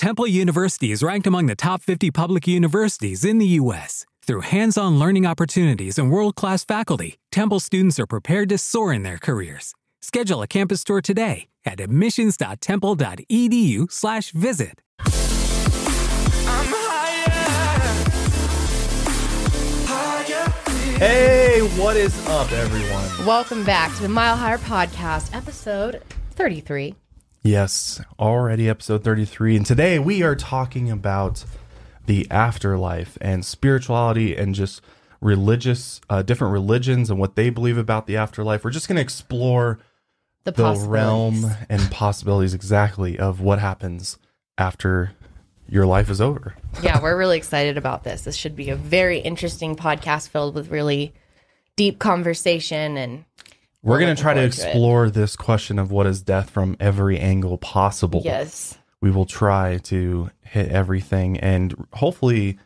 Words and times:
Temple 0.00 0.26
University 0.26 0.90
is 0.92 1.02
ranked 1.02 1.26
among 1.26 1.44
the 1.44 1.54
top 1.54 1.82
50 1.82 2.10
public 2.10 2.48
universities 2.48 3.22
in 3.22 3.36
the 3.36 3.44
U.S. 3.60 4.06
Through 4.26 4.40
hands 4.40 4.78
on 4.78 4.98
learning 4.98 5.26
opportunities 5.26 5.98
and 5.98 6.10
world 6.10 6.36
class 6.36 6.64
faculty, 6.64 7.18
Temple 7.30 7.60
students 7.60 8.00
are 8.00 8.06
prepared 8.06 8.48
to 8.48 8.56
soar 8.56 8.94
in 8.94 9.02
their 9.02 9.18
careers. 9.18 9.74
Schedule 10.00 10.40
a 10.40 10.46
campus 10.46 10.84
tour 10.84 11.02
today 11.02 11.48
at 11.66 11.80
admissions.temple.edu/slash 11.80 14.30
visit. 14.30 14.80
Hey, 20.96 21.60
what 21.76 21.98
is 21.98 22.26
up, 22.26 22.50
everyone? 22.52 23.26
Welcome 23.26 23.64
back 23.64 23.94
to 23.96 24.02
the 24.02 24.08
Mile 24.08 24.36
Higher 24.36 24.56
Podcast, 24.56 25.36
episode 25.36 26.00
33. 26.36 26.94
Yes, 27.42 28.02
already 28.18 28.68
episode 28.68 29.02
33. 29.02 29.56
And 29.56 29.66
today 29.66 29.98
we 29.98 30.22
are 30.22 30.36
talking 30.36 30.90
about 30.90 31.44
the 32.04 32.30
afterlife 32.30 33.16
and 33.20 33.44
spirituality 33.44 34.36
and 34.36 34.54
just 34.54 34.82
religious, 35.22 36.02
uh, 36.10 36.20
different 36.20 36.52
religions 36.52 37.08
and 37.08 37.18
what 37.18 37.36
they 37.36 37.48
believe 37.48 37.78
about 37.78 38.06
the 38.06 38.16
afterlife. 38.16 38.62
We're 38.62 38.70
just 38.70 38.88
going 38.88 38.96
to 38.96 39.02
explore 39.02 39.78
The, 40.44 40.52
the 40.52 40.84
realm 40.86 41.46
and 41.70 41.90
possibilities 41.90 42.52
exactly 42.52 43.18
of 43.18 43.40
what 43.40 43.58
happens 43.58 44.18
after 44.58 45.12
your 45.66 45.86
life 45.86 46.10
is 46.10 46.20
over. 46.20 46.56
yeah, 46.82 47.00
we're 47.00 47.16
really 47.16 47.38
excited 47.38 47.78
about 47.78 48.04
this. 48.04 48.22
This 48.22 48.36
should 48.36 48.56
be 48.56 48.68
a 48.68 48.76
very 48.76 49.18
interesting 49.18 49.76
podcast 49.76 50.28
filled 50.28 50.54
with 50.54 50.68
really 50.68 51.14
deep 51.76 51.98
conversation 51.98 52.98
and 52.98 53.24
We're 53.82 53.98
going 53.98 54.14
to 54.14 54.20
try 54.20 54.34
to 54.34 54.40
forward 54.40 54.52
to 54.52 54.60
it. 54.62 54.66
explore 54.66 55.10
this 55.10 55.36
question 55.36 55.78
of 55.78 55.90
what 55.90 56.06
is 56.06 56.22
death 56.22 56.50
from 56.50 56.76
every 56.80 57.18
angle 57.18 57.56
possible. 57.58 58.22
yes. 58.24 58.76
we 59.00 59.10
will 59.10 59.24
try 59.26 59.78
to 59.78 60.30
hit 60.42 60.68
everything 60.68 61.38
and 61.38 61.74
hopefully 61.94 62.58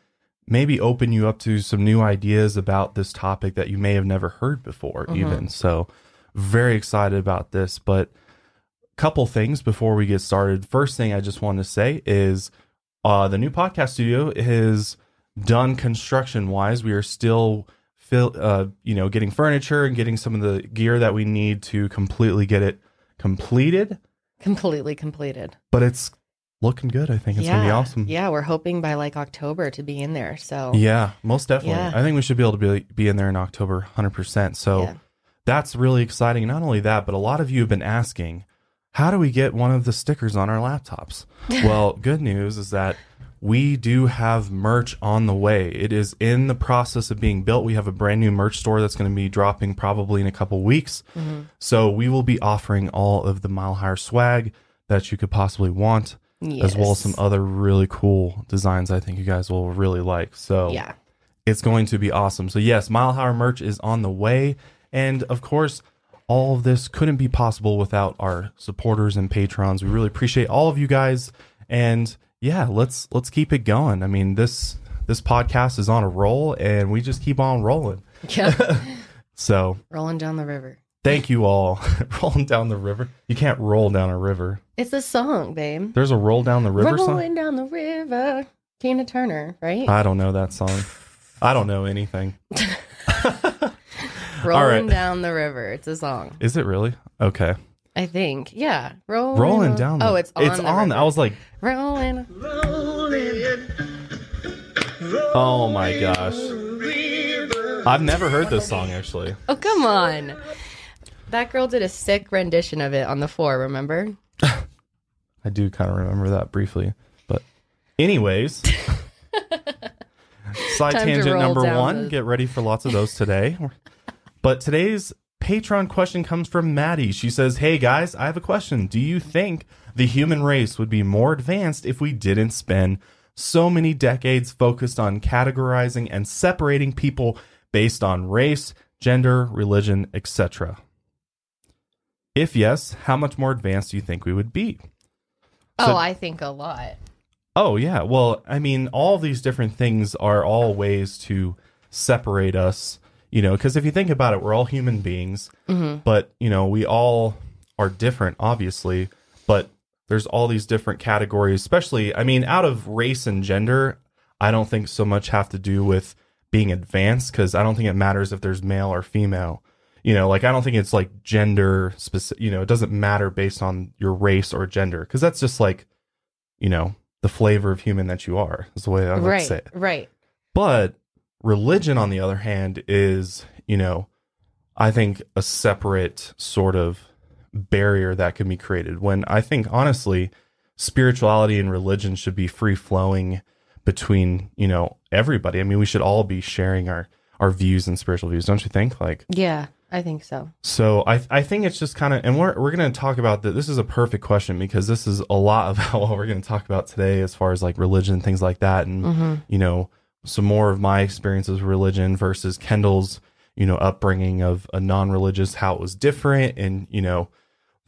maybe 0.46 0.80
open 0.80 1.12
you 1.12 1.28
up 1.28 1.39
to 1.39 1.61
some 1.61 1.84
new 1.84 2.00
ideas 2.00 2.56
about 2.56 2.94
this 2.94 3.12
topic 3.12 3.55
that 3.55 3.69
you 3.69 3.78
may 3.78 3.94
have 3.94 4.05
never 4.05 4.28
heard 4.30 4.62
before 4.62 5.06
even 5.14 5.48
so 5.48 5.86
very 6.34 6.74
excited 6.74 7.19
about 7.19 7.52
this 7.52 7.78
but 7.78 8.11
a 8.92 8.96
couple 8.96 9.27
things 9.27 9.62
before 9.62 9.94
we 9.94 10.05
get 10.06 10.20
started 10.20 10.67
first 10.67 10.96
thing 10.96 11.12
i 11.14 11.20
just 11.20 11.41
want 11.41 11.58
to 11.58 11.64
say 11.64 12.02
is 12.05 12.50
uh, 13.05 13.28
the 13.28 13.39
new 13.39 13.50
podcast 13.50 13.91
studio 13.91 14.30
is 14.34 14.96
done 15.44 15.77
construction 15.77 16.48
wise 16.48 16.83
we 16.83 16.92
are 16.92 17.02
still 17.02 17.67
fill, 18.05 18.33
uh, 18.38 18.66
you 18.83 18.94
know 18.94 19.08
getting 19.08 19.30
furniture 19.30 19.84
and 19.84 19.97
getting 19.97 20.16
some 20.16 20.34
of 20.34 20.41
the 20.42 20.62
gear 20.62 20.98
that 20.98 21.14
we 21.14 21.24
need 21.24 21.62
to 21.62 21.88
completely 21.88 22.44
get 22.46 22.62
it 22.62 22.78
completed 23.19 23.98
Completely 24.41 24.94
completed. 24.94 25.56
but 25.72 25.83
it's 25.83 26.11
looking 26.61 26.88
good. 26.91 27.11
I 27.11 27.16
think 27.19 27.38
it's 27.38 27.46
yeah. 27.46 27.55
gonna 27.56 27.69
be 27.69 27.70
awesome. 27.70 28.05
Yeah, 28.06 28.28
we're 28.28 28.42
hoping 28.42 28.83
by 28.83 28.94
like 28.94 29.16
October 29.16 29.70
to 29.70 29.83
be 29.83 30.00
in 30.02 30.12
there. 30.12 30.36
So 30.36 30.72
Yeah, 30.74 31.12
most 31.22 31.48
definitely. 31.48 31.78
Yeah. 31.80 31.92
I 31.94 32.02
think 32.02 32.14
we 32.14 32.20
should 32.22 32.36
be 32.36 32.42
able 32.42 32.52
to 32.52 32.58
be 32.58 32.80
be 32.94 33.08
in 33.08 33.16
there 33.16 33.28
in 33.30 33.36
October, 33.36 33.80
hundred 33.80 34.11
percent. 34.11 34.56
So 34.58 34.83
Yeah. 34.83 34.94
that's 35.46 35.74
really 35.74 36.02
exciting. 36.02 36.46
Not 36.46 36.62
only 36.62 36.80
that, 36.80 37.06
but 37.06 37.14
a 37.14 37.18
lot 37.18 37.41
of 37.41 37.50
you 37.50 37.61
have 37.61 37.68
been 37.70 37.83
asking, 37.83 38.44
how 38.92 39.11
do 39.11 39.18
we 39.18 39.30
get 39.30 39.55
one 39.55 39.70
of 39.70 39.84
the 39.84 39.92
stickers 39.92 40.36
on 40.36 40.50
our 40.50 40.58
laptops? 40.58 41.24
well, 41.64 41.94
good 41.94 42.20
news 42.20 42.58
is 42.58 42.68
that 42.70 42.96
we 43.45 43.77
do 43.77 44.06
have 44.06 44.50
merch 44.50 44.97
on 45.03 45.27
the 45.27 45.34
way. 45.34 45.69
It 45.69 45.92
is 45.92 46.17
in 46.19 46.47
the 46.47 46.55
process 46.55 47.11
of 47.11 47.20
being 47.20 47.42
built. 47.42 47.62
We 47.62 47.75
have 47.75 47.86
a 47.86 47.92
brand 47.92 48.23
new 48.23 48.31
merch 48.31 48.56
store 48.56 48.81
that's 48.81 48.97
going 48.97 49.11
to 49.11 49.14
be 49.14 49.28
dropping 49.28 49.75
probably 49.75 50.23
in 50.23 50.27
a 50.27 50.33
couple 50.33 50.62
weeks. 50.62 51.05
Mm-hmm. 51.14 51.42
So 51.59 51.91
we 51.91 52.09
will 52.09 52.23
be 52.23 52.41
offering 52.41 52.89
all 52.89 53.23
of 53.23 53.42
the 53.42 53.51
mile 53.51 53.75
higher 53.75 53.97
swag 53.97 54.55
that 54.89 55.12
you 55.12 55.19
could 55.19 55.31
possibly 55.31 55.69
want. 55.69 56.17
as 56.62 56.75
well 56.75 56.92
as 56.92 57.01
some 57.01 57.14
other 57.19 57.42
really 57.42 57.86
cool 57.89 58.47
designs 58.48 58.91
I 58.91 58.98
think 58.98 59.19
you 59.19 59.25
guys 59.25 59.51
will 59.51 59.70
really 59.70 60.01
like. 60.01 60.34
So 60.34 60.70
yeah. 60.70 60.92
it's 61.45 61.61
going 61.61 61.84
to 61.86 61.98
be 61.98 62.11
awesome. 62.11 62.48
So 62.48 62.58
yes, 62.58 62.89
Mile 62.89 63.12
Higher 63.12 63.34
merch 63.34 63.61
is 63.61 63.79
on 63.81 64.01
the 64.01 64.11
way. 64.11 64.56
And 64.91 65.23
of 65.24 65.42
course, 65.42 65.83
all 66.29 66.57
of 66.57 66.63
this 66.63 66.89
couldn't 66.89 67.17
be 67.17 67.29
possible 67.29 67.77
without 67.77 68.17
our 68.18 68.52
supporters 68.57 69.18
and 69.18 69.30
patrons. 69.30 69.85
We 69.85 69.91
really 69.91 70.07
appreciate 70.07 70.48
all 70.48 70.70
of 70.70 70.79
you 70.79 70.86
guys. 70.86 71.30
And 71.68 72.17
yeah, 72.44 72.66
let's 72.68 73.08
let's 73.10 73.30
keep 73.30 73.52
it 73.55 73.60
going. 73.60 74.02
I 74.02 74.06
mean, 74.06 74.34
this 74.34 74.77
this 75.06 75.22
podcast 75.22 75.78
is 75.78 75.88
on 75.88 76.05
a 76.05 76.08
roll 76.08 76.55
and 76.60 76.92
we 76.92 77.00
just 77.00 77.22
keep 77.22 77.40
on 77.40 77.62
rolling. 77.62 78.02
Yeah. 78.28 78.80
So 79.36 79.78
Rolling 79.90 80.16
down 80.16 80.36
the 80.36 80.46
river. 80.46 80.78
thank 81.02 81.28
you 81.28 81.44
all. 81.44 81.80
Rolling 82.22 82.44
down 82.44 82.68
the 82.68 82.77
river. 82.77 83.08
You 83.27 83.34
can't 83.34 83.58
roll 83.58 83.90
down 83.90 84.08
a 84.08 84.16
river. 84.16 84.60
It's 84.77 84.92
a 84.92 85.02
song, 85.02 85.55
babe. 85.55 85.92
There's 85.92 86.12
a 86.12 86.16
roll 86.16 86.44
down 86.44 86.62
the 86.62 86.70
river 86.70 86.96
song. 86.96 87.08
Rolling 87.08 87.34
down 87.34 87.56
the 87.56 87.64
river. 87.64 88.46
Tina 88.78 89.05
Turner, 89.05 89.56
right? 89.61 89.88
I 89.88 90.05
don't 90.05 90.18
know 90.18 90.30
that 90.30 90.52
song. 90.52 90.70
I 91.42 91.52
don't 91.52 91.66
know 91.66 91.84
anything. 91.84 92.38
Rolling 94.44 94.86
right. 94.86 94.88
down 94.88 95.22
the 95.22 95.34
river. 95.34 95.72
It's 95.72 95.88
a 95.88 95.96
song. 95.96 96.36
Is 96.38 96.56
it 96.56 96.64
really? 96.64 96.94
Okay. 97.20 97.56
I 97.96 98.06
think. 98.06 98.52
Yeah. 98.52 98.92
Rolling, 99.06 99.40
Rolling 99.40 99.74
down. 99.77 99.98
the- 100.00 100.08
Oh, 100.08 100.14
it's 100.16 100.32
on. 100.34 100.44
It's 100.46 100.56
the 100.58 100.66
on. 100.66 100.88
river. 100.90 100.98
I 101.00 101.02
was 101.05 101.16
like, 101.18 101.34
rolling. 101.60 102.27
oh 105.34 105.70
my 105.72 105.98
gosh. 106.00 106.36
I've 107.86 108.02
never 108.02 108.28
heard 108.30 108.50
this 108.50 108.66
song 108.66 108.90
actually. 108.90 109.36
Oh, 109.48 109.56
come 109.56 109.84
on. 109.86 110.36
That 111.30 111.50
girl 111.50 111.66
did 111.66 111.82
a 111.82 111.88
sick 111.88 112.32
rendition 112.32 112.80
of 112.80 112.94
it 112.94 113.06
on 113.06 113.20
the 113.20 113.28
floor, 113.28 113.58
remember? 113.60 114.16
I 114.42 115.50
do 115.52 115.68
kind 115.70 115.90
of 115.90 115.96
remember 115.96 116.30
that 116.30 116.50
briefly. 116.52 116.94
But, 117.26 117.42
anyways, 117.98 118.55
side 120.76 120.92
Time 120.92 121.06
tangent 121.06 121.38
number 121.38 121.62
one. 121.64 122.05
the- 122.05 122.08
Get 122.11 122.24
ready 122.24 122.46
for 122.46 122.61
lots 122.62 122.84
of 122.86 122.92
those 122.92 123.14
today. 123.14 123.58
but 124.42 124.61
today's 124.61 125.12
Patreon 125.44 125.90
question 125.90 126.24
comes 126.24 126.48
from 126.48 126.72
Maddie. 126.72 127.12
She 127.12 127.28
says, 127.28 127.58
Hey 127.58 127.77
guys, 127.77 128.14
I 128.14 128.25
have 128.25 128.37
a 128.38 128.40
question. 128.40 128.87
Do 128.87 128.99
you 128.99 129.20
think 129.20 129.66
the 129.94 130.06
human 130.06 130.43
race 130.43 130.78
would 130.78 130.88
be 130.88 131.02
more 131.02 131.34
advanced 131.34 131.84
if 131.84 132.00
we 132.00 132.12
didn't 132.12 132.52
spend 132.52 132.96
so 133.37 133.69
many 133.69 133.93
decades 133.93 134.52
focused 134.52 134.99
on 134.99 135.20
categorizing 135.20 136.08
and 136.10 136.26
separating 136.26 136.94
people 136.94 137.37
based 137.72 138.02
on 138.02 138.31
race, 138.31 138.72
gender, 139.00 139.44
religion, 139.52 140.06
etc.? 140.14 140.78
If 142.34 142.56
yes, 142.56 142.94
how 143.05 143.19
much 143.19 143.37
more 143.37 143.50
advanced 143.50 143.90
do 143.90 143.99
you 143.99 144.02
think 144.02 144.25
we 144.25 144.32
would 144.32 144.50
be? 144.50 144.78
So- 145.78 145.93
oh, 145.93 145.96
I 145.96 146.14
think 146.14 146.40
a 146.40 146.49
lot. 146.49 146.94
Oh 147.55 147.76
yeah. 147.76 148.00
Well, 148.00 148.43
I 148.49 148.58
mean, 148.58 148.88
all 148.88 149.19
these 149.19 149.43
different 149.43 149.75
things 149.75 150.14
are 150.14 150.43
all 150.43 150.75
ways 150.75 151.19
to 151.19 151.55
separate 151.90 152.56
us, 152.56 152.99
you 153.34 153.43
know, 153.43 153.50
because 153.50 153.76
if 153.76 153.84
you 153.84 153.90
think 153.90 154.11
about 154.11 154.32
it, 154.32 154.40
we're 154.40 154.55
all 154.55 154.64
human 154.64 155.00
beings, 155.00 155.50
mm-hmm. 155.69 155.96
but 156.05 156.32
you 156.38 156.49
know, 156.49 156.69
we 156.69 156.87
all 156.87 157.37
are 157.76 157.90
different, 157.90 158.37
obviously, 158.38 159.08
but 159.49 159.70
there's 160.06 160.26
all 160.26 160.46
these 160.46 160.67
different 160.67 161.00
categories, 161.00 161.61
especially, 161.61 162.14
I 162.14 162.23
mean, 162.23 162.44
out 162.44 162.64
of 162.64 162.87
race 162.87 163.26
and 163.26 163.43
gender, 163.43 163.99
I 164.40 164.52
don't 164.52 164.69
think 164.69 164.87
so 164.87 165.05
much 165.05 165.31
have 165.31 165.49
to 165.49 165.58
do 165.58 165.84
with 165.84 166.14
being 166.52 166.70
advanced 166.70 167.32
because 167.32 167.56
I 167.56 167.64
don't 167.64 167.75
think 167.75 167.88
it 167.88 167.94
matters 167.94 168.32
if 168.32 168.40
there's 168.40 168.62
male 168.62 168.94
or 168.94 169.02
female. 169.02 169.64
You 170.05 170.14
know, 170.14 170.28
like 170.28 170.44
I 170.44 170.52
don't 170.52 170.62
think 170.62 170.76
it's 170.76 170.93
like 170.93 171.25
gender 171.25 171.93
specific, 171.96 172.40
you 172.40 172.52
know, 172.52 172.62
it 172.62 172.69
doesn't 172.69 172.93
matter 172.93 173.31
based 173.31 173.64
on 173.64 173.94
your 173.99 174.14
race 174.14 174.55
or 174.55 174.64
gender 174.64 175.00
because 175.00 175.20
that's 175.20 175.40
just 175.40 175.58
like, 175.58 175.87
you 176.61 176.69
know, 176.69 176.94
the 177.23 177.28
flavor 177.28 177.73
of 177.73 177.81
human 177.81 178.06
that 178.06 178.28
you 178.28 178.38
are 178.38 178.69
is 178.76 178.84
the 178.84 178.90
way 178.90 179.08
I 179.08 179.14
would 179.14 179.25
right. 179.25 179.43
say 179.43 179.56
it. 179.56 179.70
Right. 179.73 180.08
But 180.52 180.94
religion, 181.44 181.99
on 181.99 182.10
the 182.10 182.19
other 182.19 182.37
hand, 182.37 182.82
is, 182.88 183.44
you 183.66 183.76
know, 183.76 184.08
I 184.76 184.90
think 184.90 185.22
a 185.37 185.43
separate 185.43 186.32
sort 186.37 186.75
of 186.75 186.99
barrier 187.52 188.14
that 188.16 188.34
can 188.34 188.49
be 188.49 188.56
created 188.56 189.00
when 189.00 189.25
I 189.28 189.40
think, 189.40 189.69
honestly, 189.70 190.31
spirituality 190.76 191.60
and 191.60 191.70
religion 191.70 192.16
should 192.16 192.34
be 192.34 192.49
free 192.49 192.75
flowing 192.75 193.43
between, 193.85 194.50
you 194.56 194.67
know, 194.67 194.96
everybody. 195.12 195.61
I 195.61 195.62
mean, 195.62 195.79
we 195.79 195.87
should 195.87 196.00
all 196.00 196.25
be 196.25 196.41
sharing 196.41 196.88
our, 196.88 197.06
our 197.38 197.50
views 197.50 197.87
and 197.87 197.99
spiritual 197.99 198.31
views, 198.31 198.47
don't 198.47 198.64
you 198.64 198.70
think? 198.70 199.00
Like, 199.00 199.25
Yeah, 199.29 199.67
I 199.93 200.02
think 200.02 200.25
so. 200.25 200.50
so 200.64 201.05
I 201.06 201.20
I 201.31 201.43
think 201.43 201.64
it's 201.64 201.79
just 201.79 201.94
kind 201.94 202.12
of, 202.14 202.23
and 202.25 202.37
we're 202.37 202.58
we're 202.58 202.73
gonna 202.73 202.90
talk 202.90 203.19
about 203.19 203.43
that. 203.43 203.52
This 203.52 203.69
is 203.69 203.79
a 203.79 203.85
perfect 203.85 204.25
question 204.25 204.58
because 204.58 204.88
this 204.88 205.06
is 205.06 205.23
a 205.31 205.37
lot 205.37 205.70
of 205.70 205.79
what 205.94 206.11
we're 206.11 206.26
gonna 206.26 206.40
talk 206.40 206.64
about 206.64 206.88
today, 206.88 207.20
as 207.20 207.35
far 207.35 207.52
as 207.52 207.62
like 207.62 207.79
religion, 207.79 208.20
things 208.20 208.43
like 208.43 208.58
that, 208.58 208.88
and 208.88 209.05
mm-hmm. 209.05 209.35
you 209.47 209.58
know, 209.58 209.90
some 210.25 210.44
more 210.44 210.71
of 210.71 210.81
my 210.81 211.00
experiences 211.00 211.61
with 211.61 211.69
religion 211.69 212.17
versus 212.17 212.59
Kendall's, 212.59 213.21
you 213.55 213.67
know, 213.67 213.76
upbringing 213.76 214.43
of 214.43 214.69
a 214.73 214.81
non-religious, 214.81 215.55
how 215.55 215.75
it 215.75 215.81
was 215.81 215.94
different, 215.94 216.59
and 216.59 216.87
you 216.91 217.03
know, 217.03 217.29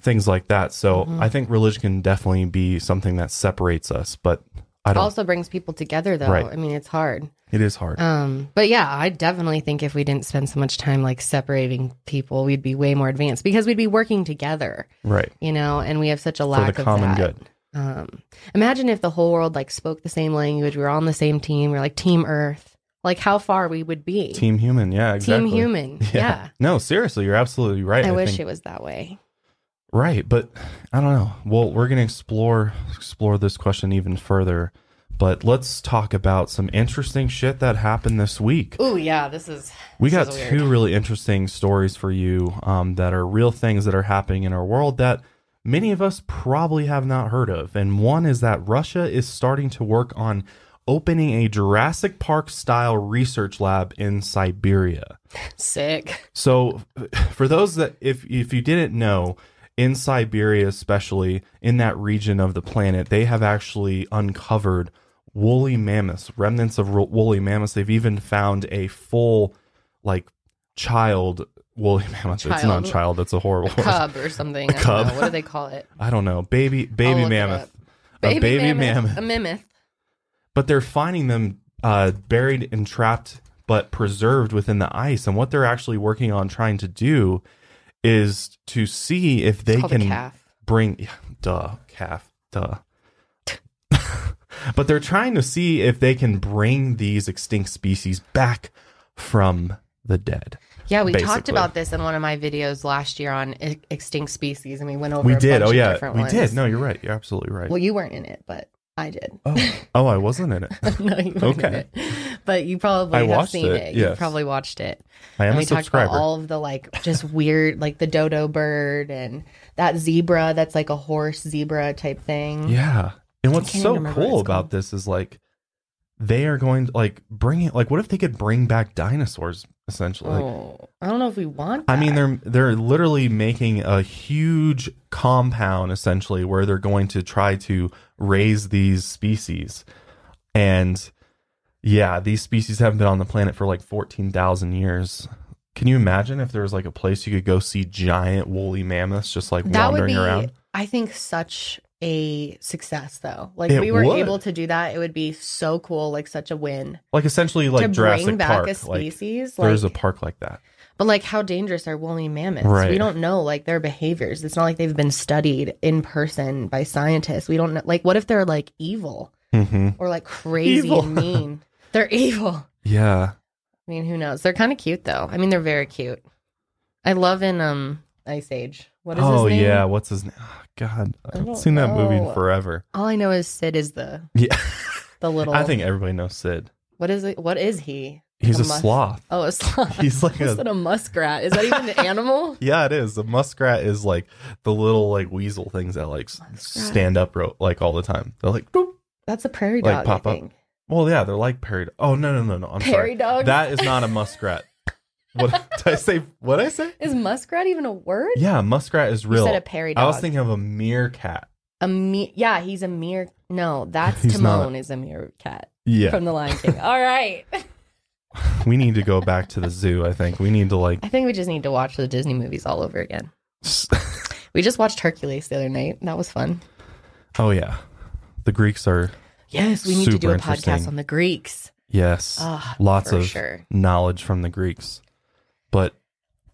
things 0.00 0.28
like 0.28 0.48
that. 0.48 0.72
So 0.72 1.06
I 1.20 1.28
think 1.28 1.50
religion 1.50 1.80
can 1.80 2.00
definitely 2.02 2.44
be 2.44 2.78
something 2.78 3.16
that 3.16 3.30
separates 3.30 3.90
us, 3.90 4.16
but 4.16 4.42
I 4.84 4.92
don't. 4.92 5.02
Also 5.02 5.24
brings 5.24 5.48
people 5.48 5.74
together 5.74 6.16
though. 6.16 6.30
Right. 6.30 6.46
I 6.46 6.54
mean, 6.54 6.70
it's 6.70 6.86
hard. 6.86 7.28
it 7.50 7.60
is 7.60 7.74
hard. 7.74 7.98
Um, 8.00 8.48
but 8.54 8.68
yeah, 8.68 8.86
I 8.88 9.08
definitely 9.08 9.60
think 9.60 9.82
if 9.82 9.94
we 9.94 10.04
didn't 10.04 10.24
spend 10.24 10.48
so 10.48 10.60
much 10.60 10.78
time 10.78 11.02
like 11.02 11.20
separating 11.20 11.92
people, 12.06 12.44
we'd 12.44 12.62
be 12.62 12.76
way 12.76 12.94
more 12.94 13.08
advanced 13.08 13.42
because 13.42 13.66
we'd 13.66 13.76
be 13.76 13.88
working 13.88 14.24
together, 14.24 14.86
right. 15.02 15.32
you 15.40 15.52
know, 15.52 15.80
and 15.80 15.98
we 15.98 16.08
have 16.08 16.20
such 16.20 16.38
a 16.38 16.44
the 16.44 16.48
lack 16.48 16.76
common 16.76 17.10
of 17.10 17.16
that. 17.16 17.36
good. 17.36 17.48
Um, 17.76 18.22
imagine 18.54 18.88
if 18.88 19.02
the 19.02 19.10
whole 19.10 19.32
world 19.32 19.54
like 19.54 19.70
spoke 19.70 20.02
the 20.02 20.08
same 20.08 20.32
language, 20.32 20.76
we 20.76 20.82
were 20.82 20.88
all 20.88 20.96
on 20.96 21.04
the 21.04 21.12
same 21.12 21.40
team, 21.40 21.70
we 21.70 21.76
are 21.76 21.80
like 21.80 21.96
Team 21.96 22.24
Earth. 22.24 22.76
Like 23.04 23.18
how 23.20 23.38
far 23.38 23.68
we 23.68 23.84
would 23.84 24.04
be. 24.04 24.32
Team 24.32 24.58
human, 24.58 24.90
yeah, 24.90 25.14
exactly. 25.14 25.48
Team 25.48 25.56
human. 25.56 26.00
Yeah. 26.12 26.48
No, 26.58 26.78
seriously, 26.78 27.24
you're 27.24 27.36
absolutely 27.36 27.84
right. 27.84 28.04
I, 28.04 28.10
wish 28.10 28.30
think- 28.30 28.40
it 28.40 28.46
was 28.46 28.62
that 28.62 28.82
way. 28.82 29.18
Right, 29.92 30.28
but 30.28 30.48
I 30.92 31.00
don't 31.00 31.14
know. 31.14 31.32
Well, 31.44 31.70
we're 31.72 31.86
going 31.86 31.98
to 31.98 32.04
explore 32.04 32.72
explore 32.96 33.38
this 33.38 33.56
question 33.56 33.92
even 33.92 34.16
further, 34.16 34.72
but 35.16 35.44
let's 35.44 35.80
talk 35.80 36.12
about 36.12 36.50
some 36.50 36.68
interesting 36.72 37.28
shit 37.28 37.60
that 37.60 37.76
happened 37.76 38.18
this 38.18 38.40
week. 38.40 38.76
Oh 38.80 38.96
yeah, 38.96 39.28
this 39.28 39.48
is 39.48 39.72
We 40.00 40.10
this 40.10 40.26
got 40.26 40.34
is 40.34 40.48
two 40.48 40.66
really 40.68 40.92
interesting 40.92 41.46
stories 41.46 41.94
for 41.94 42.10
you 42.10 42.54
um, 42.64 42.96
that 42.96 43.14
are 43.14 43.26
real 43.26 43.52
things 43.52 43.84
that 43.84 43.94
are 43.94 44.02
happening 44.02 44.42
in 44.42 44.52
our 44.52 44.64
world 44.64 44.98
that 44.98 45.20
many 45.66 45.90
of 45.90 46.00
us 46.00 46.22
probably 46.26 46.86
have 46.86 47.04
not 47.04 47.30
heard 47.30 47.50
of. 47.50 47.74
And 47.74 47.98
one 47.98 48.24
is 48.24 48.40
that 48.40 48.66
Russia 48.66 49.10
is 49.10 49.26
starting 49.26 49.68
to 49.70 49.84
work 49.84 50.12
on 50.16 50.44
opening 50.88 51.34
a 51.34 51.48
Jurassic 51.48 52.18
Park 52.18 52.48
style 52.48 52.96
research 52.96 53.60
lab 53.60 53.92
in 53.98 54.22
Siberia. 54.22 55.18
sick. 55.56 56.30
So, 56.32 56.82
for 57.32 57.48
those 57.48 57.74
that 57.74 57.96
if 58.00 58.24
if 58.26 58.52
you 58.52 58.62
didn't 58.62 58.96
know, 58.96 59.36
in 59.76 59.94
Siberia, 59.94 60.68
especially 60.68 61.42
in 61.60 61.76
that 61.78 61.96
region 61.96 62.40
of 62.40 62.54
the 62.54 62.62
planet, 62.62 63.08
they 63.08 63.24
have 63.24 63.42
actually 63.42 64.06
uncovered 64.10 64.90
woolly 65.34 65.76
mammoths, 65.76 66.30
remnants 66.38 66.78
of 66.78 66.88
woolly 66.88 67.40
mammoths. 67.40 67.74
They've 67.74 67.90
even 67.90 68.18
found 68.18 68.66
a 68.70 68.86
full, 68.88 69.54
like, 70.02 70.28
child 70.76 71.46
woolly 71.76 72.04
mammoth. 72.12 72.46
It's 72.46 72.62
not 72.64 72.82
Child. 72.82 72.86
child. 72.86 73.16
That's 73.18 73.32
a 73.32 73.38
horrible. 73.38 73.70
word. 73.76 73.84
Cub 73.84 74.16
or 74.16 74.28
something. 74.28 74.70
I 74.70 74.72
don't 74.72 74.82
cub. 74.82 75.06
know. 75.08 75.14
What 75.14 75.24
do 75.26 75.30
they 75.30 75.42
call 75.42 75.66
it? 75.68 75.86
I 76.00 76.10
don't 76.10 76.24
know. 76.24 76.42
Baby, 76.42 76.86
baby 76.86 77.26
mammoth. 77.28 77.70
a 78.22 78.38
baby 78.40 78.72
mammoth. 78.72 79.16
A 79.16 79.20
mammoth. 79.22 79.64
but 80.54 80.66
they're 80.66 80.80
finding 80.80 81.28
them 81.28 81.60
uh, 81.82 82.10
buried 82.10 82.68
and 82.72 82.86
trapped 82.86 83.40
but 83.66 83.90
preserved 83.90 84.52
within 84.52 84.78
the 84.78 84.88
ice 84.96 85.26
and 85.26 85.36
what 85.36 85.50
they're 85.50 85.64
actually 85.64 85.98
working 85.98 86.32
on 86.32 86.48
trying 86.48 86.78
to 86.78 86.88
do 86.88 87.42
is 88.04 88.56
to 88.66 88.86
see 88.86 89.42
if 89.44 89.64
they 89.64 89.80
a 89.80 89.88
can 89.88 90.02
calf. 90.02 90.42
bring 90.64 90.96
yeah, 90.98 91.10
duh 91.42 91.74
calf 91.88 92.30
duh 92.52 92.76
but 94.74 94.86
they're 94.86 95.00
trying 95.00 95.34
to 95.34 95.42
see 95.42 95.82
if 95.82 95.98
they 96.00 96.14
can 96.14 96.38
bring 96.38 96.96
these 96.96 97.28
extinct 97.28 97.70
species 97.70 98.20
back 98.32 98.70
from 99.16 99.76
the 100.04 100.18
dead 100.18 100.58
Yeah, 100.88 101.02
we 101.02 101.12
talked 101.12 101.48
about 101.48 101.74
this 101.74 101.92
in 101.92 102.02
one 102.02 102.14
of 102.14 102.22
my 102.22 102.36
videos 102.36 102.84
last 102.84 103.18
year 103.20 103.32
on 103.32 103.54
e- 103.62 103.78
extinct 103.90 104.30
species, 104.32 104.80
and 104.80 104.88
we 104.88 104.96
went 104.96 105.14
over. 105.14 105.26
we 105.26 105.34
a 105.34 105.38
did 105.40 105.62
oh 105.62 105.70
yeah 105.70 105.98
we 106.12 106.20
ones. 106.20 106.32
did 106.32 106.52
no 106.54 106.64
you're 106.66 106.78
right 106.78 106.98
you're 107.02 107.12
absolutely 107.12 107.52
right 107.52 107.68
Well, 107.70 107.78
you 107.78 107.92
weren't 107.94 108.12
in 108.12 108.24
it, 108.24 108.42
but 108.46 108.68
I 108.96 109.10
did. 109.10 109.38
oh, 109.44 109.72
oh 109.94 110.06
i 110.06 110.16
wasn't 110.16 110.52
in 110.54 110.64
it 110.64 110.72
no, 111.00 111.18
you 111.18 111.32
weren't 111.32 111.36
in 111.36 111.44
Okay. 111.44 111.84
it. 111.94 112.38
But 112.46 112.64
you 112.64 112.78
probably 112.78 113.18
I 113.18 113.26
have 113.26 113.48
seen 113.50 113.66
it, 113.66 113.88
it. 113.88 113.94
You 113.96 114.14
probably 114.16 114.44
watched 114.44 114.80
it. 114.80 115.04
i 115.38 115.44
am 115.46 115.50
and 115.50 115.56
a 115.56 115.58
we 115.58 115.64
talked 115.66 115.88
about 115.88 116.08
all 116.10 116.36
of 116.36 116.48
the 116.48 116.58
like 116.58 117.02
just 117.02 117.24
weird, 117.24 117.80
like 117.80 117.98
the 117.98 118.06
dodo 118.06 118.46
bird 118.48 119.10
and 119.10 119.44
that 119.74 119.96
zebra 119.96 120.52
that's 120.54 120.74
like 120.74 120.88
a 120.90 120.96
horse 120.96 121.42
zebra 121.42 121.92
type 121.94 122.22
thing. 122.22 122.68
Yeah. 122.68 123.10
And 123.44 123.52
what's 123.52 123.70
so 123.72 124.00
cool 124.12 124.40
about 124.40 124.70
this 124.70 124.92
is 124.92 125.06
like 125.06 125.38
they 126.18 126.46
are 126.46 126.56
going 126.56 126.86
to 126.86 126.92
like 126.94 127.22
bring 127.30 127.62
it 127.62 127.74
like 127.74 127.90
what 127.90 128.00
if 128.00 128.08
they 128.08 128.18
could 128.18 128.38
bring 128.38 128.66
back 128.66 128.94
dinosaurs 128.94 129.66
essentially? 129.88 130.30
Like, 130.30 130.42
Oh, 130.42 130.88
I 131.00 131.08
don't 131.08 131.18
know 131.18 131.28
if 131.28 131.36
we 131.36 131.46
want. 131.46 131.84
I 131.88 131.96
mean 131.96 132.14
they're 132.14 132.40
they're 132.42 132.74
literally 132.74 133.28
making 133.28 133.82
a 133.82 134.02
huge 134.02 134.90
compound 135.10 135.92
essentially 135.92 136.44
where 136.44 136.64
they're 136.64 136.78
going 136.78 137.08
to 137.08 137.22
try 137.22 137.56
to 137.56 137.90
raise 138.18 138.70
these 138.70 139.04
species. 139.04 139.84
And 140.54 141.10
yeah, 141.82 142.18
these 142.18 142.42
species 142.42 142.78
haven't 142.78 142.98
been 142.98 143.06
on 143.06 143.18
the 143.18 143.24
planet 143.24 143.54
for 143.54 143.66
like 143.66 143.82
14,000 143.82 144.72
years. 144.72 145.28
Can 145.76 145.86
you 145.86 145.96
imagine 145.96 146.40
if 146.40 146.50
there 146.50 146.62
was 146.62 146.72
like 146.72 146.86
a 146.86 146.90
place 146.90 147.26
you 147.26 147.34
could 147.34 147.44
go 147.44 147.58
see 147.58 147.84
giant 147.84 148.48
woolly 148.48 148.82
mammoths 148.82 149.32
just 149.32 149.52
like 149.52 149.64
that 149.66 149.92
would 149.92 150.00
wandering 150.00 150.14
be, 150.14 150.18
around? 150.18 150.52
I 150.72 150.86
think, 150.86 151.12
such 151.12 151.78
a 152.02 152.58
success 152.60 153.18
though. 153.18 153.52
Like 153.56 153.70
It 153.70 153.80
we 153.80 153.90
were 153.90 154.04
would. 154.04 154.18
able 154.18 154.38
to 154.40 154.52
do 154.52 154.66
that, 154.66 154.94
it 154.94 154.98
would 154.98 155.14
be 155.14 155.32
so 155.32 155.78
cool. 155.78 156.10
Like 156.10 156.28
such 156.28 156.50
a 156.50 156.56
win 156.56 156.98
Like 157.12 157.24
essentially 157.24 157.68
like 157.68 157.86
to 157.86 157.88
Jurassic 157.92 158.24
bring 158.26 158.36
back 158.36 158.48
Park. 158.48 158.64
a 158.66 158.68
like 158.88 159.00
species. 159.12 159.54
there's 159.56 159.84
a 159.84 159.90
park 159.90 160.22
like 160.22 160.38
that. 160.40 160.60
But 160.98 161.06
like, 161.06 161.22
how 161.22 161.42
dangerous 161.42 161.86
are 161.86 161.96
woolly 161.96 162.28
mammoths? 162.28 162.66
Right. 162.66 162.90
We 162.90 162.96
don't 162.96 163.18
know 163.18 163.42
like 163.42 163.66
their 163.66 163.80
behaviors. 163.80 164.42
It's 164.44 164.56
not 164.56 164.64
like 164.64 164.78
they've 164.78 164.96
been 164.96 165.10
studied 165.10 165.74
in 165.82 166.00
person 166.00 166.68
by 166.68 166.84
scientists. 166.84 167.48
We 167.50 167.58
don't 167.58 167.74
know. 167.74 167.82
Like, 167.84 168.02
what 168.02 168.16
if 168.16 168.26
they're 168.26 168.46
like 168.46 168.72
evil 168.78 169.32
hmm 169.52 169.90
or 169.98 170.08
like 170.08 170.24
crazy 170.24 170.88
Evil. 170.88 171.02
and 171.02 171.14
mean? 171.14 171.62
they're 171.92 172.08
evil. 172.08 172.66
Yeah. 172.82 173.32
I 173.86 173.90
mean, 173.90 174.04
who 174.06 174.16
knows? 174.16 174.40
They're 174.42 174.52
kind 174.54 174.72
of 174.72 174.78
cute 174.78 175.04
though. 175.04 175.28
I 175.30 175.36
mean, 175.36 175.50
they're 175.50 175.60
very 175.60 175.86
cute. 175.86 176.22
I 177.04 177.12
love 177.12 177.42
in 177.42 177.60
um 177.60 178.02
Ice 178.26 178.50
Age. 178.50 178.90
What 179.06 179.18
is 179.18 179.24
oh 179.24 179.44
his 179.46 179.52
name? 179.56 179.62
yeah, 179.62 179.84
what's 179.84 180.08
his 180.08 180.24
name? 180.24 180.32
Oh, 180.40 180.62
God, 180.76 180.88
I 180.88 180.92
I 180.92 180.98
haven't 181.34 181.46
don't 181.46 181.56
seen 181.56 181.76
that 181.76 181.90
movie 181.90 182.16
in 182.16 182.24
know. 182.24 182.32
forever. 182.34 182.84
All 182.92 183.04
I 183.06 183.14
know 183.14 183.30
is 183.30 183.46
Sid 183.46 183.76
is 183.76 183.92
the 183.92 184.22
Yeah, 184.34 184.56
the 185.20 185.30
little. 185.30 185.54
I 185.60 185.62
think 185.62 185.80
everybody 185.82 186.12
knows 186.12 186.34
Sid. 186.34 186.72
What 186.96 187.10
is 187.10 187.22
it? 187.22 187.38
What 187.38 187.56
is 187.56 187.78
he? 187.78 188.22
He's 188.40 188.56
a, 188.58 188.64
mus- 188.64 188.80
sloth. 188.80 189.24
Oh, 189.30 189.42
a 189.44 189.52
sloth. 189.52 189.96
He's 190.00 190.22
like 190.24 190.40
Is 190.40 190.52
a 190.52 190.54
that 190.56 190.66
a 190.66 190.74
muskrat? 190.74 191.44
Is 191.44 191.52
that 191.52 191.64
even 191.64 191.88
an 191.88 192.04
animal? 192.04 192.56
yeah, 192.60 192.84
it 192.84 192.90
is. 192.92 193.14
The 193.14 193.22
muskrat 193.24 193.84
is 193.84 194.04
like 194.04 194.26
the 194.64 194.74
little 194.74 195.08
like 195.10 195.30
weasel 195.30 195.70
things 195.70 195.94
that 195.94 196.08
like 196.08 196.28
s- 196.28 196.40
Muskrat. 196.40 196.84
stand 196.84 197.16
up 197.16 197.36
ro- 197.36 197.54
like 197.60 197.80
all 197.80 197.92
the 197.92 198.02
time. 198.02 198.34
They're 198.42 198.50
like, 198.50 198.72
boop. 198.72 198.88
That's 199.26 199.44
a 199.44 199.48
prairie 199.48 199.82
Like 199.82 200.04
dog. 200.04 200.04
pop 200.04 200.26
I 200.26 200.30
up. 200.32 200.36
think. 200.40 200.52
well, 200.88 201.08
yeah, 201.08 201.22
they're 201.24 201.36
like 201.36 201.60
prairie. 201.60 201.86
Oh 201.98 202.14
no, 202.16 202.34
no, 202.34 202.42
no, 202.42 202.58
no. 202.58 202.66
I'm 202.66 202.80
Prairie 202.80 202.92
sorry. 202.92 203.14
dogs? 203.14 203.46
That 203.46 203.72
is 203.72 203.80
not 203.82 204.02
a 204.04 204.08
muskrat. 204.08 204.64
What 205.36 205.50
did 205.78 205.86
I 205.92 205.94
say? 205.96 206.22
What 206.40 206.56
did 206.56 206.66
I 206.66 206.68
say? 206.70 206.92
Is 207.00 207.14
muskrat 207.14 207.66
even 207.66 207.86
a 207.86 207.92
word? 207.92 208.30
Yeah, 208.36 208.60
muskrat 208.60 209.12
is 209.12 209.24
You 209.24 209.30
real. 209.30 209.44
said 209.46 209.54
a 209.56 209.60
prairie 209.60 209.94
dog. 209.94 210.02
I 210.02 210.06
was 210.06 210.20
thinking 210.20 210.38
of 210.40 210.48
a 210.48 210.56
meerkat. 210.56 211.48
a 211.80 211.88
me- 211.88 212.32
yeah, 212.36 212.60
he's 212.60 212.82
a 212.82 212.88
mere. 212.88 213.28
No, 213.48 213.86
that's 213.90 214.22
He's 214.22 214.40
not. 214.40 214.58
Timon 214.58 214.74
is 214.76 214.90
a 214.90 214.96
meerkat 214.96 215.70
Yeah, 215.84 216.10
from 216.10 216.24
the 216.24 216.32
Lion 216.32 216.56
King. 216.58 216.78
All 216.80 217.00
right. 217.00 217.44
we 218.66 218.76
need 218.76 218.96
to 218.96 219.02
go 219.02 219.20
back 219.20 219.48
to 219.50 219.60
the 219.60 219.70
zoo. 219.70 220.04
I 220.04 220.12
think 220.12 220.38
we 220.40 220.50
need 220.50 220.68
to 220.70 220.76
like. 220.76 220.98
I 221.02 221.08
think 221.08 221.26
we 221.26 221.32
just 221.32 221.48
need 221.48 221.62
to 221.62 221.70
watch 221.70 221.96
the 221.96 222.08
Disney 222.08 222.34
movies 222.34 222.66
all 222.66 222.82
over 222.82 222.98
again. 223.00 223.30
We 224.52 224.62
just 224.62 224.78
watched 224.78 225.00
Hercules 225.00 225.48
the 225.48 225.56
other 225.56 225.68
night. 225.68 225.98
That 226.02 226.16
was 226.18 226.30
fun. 226.30 226.60
oh 227.38 227.50
yeah, 227.50 227.76
the 228.44 228.52
Greeks 228.52 228.86
are 228.86 229.10
Yes, 229.48 229.86
we 229.86 229.94
need 229.94 230.10
to 230.10 230.18
do 230.18 230.30
a 230.30 230.36
podcast 230.38 230.56
interesting. 230.66 230.88
on 230.88 230.96
the 230.96 231.04
Greeks. 231.04 231.70
yes, 231.88 232.38
Ah, 232.40 232.74
lots 232.78 233.10
for 233.10 233.18
of 233.18 233.26
sure. 233.26 233.64
knowledge 233.70 234.22
from 234.24 234.42
the 234.42 234.48
Greeks. 234.48 235.00
But 235.76 235.94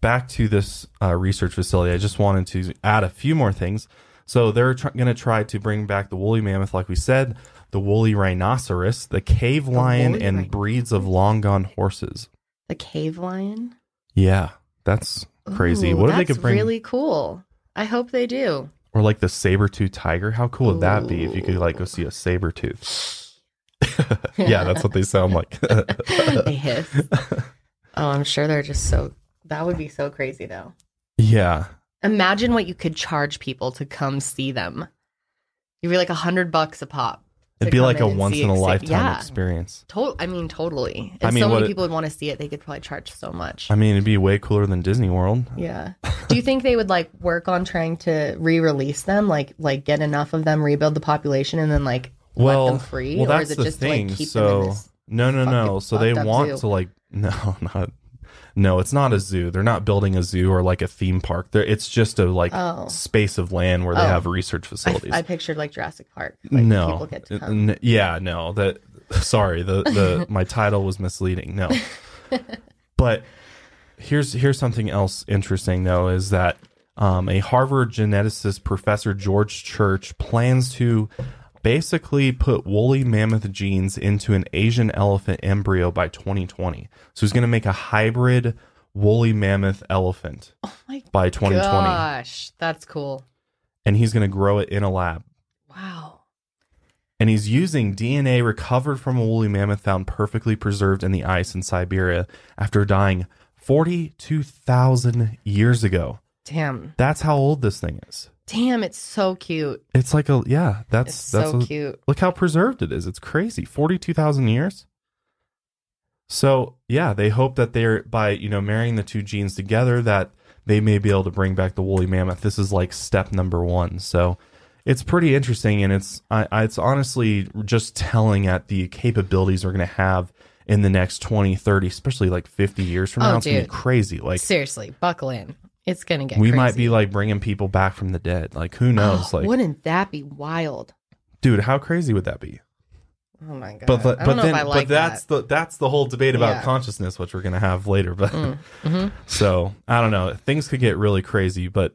back 0.01 0.27
to 0.29 0.49
this 0.49 0.85
uh, 1.01 1.15
research 1.15 1.53
facility, 1.53 1.93
I 1.93 1.97
just 1.97 2.19
wanted 2.19 2.45
to 2.47 2.73
add 2.83 3.05
a 3.05 3.09
few 3.09 3.35
more 3.35 3.53
things. 3.53 3.87
So 4.25 4.51
they're 4.51 4.73
tr- 4.73 4.89
going 4.89 5.07
to 5.07 5.13
try 5.13 5.45
to 5.45 5.59
bring 5.61 5.87
back 5.87 6.09
the 6.09 6.17
woolly 6.17 6.41
mammoth, 6.41 6.73
like 6.73 6.89
we 6.89 6.97
said, 6.97 7.37
the 7.71 7.79
woolly 7.79 8.15
rhinoceros, 8.15 9.07
the 9.07 9.21
cave 9.21 9.65
lion, 9.65 10.11
woolly 10.11 10.25
and 10.25 10.37
rhinoceros. 10.39 10.51
breeds 10.51 10.91
of 10.91 11.07
long 11.07 11.39
gone 11.39 11.63
horses. 11.63 12.27
The 12.67 12.75
cave 12.75 13.17
lion. 13.17 13.77
Yeah, 14.13 14.49
that's 14.83 15.25
crazy. 15.55 15.91
Ooh, 15.91 15.95
what 15.95 16.09
if 16.09 16.17
they 16.17 16.25
could 16.25 16.41
bring, 16.41 16.55
really 16.55 16.81
cool. 16.81 17.45
I 17.77 17.85
hope 17.85 18.11
they 18.11 18.27
do. 18.27 18.71
or 18.91 19.01
like 19.01 19.19
the 19.19 19.29
saber 19.29 19.69
tooth 19.69 19.93
tiger? 19.93 20.31
How 20.31 20.49
cool 20.49 20.73
would 20.73 20.81
that 20.81 21.07
be 21.07 21.23
if 21.23 21.33
you 21.33 21.41
could 21.41 21.55
like 21.55 21.77
go 21.77 21.85
see 21.85 22.03
a 22.03 22.11
saber 22.11 22.51
tooth? 22.51 23.39
yeah, 24.37 24.65
that's 24.65 24.83
what 24.83 24.91
they 24.91 25.03
sound 25.03 25.33
like. 25.33 25.57
they 26.45 26.55
hiss. 26.55 26.89
Oh, 27.95 28.07
I'm 28.09 28.23
sure 28.23 28.47
they're 28.47 28.63
just 28.63 28.89
so. 28.89 29.13
That 29.45 29.65
would 29.65 29.77
be 29.77 29.87
so 29.87 30.09
crazy, 30.09 30.45
though. 30.45 30.73
yeah, 31.17 31.65
Imagine 32.03 32.53
what 32.53 32.67
you 32.67 32.75
could 32.75 32.95
charge 32.97 33.39
people 33.39 33.71
to 33.73 33.85
come 33.85 34.19
see 34.19 34.51
them. 34.51 34.87
You'd 35.81 35.89
be 35.89 35.97
like 35.97 36.09
a 36.09 36.13
hundred 36.13 36.51
bucks 36.51 36.81
a 36.81 36.85
pop. 36.85 37.23
it'd 37.61 37.71
be 37.71 37.79
like 37.79 38.01
a 38.01 38.07
once 38.07 38.37
in 38.37 38.49
a 38.49 38.53
lifetime 38.53 38.89
Yeah, 38.91 39.17
experience. 39.17 39.85
to- 39.89 40.15
I 40.19 40.25
mean, 40.27 40.49
totally. 40.49 41.13
If 41.15 41.25
I 41.25 41.31
mean, 41.31 41.43
so 41.43 41.47
many 41.49 41.63
it- 41.63 41.67
people 41.67 41.83
would 41.83 41.91
want 41.91 42.05
to 42.05 42.11
see 42.11 42.29
it, 42.29 42.39
they 42.39 42.49
could 42.49 42.59
probably 42.59 42.81
charge 42.81 43.11
so 43.13 43.31
much. 43.31 43.71
I 43.71 43.75
mean, 43.75 43.91
it'd 43.91 44.03
be 44.03 44.17
way 44.17 44.37
cooler 44.37 44.65
than 44.65 44.81
Disney 44.81 45.09
World. 45.09 45.45
yeah. 45.55 45.93
Do 46.27 46.35
you 46.35 46.41
think 46.41 46.63
they 46.63 46.75
would 46.75 46.89
like 46.89 47.09
work 47.21 47.47
on 47.47 47.63
trying 47.63 47.95
to 47.97 48.35
re-release 48.39 49.03
them, 49.03 49.27
like 49.29 49.53
like 49.59 49.85
get 49.85 50.01
enough 50.01 50.33
of 50.33 50.43
them, 50.45 50.61
rebuild 50.63 50.95
the 50.95 50.99
population, 50.99 51.59
and 51.59 51.71
then 51.71 51.83
like 51.85 52.11
well, 52.35 52.65
let 52.65 52.71
them 52.71 52.79
free, 52.79 53.15
well, 53.15 53.25
or 53.25 53.27
that's 53.27 53.45
is 53.45 53.51
it 53.51 53.57
the 53.59 53.63
just 53.65 53.79
thing. 53.79 54.07
to 54.07 54.11
like 54.13 54.17
keep 54.17 54.27
so 54.29 54.47
them 54.49 54.61
in 54.63 54.69
this? 54.71 54.89
no, 55.07 55.31
no, 55.31 55.45
no. 55.45 55.79
So 55.79 55.97
they 55.97 56.13
want 56.13 56.49
zoo? 56.51 56.57
to 56.57 56.67
like 56.67 56.89
no, 57.31 57.55
not 57.61 57.91
no. 58.55 58.79
It's 58.79 58.93
not 58.93 59.13
a 59.13 59.19
zoo. 59.19 59.49
They're 59.51 59.63
not 59.63 59.85
building 59.85 60.15
a 60.15 60.23
zoo 60.23 60.51
or 60.51 60.61
like 60.63 60.81
a 60.81 60.87
theme 60.87 61.21
park. 61.21 61.51
There, 61.51 61.63
it's 61.63 61.87
just 61.89 62.19
a 62.19 62.25
like 62.25 62.51
Oh. 62.53 62.87
space 62.87 63.37
of 63.37 63.51
land 63.51 63.85
where 63.85 63.95
they 63.95 64.01
Oh. 64.01 64.07
have 64.07 64.25
research 64.25 64.65
I, 64.65 64.69
facilities. 64.69 65.11
I 65.13 65.21
pictured 65.21 65.57
like 65.57 65.71
Jurassic 65.71 66.07
Park. 66.13 66.37
Like, 66.51 66.63
no, 66.63 66.91
people 66.91 67.05
get 67.07 67.25
to 67.27 67.39
come. 67.39 67.69
N- 67.69 67.79
yeah, 67.81 68.19
no. 68.21 68.53
That 68.53 68.79
sorry. 69.11 69.63
The 69.63 69.83
the 69.83 70.25
my 70.29 70.43
title 70.43 70.83
was 70.83 70.99
misleading. 70.99 71.55
No, 71.55 71.69
but 72.97 73.23
here's 73.97 74.33
here's 74.33 74.57
something 74.57 74.89
else 74.89 75.23
interesting 75.27 75.83
though 75.83 76.09
is 76.09 76.29
that 76.31 76.57
um, 76.97 77.27
a 77.29 77.39
Harvard 77.39 77.91
geneticist, 77.91 78.63
Professor 78.63 79.13
George 79.15 79.63
Church, 79.63 80.15
plans 80.19 80.71
to 80.73 81.09
basically 81.63 82.31
put 82.31 82.65
woolly 82.67 83.03
mammoth 83.03 83.51
genes 83.51 83.97
into 83.97 84.33
an 84.33 84.45
Asian 84.53 84.91
elephant 84.91 85.39
embryo 85.41 85.89
by 85.91 86.07
2020. 86.09 86.87
So 87.13 87.21
he's 87.25 87.33
going 87.33 87.41
to 87.41 87.47
make 87.47 87.65
a 87.65 87.71
hybrid 87.71 88.55
woolly 88.93 89.33
mammoth 89.33 89.81
elephant 89.89 90.53
oh 90.63 90.75
my 90.87 91.01
by 91.11 91.29
2020, 91.31 91.61
Gosh, 91.87 92.51
that's 92.59 92.85
cool. 92.85 93.25
and 93.85 93.97
he's 93.97 94.13
going 94.13 94.21
to 94.21 94.27
grow 94.27 94.59
it 94.59 94.69
in 94.69 94.83
a 94.83 94.91
lab. 94.91 95.23
Wow. 95.69 96.19
and 97.19 97.27
he's 97.29 97.49
using 97.49 97.95
DNA 97.95 98.45
recovered 98.45 98.99
from 98.99 99.17
a 99.17 99.25
woolly 99.25 99.47
mammoth 99.47 99.79
found 99.81 100.05
perfectly 100.05 100.55
preserved 100.55 101.03
in 101.03 101.11
the 101.11 101.23
ice 101.23 101.55
in 101.55 101.63
Siberia 101.63 102.27
after 102.57 102.85
dying 102.85 103.25
42,000 103.55 105.37
years 105.43 105.83
ago. 105.83 106.19
Damn. 106.45 106.93
That's 106.97 107.21
how 107.21 107.35
old 107.35 107.61
this 107.61 107.79
thing 107.79 107.99
is. 108.07 108.29
Damn, 108.47 108.83
it's 108.83 108.97
so 108.97 109.35
cute. 109.35 109.83
It's 109.95 110.13
like 110.13 110.27
a 110.29 110.43
yeah, 110.45 110.83
that's 110.89 111.09
It's 111.13 111.31
that's 111.31 111.51
so 111.51 111.59
a- 111.59 111.65
cute. 111.65 111.99
Look 112.07 112.19
how 112.19 112.31
preserved 112.31 112.81
it 112.81 112.91
is. 112.91 113.07
It's 113.07 113.19
crazy. 113.19 113.63
42,000 113.65 114.47
years. 114.47 114.85
So, 116.29 116.75
yeah, 116.87 117.13
they 117.13 117.29
hope 117.29 117.55
that 117.55 117.73
they're 117.73 118.03
by, 118.03 118.29
you 118.31 118.49
know, 118.49 118.61
marrying 118.61 118.95
the 118.95 119.03
two 119.03 119.21
genes 119.21 119.55
together 119.55 120.01
that 120.01 120.31
they 120.65 120.79
may 120.79 120.97
be 120.97 121.09
able 121.09 121.25
to 121.25 121.31
bring 121.31 121.53
back 121.55 121.75
the 121.75 121.83
woolly 121.83 122.05
mammoth. 122.07 122.41
This 122.41 122.57
is 122.57 122.71
like 122.73 122.91
step 122.93 123.31
number 123.31 123.63
1. 123.63 123.99
So, 123.99 124.37
it's 124.85 125.03
pretty 125.03 125.33
interesting 125.35 125.81
and 125.81 125.93
it's 125.93 126.21
I, 126.29 126.45
I, 126.51 126.63
it's 126.63 126.77
honestly 126.77 127.47
just 127.63 127.95
telling 127.95 128.47
at 128.47 128.67
the 128.67 128.89
capabilities 128.89 129.63
we're 129.63 129.71
going 129.71 129.87
to 129.87 129.93
have 129.93 130.33
in 130.67 130.81
the 130.81 130.89
next 130.89 131.19
20, 131.21 131.55
30, 131.55 131.87
especially 131.87 132.29
like 132.29 132.47
50 132.47 132.83
years 132.83 133.11
from 133.11 133.23
Oh, 133.23 133.31
now. 133.31 133.37
It's 133.37 133.45
going 133.45 133.55
to 133.57 133.61
be 133.61 133.65
dude. 133.65 133.71
crazy. 133.71 134.19
Like 134.19 134.41
Seriously, 134.41 134.93
buckle 134.99 135.29
in. 135.29 135.55
It's 135.85 136.03
gonna 136.03 136.25
get. 136.25 136.37
we 136.39 136.49
crazy. 136.49 136.55
might 136.57 136.75
be 136.75 136.89
like 136.89 137.11
bringing 137.11 137.39
people 137.39 137.67
back 137.67 137.93
from 137.95 138.09
the 138.09 138.19
dead. 138.19 138.55
Like 138.55 138.75
who 138.75 138.91
knows? 138.93 139.33
Oh, 139.33 139.37
like 139.37 139.47
wouldn't 139.47 139.83
that 139.83 140.11
be 140.11 140.23
wild? 140.23 140.93
dude, 141.41 141.59
how 141.61 141.77
crazy 141.77 142.13
would 142.13 142.23
that 142.25 142.39
be? 142.39 142.61
Oh 143.49 143.55
my 143.55 143.73
god! 143.73 143.85
but 143.87 143.97
the, 144.03 144.09
I 144.11 144.15
don't 144.15 144.25
but 144.25 144.35
know 144.37 144.41
then 144.43 144.55
if 144.55 144.61
I 144.61 144.63
like 144.63 144.87
but 144.87 144.93
that's 144.93 145.23
that. 145.25 145.35
the 145.41 145.47
that's 145.47 145.75
the 145.77 145.89
whole 145.89 146.05
debate 146.05 146.35
about 146.35 146.55
Yeah. 146.57 146.61
consciousness 146.63 147.19
which 147.19 147.33
we're 147.33 147.41
going 147.41 147.51
to 147.53 147.59
have 147.59 147.85
later 147.87 148.15
but 148.15 148.31
mhm. 148.83 149.11
so 149.25 149.75
i 149.85 149.99
don't 149.99 150.11
know 150.11 150.33
things 150.45 150.69
could 150.69 150.79
get 150.79 150.95
really 150.95 151.21
crazy 151.21 151.67
but 151.67 151.93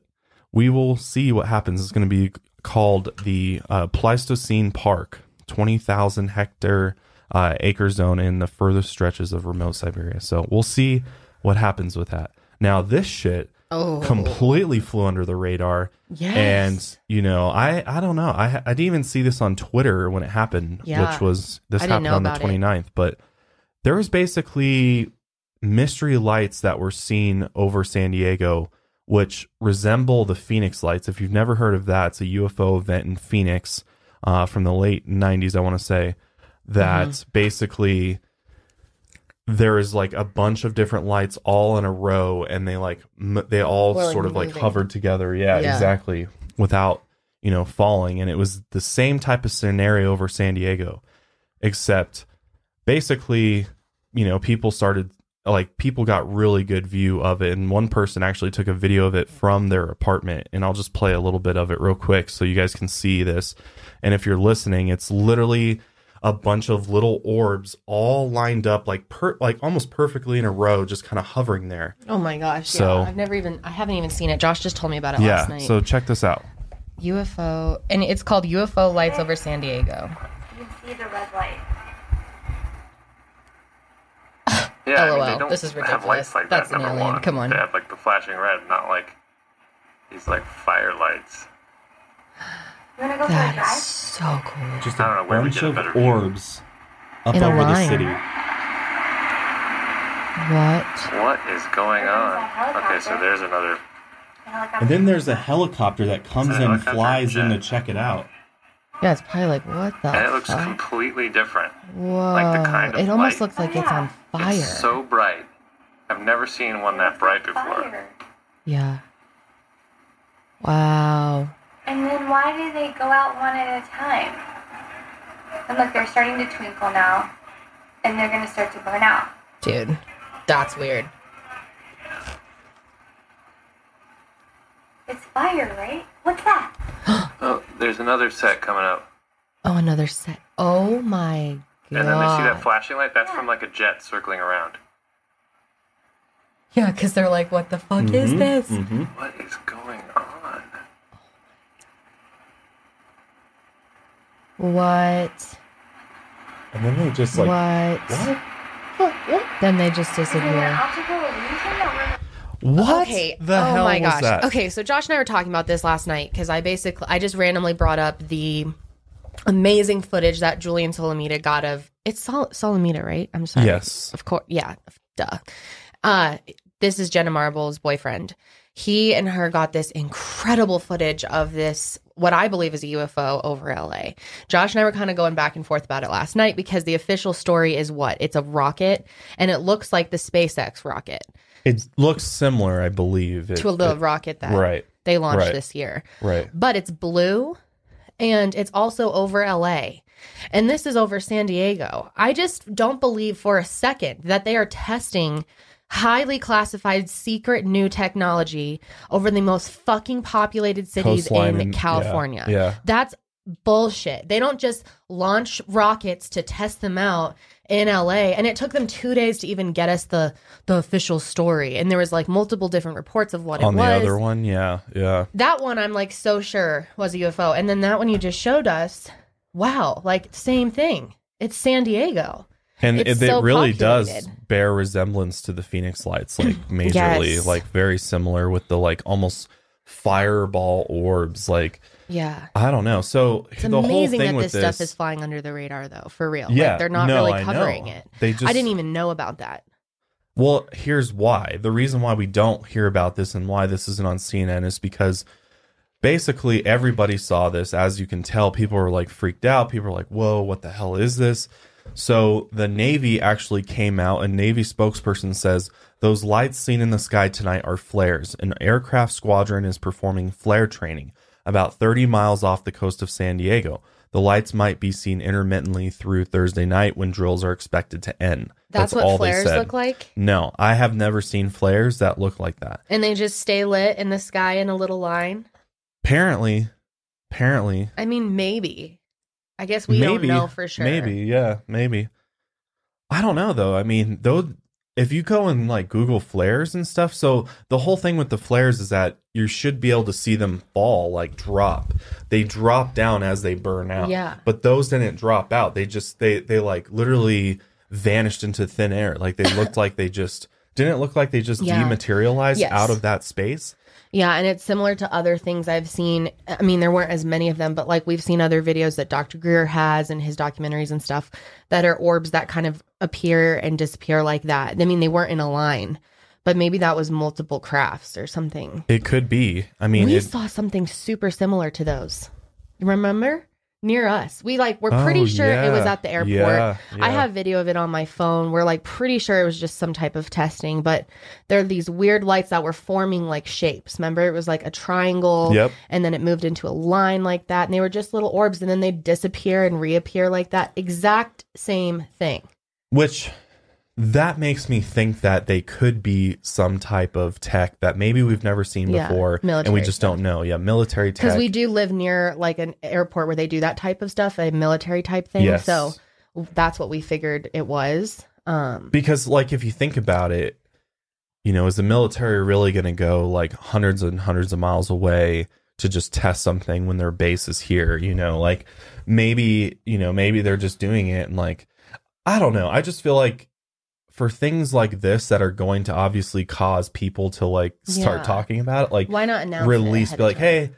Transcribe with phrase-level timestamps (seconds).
[0.52, 6.28] we will see what happens it's going to be called the uh, pleistocene park 20000
[6.28, 6.96] hectare
[7.32, 11.02] uh, acre zone in the furthest stretches of remote siberia so we'll see
[11.40, 12.30] what happens with that
[12.60, 16.34] now this shit Oh, completely flew under the radar yes.
[16.36, 18.30] and you know, I I don't know.
[18.30, 21.10] I I didn't even see this on Twitter when it happened, Yeah.
[21.10, 22.44] which was this I happened on the about it.
[22.60, 23.20] 29th, but
[23.84, 25.12] there was basically
[25.60, 28.70] mystery lights that were seen over San Diego
[29.04, 31.08] which resemble the Phoenix lights.
[31.08, 33.82] If you've never heard of that, it's a UFO event in Phoenix
[34.22, 36.14] uh, from the late 90s, I want to say,
[36.66, 37.30] that Mm-hmm.
[37.32, 38.18] basically
[39.48, 43.00] there is like a bunch of different lights all in a row and they like
[43.18, 45.34] m- they all Well, sort of like hovered together.
[45.34, 45.72] Yeah, Yeah.
[45.74, 46.28] exactly.
[46.58, 47.02] Without
[47.42, 48.20] you know falling.
[48.20, 51.02] And it was the same type of scenario over san diego
[51.62, 52.26] except
[52.84, 53.66] basically
[54.12, 55.10] you know people started
[55.44, 57.52] like people got really good view of it.
[57.56, 60.48] And one person actually took a video of it from their apartment.
[60.52, 62.86] And i'll just play a little bit of it real quick so you guys can
[62.88, 63.54] see this.
[64.02, 65.80] And if you're listening it's literally
[66.22, 70.50] a bunch of little orbs all lined up like per like almost perfectly in a
[70.50, 72.68] row just kind of hovering there oh my gosh!
[72.68, 73.60] So- yeah, I've never even.
[73.64, 74.38] I haven't even seen it.
[74.40, 75.62] Josh just told me about it yeah last night.
[75.62, 76.44] so check this out
[77.00, 80.10] UFO, and it's called UFO lights over San Diego.
[80.58, 81.60] You can see the red light.
[84.86, 86.06] Yeah, I mean, LOL, they don't this is have ridiculous.
[86.06, 87.12] lights like That's that, an number alien.
[87.14, 87.22] one.
[87.22, 87.50] Come on.
[87.50, 89.10] They have like the flashing red, not like
[90.10, 91.46] these like fire lights.
[92.38, 92.56] You wanna
[92.98, 93.76] go for a That drive?
[93.76, 94.80] is so cool.
[94.82, 96.02] just I don't know where we get a better view.
[96.02, 96.62] orbs
[97.24, 98.04] up In over the city
[100.50, 100.86] What?
[101.22, 102.76] What is going on?
[102.84, 103.78] Okay, so there's another.
[104.80, 107.96] And then there's a helicopter that comes in and helicopter flies in to check it
[107.98, 108.26] out.
[109.02, 110.62] Yeah, it's probably like what the And it looks fuck?
[110.64, 111.72] completely different.
[111.94, 112.32] Whoa!
[112.32, 113.46] like the kind of it almost light.
[113.46, 114.54] looks like Oh, it's on fire.
[114.54, 115.44] It's so bright.
[116.08, 118.06] I've never seen one that bright before.
[118.64, 118.98] Yeah.
[120.62, 121.50] Wow.
[121.88, 124.34] And then why do they go out one at a time?
[125.68, 127.30] And look, they're starting to twinkle now.
[128.04, 129.28] And they're gonna start to burn out.
[129.62, 129.96] Dude,
[130.46, 131.08] that's weird.
[135.08, 136.04] It's fire, right?
[136.22, 136.74] What's that?
[137.40, 139.10] Oh, there's another set coming up.
[139.64, 140.40] Oh, another set.
[140.58, 141.58] Oh my
[141.90, 141.98] god.
[142.00, 143.14] And then they see that flashing light?
[143.14, 144.76] That's from like a jet circling around.
[146.74, 148.38] yeah, because they're like, what the fuck is Mm-hmm.
[148.40, 148.68] this?
[149.16, 150.62] What is going on?
[154.58, 155.58] What?
[156.74, 158.00] And then they just like
[158.98, 159.50] what?
[159.60, 160.78] Then they just Is it an disappear.
[160.80, 162.18] optical illusion that
[162.60, 163.36] what Okay.
[163.40, 164.20] the oh hell my was gosh.
[164.22, 164.44] that?
[164.44, 167.18] Okay, so Josh and I were talking about this last night because I basically I
[167.18, 168.66] just randomly brought up the
[169.46, 173.30] amazing footage that Julien Solomita got of it's Sol- Solomita, right?
[173.34, 173.66] I'm sorry.
[173.66, 174.12] Yes.
[174.12, 174.44] Of course.
[174.48, 174.74] Yeah.
[175.16, 175.38] Duh.
[176.02, 176.38] Uh,
[176.80, 178.34] this is Jenna Marble's boyfriend.
[178.78, 183.40] He and her got this incredible footage of this, what I believe is a UFO
[183.42, 184.12] over LA.
[184.46, 186.84] Josh and I were kind of going back and forth about it last night because
[186.84, 188.18] the official story is what?
[188.20, 189.04] It's a rocket
[189.36, 191.24] and it looks like the SpaceX rocket
[191.64, 193.50] It looks similar, I believe.
[193.50, 195.52] It- to a little it- rocket that right, they launched right.
[195.52, 196.04] this year.
[196.22, 196.48] right.
[196.54, 197.56] But it's blue
[198.20, 200.02] and it's also over LA.
[200.52, 202.12] And this is over San Diego.
[202.16, 205.44] I just don't believe for a second that they are testing
[205.90, 208.80] highly classified secret new technology
[209.10, 212.44] over the most fucking populated cities in and- yeah, California.
[212.48, 212.74] yeah.
[212.84, 213.14] That's
[213.64, 214.28] bullshit.
[214.28, 217.34] They don't just launch rockets to test them out
[217.68, 220.34] in LA and it took them 2 days to even get us the
[220.66, 223.84] the official story and there was like multiple different reports of what On it was.
[223.84, 225.24] On the other one, yeah, yeah.
[225.34, 228.38] That one I'm like so sure was a UFO and then that one you just
[228.38, 229.08] showed us,
[229.54, 231.14] wow, like same thing.
[231.40, 232.46] It's San Diego.
[232.80, 237.34] And It's it, it so really does bear resemblance to the Phoenix Lights, like majorly,
[237.34, 237.46] Yes.
[237.46, 239.48] like very similar with the like almost
[239.84, 241.48] fireball orbs.
[241.48, 242.46] Like Yeah.
[242.54, 243.00] I don't know.
[243.00, 245.88] So It's the whole amazing thing that with this, stuff is flying under the radar,
[245.88, 246.08] though.
[246.08, 248.06] For real, yeah, like, they're not no, really covering it.
[248.20, 249.64] They just I didn't even know about that.
[250.36, 251.58] Well, here's why.
[251.60, 254.78] The reason why we don't hear about this and why this isn't on CNN is
[254.78, 255.24] because
[256.00, 257.74] basically everybody saw this.
[257.74, 259.68] As you can tell, people were like freaked out.
[259.70, 261.48] People were like, whoa, what the hell is this?
[261.94, 264.22] So the Navy actually came out.
[264.22, 268.36] A Navy spokesperson says those lights seen in the sky tonight are flares.
[268.38, 271.12] An aircraft squadron is performing flare training
[271.44, 273.82] about 30 miles off the coast of San Diego.
[274.10, 278.52] The lights might be seen intermittently through Thursday night when drills are expected to end.
[278.70, 279.58] That's, all what they flares said.
[279.58, 282.80] look like, No, I have never seen flares that look like that.
[282.88, 285.46] and they just stay lit in the sky in a little line.
[286.04, 286.68] Apparently,
[287.30, 288.97] apparently, I mean, maybe.
[289.58, 290.84] I guess we maybe don't know for sure.
[290.84, 292.08] Maybe, yeah, maybe.
[293.10, 293.74] I don't know though.
[293.76, 294.52] I mean, though,
[294.96, 298.38] if you go and like Google flares and stuff, so the whole thing with the
[298.38, 301.94] flares is that you should be able to see them fall, like drop.
[302.28, 304.08] They drop down as they burn out.
[304.10, 304.36] Yeah.
[304.44, 305.74] But those didn't drop out.
[305.74, 307.60] They just they they like literally
[307.90, 309.16] vanished into thin air.
[309.16, 311.82] Like they looked like they just didn't look like they just Yeah.
[311.82, 312.70] dematerialized Yes.
[312.72, 313.74] out of that space.
[314.12, 316.30] Yeah, and it's similar to other things I've seen.
[316.46, 319.10] I mean, there weren't as many of them, but like we've seen other videos that
[319.10, 319.38] Dr.
[319.38, 321.30] Greer has and his documentaries and stuff
[321.68, 324.80] that are orbs that kind of appear and disappear like that.
[324.80, 325.98] I mean, they weren't in a line,
[326.44, 328.84] but maybe that was multiple crafts or something.
[328.88, 329.66] It could be.
[329.78, 332.30] I mean, we it, saw something super similar to those.
[332.80, 333.46] Remember?
[333.80, 334.42] Near us.
[334.42, 336.28] We like we're pretty Oh, sure it was at the airport.
[336.30, 338.50] Yeah, I have video of it on my phone.
[338.50, 341.08] We're like pretty sure it was just some type of testing, but
[341.46, 344.00] there are these weird lights that were forming like shapes.
[344.00, 345.70] Remember it was like a triangle Yep.
[345.90, 348.60] and then it moved into a line like that and they were just little orbs
[348.60, 350.72] and then they'd disappear and reappear like that.
[350.74, 352.42] Exact same thing.
[352.90, 353.30] Which
[354.00, 358.44] that makes me think that they could be some type of tech that maybe we've
[358.44, 360.12] never seen Yeah, before and we just stuff.
[360.12, 360.42] don't know.
[360.42, 361.24] Yeah, military tech.
[361.24, 364.38] Because we do live near like an airport where they do that type of stuff,
[364.38, 365.44] a military type thing.
[365.44, 365.64] Yes.
[365.64, 365.94] So
[366.54, 368.24] that's what we figured it was.
[368.46, 370.60] Um, because like if you think about it,
[371.42, 374.90] you know, is the military really going to go like hundreds and hundreds of miles
[374.90, 378.38] away to just test something when their base is here, you know?
[378.38, 378.64] Like
[379.06, 381.66] maybe, you know, maybe they're just doing it and like
[382.24, 382.68] I don't know.
[382.68, 383.48] I just feel like
[384.18, 388.24] for things like this that are going to obviously cause people to like start Yeah.
[388.24, 390.72] talking about it, like why not announce release be like hey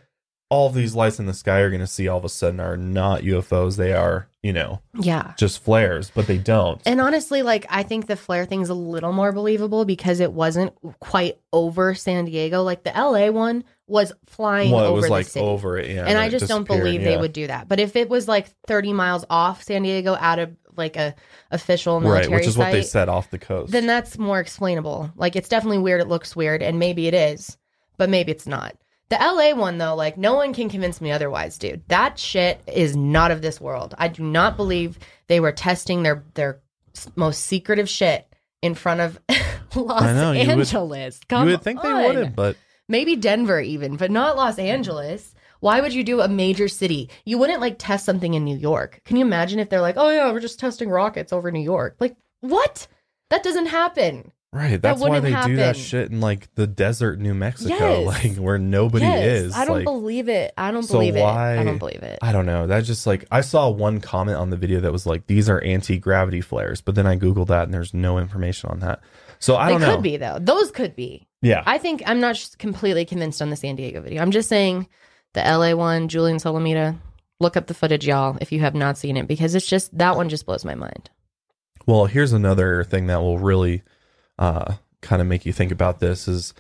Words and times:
all 0.51 0.69
these 0.69 0.97
lights 0.97 1.21
in 1.21 1.27
the 1.27 1.33
sky 1.35 1.61
are 1.61 1.71
going 1.71 1.81
to 1.81 1.87
see 1.87 2.09
all 2.09 2.19
of 2.19 2.25
a 2.25 2.29
sudden 2.29 2.59
are 2.59 2.77
not 2.77 3.23
ufos 3.23 3.77
they 3.77 3.93
are 3.93 4.29
you 4.43 4.53
know 4.53 4.81
Yeah. 4.99 5.33
just 5.39 5.63
flares 5.63 6.11
but 6.15 6.27
they 6.27 6.39
don't 6.39 6.81
And 6.87 7.01
honestly, 7.01 7.43
like 7.43 7.67
I 7.71 7.83
think 7.85 8.07
the 8.07 8.17
flare 8.17 8.47
thing's 8.47 8.69
a 8.69 8.75
little 8.75 9.13
more 9.13 9.33
believable 9.33 9.85
because 9.85 10.19
it 10.21 10.33
wasn't 10.33 10.73
quite 11.01 11.39
over 11.53 11.95
San 11.95 12.25
Diego. 12.25 12.63
Like 12.63 12.83
the 12.85 12.91
LA 12.91 13.31
one 13.31 13.65
was 13.87 14.13
flying 14.27 14.71
well 14.73 14.85
it 14.85 14.89
over 14.89 14.95
was 14.97 15.05
the 15.07 15.11
like 15.11 15.27
city. 15.27 15.45
over 15.45 15.77
it 15.79 15.91
yeah 15.91 16.05
and 16.07 16.17
I 16.19 16.29
just 16.29 16.47
don't 16.49 16.67
believe 16.67 17.03
they 17.03 17.17
would 17.17 17.33
do 17.33 17.47
that. 17.49 17.69
But 17.69 17.81
if 17.81 17.97
it 17.97 18.09
was 18.09 18.27
like 18.29 18.49
30 18.67 18.93
miles 18.93 19.25
off 19.31 19.63
San 19.63 19.83
Diego 19.83 20.17
out 20.19 20.39
of 20.39 20.57
like 20.77 20.97
a 20.97 21.15
official 21.51 22.01
military 22.01 22.29
right 22.29 22.39
which 22.41 22.47
is 22.47 22.57
what 22.57 22.73
they 22.73 22.83
said 22.83 23.09
off 23.09 23.31
the 23.31 23.39
coast 23.39 23.73
then 23.73 23.87
that's 23.87 24.19
more 24.19 24.41
explainable. 24.41 25.11
Like 25.17 25.37
it's 25.37 25.49
definitely 25.49 25.79
weird. 25.79 26.01
It 26.01 26.09
looks 26.09 26.35
weird, 26.37 26.63
and 26.63 26.79
maybe 26.79 27.07
it 27.07 27.15
is, 27.15 27.57
but 27.97 28.11
maybe 28.11 28.33
it's 28.33 28.47
not. 28.47 28.77
The 29.09 29.17
LA 29.17 29.55
one 29.59 29.79
though, 29.79 29.95
like 29.95 30.17
no 30.17 30.35
one 30.35 30.53
can 30.55 30.69
convince 30.69 31.01
me 31.01 31.11
otherwise, 31.11 31.59
dude. 31.59 31.83
That 31.89 32.19
shit 32.19 32.61
is 32.67 32.97
not 32.97 33.31
of 33.31 33.43
this 33.43 33.61
world. 33.61 33.95
I 33.99 34.09
do 34.09 34.23
not 34.23 34.57
believe 34.57 34.99
they 35.27 35.41
were 35.41 35.53
testing 35.53 36.03
their 36.03 36.25
their 36.35 36.61
most 37.17 37.45
secretive 37.47 37.89
shit 37.89 38.27
in 38.63 38.75
front 38.75 39.01
of 39.01 39.19
Los 39.75 40.03
I 40.03 40.13
know, 40.13 40.33
you 40.33 40.41
would- 40.49 40.59
Angeles. 40.59 41.17
you 41.23 41.27
Come 41.29 41.47
would 41.49 41.63
think 41.63 41.83
they 41.83 41.93
would 41.93 42.35
but 42.37 42.57
Maybe 42.89 43.15
Denver 43.15 43.61
even, 43.61 43.97
but 43.97 44.11
not 44.11 44.37
Los 44.37 44.59
Angeles. 44.59 45.33
Why 45.61 45.81
would 45.81 45.95
you 45.95 46.03
do 46.05 46.21
a 46.21 46.29
major 46.29 46.69
city? 46.69 47.09
You 47.25 47.39
wouldn't 47.39 47.61
like 47.61 47.77
test 47.79 48.05
something 48.05 48.35
in 48.35 48.45
New 48.45 48.57
York. 48.57 49.01
Can 49.05 49.17
you 49.17 49.25
imagine 49.25 49.59
if 49.61 49.69
they're 49.71 49.81
like, 49.81 49.97
"Oh 49.97 50.11
yeah, 50.11 50.31
we're 50.33 50.41
just 50.41 50.59
testing 50.59 50.89
rockets 50.91 51.33
over 51.33 51.51
New 51.53 51.61
York." 51.63 51.97
Like, 52.01 52.17
what? 52.41 52.87
That 53.31 53.43
doesn't 53.43 53.67
happen. 53.67 54.33
right 54.53 54.83
that's 54.83 55.01
why 55.01 55.11
wouldn't 55.11 55.33
they 55.33 55.49
do 55.49 55.55
that 55.57 55.77
shit 55.77 56.11
in 56.11 56.21
like 56.21 56.53
the 56.57 56.67
desert 56.67 57.21
new 57.21 57.33
mexico 57.33 58.01
Yes. 58.01 58.07
like 58.25 58.37
where 58.37 58.59
nobody 58.59 59.05
yes, 59.05 59.25
is 59.45 59.55
I 59.55 59.65
don't 59.65 59.77
like 59.77 59.85
believe 59.85 60.29
it. 60.29 60.53
I 60.59 60.73
don't 60.73 60.83
So 60.83 60.95
believe 60.95 61.15
it. 61.15 61.21
why- 61.23 61.57
I 61.57 61.63
don't 61.63 61.79
believe 61.79 62.03
it. 62.03 62.19
I 62.21 62.33
don't 62.33 62.47
know. 62.47 62.67
That 62.67 62.83
just 62.83 63.07
like 63.07 63.27
I 63.31 63.43
saw 63.43 63.69
one 63.71 64.01
comment 64.01 64.39
on 64.39 64.51
the 64.51 64.57
video 64.57 64.81
that 64.81 64.91
was 64.91 65.07
like, 65.07 65.29
"These 65.29 65.49
are 65.49 65.61
anti-gravity 65.61 66.41
flares," 66.41 66.81
but 66.81 66.97
then 66.97 67.07
I 67.07 67.17
googled 67.17 67.47
that 67.47 67.65
and 67.65 67.73
there's 67.75 67.95
no 67.95 68.19
information 68.19 68.71
on 68.71 68.81
that. 68.81 69.01
So 69.39 69.55
I 69.57 69.67
they 69.67 69.73
don't 69.75 69.81
could 69.83 69.97
know. 69.97 70.01
be 70.01 70.17
though. 70.17 70.39
Those 70.41 70.73
could 70.73 70.97
be. 70.97 71.29
Yeah, 71.43 71.63
I 71.65 71.79
think 71.79 72.03
I'm 72.07 72.19
not 72.21 72.37
completely 72.59 73.05
convinced 73.05 73.41
on 73.41 73.51
the 73.51 73.57
San 73.57 73.77
Diego 73.77 74.01
video. 74.01 74.21
I'm 74.21 74.33
just 74.33 74.49
saying 74.49 74.89
the 75.35 75.41
LA 75.41 75.75
one, 75.75 76.09
Julien 76.09 76.39
Solomita. 76.39 76.97
Look 77.39 77.57
up 77.57 77.67
the 77.67 77.75
footage, 77.75 78.07
y'all, 78.07 78.37
if 78.41 78.53
you 78.53 78.61
have 78.61 78.75
not 78.75 78.99
seen 78.99 79.17
it, 79.17 79.27
because 79.27 79.55
it's 79.55 79.67
just 79.67 79.97
that 79.97 80.17
one 80.17 80.29
just 80.29 80.47
blows 80.47 80.65
my 80.65 80.75
mind. 80.75 81.09
Well, 81.87 82.07
here's 82.07 82.33
another 82.33 82.85
thing 82.85 83.07
that 83.07 83.21
will 83.21 83.39
really 83.39 83.83
uh, 84.39 84.75
kind 85.01 85.23
of 85.23 85.29
make 85.29 85.47
you 85.47 85.53
think 85.53 85.73
about 85.73 86.01
this 86.01 86.29
is 86.29 86.55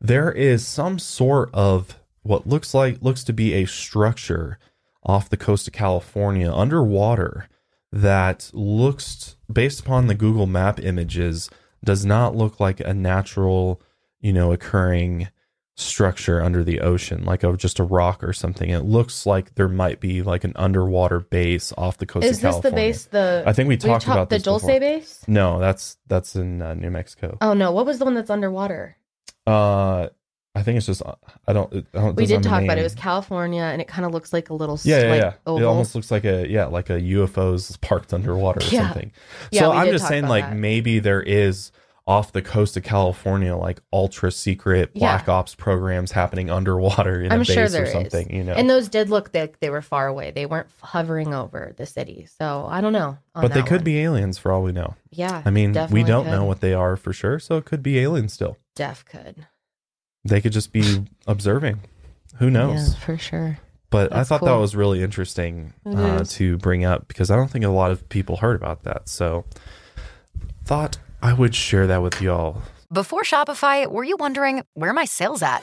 there 0.00 0.32
is 0.32 0.66
some 0.66 0.98
sort 0.98 1.50
of 1.54 1.98
what 2.22 2.46
looks 2.46 2.74
like 2.74 3.02
looks 3.02 3.22
to 3.24 3.32
be 3.32 3.54
a 3.54 3.66
structure 3.66 4.58
off 5.04 5.30
the 5.30 5.36
coast 5.36 5.68
of 5.68 5.74
California 5.74 6.52
underwater 6.52 7.48
that 7.92 8.50
looks 8.52 9.36
based 9.52 9.80
upon 9.80 10.06
the 10.06 10.14
Google 10.14 10.46
map 10.46 10.80
images 10.80 11.48
does 11.84 12.04
not 12.04 12.34
look 12.34 12.58
like 12.58 12.80
a 12.80 12.94
natural, 12.94 13.80
you 14.20 14.32
know, 14.32 14.52
occurring 14.52 15.28
structure 15.76 16.40
under 16.40 16.62
the 16.62 16.80
ocean 16.80 17.24
like 17.24 17.42
a 17.42 17.56
just 17.56 17.78
a 17.80 17.84
rock 17.84 18.22
or 18.22 18.32
something. 18.32 18.70
It 18.70 18.84
looks 18.84 19.26
like 19.26 19.54
there 19.56 19.68
might 19.68 19.98
be 20.00 20.22
like 20.22 20.44
an 20.44 20.52
underwater 20.56 21.20
base 21.20 21.72
off 21.76 21.98
the 21.98 22.06
coast 22.06 22.24
of 22.24 22.30
Is 22.30 22.36
of 22.38 22.42
this 22.42 22.50
California. 22.52 22.70
the 22.70 22.76
base? 22.92 23.04
The 23.06 23.42
I 23.46 23.52
think 23.52 23.68
we 23.68 23.76
talked 23.76 24.04
about 24.04 24.30
the 24.30 24.38
Dulce 24.38 24.62
before. 24.62 24.80
base. 24.80 25.24
No, 25.26 25.58
that's 25.58 25.96
that's 26.06 26.36
in 26.36 26.62
uh, 26.62 26.74
New 26.74 26.90
Mexico. 26.90 27.38
Oh 27.40 27.54
no, 27.54 27.72
what 27.72 27.86
was 27.86 27.98
the 27.98 28.04
one 28.04 28.14
that's 28.14 28.30
underwater? 28.30 28.96
Uh, 29.46 30.08
I 30.54 30.62
think 30.62 30.76
it's 30.76 30.86
just 30.86 31.02
I 31.48 31.52
don't. 31.52 31.74
I 31.92 31.98
don't 31.98 32.14
We 32.16 32.26
did 32.26 32.44
talk 32.44 32.62
about 32.62 32.78
it. 32.78 32.80
It 32.80 32.84
was 32.84 32.94
California, 32.94 33.62
and 33.62 33.82
it 33.82 33.88
kind 33.88 34.06
of 34.06 34.12
looks 34.12 34.32
like 34.32 34.50
a 34.50 34.54
little 34.54 34.78
Yeah, 34.84 35.00
yeah, 35.02 35.08
like 35.08 35.20
yeah. 35.20 35.56
It 35.60 35.64
almost 35.64 35.96
looks 35.96 36.12
like 36.12 36.24
a 36.24 36.48
yeah, 36.48 36.66
like 36.66 36.90
a 36.90 37.00
UFO's 37.00 37.76
parked 37.78 38.14
underwater 38.14 38.60
or 38.60 38.68
Yeah. 38.70 38.86
something. 38.86 39.10
Yeah, 39.50 39.62
so 39.62 39.72
I'm 39.72 39.90
just 39.90 40.06
saying, 40.06 40.28
like 40.28 40.44
that. 40.50 40.56
maybe 40.56 41.00
there 41.00 41.20
is 41.20 41.72
off 42.06 42.32
the 42.32 42.42
coast 42.42 42.76
of 42.76 42.82
California, 42.82 43.56
like 43.56 43.80
ultra 43.90 44.30
secret 44.30 44.90
Yeah. 44.92 45.16
black 45.16 45.28
ops 45.28 45.54
programs 45.54 46.12
happening 46.12 46.50
underwater 46.50 47.22
in 47.22 47.32
I'm 47.32 47.40
a 47.40 47.44
base 47.44 47.54
sure 47.54 47.68
there 47.70 47.82
or 47.84 47.86
is. 47.86 47.92
something. 47.92 48.30
You 48.30 48.44
know, 48.44 48.52
And 48.52 48.68
those 48.68 48.88
did 48.88 49.08
look 49.08 49.30
like 49.32 49.58
they 49.60 49.70
were 49.70 49.80
far 49.80 50.06
away. 50.06 50.30
They 50.30 50.44
weren't 50.44 50.66
hovering 50.82 51.32
over 51.32 51.72
the 51.78 51.86
city. 51.86 52.26
So 52.38 52.66
I 52.68 52.82
don't 52.82 52.92
know. 52.92 53.16
but 53.34 53.54
they 53.54 53.62
could 53.62 53.78
one. 53.78 53.84
be 53.84 54.00
aliens 54.00 54.36
for 54.36 54.52
all 54.52 54.62
we 54.62 54.72
know. 54.72 54.94
Yeah. 55.10 55.40
I 55.46 55.50
mean, 55.50 55.72
we 55.90 56.02
don't 56.04 56.24
could. 56.24 56.30
know 56.32 56.44
what 56.44 56.60
they 56.60 56.74
are 56.74 56.96
for 56.96 57.14
sure, 57.14 57.38
so 57.38 57.56
it 57.56 57.64
could 57.64 57.82
be 57.82 57.98
aliens 57.98 58.34
still. 58.34 58.58
Def 58.76 59.04
could. 59.06 59.46
They 60.26 60.42
could 60.42 60.52
just 60.52 60.72
be 60.72 61.06
observing. 61.26 61.80
Who 62.36 62.50
knows? 62.50 62.90
Yeah, 62.92 62.98
for 63.00 63.16
sure. 63.16 63.58
But 63.88 64.12
I 64.12 64.16
That's 64.16 64.28
thought 64.28 64.44
that 64.44 64.52
was 64.56 64.74
really 64.76 65.02
interesting 65.02 65.72
uh, 65.86 66.24
to 66.24 66.58
bring 66.58 66.84
up 66.84 67.06
because 67.08 67.30
I 67.30 67.36
don't 67.36 67.48
think 67.50 67.64
a 67.64 67.68
lot 67.68 67.92
of 67.92 68.06
people 68.08 68.36
heard 68.38 68.56
about 68.56 68.82
that. 68.82 69.08
So 69.08 69.44
thought 70.64 70.98
I 71.24 71.32
would 71.32 71.54
share 71.54 71.86
that 71.86 72.02
with 72.02 72.20
y'all. 72.20 72.60
Before 72.92 73.22
Shopify, 73.22 73.90
were 73.90 74.04
you 74.04 74.16
wondering 74.18 74.62
where 74.74 74.92
my 74.92 75.06
sales 75.06 75.42
at? 75.42 75.62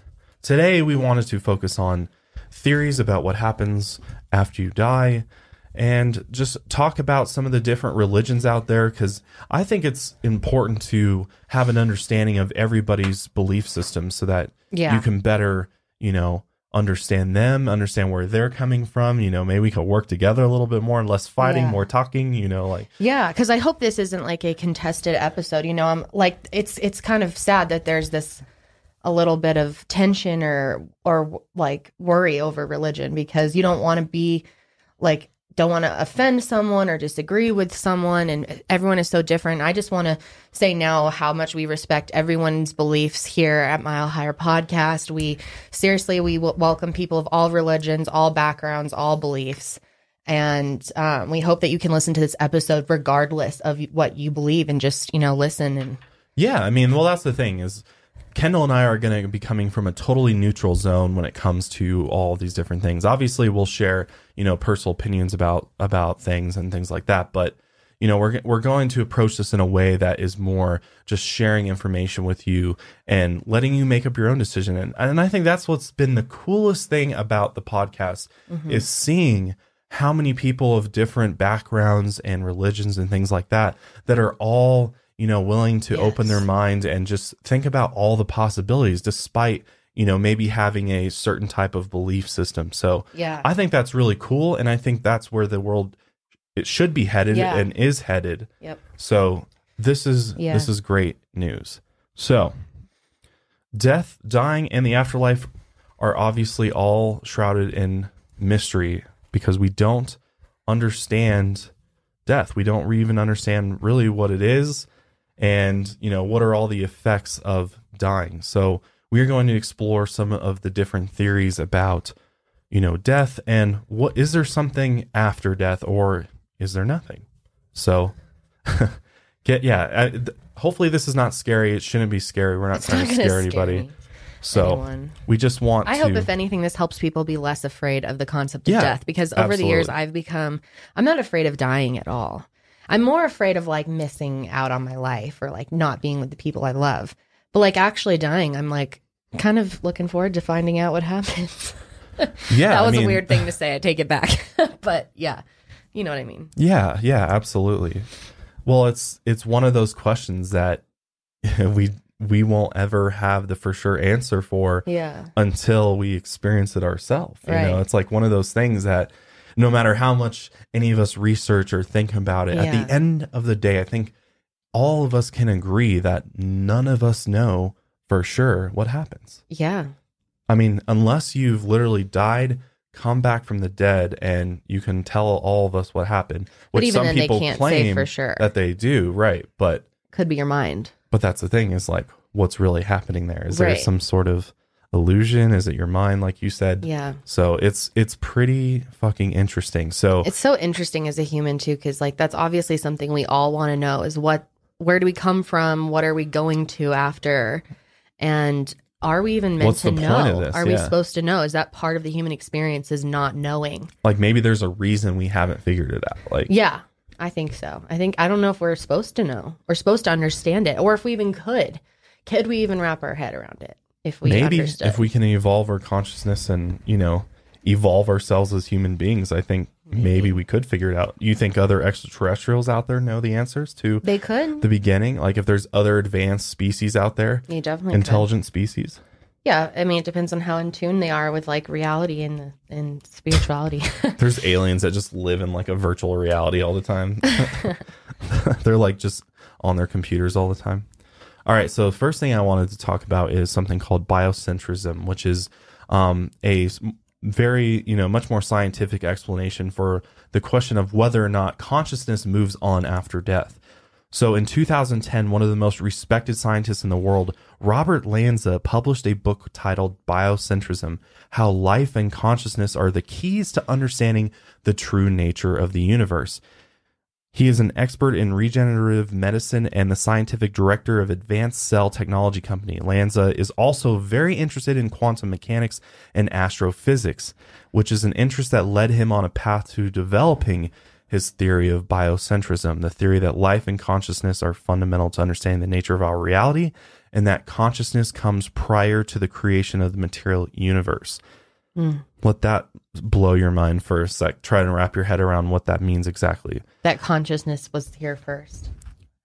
today 0.41 0.81
we 0.81 0.95
wanted 0.95 1.27
to 1.27 1.39
focus 1.39 1.77
on 1.79 2.09
theories 2.51 2.99
about 2.99 3.23
what 3.23 3.35
happens 3.37 3.99
after 4.31 4.61
you 4.61 4.69
die 4.71 5.25
and 5.73 6.25
just 6.31 6.57
talk 6.69 6.99
about 6.99 7.29
some 7.29 7.45
of 7.45 7.51
the 7.53 7.59
different 7.61 7.95
religions 7.95 8.45
out 8.45 8.67
there 8.67 8.89
because 8.89 9.21
I 9.49 9.63
think 9.63 9.85
it's 9.85 10.15
important 10.21 10.81
to 10.83 11.27
have 11.47 11.69
an 11.69 11.77
understanding 11.77 12.37
of 12.37 12.51
everybody's 12.55 13.27
belief 13.29 13.69
system 13.69 14.11
so 14.11 14.25
that 14.25 14.51
Yeah. 14.71 14.93
you 14.95 14.99
can 15.01 15.21
better, 15.21 15.69
you 15.99 16.11
know, 16.11 16.43
understand 16.73 17.35
them, 17.35 17.69
understand 17.69 18.11
where 18.11 18.25
they're 18.25 18.49
coming 18.49 18.85
from. 18.85 19.19
You 19.21 19.31
know, 19.31 19.43
maybe 19.45 19.59
we 19.61 19.71
could 19.71 19.83
work 19.83 20.07
together 20.07 20.43
a 20.43 20.47
little 20.47 20.67
bit 20.67 20.81
more, 20.83 21.03
less 21.05 21.27
fighting, 21.27 21.63
Yeah. 21.63 21.71
more 21.71 21.85
talking, 21.85 22.33
you 22.33 22.49
know, 22.49 22.67
like 22.67 22.87
Yeah, 22.99 23.29
because 23.29 23.49
I 23.49 23.57
hope 23.57 23.79
this 23.79 23.97
isn't 23.99 24.23
like 24.23 24.43
a 24.43 24.53
contested 24.53 25.15
episode. 25.15 25.65
You 25.65 25.73
know, 25.73 25.85
I'm 25.87 26.05
like 26.11 26.47
it's 26.51 26.77
it's 26.79 26.99
kind 26.99 27.23
of 27.23 27.37
sad 27.37 27.69
that 27.69 27.85
there's 27.85 28.09
this 28.09 28.41
a 29.03 29.11
little 29.11 29.37
bit 29.37 29.57
of 29.57 29.87
tension 29.87 30.43
or 30.43 30.87
or 31.03 31.41
like 31.55 31.93
worry 31.99 32.39
over 32.39 32.65
religion 32.65 33.15
because 33.15 33.55
you 33.55 33.61
don't 33.61 33.81
want 33.81 33.99
to 33.99 34.05
be 34.05 34.45
like 34.99 35.29
don't 35.55 35.69
want 35.69 35.83
to 35.83 36.01
offend 36.01 36.43
someone 36.43 36.89
or 36.89 36.97
disagree 36.97 37.51
with 37.51 37.75
someone 37.75 38.29
and 38.29 38.63
everyone 38.69 38.99
is 38.99 39.09
so 39.09 39.21
different. 39.21 39.61
I 39.61 39.73
just 39.73 39.91
want 39.91 40.07
to 40.07 40.17
say 40.51 40.73
now 40.73 41.09
how 41.09 41.33
much 41.33 41.53
we 41.53 41.65
respect 41.65 42.11
everyone's 42.13 42.73
beliefs 42.73 43.25
here 43.25 43.57
at 43.57 43.83
Mile 43.83 44.07
Higher 44.07 44.33
Podcast. 44.33 45.11
We 45.11 45.39
seriously 45.71 46.19
we 46.19 46.37
welcome 46.37 46.93
people 46.93 47.17
of 47.17 47.27
all 47.31 47.51
religions, 47.51 48.07
all 48.07 48.31
backgrounds, 48.31 48.93
all 48.93 49.17
beliefs. 49.17 49.79
And 50.25 50.87
um, 50.95 51.29
we 51.29 51.39
hope 51.41 51.61
that 51.61 51.69
you 51.69 51.79
can 51.79 51.91
listen 51.91 52.13
to 52.13 52.21
this 52.21 52.35
episode 52.39 52.85
regardless 52.89 53.59
of 53.59 53.81
what 53.91 54.17
you 54.17 54.31
believe 54.31 54.69
and 54.69 54.79
just, 54.79 55.13
you 55.13 55.19
know, 55.19 55.35
listen 55.35 55.77
and 55.77 55.97
Yeah, 56.35 56.63
I 56.63 56.69
mean, 56.69 56.91
well, 56.91 57.03
that's 57.03 57.23
the 57.23 57.33
thing 57.33 57.59
is 57.59 57.83
Kendall 58.33 58.63
and 58.63 58.71
I 58.71 58.85
are 58.85 58.97
going 58.97 59.21
to 59.21 59.27
be 59.27 59.39
coming 59.39 59.69
from 59.69 59.87
a 59.87 59.91
totally 59.91 60.33
neutral 60.33 60.75
zone 60.75 61.15
when 61.15 61.25
it 61.25 61.33
comes 61.33 61.67
to 61.69 62.07
all 62.07 62.35
these 62.35 62.53
different 62.53 62.81
things. 62.81 63.05
Obviously, 63.05 63.49
we'll 63.49 63.65
share, 63.65 64.07
you 64.35 64.43
know, 64.43 64.57
personal 64.57 64.93
opinions 64.93 65.33
about 65.33 65.69
about 65.79 66.21
things 66.21 66.57
and 66.57 66.71
things 66.71 66.89
like 66.89 67.05
that, 67.07 67.33
but 67.33 67.55
you 68.01 68.07
know, 68.07 68.17
we're 68.17 68.41
we're 68.43 68.59
going 68.59 68.89
to 68.89 69.01
approach 69.01 69.37
this 69.37 69.53
in 69.53 69.59
a 69.59 69.65
way 69.65 69.95
that 69.95 70.19
is 70.19 70.37
more 70.37 70.81
just 71.05 71.23
sharing 71.23 71.67
information 71.67 72.25
with 72.25 72.47
you 72.47 72.75
and 73.07 73.43
letting 73.45 73.75
you 73.75 73.85
make 73.85 74.07
up 74.07 74.17
your 74.17 74.27
own 74.27 74.39
decision. 74.39 74.75
And 74.75 74.95
and 74.97 75.21
I 75.21 75.27
think 75.27 75.45
that's 75.45 75.67
what's 75.67 75.91
been 75.91 76.15
the 76.15 76.23
coolest 76.23 76.89
thing 76.89 77.13
about 77.13 77.53
the 77.53 77.61
podcast 77.61 78.27
mm-hmm. 78.51 78.71
is 78.71 78.89
seeing 78.89 79.55
how 79.91 80.11
many 80.11 80.33
people 80.33 80.75
of 80.75 80.91
different 80.91 81.37
backgrounds 81.37 82.19
and 82.19 82.43
religions 82.43 82.97
and 82.97 83.07
things 83.07 83.31
like 83.31 83.49
that 83.49 83.77
that 84.07 84.17
are 84.17 84.33
all 84.35 84.95
you 85.21 85.27
know 85.27 85.39
willing 85.39 85.79
to 85.79 85.95
open 85.97 86.25
their 86.27 86.39
Yes. 86.39 86.47
mind 86.47 86.85
and 86.85 87.05
just 87.05 87.35
think 87.43 87.63
about 87.65 87.93
all 87.93 88.15
the 88.17 88.25
possibilities 88.25 89.01
despite 89.03 89.63
you 89.93 90.05
know 90.05 90.17
maybe 90.17 90.47
having 90.47 90.89
a 90.89 91.09
certain 91.09 91.47
type 91.47 91.75
of 91.75 91.89
belief 91.91 92.27
system 92.27 92.71
so 92.71 93.05
Yeah. 93.13 93.39
i 93.45 93.53
think 93.53 93.71
that's 93.71 93.93
really 93.93 94.15
cool 94.17 94.55
and 94.55 94.67
i 94.67 94.77
think 94.77 95.03
that's 95.03 95.31
where 95.31 95.45
the 95.47 95.59
world 95.59 95.95
it 96.55 96.65
should 96.65 96.93
be 96.93 97.05
headed 97.05 97.37
Yeah. 97.37 97.55
and 97.55 97.71
is 97.73 98.01
headed 98.01 98.47
Yep. 98.61 98.79
so 98.97 99.45
this 99.77 100.07
is 100.07 100.33
Yeah. 100.39 100.53
this 100.53 100.67
is 100.67 100.81
great 100.81 101.17
news 101.35 101.81
so 102.15 102.53
death 103.75 104.17
dying 104.27 104.71
and 104.71 104.85
the 104.85 104.95
afterlife 104.95 105.47
are 105.99 106.17
obviously 106.17 106.71
all 106.71 107.21
shrouded 107.23 107.73
in 107.73 108.09
mystery 108.39 109.03
because 109.31 109.59
we 109.59 109.69
don't 109.69 110.17
understand 110.67 111.69
death 112.25 112.55
we 112.55 112.63
don't 112.63 112.91
even 112.93 113.17
understand 113.19 113.81
really 113.83 114.09
what 114.09 114.31
it 114.31 114.41
is 114.41 114.87
and 115.41 115.97
you 115.99 116.09
know 116.09 116.23
what 116.23 116.41
are 116.41 116.53
all 116.55 116.67
the 116.67 116.83
effects 116.83 117.39
of 117.39 117.77
dying 117.97 118.41
so 118.41 118.81
we're 119.09 119.25
going 119.25 119.47
to 119.47 119.53
explore 119.55 120.07
some 120.07 120.31
of 120.31 120.61
the 120.61 120.69
different 120.69 121.09
theories 121.09 121.59
about 121.59 122.13
you 122.69 122.79
know 122.79 122.95
death 122.95 123.39
and 123.45 123.79
what 123.87 124.17
is 124.17 124.31
there 124.31 124.45
something 124.45 125.09
after 125.13 125.55
death 125.55 125.83
or 125.85 126.27
is 126.59 126.71
there 126.73 126.85
nothing 126.85 127.25
so 127.73 128.13
get 129.43 129.63
yeah 129.63 129.89
I, 129.93 130.09
th- 130.09 130.29
hopefully 130.57 130.89
this 130.89 131.07
is 131.07 131.15
not 131.15 131.33
scary 131.33 131.75
it 131.75 131.83
shouldn't 131.83 132.11
be 132.11 132.19
scary 132.19 132.57
we're 132.57 132.67
not 132.69 132.77
It's 132.77 132.87
trying 132.87 133.07
not 133.07 133.15
to 133.15 133.15
scare 133.15 133.39
anybody 133.39 133.89
so 134.43 134.71
anyone. 134.73 135.11
we 135.27 135.37
just 135.37 135.61
want 135.61 135.87
I 135.87 135.97
to 135.97 136.03
hope 136.03 136.13
if 136.13 136.29
anything 136.29 136.61
this 136.61 136.75
helps 136.75 136.97
people 136.97 137.23
be 137.23 137.37
less 137.37 137.63
afraid 137.63 138.05
of 138.05 138.17
the 138.17 138.25
concept 138.25 138.67
of 138.67 138.71
Yeah, 138.73 138.81
death 138.81 139.05
because 139.05 139.33
over 139.33 139.55
the 139.55 139.65
years. 139.65 139.87
I've 139.87 140.13
become 140.13 140.61
I'm 140.95 141.05
not 141.05 141.19
afraid 141.19 141.45
of 141.45 141.57
dying 141.57 141.97
at 141.99 142.07
all. 142.07 142.45
I'm 142.91 143.01
more 143.01 143.23
afraid 143.25 143.57
of 143.57 143.67
like 143.67 143.87
missing 143.87 144.49
out 144.49 144.71
on 144.71 144.83
my 144.83 144.95
life 144.97 145.41
or 145.41 145.49
like 145.49 145.71
not 145.71 146.01
being 146.01 146.19
with 146.19 146.29
the 146.29 146.35
people 146.35 146.65
I 146.65 146.71
love. 146.71 147.15
But 147.53 147.59
like 147.59 147.77
actually 147.77 148.17
dying, 148.17 148.55
I'm 148.55 148.69
like 148.69 149.01
kind 149.37 149.57
of 149.57 149.83
looking 149.83 150.07
forward 150.07 150.33
to 150.35 150.41
finding 150.41 150.77
out 150.79 150.91
what 150.91 151.03
happens. 151.03 151.73
yeah 152.19 152.27
that 152.69 152.79
I 152.79 152.85
was 152.85 152.91
mean- 152.93 153.03
a 153.03 153.07
weird 153.07 153.27
thing 153.27 153.45
to 153.45 153.51
say. 153.51 153.73
I 153.75 153.79
take 153.79 153.99
it 153.99 154.07
back. 154.07 154.45
but 154.81 155.11
yeah. 155.15 155.41
You 155.93 156.03
know 156.05 156.11
what 156.11 156.19
I 156.19 156.23
mean? 156.23 156.49
Yeah, 156.55 156.99
yeah, 157.01 157.25
absolutely. 157.25 158.01
Well, 158.63 158.85
it's 158.85 159.19
it's 159.25 159.45
one 159.45 159.63
of 159.65 159.73
those 159.73 159.93
questions 159.93 160.51
that 160.51 160.83
we 161.59 161.89
we 162.19 162.43
won't 162.43 162.71
ever 162.75 163.09
have 163.09 163.47
the 163.47 163.55
for 163.55 163.73
sure 163.73 163.99
answer 163.99 164.41
for 164.41 164.83
Yeah. 164.85 165.25
until 165.35 165.97
we 165.97 166.13
experience 166.15 166.75
it 166.77 166.83
ourselves. 166.83 167.41
You 167.47 167.53
know, 167.53 167.79
it's 167.81 167.93
like 167.93 168.11
one 168.11 168.23
of 168.23 168.29
those 168.31 168.53
things 168.53 168.83
that 168.83 169.11
no 169.61 169.71
matter 169.71 169.95
how 169.95 170.13
much 170.13 170.51
any 170.73 170.91
of 170.91 170.99
us 170.99 171.15
research 171.17 171.71
or 171.73 171.83
think 171.83 172.13
about 172.13 172.49
it, 172.49 172.57
at 172.57 172.71
the 172.71 172.93
end 172.93 173.29
of 173.31 173.45
the 173.45 173.55
day, 173.55 173.79
I 173.79 173.83
think 173.83 174.13
all 174.73 175.05
of 175.05 175.13
us 175.13 175.29
can 175.29 175.49
agree 175.49 175.99
that 175.99 176.37
none 176.37 176.87
of 176.87 177.03
us 177.03 177.27
know 177.27 177.75
for 178.09 178.23
sure 178.23 178.69
what 178.73 178.87
happens. 178.87 179.43
Yeah. 179.49 179.85
I 180.49 180.55
mean, 180.55 180.81
unless 180.87 181.35
you've 181.35 181.63
literally 181.63 182.03
died, 182.03 182.59
come 182.93 183.21
back 183.21 183.45
from 183.45 183.59
the 183.59 183.69
dead, 183.69 184.17
and 184.21 184.61
you 184.67 184.81
can 184.81 185.03
tell 185.03 185.25
all 185.25 185.65
of 185.65 185.75
us 185.75 185.93
what 185.93 186.07
happened. 186.07 186.49
Which 186.71 186.83
even 186.83 186.93
some 186.93 187.05
then, 187.05 187.15
people 187.15 187.39
can't 187.39 187.55
say 187.55 187.57
claim 187.57 187.95
for 187.95 188.05
sure. 188.05 188.35
that 188.39 188.53
they 188.53 188.73
do, 188.73 189.11
right? 189.11 189.45
But 189.57 189.85
Could 190.11 190.27
be 190.27 190.35
your 190.35 190.45
mind. 190.45 190.91
but 191.09 191.21
that's 191.21 191.41
the 191.41 191.47
thing 191.47 191.71
is 191.71 191.87
like, 191.87 192.07
what's 192.33 192.59
really 192.59 192.83
happening 192.83 193.27
there? 193.27 193.45
Is 193.47 193.57
there 193.57 193.75
some 193.75 193.99
sort 193.99 194.27
of 194.27 194.53
illusion? 194.93 195.53
Is 195.53 195.67
it 195.67 195.75
your 195.75 195.87
mind, 195.87 196.21
like 196.21 196.41
you 196.41 196.49
said? 196.49 196.85
Yeah. 196.85 197.13
So 197.25 197.55
it's 197.55 197.91
it's 197.95 198.15
pretty 198.19 198.81
fucking 198.91 199.31
interesting. 199.31 199.91
So 199.91 200.23
It's 200.25 200.37
so 200.37 200.57
interesting 200.57 201.07
as 201.07 201.17
a 201.19 201.23
human 201.23 201.57
too, 201.57 201.75
because 201.75 202.01
like 202.01 202.17
that's 202.17 202.35
obviously 202.35 202.77
something 202.77 203.11
we 203.11 203.25
all 203.25 203.51
want 203.51 203.69
to 203.69 203.77
know 203.77 204.03
is 204.03 204.17
what 204.17 204.47
where 204.77 204.99
do 204.99 205.05
we 205.05 205.13
come 205.13 205.43
from? 205.43 205.89
What 205.89 206.03
are 206.03 206.13
we 206.13 206.25
going 206.25 206.65
to 206.67 206.93
after? 206.93 207.63
And 208.19 208.73
are 209.01 209.21
we 209.21 209.33
even 209.33 209.57
meant 209.57 209.67
What's 209.67 209.81
to 209.83 209.91
know? 209.91 210.41
this? 210.41 210.55
Are 210.55 210.65
we 210.65 210.77
supposed 210.77 211.15
to 211.15 211.21
know? 211.21 211.41
Is 211.41 211.53
that 211.53 211.71
part 211.71 211.97
of 211.97 212.03
the 212.03 212.11
human 212.11 212.31
experience 212.31 212.91
is 212.91 213.03
not 213.03 213.35
knowing? 213.35 213.89
like 214.03 214.19
maybe 214.19 214.41
there's 214.41 214.61
a 214.61 214.69
reason 214.69 215.17
we 215.17 215.27
haven't 215.27 215.61
figured 215.61 215.91
it 215.91 216.03
out. 216.09 216.17
Like 216.31 216.47
Yeah, 216.49 216.81
I 217.19 217.29
think 217.29 217.53
so. 217.53 217.83
I 217.89 217.97
think 217.97 218.15
I 218.17 218.27
don't 218.27 218.41
know 218.41 218.49
if 218.49 218.59
we're 218.59 218.75
supposed 218.75 219.15
to 219.15 219.23
know 219.23 219.55
or 219.67 219.75
supposed 219.75 220.03
to 220.05 220.11
understand 220.11 220.67
it 220.67 220.77
or 220.79 220.93
if 220.93 221.03
we 221.03 221.13
even 221.13 221.33
could. 221.33 221.79
Could 222.25 222.45
we 222.45 222.57
even 222.57 222.79
wrap 222.79 223.01
our 223.01 223.15
head 223.15 223.33
around 223.33 223.57
it? 223.61 223.77
If 224.03 224.21
we 224.21 224.29
maybe 224.29 224.59
understood. 224.59 224.87
if 224.87 224.97
we 224.99 225.09
can 225.09 225.23
evolve 225.23 225.69
our 225.69 225.79
consciousness 225.79 226.49
and, 226.49 226.79
you 226.85 226.97
know, 226.97 227.25
evolve 227.25 227.27
our 227.27 227.27
consciousness 227.27 227.29
and, 227.29 227.29
you 227.65 227.65
know, 227.65 227.67
evolve 227.67 228.09
ourselves 228.09 228.53
as 228.53 228.67
human 228.67 228.95
beings, 228.95 229.31
I 229.31 229.41
think 229.41 229.69
maybe, 229.85 230.31
we 230.31 230.43
could 230.43 230.65
figure 230.65 230.91
it 230.91 230.97
out. 230.97 231.15
You 231.19 231.35
think 231.35 231.57
other 231.57 231.81
extraterrestrials 231.81 232.67
out 232.67 232.87
there 232.87 232.99
know 232.99 233.19
the 233.19 233.35
answers 233.35 233.73
to 233.75 233.99
they 233.99 234.17
could. 234.17 234.61
the 234.61 234.67
beginning? 234.69 235.17
Like 235.17 235.37
if 235.37 235.45
there's 235.45 235.67
other 235.73 235.97
advanced 235.99 236.49
species 236.49 236.95
out 236.95 237.15
there, 237.17 237.43
They 237.47 237.61
definitely 237.61 237.93
could. 237.93 237.97
intelligent 238.07 238.45
species? 238.45 238.99
Yeah, 239.43 239.71
I 239.75 239.85
mean, 239.85 239.99
it 239.99 240.05
depends 240.05 240.33
on 240.33 240.41
how 240.41 240.57
in 240.57 240.71
tune 240.71 240.99
they 240.99 241.09
are 241.09 241.31
with 241.31 241.47
like 241.47 241.67
reality 241.67 242.21
and 242.21 242.53
and 242.69 243.05
spirituality. 243.07 243.81
There's 244.19 244.43
aliens 244.45 244.83
that 244.83 244.91
just 244.91 245.13
live 245.13 245.41
in 245.41 245.51
like 245.51 245.67
a 245.67 245.73
virtual 245.75 246.15
reality 246.15 246.61
all 246.61 246.75
the 246.75 246.81
time. 246.81 247.19
They're 248.63 248.77
like 248.77 248.99
just 248.99 249.23
on 249.61 249.77
their 249.77 249.87
computers 249.87 250.35
all 250.35 250.47
the 250.49 250.55
time. 250.55 250.85
All 251.45 251.55
right, 251.55 251.71
so 251.71 251.89
the 251.89 251.97
first 251.97 252.19
thing 252.19 252.33
I 252.33 252.41
wanted 252.41 252.69
to 252.69 252.77
talk 252.77 253.03
about 253.03 253.31
is 253.31 253.49
something 253.49 253.79
called 253.79 254.07
biocentrism, 254.07 255.05
which 255.05 255.25
is 255.25 255.49
um, 255.89 256.31
a 256.43 256.69
very, 257.23 257.83
you 257.85 257.95
know, 257.95 258.07
much 258.07 258.29
more 258.29 258.41
scientific 258.41 259.03
explanation 259.03 259.69
for 259.71 260.03
the 260.31 260.41
question 260.41 260.77
of 260.77 260.93
whether 260.93 261.23
or 261.23 261.29
not 261.29 261.57
consciousness 261.57 262.25
moves 262.25 262.55
on 262.61 262.85
after 262.85 263.21
death. 263.21 263.59
So 264.13 264.35
in 264.35 264.45
2010, 264.45 265.31
one 265.31 265.41
of 265.41 265.49
the 265.49 265.55
most 265.55 265.79
respected 265.79 266.35
scientists 266.35 266.83
in 266.83 266.89
the 266.89 266.97
world, 266.97 267.35
Robert 267.61 268.05
Lanza, 268.05 268.59
published 268.59 269.07
a 269.07 269.13
book 269.13 269.47
titled 269.53 270.05
Biocentrism 270.05 270.99
How 271.31 271.49
Life 271.49 271.95
and 271.95 272.11
Consciousness 272.11 272.75
Are 272.75 272.91
the 272.91 273.01
Keys 273.01 273.53
to 273.53 273.71
Understanding 273.71 274.31
the 274.63 274.73
True 274.73 275.09
Nature 275.09 275.55
of 275.55 275.71
the 275.71 275.81
Universe. 275.81 276.41
He 277.33 277.47
is 277.47 277.61
an 277.61 277.71
expert 277.77 278.13
in 278.13 278.33
regenerative 278.33 279.13
medicine 279.13 279.67
and 279.67 279.89
the 279.89 279.95
scientific 279.95 280.51
director 280.51 280.99
of 280.99 281.09
Advanced 281.09 281.63
Cell 281.63 281.89
Technology 281.89 282.41
Company. 282.41 282.79
Lanza 282.81 283.33
is 283.39 283.51
also 283.51 283.97
very 283.97 284.35
interested 284.35 284.75
in 284.75 284.89
quantum 284.89 285.29
mechanics 285.29 285.79
and 286.13 286.31
astrophysics, 286.33 287.33
which 287.71 287.89
is 287.89 288.03
an 288.03 288.11
interest 288.13 288.51
that 288.51 288.65
led 288.65 288.89
him 288.89 289.13
on 289.13 289.23
a 289.23 289.29
path 289.29 289.71
to 289.71 289.89
developing 289.89 290.71
his 291.07 291.29
theory 291.29 291.69
of 291.69 291.87
biocentrism, 291.87 292.81
the 292.81 292.89
theory 292.89 293.19
that 293.19 293.37
life 293.37 293.67
and 293.67 293.79
consciousness 293.79 294.43
are 294.43 294.53
fundamental 294.53 295.09
to 295.09 295.21
understanding 295.21 295.59
the 295.61 295.67
nature 295.67 295.95
of 295.95 296.01
our 296.01 296.17
reality, 296.17 296.71
and 297.13 297.27
that 297.27 297.45
consciousness 297.45 298.11
comes 298.11 298.49
prior 298.49 299.03
to 299.03 299.19
the 299.19 299.27
creation 299.27 299.81
of 299.81 299.91
the 299.91 299.97
material 299.97 300.47
universe. 300.53 301.19
Hmm. 301.75 301.97
Let 302.23 302.41
that 302.41 302.67
blow 302.95 303.33
your 303.33 303.51
mind 303.51 303.83
first 303.83 304.19
like. 304.21 304.41
Try 304.41 304.61
and 304.61 304.73
wrap 304.73 304.95
your 304.95 305.05
head 305.05 305.19
around 305.19 305.49
what 305.49 305.65
that 305.65 305.81
means 305.81 306.07
exactly. 306.07 306.61
that 306.83 306.99
consciousness 306.99 307.69
was 307.71 307.93
here 307.95 308.15
first. 308.15 308.69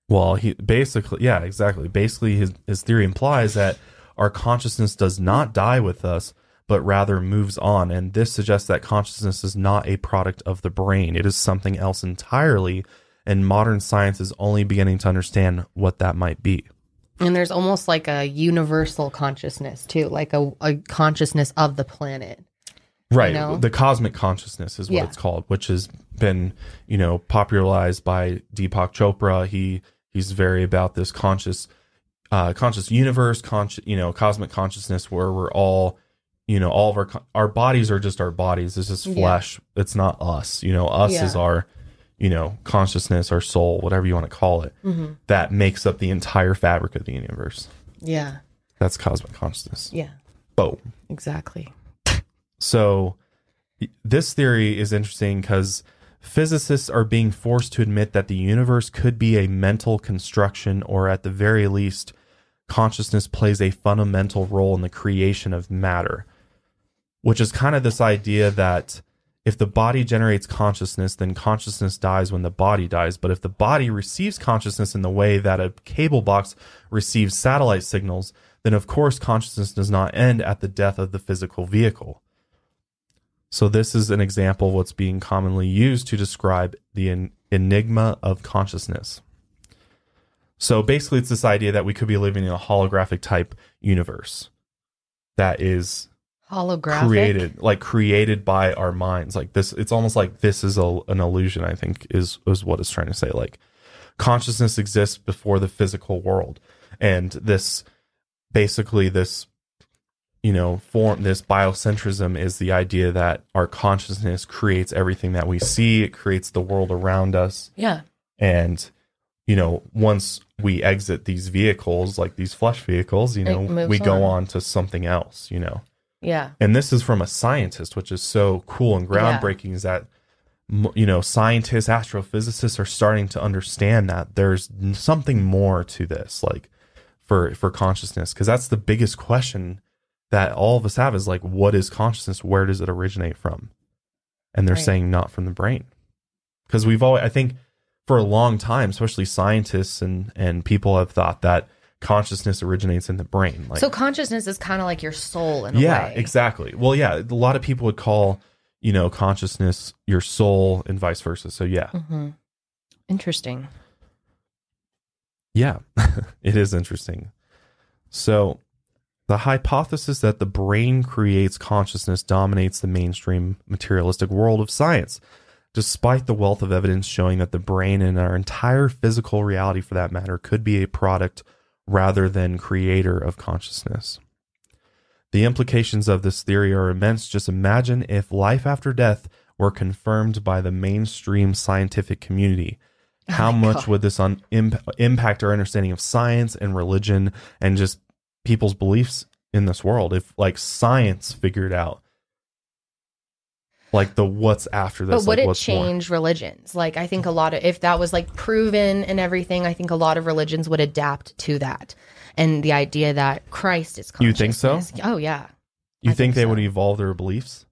Well, 0.08 0.36
he 0.36 0.54
basically, 0.54 1.24
yeah, 1.24 1.40
exactly. 1.40 1.88
Basically, 1.88 2.36
his, 2.36 2.52
his 2.66 2.82
theory 2.82 3.04
implies 3.04 3.54
that 3.54 3.78
our 4.16 4.30
consciousness 4.30 4.94
does 4.94 5.18
not 5.18 5.52
die 5.52 5.80
with 5.80 6.04
us, 6.04 6.32
but 6.68 6.80
rather 6.80 7.20
moves 7.20 7.58
on. 7.58 7.90
And 7.90 8.12
this 8.12 8.32
suggests 8.32 8.68
that 8.68 8.82
consciousness 8.82 9.42
is 9.42 9.56
not 9.56 9.88
a 9.88 9.96
product 9.96 10.42
of 10.46 10.62
the 10.62 10.70
brain, 10.70 11.16
it 11.16 11.26
is 11.26 11.36
something 11.36 11.76
else 11.76 12.02
entirely. 12.02 12.84
And 13.28 13.44
modern 13.44 13.80
science 13.80 14.20
is 14.20 14.32
only 14.38 14.62
beginning 14.62 14.98
to 14.98 15.08
understand 15.08 15.66
what 15.74 15.98
that 15.98 16.14
might 16.14 16.44
be. 16.44 16.64
And 17.18 17.34
there's 17.34 17.50
almost 17.50 17.88
like 17.88 18.06
a 18.06 18.24
universal 18.24 19.10
consciousness 19.10 19.84
too, 19.84 20.08
like 20.08 20.32
a, 20.32 20.52
a 20.60 20.76
consciousness 20.76 21.52
of 21.56 21.74
the 21.74 21.84
planet. 21.84 22.44
Right. 23.10 23.34
know? 23.34 23.56
The 23.56 23.70
cosmic 23.70 24.14
consciousness 24.14 24.78
is 24.78 24.90
what 24.90 24.96
Yeah. 24.96 25.04
it's 25.04 25.16
called, 25.16 25.44
which 25.48 25.68
has 25.68 25.88
been, 26.18 26.52
you 26.86 26.98
know, 26.98 27.18
popularized 27.18 28.02
by 28.04 28.42
Deepak 28.54 28.92
Chopra. 28.92 29.46
He 29.46 29.82
he's 30.12 30.32
very 30.32 30.62
about 30.62 30.94
this 30.94 31.12
conscious 31.12 31.68
uh 32.32 32.52
conscious 32.52 32.90
universe, 32.90 33.40
conscious, 33.42 33.84
you 33.86 33.96
know, 33.96 34.12
cosmic 34.12 34.50
consciousness 34.50 35.10
where 35.10 35.30
we're 35.30 35.52
all, 35.52 35.98
you 36.48 36.58
know, 36.58 36.70
all 36.70 36.90
of 36.90 36.96
our 36.96 37.08
our 37.34 37.48
bodies 37.48 37.90
are 37.90 38.00
just 38.00 38.20
our 38.20 38.30
bodies. 38.32 38.74
This 38.74 38.90
is 38.90 39.06
Yeah. 39.06 39.14
flesh. 39.14 39.60
It's 39.76 39.94
not 39.94 40.16
us. 40.20 40.62
You 40.64 40.72
know, 40.72 40.88
us 40.88 41.12
is 41.12 41.36
our, 41.36 41.66
you 42.18 42.28
know, 42.30 42.58
consciousness, 42.64 43.30
our 43.30 43.40
soul, 43.40 43.78
whatever 43.80 44.06
you 44.06 44.14
want 44.14 44.28
to 44.28 44.36
call 44.36 44.62
it. 44.62 44.74
Mm-hmm. 44.84 45.12
That 45.28 45.52
makes 45.52 45.86
up 45.86 45.98
the 45.98 46.10
entire 46.10 46.54
fabric 46.54 46.96
of 46.96 47.04
the 47.04 47.12
universe. 47.12 47.68
Yeah. 48.00 48.38
That's 48.80 48.96
cosmic 48.96 49.32
consciousness. 49.32 49.90
Yeah. 49.92 50.08
Boom. 50.56 50.78
Exactly. 51.08 51.72
So 52.58 53.16
this 54.04 54.32
theory 54.32 54.78
is 54.78 54.92
interesting 54.92 55.40
because 55.40 55.82
physicists 56.20 56.90
are 56.90 57.04
being 57.04 57.30
forced 57.30 57.72
to 57.74 57.82
admit 57.82 58.12
that 58.12 58.28
the 58.28 58.36
universe 58.36 58.90
could 58.90 59.18
be 59.18 59.36
a 59.36 59.48
mental 59.48 59.98
construction, 59.98 60.82
or 60.82 61.08
at 61.08 61.22
the 61.22 61.30
very 61.30 61.68
least, 61.68 62.12
consciousness 62.68 63.28
plays 63.28 63.60
a 63.60 63.70
fundamental 63.70 64.46
role 64.46 64.74
in 64.74 64.80
the 64.80 64.88
creation 64.88 65.52
of 65.52 65.70
matter, 65.70 66.26
which 67.22 67.40
is 67.40 67.52
kind 67.52 67.76
of 67.76 67.82
this 67.82 68.00
idea 68.00 68.50
that 68.50 69.02
if 69.44 69.56
the 69.56 69.66
body 69.66 70.02
generates 70.02 70.44
consciousness, 70.44 71.14
then 71.14 71.32
consciousness 71.32 71.96
dies 71.96 72.32
when 72.32 72.42
the 72.42 72.50
body 72.50 72.88
dies. 72.88 73.16
But 73.16 73.30
if 73.30 73.40
the 73.40 73.48
body 73.48 73.88
receives 73.90 74.38
consciousness 74.38 74.96
in 74.96 75.02
the 75.02 75.10
way 75.10 75.38
that 75.38 75.60
a 75.60 75.72
cable 75.84 76.22
box 76.22 76.56
receives 76.90 77.38
satellite 77.38 77.84
signals, 77.84 78.32
then 78.64 78.74
of 78.74 78.88
course 78.88 79.20
consciousness 79.20 79.72
does 79.72 79.88
not 79.88 80.16
end 80.16 80.42
at 80.42 80.58
the 80.58 80.66
death 80.66 80.98
of 80.98 81.12
the 81.12 81.20
physical 81.20 81.64
vehicle. 81.64 82.22
So 83.56 83.70
this 83.70 83.94
is 83.94 84.10
an 84.10 84.20
example 84.20 84.68
of 84.68 84.74
what's 84.74 84.92
being 84.92 85.18
commonly 85.18 85.66
used 85.66 86.08
to 86.08 86.18
describe 86.18 86.76
the 86.92 87.08
en- 87.08 87.30
enigma 87.50 88.18
of 88.22 88.42
consciousness. 88.42 89.22
So 90.58 90.82
basically, 90.82 91.20
it's 91.20 91.30
this 91.30 91.42
idea 91.42 91.72
that 91.72 91.86
we 91.86 91.94
could 91.94 92.06
be 92.06 92.18
living 92.18 92.44
in 92.44 92.50
a 92.50 92.58
holographic 92.58 93.22
type 93.22 93.54
universe 93.80 94.50
that 95.38 95.62
is 95.62 96.10
Holographic. 96.52 97.08
created, 97.08 97.62
like 97.62 97.80
created 97.80 98.44
by 98.44 98.74
our 98.74 98.92
minds. 98.92 99.34
Like 99.34 99.54
this, 99.54 99.72
it's 99.72 99.90
almost 99.90 100.16
like 100.16 100.40
this 100.40 100.62
is 100.62 100.76
a, 100.76 101.00
an 101.08 101.20
illusion. 101.20 101.64
I 101.64 101.74
think 101.74 102.06
is 102.10 102.38
is 102.46 102.62
what 102.62 102.78
it's 102.78 102.90
trying 102.90 103.06
to 103.06 103.14
say. 103.14 103.30
Like 103.30 103.58
consciousness 104.18 104.76
exists 104.76 105.16
before 105.16 105.58
the 105.60 105.68
physical 105.68 106.20
world, 106.20 106.60
and 107.00 107.32
this 107.32 107.84
basically 108.52 109.08
this 109.08 109.46
you 110.46 110.52
know 110.52 110.76
form 110.92 111.22
this 111.22 111.42
biocentrism 111.42 112.38
is 112.38 112.58
the 112.58 112.70
idea 112.72 113.10
that 113.12 113.36
our 113.54 113.66
consciousness 113.66 114.44
creates 114.44 114.92
everything 114.92 115.32
that 115.32 115.48
we 115.52 115.58
see 115.58 116.02
it 116.04 116.12
creates 116.22 116.50
the 116.50 116.60
world 116.60 116.90
around 116.90 117.34
us 117.34 117.70
Yeah. 117.74 118.02
and 118.38 118.78
you 119.46 119.56
know 119.56 119.82
once 119.92 120.40
we 120.62 120.82
exit 120.92 121.24
these 121.24 121.48
vehicles 121.48 122.16
like 122.22 122.36
these 122.36 122.54
flesh 122.54 122.80
vehicles 122.92 123.36
you 123.36 123.44
know 123.44 123.60
we 123.88 123.98
go 123.98 124.22
on. 124.22 124.36
on 124.42 124.46
to 124.52 124.60
something 124.60 125.04
else 125.04 125.50
you 125.50 125.58
know 125.58 125.80
Yeah. 126.22 126.50
and 126.60 126.76
this 126.76 126.92
is 126.92 127.02
from 127.02 127.20
a 127.22 127.26
scientist 127.26 127.96
which 127.96 128.12
is 128.12 128.22
so 128.22 128.62
cool 128.66 128.96
and 128.96 129.08
Yeah. 129.08 129.14
groundbreaking 129.40 129.72
is 129.74 129.82
that 129.82 130.04
you 130.94 131.06
know 131.06 131.20
scientists 131.22 131.88
astrophysicists 131.88 132.78
are 132.78 132.84
starting 133.00 133.26
to 133.34 133.42
understand 133.42 134.08
that 134.10 134.34
there's 134.36 134.68
something 134.92 135.42
more 135.42 135.82
to 135.96 136.06
this 136.06 136.42
like 136.44 136.68
for 137.24 137.52
for 137.54 137.70
consciousness 137.70 138.32
because 138.32 138.46
that's 138.46 138.68
the 138.68 138.76
biggest 138.76 139.16
question 139.18 139.80
that 140.36 140.52
all 140.52 140.76
of 140.76 140.84
us 140.84 140.96
have 140.96 141.14
is 141.14 141.26
like 141.26 141.40
what 141.40 141.74
is 141.74 141.88
consciousness? 141.88 142.44
Where 142.44 142.66
does 142.66 142.82
it 142.82 142.90
originate 142.90 143.36
from? 143.38 143.70
And 144.54 144.68
they're 144.68 144.74
Right. 144.76 144.84
saying 144.84 145.10
not 145.10 145.30
from 145.30 145.46
the 145.46 145.50
brain. 145.50 145.84
Because 146.66 146.84
we've 146.84 147.02
always 147.02 147.22
i 147.22 147.28
think 147.28 147.54
for 148.06 148.18
a 148.18 148.22
long 148.22 148.58
time 148.58 148.90
especially 148.90 149.24
scientists 149.24 150.02
and 150.02 150.32
and 150.36 150.64
people 150.64 150.98
have 150.98 151.10
thought 151.10 151.42
that 151.42 151.68
consciousness 152.00 152.62
originates 152.62 153.08
in 153.08 153.16
the 153.16 153.24
brain 153.24 153.66
like 153.70 153.78
so 153.78 153.88
consciousness 153.88 154.46
is 154.46 154.58
kind 154.58 154.80
of 154.82 154.86
like 154.86 155.02
your 155.02 155.12
soul 155.12 155.64
in 155.66 155.76
a 155.76 155.78
yeah 155.78 156.06
exactly. 156.08 156.74
Well 156.76 156.94
yeah 156.94 157.14
a 157.18 157.34
lot 157.34 157.56
of 157.56 157.62
people 157.62 157.84
would 157.86 157.96
call 157.96 158.40
you 158.82 158.92
know 158.92 159.08
consciousness 159.08 159.94
your 160.06 160.20
soul 160.20 160.82
and 160.86 160.98
vice 161.00 161.20
versa. 161.22 161.50
So 161.50 161.64
yeah. 161.64 161.88
Hmm 161.90 162.30
Interesting. 163.08 163.68
Yeah, 165.54 165.78
it 166.42 166.56
is 166.56 166.74
interesting. 166.74 167.32
So, 168.10 168.60
the 169.28 169.38
hypothesis 169.38 170.20
that 170.20 170.38
the 170.38 170.46
brain 170.46 171.02
creates 171.02 171.58
consciousness 171.58 172.22
dominates 172.22 172.80
the 172.80 172.86
mainstream 172.86 173.56
materialistic 173.66 174.30
world 174.30 174.60
of 174.60 174.70
science, 174.70 175.20
despite 175.74 176.26
the 176.26 176.34
wealth 176.34 176.62
of 176.62 176.72
evidence 176.72 177.06
showing 177.06 177.38
that 177.38 177.52
the 177.52 177.58
brain 177.58 178.00
and 178.02 178.18
our 178.18 178.36
entire 178.36 178.88
physical 178.88 179.44
reality, 179.44 179.80
for 179.80 179.94
that 179.94 180.12
matter, 180.12 180.38
could 180.38 180.62
be 180.62 180.82
a 180.82 180.88
product 180.88 181.42
rather 181.86 182.28
than 182.28 182.58
creator 182.58 183.18
of 183.18 183.36
consciousness. 183.36 184.20
The 185.32 185.44
implications 185.44 186.08
of 186.08 186.22
this 186.22 186.42
theory 186.42 186.72
are 186.72 186.88
immense. 186.88 187.28
Just 187.28 187.48
imagine 187.48 188.06
if 188.08 188.32
life 188.32 188.66
after 188.66 188.92
death 188.92 189.28
were 189.58 189.70
confirmed 189.70 190.44
by 190.44 190.60
the 190.60 190.70
mainstream 190.70 191.52
scientific 191.52 192.20
community. 192.20 192.78
Oh 193.28 193.32
How 193.34 193.52
my 193.52 193.68
much 193.68 193.76
God. 193.76 193.86
would 193.88 194.02
this 194.02 194.20
un- 194.20 194.42
imp- 194.50 194.80
impact 194.98 195.42
our 195.42 195.52
understanding 195.52 195.92
of 195.92 196.00
science 196.00 196.54
and 196.54 196.76
religion 196.76 197.32
and 197.60 197.76
just 197.76 197.98
people's 198.46 198.74
beliefs 198.74 199.26
in 199.52 199.66
this 199.66 199.82
world 199.84 200.12
if 200.12 200.32
like 200.38 200.56
science 200.58 201.32
figured 201.32 201.72
out 201.72 202.02
like 203.92 204.14
the 204.14 204.24
what's 204.26 204.66
after 204.72 205.06
this. 205.06 205.24
But 205.24 205.28
would 205.28 205.38
like, 205.38 205.44
it 205.44 205.46
what's 205.46 205.68
more. 205.68 205.84
change 205.84 206.10
religions? 206.10 206.74
Like, 206.74 206.96
I 206.96 207.06
think 207.06 207.24
a 207.24 207.30
lot 207.30 207.54
of, 207.54 207.64
if 207.64 207.80
that 207.80 207.98
was 207.98 208.12
like 208.12 208.34
proven 208.34 209.04
and 209.04 209.18
everything, 209.20 209.64
I 209.64 209.72
think 209.72 209.90
a 209.90 209.94
lot 209.94 210.18
of 210.18 210.26
religions 210.26 210.68
would 210.68 210.80
adapt 210.80 211.36
to 211.38 211.58
that. 211.60 211.94
And 212.36 212.62
the 212.62 212.72
idea 212.72 213.14
that 213.14 213.48
Christ 213.50 213.98
is 213.98 214.12
You 214.20 214.32
think 214.32 214.54
so? 214.54 214.80
Oh, 215.02 215.16
yeah. 215.16 215.46
You 216.02 216.10
think 216.10 216.16
think 216.18 216.34
they 216.34 216.42
so. 216.42 216.48
would 216.48 216.58
evolve 216.58 216.98
their 216.98 217.14
beliefs? 217.14 217.64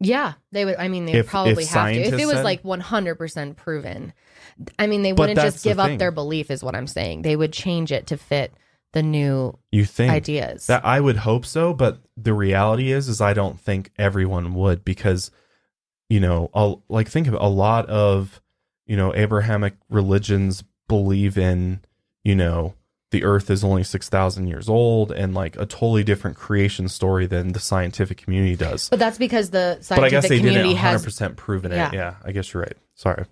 Yeah. 0.00 0.34
They 0.52 0.64
would, 0.64 0.76
I 0.76 0.88
mean, 0.88 1.06
they 1.06 1.12
If- 1.12 1.26
would 1.26 1.30
probably 1.30 1.62
if 1.62 1.70
have 1.70 1.92
to. 1.94 2.00
If 2.00 2.14
it 2.14 2.26
was 2.26 2.36
said- 2.36 2.44
like 2.44 2.62
100% 2.62 3.56
proven, 3.56 4.12
I 4.78 4.86
mean, 4.86 5.02
they 5.02 5.12
wouldn't 5.14 5.38
just 5.38 5.64
give 5.64 5.78
up 5.78 5.86
thing. 5.86 5.98
their 5.98 6.10
belief, 6.10 6.50
is 6.50 6.62
what 6.62 6.74
I'm 6.74 6.86
saying. 6.88 7.22
They 7.22 7.36
would 7.36 7.52
change 7.52 7.92
it 7.92 8.08
to 8.08 8.18
fit 8.18 8.52
the 8.92 9.02
new 9.02 9.56
You 9.70 9.84
think 9.84 10.12
ideas. 10.12 10.66
That 10.66 10.84
I 10.84 11.00
would 11.00 11.18
hope 11.18 11.46
so, 11.46 11.72
but 11.74 11.98
the 12.16 12.34
reality 12.34 12.90
is, 12.92 13.08
is 13.08 13.20
I 13.20 13.32
don't 13.34 13.58
think 13.60 13.90
everyone 13.98 14.54
would 14.54 14.84
because, 14.84 15.30
you 16.08 16.20
know, 16.20 16.50
a, 16.54 16.74
like 16.88 17.08
think 17.08 17.26
of 17.28 17.34
it, 17.34 17.40
a 17.40 17.48
lot 17.48 17.86
of, 17.88 18.40
you 18.86 18.96
know, 18.96 19.14
Abrahamic 19.14 19.74
religions 19.88 20.64
believe 20.88 21.38
in, 21.38 21.80
you 22.24 22.34
know, 22.34 22.74
the 23.12 23.24
Earth 23.24 23.50
is 23.50 23.64
only 23.64 23.82
six 23.82 24.08
thousand 24.08 24.46
years 24.46 24.68
old 24.68 25.10
and 25.10 25.34
like 25.34 25.56
a 25.56 25.66
totally 25.66 26.04
different 26.04 26.36
creation 26.36 26.88
story 26.88 27.26
than 27.26 27.52
the 27.52 27.58
scientific 27.60 28.18
community 28.18 28.54
does. 28.56 28.88
but 28.88 28.98
that's 29.00 29.18
because 29.18 29.50
the 29.50 29.76
But 29.88 29.98
I 30.04 30.08
scientific 30.08 30.10
guess 30.10 30.22
they 30.28 30.28
didn't 30.36 30.46
community 30.48 30.74
100 30.74 30.90
has. 30.92 31.04
percent 31.04 31.36
proven 31.36 31.72
it. 31.72 31.76
Yeah. 31.76 31.90
Yeah, 31.92 32.14
I 32.24 32.30
guess 32.32 32.52
you're 32.52 32.62
right. 32.62 32.76
Sorry. 32.94 33.24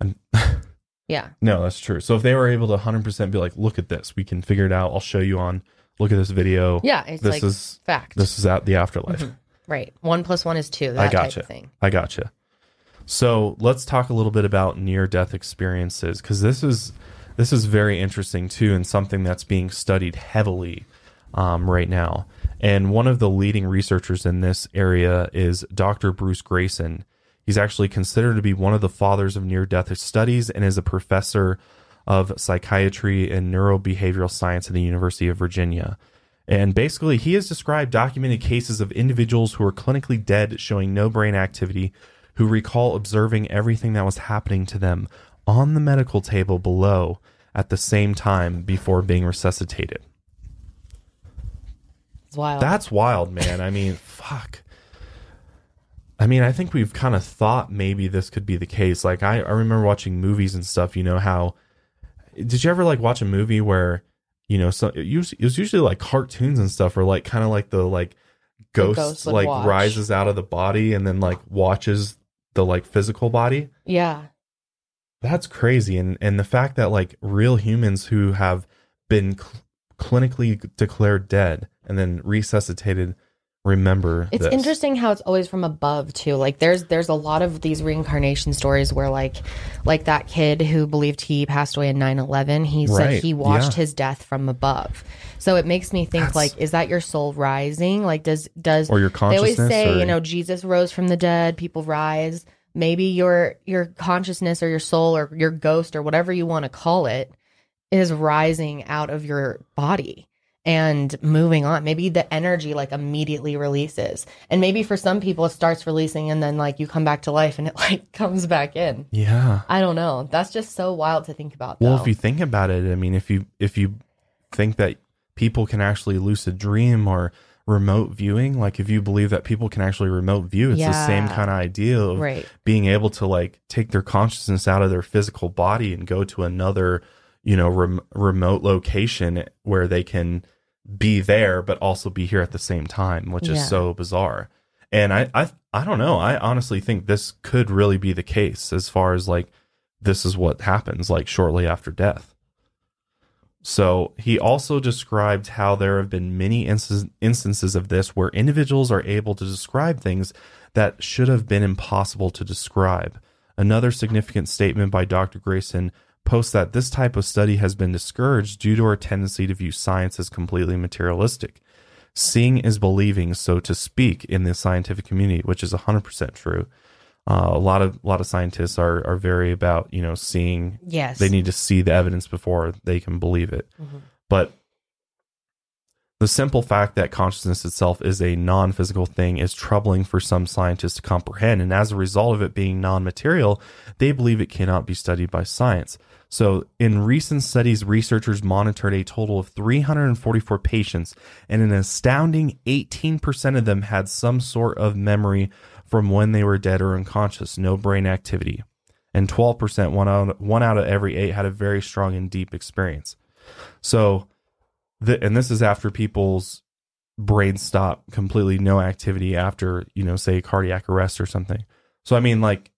Yeah. 1.10 1.30
no, 1.40 1.62
that's 1.62 1.78
true. 1.80 2.00
So 2.00 2.16
if 2.16 2.22
they 2.22 2.34
were 2.34 2.48
able 2.48 2.66
to 2.68 2.72
100 2.74 3.04
percent 3.04 3.30
be 3.32 3.38
like, 3.38 3.52
look 3.56 3.78
at 3.78 3.88
this, 3.88 4.14
we 4.16 4.24
can 4.24 4.42
figure 4.42 4.66
it 4.66 4.72
out. 4.72 4.92
I'll 4.92 5.00
show 5.00 5.18
you 5.18 5.38
on. 5.38 5.62
Look 5.98 6.12
at 6.12 6.16
this 6.16 6.30
video. 6.30 6.80
Yeah. 6.82 7.04
It's 7.06 7.22
this 7.22 7.34
like 7.34 7.42
is 7.44 7.80
fact. 7.84 8.16
this 8.16 8.38
is 8.38 8.46
at 8.46 8.64
the 8.64 8.76
afterlife. 8.76 9.24
right. 9.66 9.92
One 10.00 10.24
plus 10.24 10.44
one 10.44 10.56
is 10.56 10.70
two. 10.70 10.92
That 10.92 11.00
I 11.00 11.04
type 11.04 11.12
gotcha. 11.12 11.40
of 11.40 11.46
thing. 11.46 11.70
I 11.82 11.90
gotcha. 11.90 12.32
So 13.06 13.56
let's 13.58 13.84
talk 13.84 14.08
a 14.08 14.14
little 14.14 14.30
bit 14.30 14.44
about 14.44 14.78
near 14.78 15.06
death 15.06 15.34
experiences 15.34 16.22
because 16.22 16.40
this 16.40 16.62
is 16.62 16.92
this 17.36 17.52
is 17.52 17.64
very 17.64 18.00
interesting 18.00 18.48
too, 18.48 18.74
and 18.74 18.86
something 18.86 19.24
that's 19.24 19.44
being 19.44 19.70
studied 19.70 20.14
heavily 20.14 20.84
um, 21.34 21.68
right 21.68 21.88
now. 21.88 22.26
And 22.60 22.90
one 22.90 23.06
of 23.06 23.18
the 23.18 23.30
leading 23.30 23.66
researchers 23.66 24.26
in 24.26 24.42
this 24.42 24.68
area 24.74 25.28
is 25.32 25.64
Dr. 25.74 26.12
Bruce 26.12 26.42
Greyson. 26.42 27.04
He's 27.44 27.58
actually 27.58 27.88
considered 27.88 28.36
to 28.36 28.42
be 28.42 28.52
one 28.52 28.74
of 28.74 28.80
the 28.80 28.88
fathers 28.88 29.36
of 29.36 29.44
near 29.44 29.66
death 29.66 29.96
studies 29.98 30.50
and 30.50 30.64
is 30.64 30.78
a 30.78 30.82
professor 30.82 31.58
of 32.06 32.32
psychiatry 32.36 33.30
and 33.30 33.52
neurobehavioral 33.52 34.30
science 34.30 34.68
at 34.68 34.74
the 34.74 34.82
University 34.82 35.28
of 35.28 35.36
Virginia. 35.36 35.98
And 36.46 36.74
basically, 36.74 37.16
he 37.16 37.34
has 37.34 37.48
described 37.48 37.92
documented 37.92 38.40
cases 38.40 38.80
of 38.80 38.90
individuals 38.92 39.54
who 39.54 39.64
are 39.64 39.72
clinically 39.72 40.22
dead, 40.24 40.60
showing 40.60 40.92
no 40.92 41.08
brain 41.08 41.34
activity, 41.34 41.92
who 42.34 42.46
recall 42.46 42.96
observing 42.96 43.50
everything 43.50 43.92
that 43.92 44.04
was 44.04 44.18
happening 44.18 44.66
to 44.66 44.78
them 44.78 45.08
on 45.46 45.74
the 45.74 45.80
medical 45.80 46.20
table 46.20 46.58
below 46.58 47.20
at 47.54 47.68
the 47.68 47.76
same 47.76 48.14
time 48.14 48.62
before 48.62 49.02
being 49.02 49.24
resuscitated. 49.24 50.00
It's 52.28 52.36
wild. 52.36 52.62
That's 52.62 52.90
wild, 52.90 53.32
man. 53.32 53.60
I 53.60 53.70
mean, 53.70 53.94
fuck. 53.94 54.62
I 56.20 56.26
mean, 56.26 56.42
I 56.42 56.52
think 56.52 56.74
we've 56.74 56.92
kind 56.92 57.14
of 57.14 57.24
thought 57.24 57.72
maybe 57.72 58.06
this 58.06 58.28
could 58.28 58.44
be 58.44 58.56
the 58.58 58.66
case. 58.66 59.04
Like, 59.04 59.22
I, 59.22 59.40
I 59.40 59.50
remember 59.50 59.84
watching 59.84 60.20
movies 60.20 60.54
and 60.54 60.64
stuff, 60.64 60.96
you 60.96 61.02
know, 61.02 61.18
how. 61.18 61.54
Did 62.36 62.62
you 62.62 62.70
ever, 62.70 62.84
like, 62.84 63.00
watch 63.00 63.22
a 63.22 63.24
movie 63.24 63.62
where, 63.62 64.04
you 64.46 64.58
know, 64.58 64.70
so 64.70 64.88
it, 64.88 65.06
it 65.06 65.44
was 65.44 65.58
usually 65.58 65.80
like 65.80 65.98
cartoons 65.98 66.58
and 66.58 66.70
stuff, 66.70 66.96
or 66.96 67.04
like 67.04 67.24
kind 67.24 67.42
of 67.42 67.50
like 67.50 67.70
the, 67.70 67.84
like, 67.84 68.16
ghost, 68.74 68.96
ghost 68.96 69.26
like, 69.26 69.48
watch. 69.48 69.66
rises 69.66 70.10
out 70.10 70.28
of 70.28 70.36
the 70.36 70.42
body 70.42 70.92
and 70.92 71.06
then, 71.06 71.20
like, 71.20 71.38
watches 71.48 72.18
the, 72.54 72.66
like, 72.66 72.84
physical 72.84 73.30
body? 73.30 73.70
yeah. 73.84 74.26
That's 75.22 75.46
crazy. 75.46 75.98
And, 75.98 76.16
and 76.22 76.38
the 76.38 76.44
fact 76.44 76.76
that, 76.76 76.90
like, 76.90 77.14
real 77.20 77.56
humans 77.56 78.06
who 78.06 78.32
have 78.32 78.66
been 79.10 79.36
cl- 79.36 79.64
clinically 79.98 80.70
declared 80.76 81.28
dead 81.28 81.68
and 81.86 81.98
then 81.98 82.22
resuscitated 82.24 83.16
remember 83.64 84.28
It's 84.32 84.44
this. 84.44 84.52
interesting 84.52 84.96
how 84.96 85.12
it's 85.12 85.20
always 85.20 85.46
from 85.48 85.64
above 85.64 86.12
too. 86.14 86.34
Like 86.34 86.58
there's 86.58 86.84
there's 86.84 87.08
a 87.08 87.14
lot 87.14 87.42
of 87.42 87.60
these 87.60 87.82
reincarnation 87.82 88.52
stories 88.52 88.92
where 88.92 89.10
like 89.10 89.36
like 89.84 90.04
that 90.04 90.26
kid 90.26 90.62
who 90.62 90.86
believed 90.86 91.20
he 91.20 91.44
passed 91.46 91.76
away 91.76 91.88
in 91.88 91.98
9/11, 91.98 92.64
he 92.66 92.86
said 92.86 93.22
he 93.22 93.34
watched 93.34 93.72
yeah. 93.72 93.76
his 93.82 93.94
death 93.94 94.22
from 94.22 94.48
above. 94.48 95.04
So 95.38 95.56
it 95.56 95.66
makes 95.66 95.92
me 95.92 96.04
think 96.06 96.24
That's- 96.32 96.34
like 96.36 96.56
is 96.58 96.70
that 96.70 96.88
your 96.88 97.00
soul 97.00 97.32
rising? 97.34 98.04
Like 98.04 98.22
does 98.22 98.48
does 98.60 98.88
Or 98.88 98.98
your 98.98 99.10
consciousness 99.10 99.56
They 99.56 99.62
always 99.62 99.72
say, 99.72 99.94
or- 99.94 99.98
you 99.98 100.06
know, 100.06 100.20
Jesus 100.20 100.64
rose 100.64 100.92
from 100.92 101.08
the 101.08 101.16
dead, 101.16 101.56
people 101.56 101.82
rise. 101.82 102.46
Maybe 102.74 103.04
your 103.06 103.56
your 103.66 103.86
consciousness 103.86 104.62
or 104.62 104.68
your 104.68 104.78
soul 104.78 105.16
or 105.16 105.30
your 105.36 105.50
ghost 105.50 105.96
or 105.96 106.02
whatever 106.02 106.32
you 106.32 106.46
want 106.46 106.64
to 106.64 106.68
call 106.68 107.06
it 107.06 107.32
is 107.90 108.12
rising 108.12 108.84
out 108.84 109.10
of 109.10 109.24
your 109.24 109.64
body 109.74 110.28
and 110.64 111.20
moving 111.22 111.64
on. 111.64 111.84
Maybe 111.84 112.08
the 112.10 112.32
energy 112.32 112.74
like 112.74 112.92
immediately 112.92 113.56
releases. 113.56 114.26
And 114.50 114.60
maybe 114.60 114.82
for 114.82 114.96
some 114.96 115.20
people 115.20 115.46
it 115.46 115.50
starts 115.50 115.86
releasing 115.86 116.30
and 116.30 116.42
then 116.42 116.56
like 116.56 116.78
you 116.78 116.86
come 116.86 117.04
back 117.04 117.22
to 117.22 117.32
life 117.32 117.58
and 117.58 117.68
it 117.68 117.76
like 117.76 118.12
comes 118.12 118.46
back 118.46 118.76
in. 118.76 119.06
Yeah. 119.10 119.62
I 119.68 119.80
don't 119.80 119.96
know. 119.96 120.28
That's 120.30 120.52
just 120.52 120.74
so 120.74 120.92
wild 120.92 121.24
to 121.24 121.34
think 121.34 121.54
about. 121.54 121.80
Well, 121.80 121.96
though. 121.96 122.02
if 122.02 122.08
you 122.08 122.14
think 122.14 122.40
about 122.40 122.70
it, 122.70 122.90
I 122.90 122.94
mean, 122.94 123.14
if 123.14 123.30
you 123.30 123.46
if 123.58 123.78
you 123.78 123.94
think 124.52 124.76
that 124.76 124.98
people 125.34 125.66
can 125.66 125.80
actually 125.80 126.18
lucid 126.18 126.58
dream 126.58 127.08
or 127.08 127.32
remote 127.66 128.10
viewing, 128.10 128.58
like 128.58 128.80
if 128.80 128.90
you 128.90 129.00
believe 129.00 129.30
that 129.30 129.44
people 129.44 129.68
can 129.68 129.80
actually 129.80 130.10
remote 130.10 130.42
view, 130.46 130.72
it's 130.72 130.80
the 130.82 131.06
same 131.06 131.28
kind 131.28 131.48
of 131.48 131.56
idea 131.56 131.98
of 131.98 132.18
Right. 132.18 132.44
being 132.64 132.86
able 132.86 133.10
to 133.10 133.26
like 133.26 133.60
take 133.68 133.92
their 133.92 134.02
consciousness 134.02 134.66
out 134.68 134.82
of 134.82 134.90
their 134.90 135.02
physical 135.02 135.48
body 135.48 135.94
and 135.94 136.06
go 136.06 136.24
to 136.24 136.42
another, 136.42 137.00
you 137.42 137.56
know, 137.56 137.68
rem- 137.68 138.00
remote 138.14 138.62
location 138.62 139.44
where 139.62 139.88
they 139.88 140.02
can 140.02 140.44
be 140.98 141.20
there 141.20 141.62
but 141.62 141.78
also 141.78 142.10
be 142.10 142.26
here 142.26 142.40
at 142.42 142.50
the 142.52 142.58
same 142.58 142.86
time, 142.86 143.30
which 143.30 143.48
Yeah. 143.48 143.54
is 143.54 143.68
so 143.68 143.94
bizarre. 143.94 144.48
And 144.92 145.12
I, 145.12 145.30
I, 145.34 145.50
I 145.72 145.84
don't 145.84 145.98
know. 145.98 146.18
I 146.18 146.36
honestly 146.38 146.80
think 146.80 147.06
this 147.06 147.32
could 147.42 147.70
really 147.70 147.96
be 147.96 148.12
the 148.12 148.22
case 148.24 148.72
as 148.72 148.88
far 148.88 149.14
as 149.14 149.28
like 149.28 149.46
this 150.02 150.24
is 150.26 150.36
what 150.36 150.62
happens 150.62 151.08
like 151.10 151.28
shortly 151.28 151.66
after 151.66 151.90
death. 151.90 152.34
So 153.62 154.14
he 154.16 154.38
also 154.38 154.80
described 154.80 155.48
how 155.48 155.76
there 155.76 155.98
have 155.98 156.08
been 156.08 156.38
many 156.38 156.66
inst- 156.66 157.06
instances 157.20 157.76
of 157.76 157.88
this 157.88 158.16
where 158.16 158.30
individuals 158.30 158.90
are 158.90 159.04
able 159.04 159.34
to 159.34 159.44
describe 159.44 160.00
things 160.00 160.32
that 160.72 161.02
should 161.02 161.28
have 161.28 161.46
been 161.46 161.62
impossible 161.62 162.30
to 162.30 162.44
describe. 162.44 163.20
Another 163.58 163.90
significant 163.90 164.48
statement 164.48 164.90
by 164.90 165.04
Dr. 165.04 165.38
Greyson 165.38 165.90
posts 166.24 166.52
that 166.52 166.72
this 166.72 166.90
type 166.90 167.16
of 167.16 167.24
study 167.24 167.56
has 167.56 167.74
been 167.74 167.92
discouraged 167.92 168.60
due 168.60 168.76
to 168.76 168.84
our 168.84 168.96
tendency 168.96 169.46
to 169.46 169.54
view 169.54 169.72
science 169.72 170.20
as 170.20 170.28
completely 170.28 170.76
materialistic. 170.76 171.60
Seeing 172.14 172.58
is 172.58 172.78
believing, 172.78 173.34
so 173.34 173.60
to 173.60 173.74
speak, 173.74 174.24
in 174.26 174.44
the 174.44 174.54
scientific 174.54 175.04
community, 175.04 175.42
which 175.44 175.62
is 175.62 175.72
100% 175.72 176.34
true. 176.34 176.66
Uh, 177.26 177.50
a 177.52 177.58
lot 177.58 177.82
of 177.82 177.98
a 178.02 178.06
lot 178.06 178.20
of 178.20 178.26
scientists 178.26 178.78
are 178.78 179.06
are 179.06 179.16
very 179.16 179.52
about 179.52 179.92
you 179.92 180.00
know 180.00 180.14
seeing 180.14 180.78
yes. 180.86 181.18
they 181.18 181.28
need 181.28 181.44
to 181.44 181.52
see 181.52 181.82
the 181.82 181.92
evidence 181.92 182.26
before 182.26 182.72
they 182.84 182.98
can 182.98 183.18
believe 183.18 183.52
it. 183.52 183.68
But 184.28 184.52
the 186.20 186.28
simple 186.28 186.60
fact 186.60 186.96
that 186.96 187.10
consciousness 187.10 187.64
itself 187.64 188.02
is 188.02 188.20
a 188.20 188.36
non 188.36 188.72
physical 188.72 189.06
thing 189.06 189.38
is 189.38 189.54
troubling 189.54 190.04
for 190.04 190.20
some 190.20 190.46
scientists 190.46 190.94
to 190.96 191.02
comprehend. 191.02 191.62
And 191.62 191.72
as 191.72 191.92
a 191.92 191.96
result 191.96 192.34
of 192.34 192.42
it 192.42 192.54
being 192.54 192.78
non 192.80 193.02
material, 193.04 193.60
they 193.98 194.12
believe 194.12 194.40
it 194.40 194.50
cannot 194.50 194.86
be 194.86 194.92
studied 194.92 195.30
by 195.30 195.44
science. 195.44 195.96
So, 196.32 196.64
in 196.78 197.00
recent 197.00 197.42
studies, 197.42 197.84
researchers 197.84 198.44
monitored 198.44 198.94
a 198.94 199.02
total 199.02 199.40
of 199.40 199.48
344 199.48 200.58
patients, 200.60 201.16
and 201.48 201.60
an 201.60 201.72
astounding 201.72 202.60
18% 202.66 203.58
of 203.58 203.64
them 203.64 203.82
had 203.82 204.08
some 204.08 204.40
sort 204.40 204.78
of 204.78 204.94
memory 204.94 205.50
from 205.84 206.08
when 206.08 206.30
they 206.30 206.44
were 206.44 206.56
dead 206.56 206.80
or 206.80 206.94
unconscious, 206.94 207.58
no 207.58 207.76
brain 207.76 208.06
activity. 208.06 208.62
And 209.12 209.28
12%, 209.28 209.90
one 209.90 210.08
out, 210.08 210.40
one 210.40 210.62
out 210.62 210.78
of 210.78 210.86
every 210.86 211.16
eight, 211.16 211.34
had 211.34 211.46
a 211.46 211.50
very 211.50 211.82
strong 211.82 212.14
and 212.14 212.30
deep 212.30 212.54
experience. 212.54 213.16
So, 213.80 214.28
the, 215.00 215.22
and 215.24 215.36
this 215.36 215.50
is 215.50 215.64
after 215.64 215.90
people's 215.90 216.62
brain 217.18 217.56
stop 217.56 218.08
completely 218.12 218.58
no 218.60 218.80
activity 218.80 219.36
after, 219.36 219.84
you 219.94 220.04
know, 220.04 220.14
say 220.14 220.40
cardiac 220.40 220.88
arrest 220.88 221.20
or 221.20 221.26
something. 221.26 221.64
So, 222.04 222.14
I 222.14 222.20
mean, 222.20 222.40
like, 222.40 222.70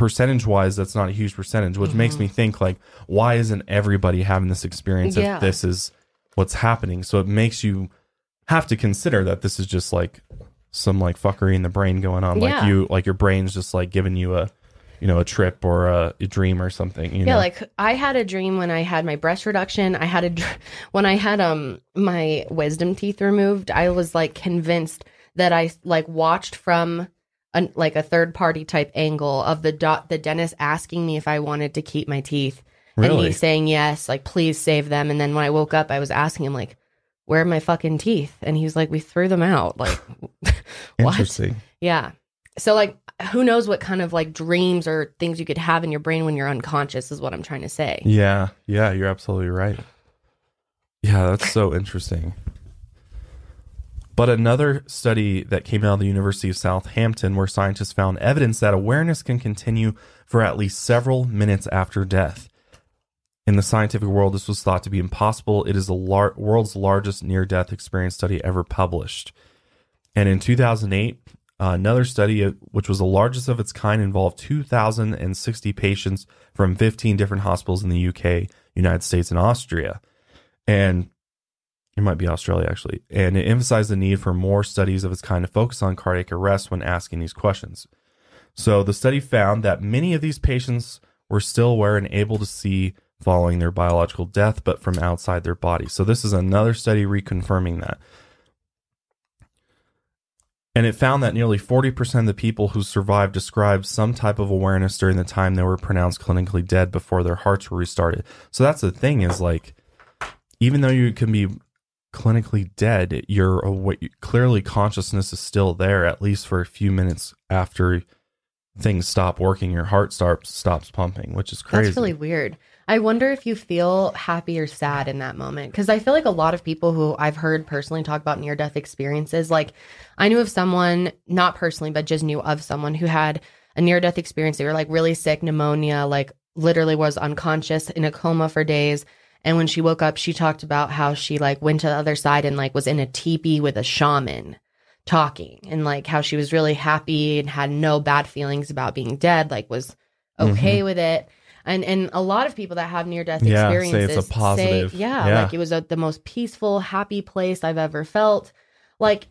percentage 0.00 0.46
wise, 0.46 0.74
that's 0.74 0.96
not 0.96 1.08
a 1.08 1.12
huge 1.12 1.36
percentage, 1.36 1.78
which 1.78 1.94
makes 1.94 2.18
me 2.18 2.26
think, 2.26 2.60
like, 2.60 2.78
why 3.06 3.34
isn't 3.34 3.62
everybody 3.68 4.22
having 4.22 4.48
this 4.48 4.64
experience 4.64 5.16
Yeah. 5.16 5.36
if 5.36 5.40
this 5.40 5.62
is 5.62 5.92
what's 6.34 6.54
happening? 6.54 7.04
So, 7.04 7.20
it 7.20 7.28
makes 7.28 7.62
you 7.62 7.88
have 8.48 8.66
to 8.66 8.76
consider 8.76 9.22
that 9.24 9.42
this 9.42 9.60
is 9.60 9.66
just 9.66 9.92
like 9.92 10.22
some 10.72 10.98
like 10.98 11.20
fuckery 11.20 11.54
in 11.54 11.62
the 11.62 11.68
brain 11.68 12.00
going 12.00 12.24
on. 12.24 12.40
Like, 12.40 12.64
you, 12.64 12.86
like, 12.90 13.06
your 13.06 13.14
brain's 13.14 13.54
just 13.54 13.74
like 13.74 13.90
giving 13.90 14.16
you 14.16 14.34
a, 14.36 14.48
you 15.00 15.06
know, 15.06 15.18
a 15.18 15.24
trip 15.24 15.64
or 15.64 15.88
a, 15.88 16.14
a 16.20 16.26
dream 16.26 16.60
or 16.60 16.70
something. 16.70 17.12
You 17.14 17.20
yeah, 17.24 17.34
know? 17.34 17.38
like 17.38 17.62
I 17.78 17.94
had 17.94 18.16
a 18.16 18.24
dream 18.24 18.58
when 18.58 18.70
I 18.70 18.80
had 18.82 19.04
my 19.04 19.16
breast 19.16 19.46
reduction. 19.46 19.96
I 19.96 20.04
had 20.04 20.24
a 20.24 20.30
dr- 20.30 20.58
when 20.92 21.06
I 21.06 21.16
had 21.16 21.40
um 21.40 21.80
my 21.94 22.46
wisdom 22.50 22.94
teeth 22.94 23.20
removed. 23.20 23.70
I 23.70 23.90
was 23.90 24.14
like 24.14 24.34
convinced 24.34 25.04
that 25.36 25.52
I 25.52 25.70
like 25.84 26.06
watched 26.08 26.56
from 26.56 27.08
an, 27.54 27.72
like 27.74 27.96
a 27.96 28.02
third 28.02 28.34
party 28.34 28.64
type 28.64 28.90
angle 28.94 29.42
of 29.42 29.62
the 29.62 29.72
dot 29.72 30.08
the 30.08 30.18
dentist 30.18 30.54
asking 30.58 31.04
me 31.04 31.16
if 31.16 31.26
I 31.28 31.40
wanted 31.40 31.74
to 31.74 31.82
keep 31.82 32.08
my 32.08 32.20
teeth 32.20 32.62
and 32.96 33.16
me 33.16 33.32
saying 33.32 33.66
yes, 33.66 34.08
like 34.08 34.24
please 34.24 34.58
save 34.58 34.88
them. 34.88 35.10
And 35.10 35.20
then 35.20 35.34
when 35.34 35.44
I 35.44 35.50
woke 35.50 35.74
up, 35.74 35.90
I 35.90 35.98
was 35.98 36.10
asking 36.10 36.46
him 36.46 36.54
like, 36.54 36.76
"Where 37.24 37.42
are 37.42 37.46
my 37.46 37.60
fucking 37.60 37.98
teeth?" 37.98 38.36
And 38.42 38.56
he 38.56 38.64
was 38.64 38.76
like, 38.76 38.90
"We 38.90 39.00
threw 39.00 39.28
them 39.28 39.42
out." 39.42 39.78
Like, 39.78 39.98
what? 40.40 41.12
Interesting. 41.12 41.56
Yeah. 41.80 42.12
So 42.58 42.74
like, 42.74 42.96
who 43.32 43.44
knows 43.44 43.68
what 43.68 43.80
kind 43.80 44.02
of 44.02 44.12
like 44.12 44.32
dreams 44.32 44.86
or 44.86 45.14
things 45.18 45.38
you 45.38 45.46
could 45.46 45.58
have 45.58 45.84
in 45.84 45.90
your 45.90 46.00
brain 46.00 46.24
when 46.24 46.36
you're 46.36 46.48
unconscious 46.48 47.10
is 47.10 47.20
what 47.20 47.32
I'm 47.32 47.42
trying 47.42 47.62
to 47.62 47.68
say. 47.68 48.02
Yeah, 48.04 48.48
yeah, 48.66 48.92
you're 48.92 49.08
absolutely 49.08 49.50
right. 49.50 49.78
Yeah, 51.02 51.30
that's 51.30 51.50
so 51.50 51.74
interesting. 51.74 52.34
But 54.20 54.28
another 54.28 54.84
study 54.86 55.44
that 55.44 55.64
came 55.64 55.82
out 55.82 55.94
of 55.94 56.00
the 56.00 56.06
University 56.06 56.50
of 56.50 56.58
Southampton, 56.58 57.36
where 57.36 57.46
scientists 57.46 57.94
found 57.94 58.18
evidence 58.18 58.60
that 58.60 58.74
awareness 58.74 59.22
can 59.22 59.38
continue 59.38 59.94
for 60.26 60.42
at 60.42 60.58
least 60.58 60.84
several 60.84 61.24
minutes 61.24 61.66
after 61.72 62.04
death. 62.04 62.46
In 63.46 63.56
the 63.56 63.62
scientific 63.62 64.06
world, 64.06 64.34
this 64.34 64.46
was 64.46 64.62
thought 64.62 64.82
to 64.82 64.90
be 64.90 64.98
impossible. 64.98 65.64
It 65.64 65.74
is 65.74 65.86
the 65.86 65.94
lar- 65.94 66.34
world's 66.36 66.76
largest 66.76 67.24
near 67.24 67.46
death 67.46 67.72
experience 67.72 68.14
study 68.14 68.44
ever 68.44 68.62
published. 68.62 69.32
And 70.14 70.28
in 70.28 70.38
2008, 70.38 71.22
uh, 71.58 71.70
another 71.72 72.04
study, 72.04 72.44
uh, 72.44 72.50
which 72.72 72.90
was 72.90 72.98
the 72.98 73.06
largest 73.06 73.48
of 73.48 73.58
its 73.58 73.72
kind, 73.72 74.02
involved 74.02 74.36
2,060 74.36 75.72
patients 75.72 76.26
from 76.52 76.76
15 76.76 77.16
different 77.16 77.44
hospitals 77.44 77.82
in 77.82 77.88
the 77.88 78.08
UK, 78.08 78.50
United 78.74 79.02
States, 79.02 79.30
and 79.30 79.40
Austria. 79.40 80.02
And 80.66 81.08
it 82.00 82.04
might 82.04 82.18
be 82.18 82.28
Australia, 82.28 82.66
actually. 82.68 83.02
And 83.10 83.36
it 83.36 83.46
emphasized 83.46 83.90
the 83.90 83.96
need 83.96 84.20
for 84.20 84.34
more 84.34 84.64
studies 84.64 85.04
of 85.04 85.12
its 85.12 85.20
kind 85.20 85.44
to 85.44 85.52
focus 85.52 85.82
on 85.82 85.96
cardiac 85.96 86.32
arrest 86.32 86.70
when 86.70 86.82
asking 86.82 87.20
these 87.20 87.32
questions. 87.32 87.86
So 88.54 88.82
the 88.82 88.92
study 88.92 89.20
found 89.20 89.62
that 89.62 89.82
many 89.82 90.14
of 90.14 90.20
these 90.20 90.38
patients 90.38 91.00
were 91.28 91.40
still 91.40 91.68
aware 91.68 91.96
and 91.96 92.08
able 92.10 92.38
to 92.38 92.46
see 92.46 92.94
following 93.20 93.58
their 93.58 93.70
biological 93.70 94.24
death, 94.24 94.64
but 94.64 94.82
from 94.82 94.98
outside 94.98 95.44
their 95.44 95.54
body. 95.54 95.88
So 95.88 96.02
this 96.04 96.24
is 96.24 96.32
another 96.32 96.74
study 96.74 97.04
reconfirming 97.04 97.80
that. 97.80 97.98
And 100.74 100.86
it 100.86 100.94
found 100.94 101.22
that 101.22 101.34
nearly 101.34 101.58
40% 101.58 102.20
of 102.20 102.26
the 102.26 102.34
people 102.34 102.68
who 102.68 102.82
survived 102.82 103.34
described 103.34 103.84
some 103.84 104.14
type 104.14 104.38
of 104.38 104.50
awareness 104.50 104.96
during 104.96 105.16
the 105.16 105.24
time 105.24 105.54
they 105.54 105.62
were 105.62 105.76
pronounced 105.76 106.20
clinically 106.20 106.66
dead 106.66 106.90
before 106.90 107.22
their 107.22 107.34
hearts 107.34 107.70
were 107.70 107.78
restarted. 107.78 108.24
So 108.50 108.64
that's 108.64 108.80
the 108.80 108.90
thing 108.90 109.20
is 109.20 109.40
like, 109.40 109.74
even 110.60 110.80
though 110.80 110.88
you 110.88 111.12
can 111.12 111.32
be 111.32 111.48
clinically 112.12 112.74
dead, 112.76 113.24
your 113.28 113.64
awa- 113.66 113.96
clearly 114.20 114.62
consciousness 114.62 115.32
is 115.32 115.40
still 115.40 115.74
there 115.74 116.04
at 116.06 116.22
least 116.22 116.46
for 116.46 116.60
a 116.60 116.66
few 116.66 116.90
minutes 116.90 117.34
after 117.48 118.02
things 118.78 119.08
stop 119.08 119.40
working. 119.40 119.70
Your 119.70 119.84
heart 119.84 120.12
starts 120.12 120.54
stops 120.54 120.90
pumping, 120.90 121.34
which 121.34 121.52
is 121.52 121.62
crazy. 121.62 121.86
That's 121.86 121.96
really 121.96 122.12
weird. 122.12 122.56
I 122.88 122.98
wonder 122.98 123.30
if 123.30 123.46
you 123.46 123.54
feel 123.54 124.10
happy 124.12 124.58
or 124.58 124.66
sad 124.66 125.06
in 125.06 125.20
that 125.20 125.36
moment 125.36 125.70
because 125.70 125.88
I 125.88 126.00
feel 126.00 126.12
like 126.12 126.24
a 126.24 126.30
lot 126.30 126.54
of 126.54 126.64
people 126.64 126.92
who 126.92 127.14
I've 127.18 127.36
heard 127.36 127.66
personally 127.66 128.02
talk 128.02 128.20
about 128.20 128.40
near 128.40 128.56
death 128.56 128.76
experiences, 128.76 129.50
like 129.50 129.72
I 130.18 130.28
knew 130.28 130.40
of 130.40 130.48
someone, 130.48 131.12
not 131.28 131.54
personally, 131.54 131.92
but 131.92 132.06
just 132.06 132.24
knew 132.24 132.40
of 132.40 132.62
someone 132.62 132.94
who 132.94 133.06
had 133.06 133.42
a 133.76 133.80
near 133.80 134.00
death 134.00 134.18
experience. 134.18 134.58
They 134.58 134.64
were 134.64 134.72
like 134.72 134.88
really 134.90 135.14
sick, 135.14 135.42
pneumonia, 135.42 136.06
like 136.06 136.32
literally 136.56 136.96
was 136.96 137.16
unconscious 137.16 137.90
in 137.90 138.04
a 138.04 138.10
coma 138.10 138.48
for 138.48 138.64
days. 138.64 139.04
And 139.44 139.56
when 139.56 139.66
she 139.66 139.80
woke 139.80 140.02
up, 140.02 140.16
she 140.16 140.32
talked 140.32 140.62
about 140.62 140.90
how 140.90 141.14
she 141.14 141.38
like 141.38 141.62
went 141.62 141.80
to 141.80 141.86
the 141.86 141.94
other 141.94 142.16
side 142.16 142.44
and 142.44 142.56
like 142.56 142.74
was 142.74 142.86
in 142.86 142.98
a 143.00 143.06
teepee 143.06 143.60
with 143.60 143.76
a 143.76 143.82
shaman 143.82 144.56
talking 145.06 145.60
and 145.68 145.84
like 145.84 146.06
how 146.06 146.20
she 146.20 146.36
was 146.36 146.52
really 146.52 146.74
happy 146.74 147.38
and 147.38 147.48
had 147.48 147.70
no 147.70 148.00
bad 148.00 148.26
feelings 148.26 148.70
about 148.70 148.94
being 148.94 149.16
dead, 149.16 149.50
like 149.50 149.70
was 149.70 149.96
okay 150.38 150.82
with 150.82 150.98
it. 150.98 151.28
And 151.64 151.84
and 151.84 152.10
a 152.12 152.22
lot 152.22 152.46
of 152.46 152.56
people 152.56 152.76
that 152.76 152.88
have 152.88 153.06
near 153.06 153.24
death 153.24 153.42
Mm-hmm. 153.42 153.52
Yeah, 153.52 153.70
say 153.70 153.76
it's 153.76 153.84
a 153.84 153.98
experiences 153.98 154.28
positive. 154.28 154.94
yeah, 154.94 155.26
Yeah. 155.26 155.42
like 155.42 155.54
it 155.54 155.58
was 155.58 155.72
a, 155.72 155.80
the 155.82 155.96
most 155.96 156.24
peaceful, 156.24 156.80
happy 156.80 157.22
place 157.22 157.64
I've 157.64 157.78
ever 157.78 158.04
felt. 158.04 158.52
Like 158.98 159.28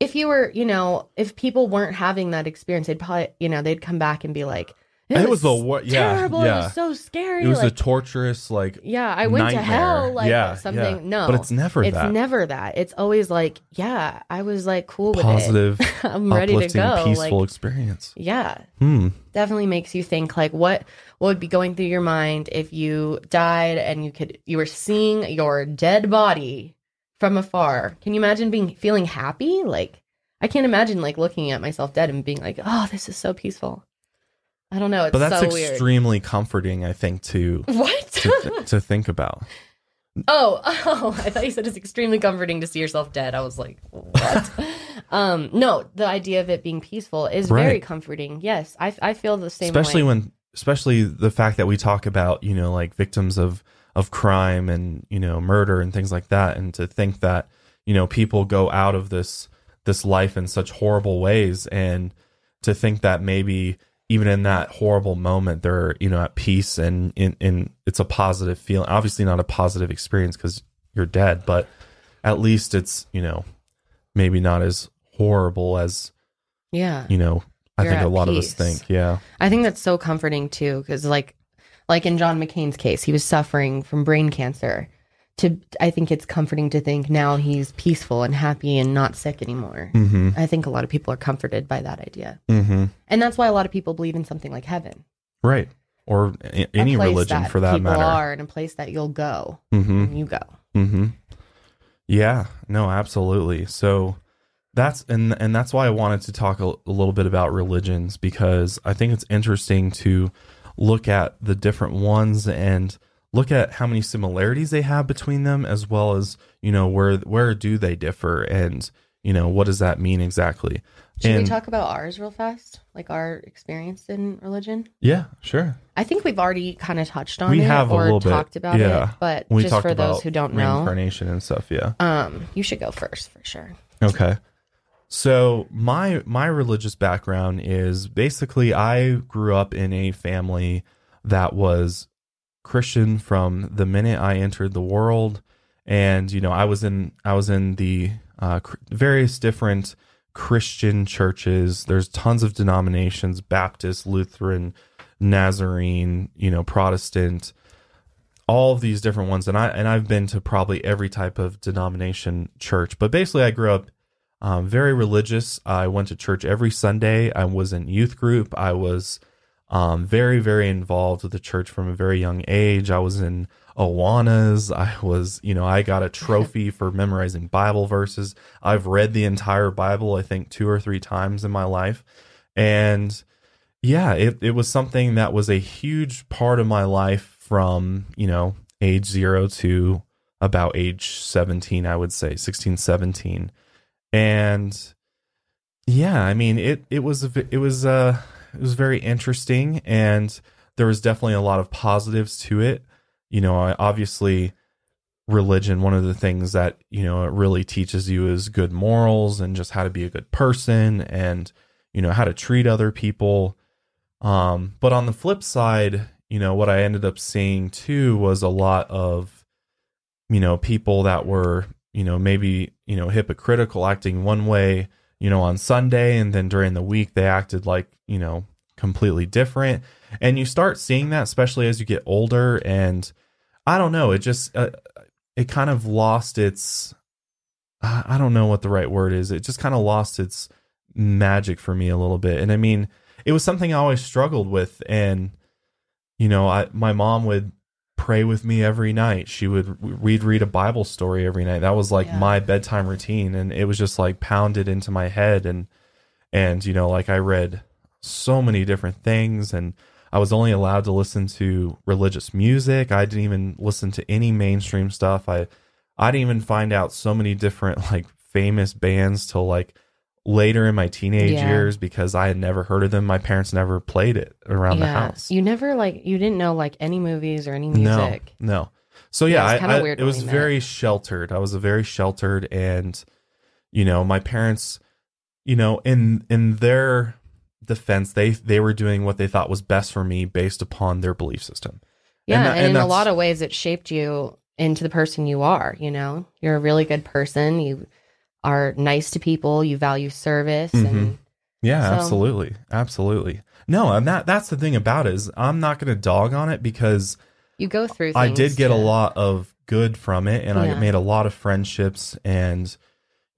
if 0.00 0.14
you 0.14 0.28
were, 0.28 0.50
you 0.52 0.64
know, 0.64 1.08
if 1.16 1.36
people 1.36 1.68
weren't 1.68 1.94
having 1.94 2.30
that 2.30 2.46
experience, 2.46 2.86
they'd 2.88 2.98
probably, 2.98 3.28
you 3.40 3.48
know, 3.48 3.62
they'd 3.62 3.80
come 3.80 3.98
back 3.98 4.24
and 4.24 4.34
be 4.34 4.44
like, 4.44 4.74
It 5.22 5.28
was 5.28 5.42
the 5.42 5.54
wor- 5.54 5.82
yeah, 5.82 6.14
terrible. 6.16 6.42
It 6.42 6.50
was 6.50 6.72
so 6.74 6.92
scary. 6.94 7.44
it 7.44 7.48
was 7.48 7.58
like, 7.62 7.72
a 7.72 7.74
torturous, 7.74 8.50
like, 8.50 8.78
yeah, 8.82 9.14
I 9.14 9.26
went 9.28 9.50
to 9.50 9.56
hell, 9.62 10.12
like 10.12 10.28
Yeah, 10.28 10.54
something. 10.56 10.96
yeah. 10.96 11.02
No, 11.02 11.26
But 11.26 11.36
it's 11.36 11.50
never 11.50 11.82
it's 11.84 11.94
that. 11.94 12.12
never 12.12 12.46
that. 12.46 12.76
It's 12.78 12.92
always 12.98 13.30
like, 13.30 13.60
yeah, 13.72 14.22
I 14.30 14.42
was 14.42 14.66
like 14.66 14.86
cool 14.86 15.12
with 15.12 15.22
positive, 15.22 15.80
it. 15.80 15.88
I'm 16.04 16.32
ready 16.32 16.52
to 16.56 16.68
go. 16.68 17.04
peaceful 17.04 17.38
Like, 17.40 17.44
experience. 17.48 18.12
yeah, 18.16 18.58
Hmm. 18.78 19.08
definitely 19.32 19.66
makes 19.66 19.94
you 19.94 20.02
think 20.02 20.36
like 20.36 20.52
what 20.52 20.84
what 21.18 21.28
would 21.28 21.40
be 21.40 21.48
going 21.48 21.74
through 21.74 21.86
your 21.86 22.00
mind 22.00 22.48
if 22.52 22.72
you 22.72 23.20
died 23.30 23.78
and 23.78 24.04
you 24.04 24.10
could 24.12 24.38
you 24.46 24.56
were 24.56 24.66
seeing 24.66 25.22
your 25.32 25.64
dead 25.64 26.10
body 26.10 26.74
from 27.20 27.36
afar. 27.36 27.96
Can 28.02 28.12
you 28.14 28.20
imagine 28.20 28.50
being 28.50 28.74
feeling 28.74 29.04
happy? 29.06 29.62
Like 29.64 30.00
I 30.40 30.48
can't 30.48 30.66
imagine 30.66 31.00
like 31.00 31.16
looking 31.16 31.52
at 31.52 31.60
myself 31.62 31.94
dead 31.94 32.10
and 32.10 32.24
being 32.24 32.38
like, 32.42 32.58
"Oh, 32.62 32.86
this 32.90 33.08
is 33.08 33.16
so 33.16 33.32
peaceful." 33.32 33.84
I 34.74 34.78
don't 34.80 34.90
know. 34.90 35.04
It's 35.04 35.12
But 35.12 35.18
that's 35.18 35.40
so 35.40 35.48
weird. 35.52 35.70
extremely 35.70 36.18
comforting, 36.18 36.84
I 36.84 36.92
think, 36.92 37.22
to 37.22 37.62
What? 37.66 38.10
to, 38.12 38.62
to 38.66 38.80
think 38.80 39.08
about. 39.08 39.44
Oh, 40.28 40.60
oh, 40.86 41.20
I 41.24 41.30
thought 41.30 41.44
you 41.44 41.50
said 41.50 41.66
it's 41.66 41.76
extremely 41.76 42.20
comforting 42.20 42.60
to 42.60 42.68
see 42.68 42.78
yourself 42.78 43.12
dead. 43.12 43.34
I 43.34 43.40
was 43.40 43.58
like, 43.58 43.78
what? 43.90 44.48
um, 45.10 45.50
no, 45.52 45.86
the 45.96 46.06
idea 46.06 46.40
of 46.40 46.48
it 46.48 46.62
being 46.62 46.80
peaceful 46.80 47.26
is 47.26 47.48
very 47.48 47.80
comforting. 47.80 48.40
Yes, 48.40 48.76
I, 48.78 48.94
I 49.02 49.14
feel 49.14 49.36
the 49.36 49.50
same 49.50 49.70
especially 49.70 50.04
way. 50.04 50.08
when 50.08 50.32
especially 50.54 51.02
the 51.02 51.32
fact 51.32 51.56
that 51.56 51.66
we 51.66 51.76
talk 51.76 52.06
about 52.06 52.44
you 52.44 52.54
know 52.54 52.72
like 52.72 52.94
victims 52.94 53.38
of 53.38 53.64
of 53.96 54.12
crime 54.12 54.68
and 54.68 55.04
you 55.10 55.18
know 55.18 55.40
murder 55.40 55.80
and 55.80 55.92
things 55.92 56.12
like 56.12 56.28
that 56.28 56.56
and 56.56 56.72
to 56.74 56.86
think 56.86 57.18
that 57.18 57.48
you 57.84 57.92
know 57.92 58.06
people 58.06 58.44
go 58.44 58.70
out 58.70 58.94
of 58.94 59.10
this 59.10 59.48
this 59.84 60.04
life 60.04 60.36
in 60.36 60.46
such 60.46 60.70
horrible 60.70 61.20
ways 61.20 61.66
and 61.66 62.14
to 62.62 62.72
think 62.72 63.00
that 63.00 63.20
maybe 63.20 63.78
even 64.08 64.28
in 64.28 64.42
that 64.42 64.68
horrible 64.68 65.14
moment 65.14 65.62
they're 65.62 65.96
you 66.00 66.08
know 66.08 66.20
at 66.20 66.34
peace 66.34 66.78
and 66.78 67.12
in 67.16 67.36
in 67.40 67.70
it's 67.86 68.00
a 68.00 68.04
positive 68.04 68.58
feeling. 68.58 68.88
Obviously 68.88 69.24
not 69.24 69.40
a 69.40 69.44
positive 69.44 69.90
experience 69.90 70.36
because 70.36 70.62
you're 70.94 71.06
dead 71.06 71.44
but 71.46 71.68
at 72.22 72.38
least 72.38 72.74
it's 72.74 73.06
you 73.12 73.22
know 73.22 73.44
maybe 74.14 74.40
not 74.40 74.62
as 74.62 74.90
horrible 75.12 75.78
as 75.78 76.12
yeah, 76.72 77.06
you 77.08 77.16
know 77.16 77.42
i 77.78 77.84
think 77.84 78.02
a 78.02 78.08
lot 78.08 78.28
of 78.28 78.36
us 78.36 78.52
think 78.52 78.88
yeah. 78.88 79.18
I 79.40 79.48
think 79.48 79.62
that's 79.62 79.80
so 79.80 79.98
comforting 79.98 80.48
too, 80.48 80.80
because 80.80 81.04
like, 81.04 81.34
like 81.88 82.06
in 82.06 82.18
John 82.18 82.40
McCain's 82.40 82.76
case, 82.76 83.02
he 83.02 83.12
was 83.12 83.22
suffering 83.22 83.82
from 83.82 84.04
brain 84.04 84.30
cancer. 84.30 84.88
To 85.38 85.58
I 85.80 85.90
think 85.90 86.12
it's 86.12 86.24
comforting 86.24 86.70
to 86.70 86.80
think 86.80 87.10
now 87.10 87.36
he's 87.36 87.72
peaceful 87.72 88.22
and 88.22 88.32
happy 88.34 88.78
and 88.78 88.94
not 88.94 89.16
sick 89.16 89.42
anymore. 89.42 89.90
mm-hmm 89.92 90.30
I 90.36 90.46
think 90.46 90.66
a 90.66 90.70
lot 90.70 90.84
of 90.84 90.90
people 90.90 91.12
are 91.12 91.16
comforted 91.16 91.66
by 91.66 91.80
that 91.82 92.00
idea, 92.00 92.40
mm-hmm 92.48 92.84
and 93.08 93.20
that's 93.20 93.36
why 93.36 93.46
a 93.48 93.52
lot 93.52 93.66
of 93.66 93.72
people 93.72 93.94
believe 93.94 94.14
in 94.16 94.24
something 94.24 94.52
like 94.52 94.64
heaven, 94.64 95.04
Right. 95.42 95.68
Or 96.06 96.34
a- 96.44 96.62
A 96.62 96.66
any 96.74 96.96
place 96.96 97.08
religion 97.08 97.44
for 97.46 97.60
that 97.60 97.76
people 97.76 97.90
matter. 97.92 98.02
are, 98.04 98.32
in 98.32 98.40
a 98.40 98.46
place 98.46 98.74
that 98.74 98.92
you'll 98.92 99.08
go 99.08 99.58
Mm-hmm. 99.72 100.00
when 100.06 100.16
you 100.16 100.24
go. 100.26 100.40
Mm-hmm. 100.76 101.06
Yeah. 102.06 102.46
No, 102.68 102.90
absolutely. 102.90 103.66
So 103.66 104.16
that's 104.74 105.04
and 105.08 105.34
and 105.40 105.54
that's 105.54 105.72
why 105.72 105.86
I 105.86 105.90
wanted 105.90 106.20
to 106.22 106.32
talk 106.32 106.60
a, 106.60 106.66
a 106.86 106.90
little 106.92 107.12
bit 107.12 107.26
about 107.26 107.52
religions 107.52 108.16
because 108.16 108.78
I 108.84 108.92
think 108.92 109.12
it's 109.12 109.24
interesting 109.30 109.90
to 109.92 110.30
look 110.76 111.08
at 111.08 111.36
the 111.40 111.54
different 111.54 111.94
ones 111.94 112.46
and 112.48 112.96
look 113.34 113.50
at 113.52 113.72
how 113.72 113.86
many 113.86 114.00
similarities 114.00 114.70
they 114.70 114.82
have 114.82 115.06
between 115.06 115.42
them 115.42 115.66
as 115.66 115.88
well 115.88 116.14
as 116.14 116.36
you 116.62 116.72
know 116.72 116.88
where 116.88 117.16
where 117.18 117.54
do 117.54 117.76
they 117.76 117.96
differ 117.96 118.42
and 118.42 118.90
you 119.22 119.32
know 119.32 119.48
what 119.48 119.66
does 119.66 119.80
that 119.80 119.98
mean 119.98 120.20
exactly 120.20 120.82
Should 121.20 121.30
and 121.30 121.42
we 121.42 121.48
talk 121.48 121.66
about 121.66 121.88
ours 121.88 122.18
real 122.18 122.30
fast? 122.30 122.80
Like 122.94 123.10
our 123.10 123.42
experience 123.44 124.06
in 124.08 124.38
religion? 124.40 124.88
yeah 125.00 125.24
sure 125.40 125.76
I 125.96 126.04
think 126.04 126.24
we've 126.24 126.38
already 126.38 126.74
kind 126.74 126.98
of 127.00 127.08
touched 127.08 127.42
on 127.42 127.50
we 127.50 127.60
it 127.60 127.64
have 127.64 127.90
a 127.90 127.94
or 127.94 128.04
little 128.04 128.20
bit 128.20 128.30
talked 128.30 128.56
about 128.56 128.78
yeah 128.78 129.10
it, 129.10 129.16
but 129.20 129.46
we 129.50 129.62
just 129.62 129.82
for 129.82 129.94
those 129.94 130.22
who 130.22 130.30
don't 130.30 130.54
know, 130.54 130.76
reincarnation 130.76 131.28
and 131.28 131.42
stuff 131.42 131.66
yeah 131.70 131.94
um, 132.00 132.46
you 132.54 132.62
should 132.62 132.80
go 132.80 132.90
first 132.90 133.30
for 133.30 133.44
sure. 133.44 133.72
Okay. 134.02 134.36
So 135.08 135.68
my 135.70 136.22
my 136.26 136.46
religious 136.46 136.94
background 136.96 137.60
is 137.62 138.08
basically 138.08 138.74
I 138.74 139.14
grew 139.14 139.54
up 139.54 139.72
in 139.72 139.92
a 139.92 140.10
family 140.10 140.82
that 141.24 141.52
was 141.52 142.08
Christian 142.64 143.18
from 143.18 143.70
the 143.72 143.86
minute 143.86 144.18
I 144.18 144.34
entered 144.34 144.74
the 144.74 144.82
world, 144.82 145.40
and 145.86 146.32
you 146.32 146.40
know 146.40 146.50
I 146.50 146.64
was 146.64 146.82
in 146.82 147.12
I 147.24 147.34
was 147.34 147.48
in 147.48 147.76
the 147.76 148.10
uh, 148.40 148.58
various 148.90 149.38
different 149.38 149.94
Christian 150.32 151.06
churches. 151.06 151.84
There's 151.84 152.08
tons 152.08 152.42
of 152.42 152.54
denominations: 152.54 153.40
Baptist, 153.40 154.06
Lutheran, 154.06 154.74
Nazarene, 155.20 156.30
you 156.34 156.50
know, 156.50 156.64
Protestant 156.64 157.52
all 158.46 158.72
of 158.72 158.80
these 158.80 159.00
different 159.00 159.30
ones 159.30 159.48
and 159.48 159.56
I 159.56 159.68
and 159.68 159.88
I've 159.88 160.06
been 160.06 160.26
to 160.28 160.40
probably 160.40 160.84
every 160.84 161.08
type 161.08 161.38
of 161.38 161.60
denomination 161.60 162.50
church. 162.58 162.98
But 162.98 163.10
basically 163.10 163.42
I 163.42 163.50
grew 163.50 163.72
up 163.72 163.90
um, 164.40 164.66
very 164.66 164.92
religious. 164.92 165.58
I 165.64 165.86
went 165.86 166.08
to 166.08 166.16
church 166.16 166.44
every 166.44 166.70
Sunday. 166.70 167.32
I 167.32 167.46
was 167.46 167.72
in 167.72 167.88
youth 167.88 168.16
group. 168.18 168.52
I 168.58 168.72
was 168.72 169.18
um, 169.74 170.06
very, 170.06 170.38
very 170.38 170.68
involved 170.68 171.24
with 171.24 171.32
the 171.32 171.40
church 171.40 171.68
from 171.68 171.88
a 171.88 171.94
very 171.94 172.20
young 172.20 172.44
age. 172.46 172.92
I 172.92 173.00
was 173.00 173.20
in 173.20 173.48
Awanas. 173.76 174.72
I 174.72 174.94
was, 175.04 175.40
you 175.42 175.52
know, 175.52 175.66
I 175.66 175.82
got 175.82 176.04
a 176.04 176.08
trophy 176.08 176.70
for 176.78 176.92
memorizing 176.92 177.48
Bible 177.48 177.88
verses. 177.88 178.36
I've 178.62 178.86
read 178.86 179.12
the 179.12 179.24
entire 179.24 179.72
Bible, 179.72 180.14
I 180.14 180.22
think, 180.22 180.48
two 180.48 180.68
or 180.68 180.78
three 180.78 181.00
times 181.00 181.44
in 181.44 181.50
my 181.50 181.64
life. 181.64 182.04
And 182.54 183.20
yeah, 183.82 184.12
it, 184.12 184.38
it 184.40 184.52
was 184.52 184.68
something 184.68 185.16
that 185.16 185.32
was 185.32 185.50
a 185.50 185.58
huge 185.58 186.28
part 186.28 186.60
of 186.60 186.68
my 186.68 186.84
life 186.84 187.36
from, 187.40 188.06
you 188.14 188.28
know, 188.28 188.54
age 188.80 189.06
zero 189.06 189.48
to 189.48 190.02
about 190.40 190.76
age 190.76 191.16
17, 191.16 191.84
I 191.84 191.96
would 191.96 192.12
say 192.12 192.36
16, 192.36 192.76
17. 192.76 193.50
And 194.12 194.94
yeah, 195.88 196.22
I 196.22 196.32
mean, 196.32 196.60
it, 196.60 196.84
it 196.90 197.00
was, 197.00 197.24
it 197.24 197.58
was, 197.58 197.84
uh, 197.84 198.22
it 198.54 198.60
was 198.60 198.74
very 198.74 198.98
interesting 198.98 199.80
and 199.84 200.40
there 200.76 200.86
was 200.86 201.00
definitely 201.00 201.34
a 201.34 201.40
lot 201.40 201.60
of 201.60 201.70
positives 201.70 202.38
to 202.38 202.60
it. 202.60 202.84
You 203.30 203.40
know, 203.40 203.74
obviously 203.78 204.52
religion, 205.26 205.80
one 205.82 205.94
of 205.94 206.04
the 206.04 206.14
things 206.14 206.52
that, 206.52 206.78
you 206.90 207.02
know, 207.02 207.24
it 207.24 207.32
really 207.32 207.64
teaches 207.64 208.10
you 208.10 208.28
is 208.28 208.48
good 208.48 208.72
morals 208.72 209.40
and 209.40 209.56
just 209.56 209.72
how 209.72 209.84
to 209.84 209.90
be 209.90 210.04
a 210.04 210.10
good 210.10 210.30
person 210.30 211.00
and, 211.02 211.50
you 211.92 212.02
know, 212.02 212.12
how 212.12 212.24
to 212.24 212.34
treat 212.34 212.66
other 212.66 212.92
people. 212.92 213.56
Um, 214.20 214.74
but 214.80 214.92
on 214.92 215.06
the 215.06 215.12
flip 215.12 215.42
side, 215.42 216.08
you 216.28 216.38
know, 216.38 216.54
what 216.54 216.68
I 216.68 216.82
ended 216.82 217.04
up 217.04 217.18
seeing 217.18 217.70
too 217.70 218.16
was 218.16 218.42
a 218.42 218.48
lot 218.48 218.90
of, 218.90 219.44
you 220.28 220.40
know, 220.40 220.56
people 220.56 221.04
that 221.04 221.26
were, 221.26 221.66
you 221.92 222.04
know, 222.04 222.18
maybe, 222.18 222.72
you 222.86 222.96
know, 222.96 223.08
hypocritical, 223.08 223.86
acting 223.86 224.24
one 224.24 224.46
way, 224.46 224.88
you 225.24 225.30
know, 225.30 225.40
on 225.40 225.56
Sunday, 225.56 226.18
and 226.18 226.34
then 226.34 226.50
during 226.50 226.74
the 226.74 226.82
week 226.82 227.14
they 227.14 227.24
acted 227.24 227.64
like, 227.64 227.86
you 228.06 228.18
know, 228.18 228.44
completely 228.76 229.24
different. 229.24 229.82
And 230.20 230.38
you 230.38 230.44
start 230.44 230.76
seeing 230.76 231.08
that, 231.08 231.22
especially 231.22 231.66
as 231.66 231.80
you 231.80 231.86
get 231.86 232.02
older. 232.04 232.60
And 232.62 233.10
I 233.66 233.78
don't 233.78 233.90
know, 233.90 234.10
it 234.10 234.18
just, 234.18 234.54
uh, 234.54 234.68
it 235.34 235.48
kind 235.48 235.70
of 235.70 235.86
lost 235.86 236.36
its, 236.36 236.94
I 237.80 238.18
don't 238.18 238.34
know 238.34 238.44
what 238.44 238.60
the 238.60 238.68
right 238.68 238.90
word 238.90 239.14
is. 239.14 239.30
It 239.30 239.40
just 239.40 239.58
kind 239.58 239.74
of 239.74 239.80
lost 239.80 240.20
its 240.20 240.50
magic 240.94 241.58
for 241.58 241.74
me 241.74 241.88
a 241.88 241.96
little 241.96 242.18
bit. 242.18 242.42
And 242.42 242.52
I 242.52 242.58
mean, 242.58 242.88
it 243.24 243.32
was 243.32 243.42
something 243.42 243.72
I 243.72 243.78
always 243.78 244.04
struggled 244.04 244.50
with. 244.50 244.82
And, 244.90 245.30
you 246.18 246.28
know, 246.28 246.46
I, 246.48 246.68
my 246.74 246.92
mom 246.92 247.24
would 247.24 247.50
pray 247.96 248.24
with 248.24 248.44
me 248.44 248.62
every 248.62 248.92
night. 248.92 249.28
She 249.28 249.46
would, 249.46 250.00
we'd 250.00 250.24
read 250.24 250.42
a 250.42 250.46
Bible 250.46 250.84
story 250.84 251.26
every 251.26 251.44
night. 251.44 251.60
That 251.60 251.76
was 251.76 251.92
like 251.92 252.06
Yeah. 252.08 252.18
my 252.18 252.40
bedtime 252.40 252.86
routine. 252.86 253.34
And 253.34 253.52
it 253.52 253.66
was 253.66 253.78
just 253.78 253.98
like 253.98 254.20
pounded 254.20 254.68
into 254.68 254.90
my 254.90 255.08
head. 255.08 255.46
And, 255.46 255.66
and, 256.32 256.64
you 256.64 256.74
know, 256.74 256.88
like 256.88 257.08
I 257.08 257.18
read 257.18 257.62
so 258.00 258.42
many 258.42 258.64
different 258.64 259.02
things 259.02 259.54
and 259.54 259.74
I 260.12 260.18
was 260.18 260.32
only 260.32 260.52
allowed 260.52 260.84
to 260.84 260.92
listen 260.92 261.26
to 261.28 261.78
religious 261.86 262.34
music. 262.34 262.92
I 262.92 263.04
didn't 263.04 263.24
even 263.24 263.56
listen 263.58 263.90
to 263.92 264.10
any 264.10 264.30
mainstream 264.32 264.90
stuff. 264.90 265.28
I, 265.28 265.46
I 265.96 266.10
didn't 266.10 266.22
even 266.22 266.40
find 266.40 266.72
out 266.72 266.92
so 266.92 267.14
many 267.14 267.34
different 267.34 267.78
like 267.90 268.06
famous 268.32 268.74
bands 268.74 269.26
till 269.26 269.46
like 269.46 269.74
later 270.26 270.66
in 270.66 270.74
my 270.74 270.88
teenage 270.88 271.32
Yeah. 271.32 271.48
years 271.48 271.76
because 271.76 272.14
I 272.14 272.28
had 272.28 272.36
never 272.36 272.62
heard 272.64 272.82
of 272.82 272.90
them. 272.90 273.04
My 273.04 273.18
parents 273.18 273.52
never 273.52 273.78
played 273.80 274.16
it 274.16 274.34
around 274.46 274.80
the 274.80 274.86
house. 274.86 275.30
You 275.30 275.42
never 275.42 275.74
like 275.74 276.04
you 276.06 276.16
didn't 276.18 276.38
know 276.38 276.54
like 276.54 276.76
any 276.80 276.98
movies 276.98 277.46
or 277.46 277.52
any 277.54 277.68
music. 277.68 278.34
no. 278.40 278.46
no. 278.54 278.68
So 279.10 279.26
Yeah, 279.26 279.34
yeah, 279.34 279.44
it's 279.44 279.54
I, 279.54 279.58
kinda 279.60 279.74
I- 279.76 279.82
weird 279.82 280.00
it 280.00 280.04
was 280.04 280.22
very 280.22 280.60
sheltered. 280.60 281.30
I 281.32 281.38
was 281.38 281.52
a 281.54 281.58
very 281.58 281.82
sheltered, 281.84 282.48
and 282.50 283.02
you 283.70 283.84
know, 283.84 284.02
my 284.04 284.18
parents, 284.20 284.78
you 285.44 285.56
know, 285.56 285.78
in 285.84 286.24
in 286.30 286.56
their 286.56 287.16
defense, 287.64 288.12
they 288.12 288.30
they 288.30 288.60
were 288.60 288.72
doing 288.74 289.04
what 289.04 289.18
they 289.18 289.26
thought 289.26 289.50
was 289.50 289.62
best 289.62 289.92
for 289.92 290.04
me 290.04 290.24
based 290.24 290.62
upon 290.62 291.00
their 291.00 291.14
belief 291.14 291.42
system. 291.42 291.80
Yeah, 292.26 292.38
and, 292.38 292.46
that- 292.46 292.70
in 292.70 292.76
a 292.76 292.86
lot 292.86 293.06
of 293.08 293.16
ways, 293.16 293.42
it 293.42 293.52
shaped 293.52 293.90
you 293.90 294.38
into 294.56 294.82
the 294.84 294.90
person 294.90 295.26
you 295.26 295.42
are. 295.42 295.76
You 295.78 295.90
know, 295.90 296.26
you're 296.40 296.56
a 296.56 296.60
really 296.60 296.84
good 296.84 297.04
person. 297.04 297.60
You 297.60 297.86
are 298.44 298.74
nice 298.76 299.10
to 299.10 299.18
people. 299.18 299.64
You 299.64 299.76
value 299.76 300.10
service, 300.10 300.72
Mhm. 300.72 300.86
and 300.86 301.18
Yeah, 301.62 301.88
So- 301.88 301.94
absolutely, 301.94 302.54
absolutely. 302.70 303.40
No, 303.66 303.92
and 303.92 304.06
that 304.06 304.26
that's 304.26 304.50
the 304.50 304.56
thing 304.56 304.76
about 304.76 305.06
it 305.06 305.14
is 305.14 305.30
I'm 305.36 305.60
not 305.60 305.78
going 305.78 305.88
to 305.88 306.00
dog 306.00 306.34
on 306.34 306.50
it 306.50 306.62
because 306.62 307.16
you 307.56 307.68
go 307.68 307.86
through. 307.86 308.12
Things 308.12 308.16
I 308.16 308.28
did 308.28 308.56
get 308.56 308.70
a 308.70 308.74
lot 308.74 309.16
of 309.16 309.54
good 309.66 309.96
from 309.96 310.28
it, 310.28 310.44
and 310.46 310.58
I 310.58 310.74
made 310.78 310.92
a 310.94 311.00
lot 311.00 311.24
of 311.24 311.32
friendships. 311.32 312.18
And 312.24 312.76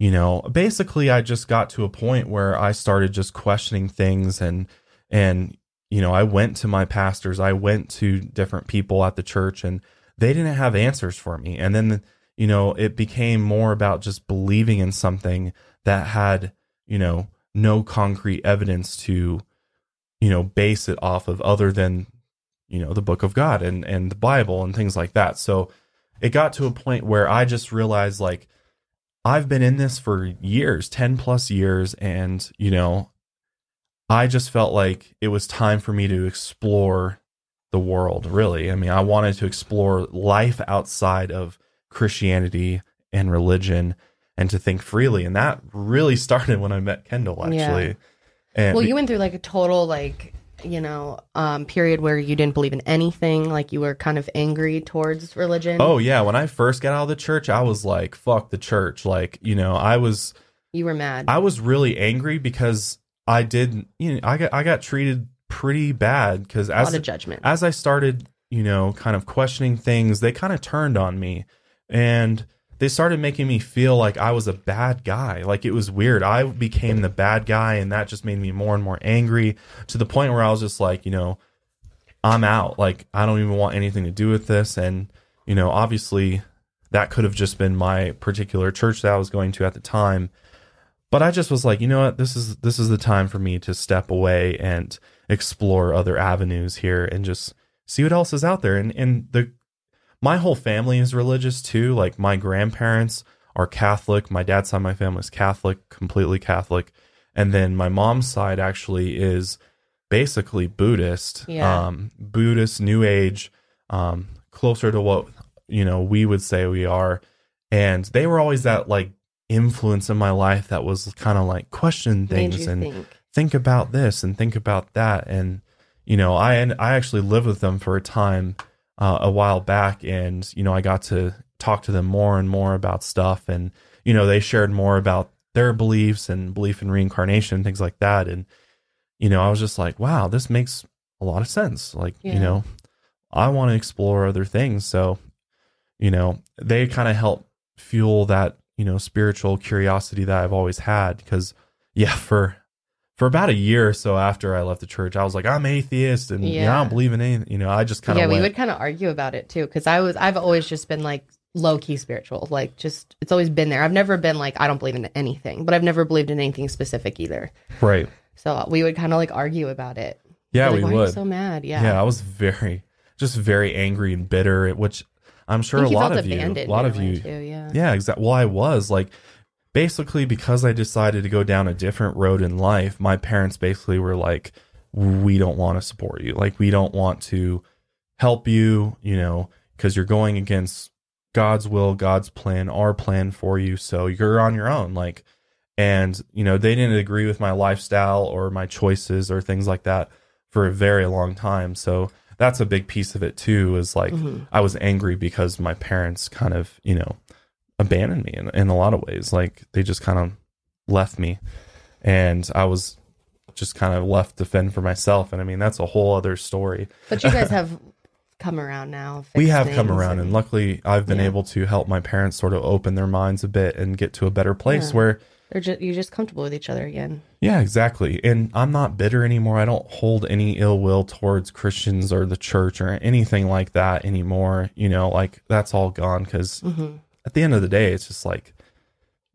you 0.01 0.11
know, 0.11 0.43
basically, 0.51 1.09
I 1.09 1.23
just 1.23 1.47
got 1.49 1.71
to 1.71 1.85
a 1.85 1.89
point 1.89 2.29
where 2.29 2.59
I 2.59 2.73
started 2.73 3.13
just 3.13 3.33
questioning 3.33 3.89
things, 3.89 4.41
and 4.41 4.67
and 5.09 5.57
you 5.89 6.01
know, 6.01 6.13
I 6.13 6.25
went 6.25 6.57
to 6.59 6.69
my 6.69 6.85
pastors, 6.85 7.39
I 7.39 7.53
went 7.53 7.89
to 7.91 8.19
different 8.19 8.67
people 8.67 9.05
at 9.05 9.15
the 9.15 9.23
church, 9.23 9.63
and 9.63 9.81
they 10.19 10.33
didn't 10.33 10.57
have 10.57 10.75
answers 10.75 11.17
for 11.17 11.39
me. 11.39 11.59
And 11.59 11.77
then 11.77 12.03
you 12.37 12.47
know, 12.47 12.72
it 12.74 12.97
became 12.97 13.41
more 13.41 13.72
about 13.72 14.03
just 14.03 14.26
believing 14.26 14.78
in 14.78 14.93
something 14.93 15.53
that 15.84 16.09
had 16.09 16.53
you 16.87 16.99
know 16.99 17.28
no 17.55 17.82
concrete 17.82 18.45
evidence 18.45 18.97
to 18.97 19.41
you 20.20 20.30
know 20.30 20.43
base 20.43 20.89
it 20.89 20.99
off 21.03 21.28
of 21.28 21.41
other 21.41 21.72
than 21.72 22.07
you 22.68 22.78
know 22.78 22.93
the 22.93 23.03
book 23.03 23.22
of 23.22 23.34
god 23.34 23.62
and 23.62 23.84
and 23.84 24.11
the 24.11 24.16
bible 24.16 24.62
and 24.62 24.74
things 24.74 24.97
like 24.97 25.12
that. 25.12 25.39
So 25.39 25.70
it 26.20 26.30
got 26.30 26.53
to 26.55 26.66
a 26.66 26.70
point 26.70 27.05
where 27.05 27.28
i 27.28 27.45
just 27.45 27.72
realized 27.72 28.20
like 28.20 28.49
i've 29.24 29.49
been 29.49 29.62
in 29.62 29.76
this 29.76 29.99
for 29.99 30.24
years 30.24 30.89
10 30.89 31.16
plus 31.16 31.51
years 31.51 31.95
and 31.95 32.51
you 32.59 32.70
know 32.70 33.11
i 34.09 34.26
just 34.26 34.51
felt 34.51 34.72
like 34.72 35.14
it 35.20 35.28
was 35.28 35.47
time 35.47 35.80
for 35.80 35.93
me 35.93 36.09
to 36.09 36.26
explore 36.26 37.20
the 37.72 37.78
world 37.78 38.26
really. 38.26 38.70
I 38.70 38.74
mean 38.74 38.91
i 38.91 39.01
wanted 39.01 39.34
to 39.39 39.47
explore 39.47 40.07
life 40.11 40.61
outside 40.66 41.30
of 41.30 41.59
christianity 41.97 42.80
and 43.12 43.30
religion 43.30 43.94
and 44.38 44.51
to 44.51 44.59
think 44.59 44.82
freely 44.82 45.24
and 45.24 45.34
that 45.34 45.61
really 45.72 46.16
started 46.26 46.61
when 46.61 46.72
i 46.72 46.78
met 46.80 47.05
kendall 47.05 47.36
Yeah. 47.51 47.62
actually 47.62 47.97
and 48.55 48.74
Well, 48.74 48.84
you 48.84 48.94
went 48.94 49.07
through 49.07 49.18
like 49.18 49.34
a 49.34 49.38
total 49.38 49.86
like 49.86 50.32
you 50.64 50.80
know 50.80 51.20
um 51.34 51.66
period 51.66 52.01
where 52.01 52.18
you 52.18 52.34
didn't 52.34 52.55
believe 52.55 52.72
in 52.72 52.80
anything. 52.86 53.51
Like 53.51 53.70
you 53.70 53.82
were 53.82 53.94
kind 53.94 54.16
of 54.16 54.30
angry 54.34 54.80
towards 54.80 55.36
religion. 55.36 55.76
Oh 55.82 55.99
yeah, 55.99 56.22
when 56.22 56.34
I 56.34 56.47
first 56.47 56.80
got 56.80 56.94
out 56.94 57.03
of 57.03 57.09
the 57.09 57.16
church, 57.16 57.51
I 57.51 57.61
was 57.61 57.84
like, 57.84 58.14
"Fuck 58.14 58.49
the 58.49 58.57
church!" 58.57 59.05
Like, 59.05 59.38
you 59.42 59.55
know, 59.55 59.74
I 59.74 59.99
was, 59.99 60.32
you 60.72 60.86
were 60.86 60.94
mad. 60.94 61.26
I 61.28 61.36
was 61.38 61.61
really 61.61 61.99
angry 61.99 62.38
because 62.38 62.99
I 63.26 63.42
did, 63.42 63.84
you 63.99 64.14
know, 64.14 64.20
I 64.22 64.38
got, 64.38 64.55
I 64.55 64.62
got 64.62 64.80
treated 64.80 65.28
pretty 65.49 65.92
bad 65.92 66.49
because 66.49 66.70
as 66.70 66.99
judgment. 67.01 67.40
as 67.44 67.62
I 67.62 67.68
started, 67.68 68.26
you 68.51 68.62
know, 68.62 68.94
kind 68.94 69.16
of 69.16 69.26
questioning 69.26 69.76
things, 69.76 70.20
they 70.20 70.32
kind 70.32 70.55
of 70.55 70.62
turned 70.62 70.97
on 70.97 71.20
me, 71.20 71.44
and 71.89 72.47
they 72.78 72.89
started 72.89 73.20
making 73.20 73.47
me 73.47 73.59
feel 73.59 73.97
like 73.97 74.18
I 74.18 74.32
was 74.32 74.47
a 74.47 74.53
bad 74.53 75.03
guy. 75.05 75.43
Like 75.43 75.64
it 75.64 75.72
was 75.72 75.91
weird. 75.91 76.22
I 76.22 76.45
became 76.45 77.01
the 77.01 77.09
bad 77.09 77.47
guy, 77.47 77.74
and 77.74 77.91
that 77.93 78.09
just 78.09 78.24
made 78.24 78.39
me 78.39 78.53
more 78.53 78.74
and 78.74 78.84
more 78.84 78.99
angry 79.03 79.57
to 79.87 79.99
the 79.99 80.07
point 80.07 80.32
where 80.32 80.43
I 80.43 80.51
was 80.51 80.61
just 80.61 80.80
like, 80.80 81.07
you 81.07 81.12
know, 81.12 81.39
I'm 82.22 82.45
out. 82.45 82.78
Like 82.78 83.07
I 83.14 83.24
don't 83.24 83.41
even 83.41 83.57
want 83.57 83.76
anything 83.76 84.05
to 84.05 84.11
do 84.11 84.28
with 84.28 84.47
this. 84.47 84.76
And 84.76 85.11
you 85.47 85.55
know, 85.55 85.70
obviously, 85.70 86.43
that 86.91 87.11
could 87.11 87.24
have 87.24 87.34
just 87.34 87.57
been 87.57 87.76
my 87.76 88.12
particular 88.12 88.70
church 88.70 89.03
that 89.03 89.12
I 89.12 89.16
was 89.16 89.30
going 89.30 89.53
to 89.53 89.64
at 89.64 89.74
the 89.74 89.80
time. 89.80 90.30
But 91.11 91.22
I 91.22 91.30
just 91.30 91.51
was 91.51 91.64
like, 91.64 91.80
you 91.80 91.89
know 91.89 92.05
what, 92.05 92.18
this 92.18 92.37
is 92.37 92.57
this 92.57 92.78
is 92.78 92.89
the 92.89 92.99
time 92.99 93.28
for 93.28 93.39
me 93.39 93.59
to 93.61 93.74
step 93.74 94.11
away 94.11 94.57
and 94.59 94.99
explore 95.28 95.95
other 95.95 96.18
avenues 96.18 96.76
here 96.76 97.05
and 97.07 97.24
just 97.24 97.55
see 97.87 98.03
what 98.03 98.12
else 98.12 98.32
is 98.32 98.45
out 98.45 98.61
there. 98.61 98.76
And 98.76 98.95
and 98.97 99.28
the 99.30 99.53
my 100.23 100.37
whole 100.37 100.55
family 100.55 100.99
is 100.99 101.14
religious 101.14 101.62
too. 101.62 101.95
Like 101.95 102.19
my 102.19 102.37
grandparents 102.37 103.25
are 103.55 103.67
Catholic. 103.67 104.31
My 104.31 104.43
dad's 104.43 104.71
side 104.71 104.79
of 104.79 104.83
my 104.83 104.95
family 104.95 105.21
is 105.21 105.31
Catholic, 105.31 105.89
completely 105.89 106.39
Catholic. 106.39 106.93
And 107.35 107.53
then 107.53 107.77
my 107.77 107.89
mom's 107.89 108.29
side 108.29 108.59
actually 108.59 109.19
is 109.19 109.59
basically 110.09 110.67
Buddhist. 110.67 111.45
Yeah. 111.49 111.87
Um 111.87 112.11
Buddhist, 112.19 112.81
New 112.81 113.03
Age, 113.03 113.53
um, 113.91 114.29
closer 114.51 114.91
to 114.91 115.01
what 115.01 115.27
you 115.69 115.85
know 115.85 116.03
we 116.03 116.25
would 116.25 116.43
say 116.43 116.67
we 116.67 116.85
are. 116.85 117.21
And 117.71 118.05
they 118.07 118.27
were 118.27 118.39
always 118.39 118.62
that 118.62 118.89
like 118.89 119.11
influence 119.49 120.11
in 120.11 120.17
my 120.17 120.31
life 120.31 120.69
that 120.69 120.85
was 120.85 121.12
kind 121.14 121.39
of 121.39 121.47
like 121.47 121.71
question 121.71 122.27
things 122.27 122.67
and 122.67 122.83
think. 122.83 123.07
think 123.33 123.55
about 123.55 123.93
this 123.93 124.25
and 124.25 124.37
think 124.37 124.57
about 124.57 124.93
that 124.95 125.25
and 125.29 125.61
you 126.05 126.17
know 126.17 126.35
i 126.35 126.55
and 126.55 126.75
i 126.81 126.97
actually 126.97 127.23
lived 127.23 127.47
with 127.47 127.61
them 127.61 127.79
for 127.79 127.97
a 127.97 128.01
time 128.01 128.57
uh, 128.99 129.18
a 129.20 129.30
while 129.30 129.61
back 129.61 130.03
and 130.05 130.53
you 130.57 130.62
know 130.62 130.72
i 130.74 130.80
got 130.80 131.03
to 131.03 131.34
talk 131.59 131.82
to 131.82 131.92
them 131.92 132.07
more 132.07 132.38
and 132.38 132.49
more 132.51 132.74
about 132.74 133.03
stuff 133.03 133.49
and 133.49 133.70
you 134.05 134.12
know 134.14 134.26
they 134.26 134.40
shared 134.40 134.70
more 134.70 134.97
about 134.97 135.30
their 135.55 135.72
beliefs 135.72 136.28
and 136.28 136.53
belief 136.53 136.82
in 136.82 136.90
reincarnation 136.90 137.55
and 137.57 137.64
things 137.64 137.80
like 137.80 137.99
that. 137.99 138.28
And 138.28 138.44
you 139.18 139.30
know 139.30 139.40
i 139.40 139.49
was 139.49 139.59
just 139.59 139.78
like 139.78 139.99
wow 139.99 140.28
this 140.28 140.51
makes 140.51 140.84
a 141.20 141.24
lot 141.24 141.40
of 141.40 141.49
sense. 141.49 141.94
Like 141.94 142.14
Yeah. 142.22 142.34
you 142.34 142.40
know 142.40 142.64
i 143.32 143.49
want 143.49 143.70
to 143.70 143.74
explore 143.74 144.26
other 144.26 144.44
things. 144.44 144.84
So 144.84 145.18
you 145.99 146.11
know 146.11 146.38
they 146.61 146.86
kind 146.86 147.09
of 147.09 147.16
help 147.16 147.49
fuel 147.78 148.26
that 148.26 148.59
you 148.76 148.84
know 148.84 148.99
spiritual 148.99 149.57
curiosity 149.57 150.24
that 150.24 150.44
I've 150.44 150.53
always 150.53 150.80
had 150.80 151.16
because 151.16 151.55
yeah 151.94 152.14
for 152.28 152.57
for 153.17 153.27
about 153.27 153.49
a 153.49 153.55
year 153.55 153.89
or 153.89 153.93
so 153.93 154.17
after 154.17 154.55
I 154.55 154.62
left 154.62 154.81
the 154.81 154.87
church 154.87 155.17
I 155.17 155.25
was 155.25 155.35
like 155.35 155.47
I'm 155.47 155.67
atheist 155.67 156.31
and 156.31 156.47
yeah, 156.47 156.73
I 156.73 156.79
don't 156.79 156.89
believe 156.89 157.12
in 157.12 157.21
anything 157.21 157.51
you 157.51 157.59
know 157.59 157.71
I 157.71 157.85
just 157.85 158.03
kind 158.03 158.19
of 158.19 158.23
yeah, 158.23 158.35
we 158.35 158.41
would 158.41 158.55
kind 158.55 158.71
of 158.71 158.81
argue 158.81 159.09
about 159.09 159.35
it 159.35 159.49
too 159.49 159.67
because 159.67 159.87
I 159.87 160.01
was 160.01 160.17
I've 160.17 160.37
always 160.37 160.67
just 160.69 160.89
been 160.89 161.03
like 161.03 161.25
low 161.57 161.79
key 161.79 161.97
spiritual, 161.97 162.47
like 162.51 162.77
just 162.77 163.17
it's 163.21 163.33
always 163.33 163.49
been 163.51 163.71
there. 163.71 163.83
I've 163.83 163.93
never 163.93 164.17
been 164.17 164.39
like 164.39 164.61
I 164.61 164.67
don't 164.67 164.79
believe 164.79 164.95
in 164.95 165.07
anything, 165.14 165.64
but 165.64 165.75
I've 165.75 165.83
never 165.83 166.05
believed 166.05 166.31
in 166.31 166.39
anything 166.39 166.69
specific 166.69 167.19
either. 167.19 167.51
right 167.81 168.09
So 168.37 168.53
uh, 168.53 168.67
we 168.69 168.83
would 168.83 168.95
kind 168.95 169.12
of 169.12 169.17
like 169.17 169.33
argue 169.33 169.69
about 169.69 169.99
it. 169.99 170.21
yeah 170.53 170.69
Like, 170.69 170.77
we 170.77 170.83
Why 170.85 170.89
Are 170.89 170.93
you 170.93 170.99
would 170.99 171.14
so 171.14 171.25
mad? 171.25 171.64
Yeah. 171.64 171.83
yeah. 171.83 172.01
I 172.01 172.03
was 172.05 172.21
very 172.21 172.85
just 173.17 173.37
very 173.37 173.75
angry 173.75 174.12
and 174.12 174.29
bitter 174.29 174.71
which 174.75 175.05
I'm 175.49 175.62
sure 175.62 175.85
a 175.85 175.89
you 175.89 175.95
lot 175.95 176.17
of 176.17 176.27
you 176.27 176.39
a 176.39 176.67
lot 176.67 176.85
of 176.85 176.97
you 176.97 177.19
too. 177.21 177.29
Yeah. 177.29 177.71
Yeah, 177.73 177.93
exactly. 177.93 178.25
Well, 178.25 178.35
I 178.35 178.45
was 178.45 178.91
like, 178.91 179.09
basically, 179.77 180.24
because 180.24 180.64
I 180.64 180.72
decided 180.72 181.22
to 181.22 181.29
go 181.29 181.45
down 181.45 181.68
a 181.68 181.74
different 181.74 182.16
road 182.16 182.41
in 182.41 182.57
life, 182.57 182.99
my 182.99 183.18
parents 183.18 183.59
basically 183.59 183.99
were 183.99 184.16
like, 184.16 184.53
we 184.95 185.37
don't 185.37 185.59
want 185.59 185.77
to 185.77 185.83
support 185.83 186.22
you. 186.22 186.33
Like, 186.33 186.59
we 186.59 186.70
don't 186.70 186.95
want 186.95 187.20
to 187.24 187.62
help 188.18 188.49
you, 188.49 188.97
you 189.03 189.18
know, 189.18 189.51
because 189.77 189.95
you're 189.95 190.07
going 190.07 190.39
against 190.39 190.93
God's 191.35 191.68
will, 191.68 191.95
God's 191.95 192.31
plan, 192.31 192.70
our 192.70 192.95
plan 192.95 193.33
for 193.33 193.59
you. 193.59 193.77
So 193.77 194.07
you're 194.07 194.41
on 194.41 194.55
your 194.55 194.66
own. 194.66 194.95
Like, 194.95 195.24
and, 195.77 196.18
you 196.33 196.43
know, 196.43 196.57
they 196.57 196.74
didn't 196.74 196.97
agree 196.97 197.27
with 197.27 197.39
my 197.39 197.51
lifestyle 197.51 198.24
or 198.24 198.49
my 198.49 198.64
choices 198.64 199.31
or 199.31 199.43
things 199.43 199.66
like 199.66 199.83
that 199.83 200.09
for 200.49 200.66
a 200.66 200.72
very 200.72 201.05
long 201.05 201.35
time. 201.35 201.74
So 201.74 202.11
that's 202.39 202.61
a 202.61 202.64
big 202.64 202.87
piece 202.87 203.14
of 203.14 203.22
it 203.22 203.37
too, 203.37 203.77
is 203.77 203.95
like, 203.95 204.14
Mhm. 204.14 204.47
I 204.51 204.61
was 204.61 204.74
angry 204.77 205.16
because 205.16 205.61
my 205.61 205.74
parents 205.74 206.31
kind 206.31 206.55
of, 206.55 206.81
you 206.83 206.95
know, 206.95 207.16
abandoned 207.79 208.24
me 208.24 208.33
in, 208.35 208.51
in 208.55 208.68
a 208.68 208.77
lot 208.77 208.95
of 208.95 209.03
ways. 209.03 209.33
Like 209.33 209.64
they 209.72 209.83
just 209.83 210.03
kind 210.03 210.18
of 210.18 210.33
left 210.89 211.18
me 211.18 211.39
and 212.03 212.49
I 212.55 212.64
was 212.64 212.97
just 213.55 213.74
kind 213.74 213.95
of 213.95 214.05
left 214.05 214.37
to 214.39 214.45
fend 214.45 214.74
for 214.74 214.83
myself. 214.83 215.33
And 215.33 215.41
I 215.41 215.45
mean, 215.45 215.59
that's 215.59 215.79
a 215.81 215.87
whole 215.87 216.14
other 216.14 216.37
story. 216.37 216.89
But 217.09 217.24
you 217.24 217.31
guys 217.31 217.51
have 217.59 217.79
come 218.39 218.61
around 218.61 218.91
now. 218.91 219.24
we 219.35 219.49
have 219.49 219.66
come 219.70 219.91
around 219.91 220.18
and 220.20 220.33
luckily 220.33 220.81
I've 220.85 221.07
been 221.07 221.18
Yeah. 221.18 221.24
able 221.24 221.43
to 221.45 221.64
help 221.66 221.89
my 221.89 222.01
parents 222.01 222.37
sort 222.37 222.53
of 222.53 222.62
open 222.64 222.95
their 222.95 223.07
minds 223.07 223.43
a 223.45 223.49
bit 223.49 223.77
and 223.77 223.97
get 223.97 224.12
to 224.14 224.27
a 224.27 224.31
better 224.31 224.55
place 224.55 224.91
Yeah. 224.91 224.97
where 224.97 225.20
they're 225.51 225.61
just 225.61 225.81
you're 225.81 225.95
just 225.95 226.11
comfortable 226.11 226.43
with 226.43 226.53
each 226.53 226.68
other 226.68 226.85
again. 226.85 227.22
Yeah, 227.41 227.61
exactly. 227.61 228.20
And 228.24 228.51
I'm 228.53 228.72
not 228.72 228.97
bitter 228.99 229.24
anymore. 229.24 229.59
I 229.59 229.64
don't 229.64 229.89
hold 229.89 230.27
any 230.29 230.59
ill 230.59 230.81
will 230.81 231.05
towards 231.05 231.51
Christians 231.53 232.12
or 232.12 232.27
the 232.27 232.37
church 232.37 232.81
or 232.81 232.89
anything 233.01 233.47
like 233.47 233.72
that 233.72 234.05
anymore. 234.05 234.70
You 234.74 234.89
know, 234.89 235.09
like 235.09 235.43
that's 235.49 235.72
all 235.72 235.91
gone 235.91 236.24
because 236.24 236.61
hmm 236.61 236.97
at 237.27 237.35
the 237.35 237.43
end 237.43 237.53
of 237.53 237.61
the 237.61 237.68
day, 237.68 237.93
it's 237.93 238.07
just 238.09 238.24
like 238.24 238.55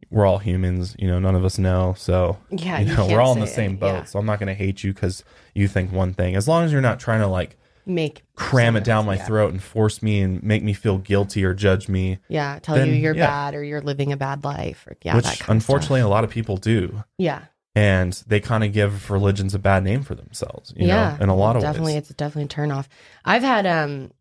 we're 0.10 0.26
all 0.26 0.40
humans. 0.40 0.96
You 0.98 1.08
know, 1.08 1.20
none 1.20 1.36
of 1.36 1.46
us 1.46 1.58
know. 1.60 1.94
So, 1.98 2.38
Yeah, 2.50 2.80
you 2.80 2.90
you 2.90 2.98
know, 2.98 3.08
we're 3.08 3.22
all 3.22 3.34
in 3.34 3.40
the 3.40 3.48
same 3.48 3.74
it, 3.74 3.80
boat. 3.80 3.94
yeah. 3.94 4.04
So 4.06 4.18
I'm 4.20 4.26
not 4.26 4.40
going 4.40 4.48
to 4.48 4.54
hate 4.56 4.84
you 4.84 4.94
because 4.94 5.24
you 5.54 5.68
think 5.68 5.92
one 5.92 6.14
thing. 6.14 6.36
As 6.36 6.48
long 6.48 6.64
as 6.64 6.72
you're 6.72 6.82
not 6.82 7.00
trying 7.00 7.22
to 7.22 7.28
like 7.28 7.58
Make 7.86 8.24
cram 8.36 8.76
it 8.76 8.84
down 8.84 9.06
my 9.08 9.16
yeah. 9.16 9.26
throat 9.26 9.52
and 9.52 9.62
force 9.62 10.04
me 10.04 10.22
and 10.22 10.42
make 10.44 10.64
me 10.64 10.72
feel 10.74 11.00
guilty 11.00 11.44
or 11.44 11.54
judge 11.56 11.90
me, 11.90 12.20
Yeah, 12.30 12.60
tell 12.62 12.76
then, 12.76 12.88
you 12.90 12.94
you're 12.94 13.16
yeah. 13.16 13.26
bad 13.28 13.56
or 13.56 13.64
you're 13.64 13.82
living 13.82 14.12
a 14.12 14.18
bad 14.18 14.44
life. 14.44 14.86
Or, 14.88 14.96
yeah, 15.02 15.16
which 15.16 15.26
that 15.26 15.40
kind 15.40 15.56
unfortunately 15.58 16.02
a 16.02 16.08
lot 16.08 16.24
of 16.24 16.30
people 16.30 16.58
do. 16.58 17.04
yeah, 17.18 17.46
And 17.76 18.14
they 18.28 18.40
kind 18.40 18.64
of 18.64 18.72
give 18.72 19.10
religions 19.10 19.56
a 19.56 19.60
bad 19.60 19.84
name 19.84 20.04
for 20.04 20.14
themselves, 20.14 20.72
you 20.78 20.88
yeah, 20.88 21.16
know, 21.18 21.24
in 21.24 21.30
a 21.30 21.36
lot 21.36 21.56
of 21.56 21.64
definitely, 21.64 21.94
ways. 21.94 22.10
it's 22.10 22.14
definitely 22.14 22.44
a 22.44 22.48
turn 22.50 22.72
off. 22.72 22.88
I've 23.26 23.44
had 23.44 23.66
um 23.66 24.12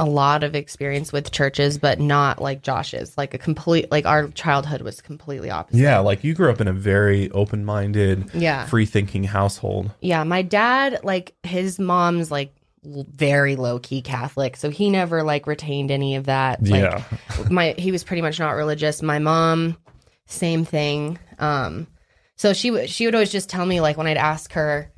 a 0.00 0.04
lot 0.04 0.42
of 0.42 0.54
experience 0.54 1.12
with 1.12 1.30
churches, 1.30 1.76
but 1.76 2.00
not 2.00 2.40
like 2.40 2.62
Josh's. 2.62 3.16
Like 3.18 3.34
a 3.34 3.38
complete, 3.38 3.90
like 3.90 4.06
our 4.06 4.28
childhood 4.28 4.80
was 4.80 5.02
completely 5.02 5.50
opposite. 5.50 5.78
Yeah, 5.78 5.98
like 5.98 6.24
you 6.24 6.34
grew 6.34 6.50
up 6.50 6.60
in 6.60 6.66
a 6.66 6.72
very 6.72 7.30
open 7.32 7.64
minded, 7.66 8.30
yeah, 8.32 8.64
free 8.66 8.86
thinking 8.86 9.24
household. 9.24 9.90
yeah. 10.00 10.24
My 10.24 10.40
dad, 10.42 11.00
like 11.04 11.34
his 11.42 11.78
mom's, 11.78 12.30
like 12.30 12.54
very 12.82 13.56
low 13.56 13.78
key 13.78 14.00
Catholic, 14.00 14.56
so 14.56 14.70
he 14.70 14.88
never 14.88 15.22
like 15.22 15.46
retained 15.46 15.90
any 15.90 16.16
of 16.16 16.24
that. 16.24 16.62
Like, 16.66 16.82
yeah. 16.82 17.04
my 17.50 17.74
he 17.76 17.92
was 17.92 18.02
pretty 18.02 18.22
much 18.22 18.38
not 18.38 18.52
religious. 18.52 19.02
My 19.02 19.18
mom, 19.18 19.76
same 20.24 20.64
thing. 20.64 21.18
Um, 21.38 21.86
so 22.36 22.54
she 22.54 22.70
would 22.70 22.88
she 22.88 23.04
would 23.04 23.14
always 23.14 23.30
just 23.30 23.50
tell 23.50 23.66
me 23.66 23.82
like 23.82 23.98
when 23.98 24.06
I'd 24.06 24.16
ask 24.16 24.52
her, 24.54 24.90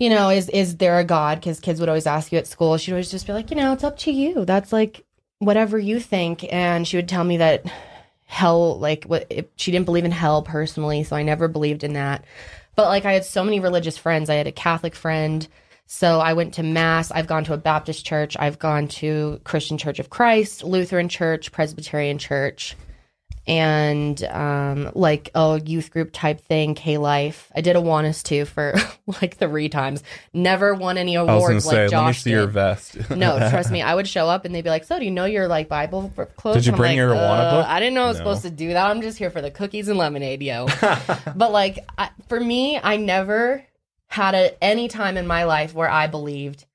you 0.00 0.08
know, 0.08 0.30
is 0.30 0.48
is 0.48 0.78
there 0.78 0.98
a 0.98 1.04
God? 1.04 1.38
Because 1.38 1.60
kids 1.60 1.78
would 1.78 1.90
always 1.90 2.06
ask 2.06 2.32
you 2.32 2.38
at 2.38 2.46
school. 2.46 2.76
She'd 2.78 2.92
always 2.92 3.10
just 3.10 3.26
be 3.26 3.34
like, 3.34 3.50
you 3.50 3.56
know, 3.56 3.72
it's 3.74 3.84
up 3.84 3.98
to 3.98 4.10
you. 4.10 4.46
That's 4.46 4.72
like 4.72 5.04
whatever 5.38 5.78
you 5.78 6.00
think. 6.00 6.50
And 6.52 6.88
she 6.88 6.96
would 6.96 7.08
tell 7.08 7.22
me 7.22 7.36
that 7.36 7.66
hell, 8.24 8.78
like 8.78 9.04
what 9.04 9.26
if, 9.28 9.46
she 9.56 9.70
didn't 9.70 9.84
believe 9.84 10.06
in 10.06 10.10
hell 10.10 10.42
personally, 10.42 11.04
so 11.04 11.16
I 11.16 11.22
never 11.22 11.48
believed 11.48 11.84
in 11.84 11.92
that. 11.92 12.24
But 12.76 12.86
like 12.86 13.04
I 13.04 13.12
had 13.12 13.26
so 13.26 13.44
many 13.44 13.60
religious 13.60 13.98
friends. 13.98 14.30
I 14.30 14.36
had 14.36 14.46
a 14.46 14.52
Catholic 14.52 14.94
friend. 14.94 15.46
So 15.86 16.18
I 16.18 16.32
went 16.32 16.54
to 16.54 16.62
mass. 16.62 17.10
I've 17.10 17.26
gone 17.26 17.44
to 17.44 17.52
a 17.52 17.58
Baptist 17.58 18.06
church. 18.06 18.36
I've 18.38 18.58
gone 18.58 18.88
to 18.88 19.40
Christian 19.44 19.76
Church 19.76 19.98
of 19.98 20.08
Christ, 20.08 20.64
Lutheran 20.64 21.10
church, 21.10 21.52
Presbyterian 21.52 22.16
church, 22.16 22.76
and 23.50 24.22
um, 24.26 24.92
like 24.94 25.30
a 25.34 25.60
youth 25.64 25.90
group 25.90 26.10
type 26.12 26.40
thing, 26.40 26.76
K 26.76 26.98
Life. 26.98 27.50
I 27.52 27.62
did 27.62 27.74
a 27.74 27.80
Awanas 27.80 28.22
too 28.22 28.44
for 28.44 28.74
like 29.20 29.38
three 29.38 29.68
times. 29.68 30.04
Never 30.32 30.72
won 30.72 30.96
any 30.96 31.16
I 31.16 31.22
was 31.22 31.26
going 31.26 31.36
awards 31.38 31.64
say, 31.64 31.70
like 31.70 31.76
let 31.76 31.84
me 31.84 31.90
Josh 32.12 32.22
see 32.22 32.30
your 32.30 32.46
vest. 32.46 33.10
No, 33.10 33.38
trust 33.50 33.72
me. 33.72 33.82
I 33.82 33.92
would 33.92 34.06
show 34.06 34.28
up 34.28 34.44
and 34.44 34.54
they'd 34.54 34.62
be 34.62 34.70
like, 34.70 34.84
"So, 34.84 35.00
do 35.00 35.04
you 35.04 35.10
know 35.10 35.24
your 35.24 35.48
like 35.48 35.68
Bible 35.68 36.12
quotes?" 36.36 36.58
Did 36.58 36.66
you 36.66 36.72
bring 36.74 36.90
like, 36.92 36.96
your 36.96 37.10
Awana 37.10 37.40
"Uh, 37.40 37.50
book?" 37.56 37.66
I 37.66 37.80
didn't 37.80 37.94
know 37.94 38.04
I 38.04 38.08
was 38.08 38.18
No. 38.18 38.24
supposed 38.24 38.42
to 38.42 38.50
do 38.50 38.68
that. 38.68 38.86
I'm 38.88 39.02
just 39.02 39.18
here 39.18 39.30
for 39.30 39.42
the 39.42 39.50
cookies 39.50 39.88
and 39.88 39.98
lemonade, 39.98 40.42
yo. 40.42 40.68
but 41.34 41.50
like, 41.50 41.80
I, 41.98 42.10
for 42.28 42.38
me, 42.38 42.78
I 42.80 42.98
never 42.98 43.66
had 44.06 44.36
a, 44.36 44.62
any 44.62 44.86
time 44.86 45.16
in 45.16 45.26
my 45.26 45.42
life 45.42 45.74
where 45.74 45.90
I 45.90 46.06
believed 46.06 46.66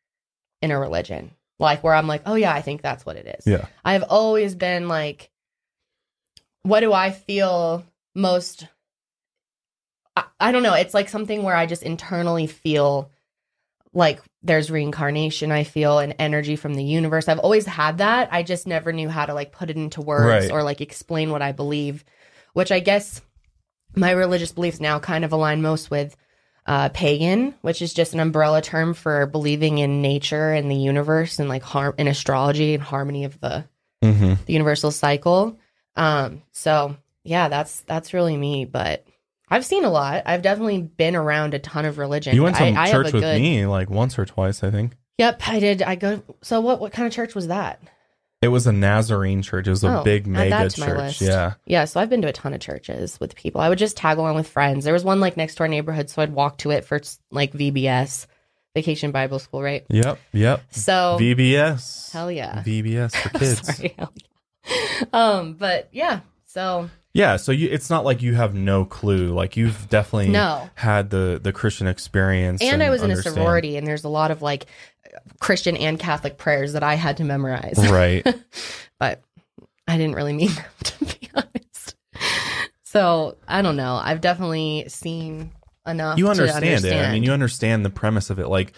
in 0.61 0.71
a 0.71 0.77
religion, 0.79 1.31
like 1.57 1.85
where 1.85 1.93
I'm 1.93 2.07
like, 2.07 2.23
"Oh 2.25 2.35
yeah, 2.35 2.53
I 2.53 2.59
think 2.61 2.81
that's 2.81 3.05
what 3.05 3.15
it 3.15 3.37
is." 3.39 3.47
Yeah. 3.47 3.65
I've 3.85 4.03
always 4.03 4.55
been 4.55 4.89
like, 4.89 5.31
what 6.65 6.79
do 6.79 6.91
I 6.91 7.11
feel 7.11 7.85
most? 8.15 8.67
I, 10.15 10.23
I 10.39 10.51
don't 10.51 10.63
know. 10.63 10.73
It's 10.73 10.95
like 10.95 11.09
something 11.09 11.43
where 11.43 11.55
I 11.55 11.67
just 11.67 11.83
internally 11.83 12.47
feel 12.47 13.11
like 13.93 14.19
there's 14.41 14.71
reincarnation. 14.71 15.51
I 15.51 15.63
feel 15.63 15.99
an 15.99 16.13
energy 16.13 16.55
from 16.55 16.73
the 16.73 16.83
universe. 16.83 17.27
I've 17.27 17.39
always 17.39 17.67
had 17.67 17.99
that. 17.99 18.29
I 18.31 18.41
just 18.41 18.65
never 18.65 18.91
knew 18.91 19.09
how 19.09 19.27
to 19.27 19.33
like 19.35 19.51
put 19.51 19.69
it 19.69 19.77
into 19.77 20.01
words 20.01 20.47
Right. 20.47 20.51
or 20.51 20.63
like 20.63 20.81
explain 20.81 21.29
what 21.29 21.43
I 21.43 21.51
believe, 21.51 22.03
which 22.53 22.71
I 22.71 22.79
guess 22.79 23.21
my 23.95 24.11
religious 24.11 24.51
beliefs 24.51 24.79
now 24.79 24.97
kind 24.97 25.23
of 25.23 25.31
align 25.33 25.61
most 25.61 25.91
with 25.91 26.17
uh, 26.65 26.89
pagan, 26.89 27.53
which 27.61 27.83
is 27.83 27.93
just 27.93 28.15
an 28.15 28.19
umbrella 28.19 28.59
term 28.59 28.95
for 28.95 29.27
believing 29.27 29.77
in 29.77 30.01
nature 30.01 30.51
and 30.51 30.69
the 30.69 30.75
universe 30.75 31.37
and 31.37 31.47
like 31.47 31.61
harm 31.61 31.93
in 31.99 32.07
astrology 32.07 32.73
and 32.73 32.81
harmony 32.81 33.23
of 33.25 33.39
the 33.39 33.65
hmm 34.01 34.33
the 34.47 34.53
universal 34.53 34.89
cycle. 34.89 35.59
Um, 35.95 36.41
so 36.51 36.95
yeah, 37.23 37.47
that's 37.49 37.81
that's 37.81 38.13
really 38.13 38.35
me. 38.37 38.65
But 38.65 39.05
I've 39.49 39.65
seen 39.65 39.85
a 39.85 39.89
lot. 39.89 40.23
I've 40.25 40.41
definitely 40.41 40.81
been 40.81 41.15
around 41.15 41.53
a 41.53 41.59
ton 41.59 41.85
of 41.85 41.97
religion. 41.97 42.35
You 42.35 42.43
went 42.43 42.55
to 42.57 42.63
I, 42.63 42.67
I 42.67 42.87
have 42.87 42.91
church 42.91 43.09
a 43.09 43.13
with 43.13 43.23
good- 43.23 43.41
me 43.41 43.65
like 43.65 43.89
once 43.89 44.17
or 44.19 44.25
twice, 44.25 44.63
I 44.63 44.71
think. 44.71 44.93
Yep, 45.17 45.47
I 45.47 45.59
did. 45.59 45.81
I 45.81 45.95
go. 45.95 46.21
So 46.41 46.59
what? 46.61 46.79
What 46.81 46.91
kind 46.91 47.07
of 47.07 47.13
church 47.13 47.35
was 47.35 47.47
that? 47.47 47.81
It 48.41 48.49
was 48.49 48.67
a 48.67 48.73
Nazarene 48.73 49.41
church. 49.41 49.65
It 49.65 49.71
was 49.71 49.83
a 49.83 49.99
Oh, 50.01 50.03
big 50.03 50.27
mega 50.27 50.49
that 50.51 50.71
to 50.71 50.81
my 50.81 50.85
church. 50.87 51.21
Yeah. 51.21 51.53
Yeah, 51.65 51.85
so 51.85 51.99
I've 51.99 52.09
been 52.09 52.21
to 52.21 52.27
a 52.27 52.33
ton 52.33 52.53
of 52.53 52.59
churches 52.59 53.17
with 53.19 53.33
people. 53.35 53.61
I 53.61 53.69
would 53.69 53.77
just 53.79 53.97
tag 53.97 54.17
along 54.19 54.35
with 54.35 54.47
friends. 54.47 54.83
There 54.83 54.93
was 54.93 55.03
one 55.05 55.19
like 55.19 55.35
next 55.37 55.55
to 55.55 55.63
our 55.63 55.67
neighborhood, 55.69 56.09
so 56.11 56.21
I'd 56.21 56.33
walk 56.33 56.57
to 56.59 56.69
it 56.71 56.83
for 56.85 56.99
like 57.31 57.53
VBS, 57.53 58.27
Vacation 58.75 59.11
Bible 59.11 59.39
School, 59.39 59.63
right? 59.63 59.83
Yep. 59.89 60.19
Yep. 60.33 60.61
So 60.69 61.17
VBS. 61.19 62.11
hell 62.11 62.29
yeah, 62.31 62.61
VBS 62.63 63.15
for 63.15 63.29
kids. 63.39 63.75
Sorry, 63.77 63.95
hell 63.97 64.11
yeah. 64.15 64.27
Um, 65.13 65.53
but 65.53 65.89
yeah, 65.91 66.21
so 66.45 66.89
Yeah, 67.13 67.35
so 67.37 67.51
you 67.51 67.69
it's 67.69 67.89
not 67.89 68.03
like 68.05 68.21
you 68.21 68.33
have 68.35 68.53
no 68.55 68.85
clue. 68.85 69.33
Like 69.33 69.57
you've 69.57 69.89
definitely 69.89 70.29
No. 70.29 70.69
had 70.75 71.09
the 71.09 71.39
the 71.41 71.51
Christian 71.53 71.87
experience. 71.87 72.61
and 72.61 72.81
I 72.81 72.89
was 72.89 73.03
in 73.03 73.11
a 73.11 73.15
sorority, 73.17 73.77
and 73.77 73.85
there's 73.85 74.03
a 74.03 74.09
lot 74.09 74.31
of 74.31 74.41
like 74.41 74.65
Christian 75.39 75.77
and 75.77 75.99
Catholic 75.99 76.37
prayers 76.37 76.73
that 76.73 76.83
I 76.83 76.95
had 76.95 77.17
to 77.17 77.23
memorize. 77.23 77.77
Right. 77.89 78.25
but 78.99 79.21
I 79.87 79.97
didn't 79.97 80.15
really 80.15 80.33
mean 80.33 80.49
them 80.55 80.65
to 80.83 81.05
be 81.05 81.29
honest. 81.35 81.95
So 82.83 83.37
I 83.47 83.61
don't 83.61 83.75
know. 83.77 83.95
I've 83.95 84.21
definitely 84.21 84.85
seen 84.87 85.51
enough. 85.85 86.17
you 86.17 86.25
to 86.25 86.31
understand, 86.31 86.85
it. 86.85 86.93
I 87.05 87.11
mean, 87.11 87.23
you 87.23 87.31
understand 87.33 87.85
the 87.85 87.89
premise 87.89 88.29
of 88.29 88.39
it. 88.39 88.47
Like 88.47 88.73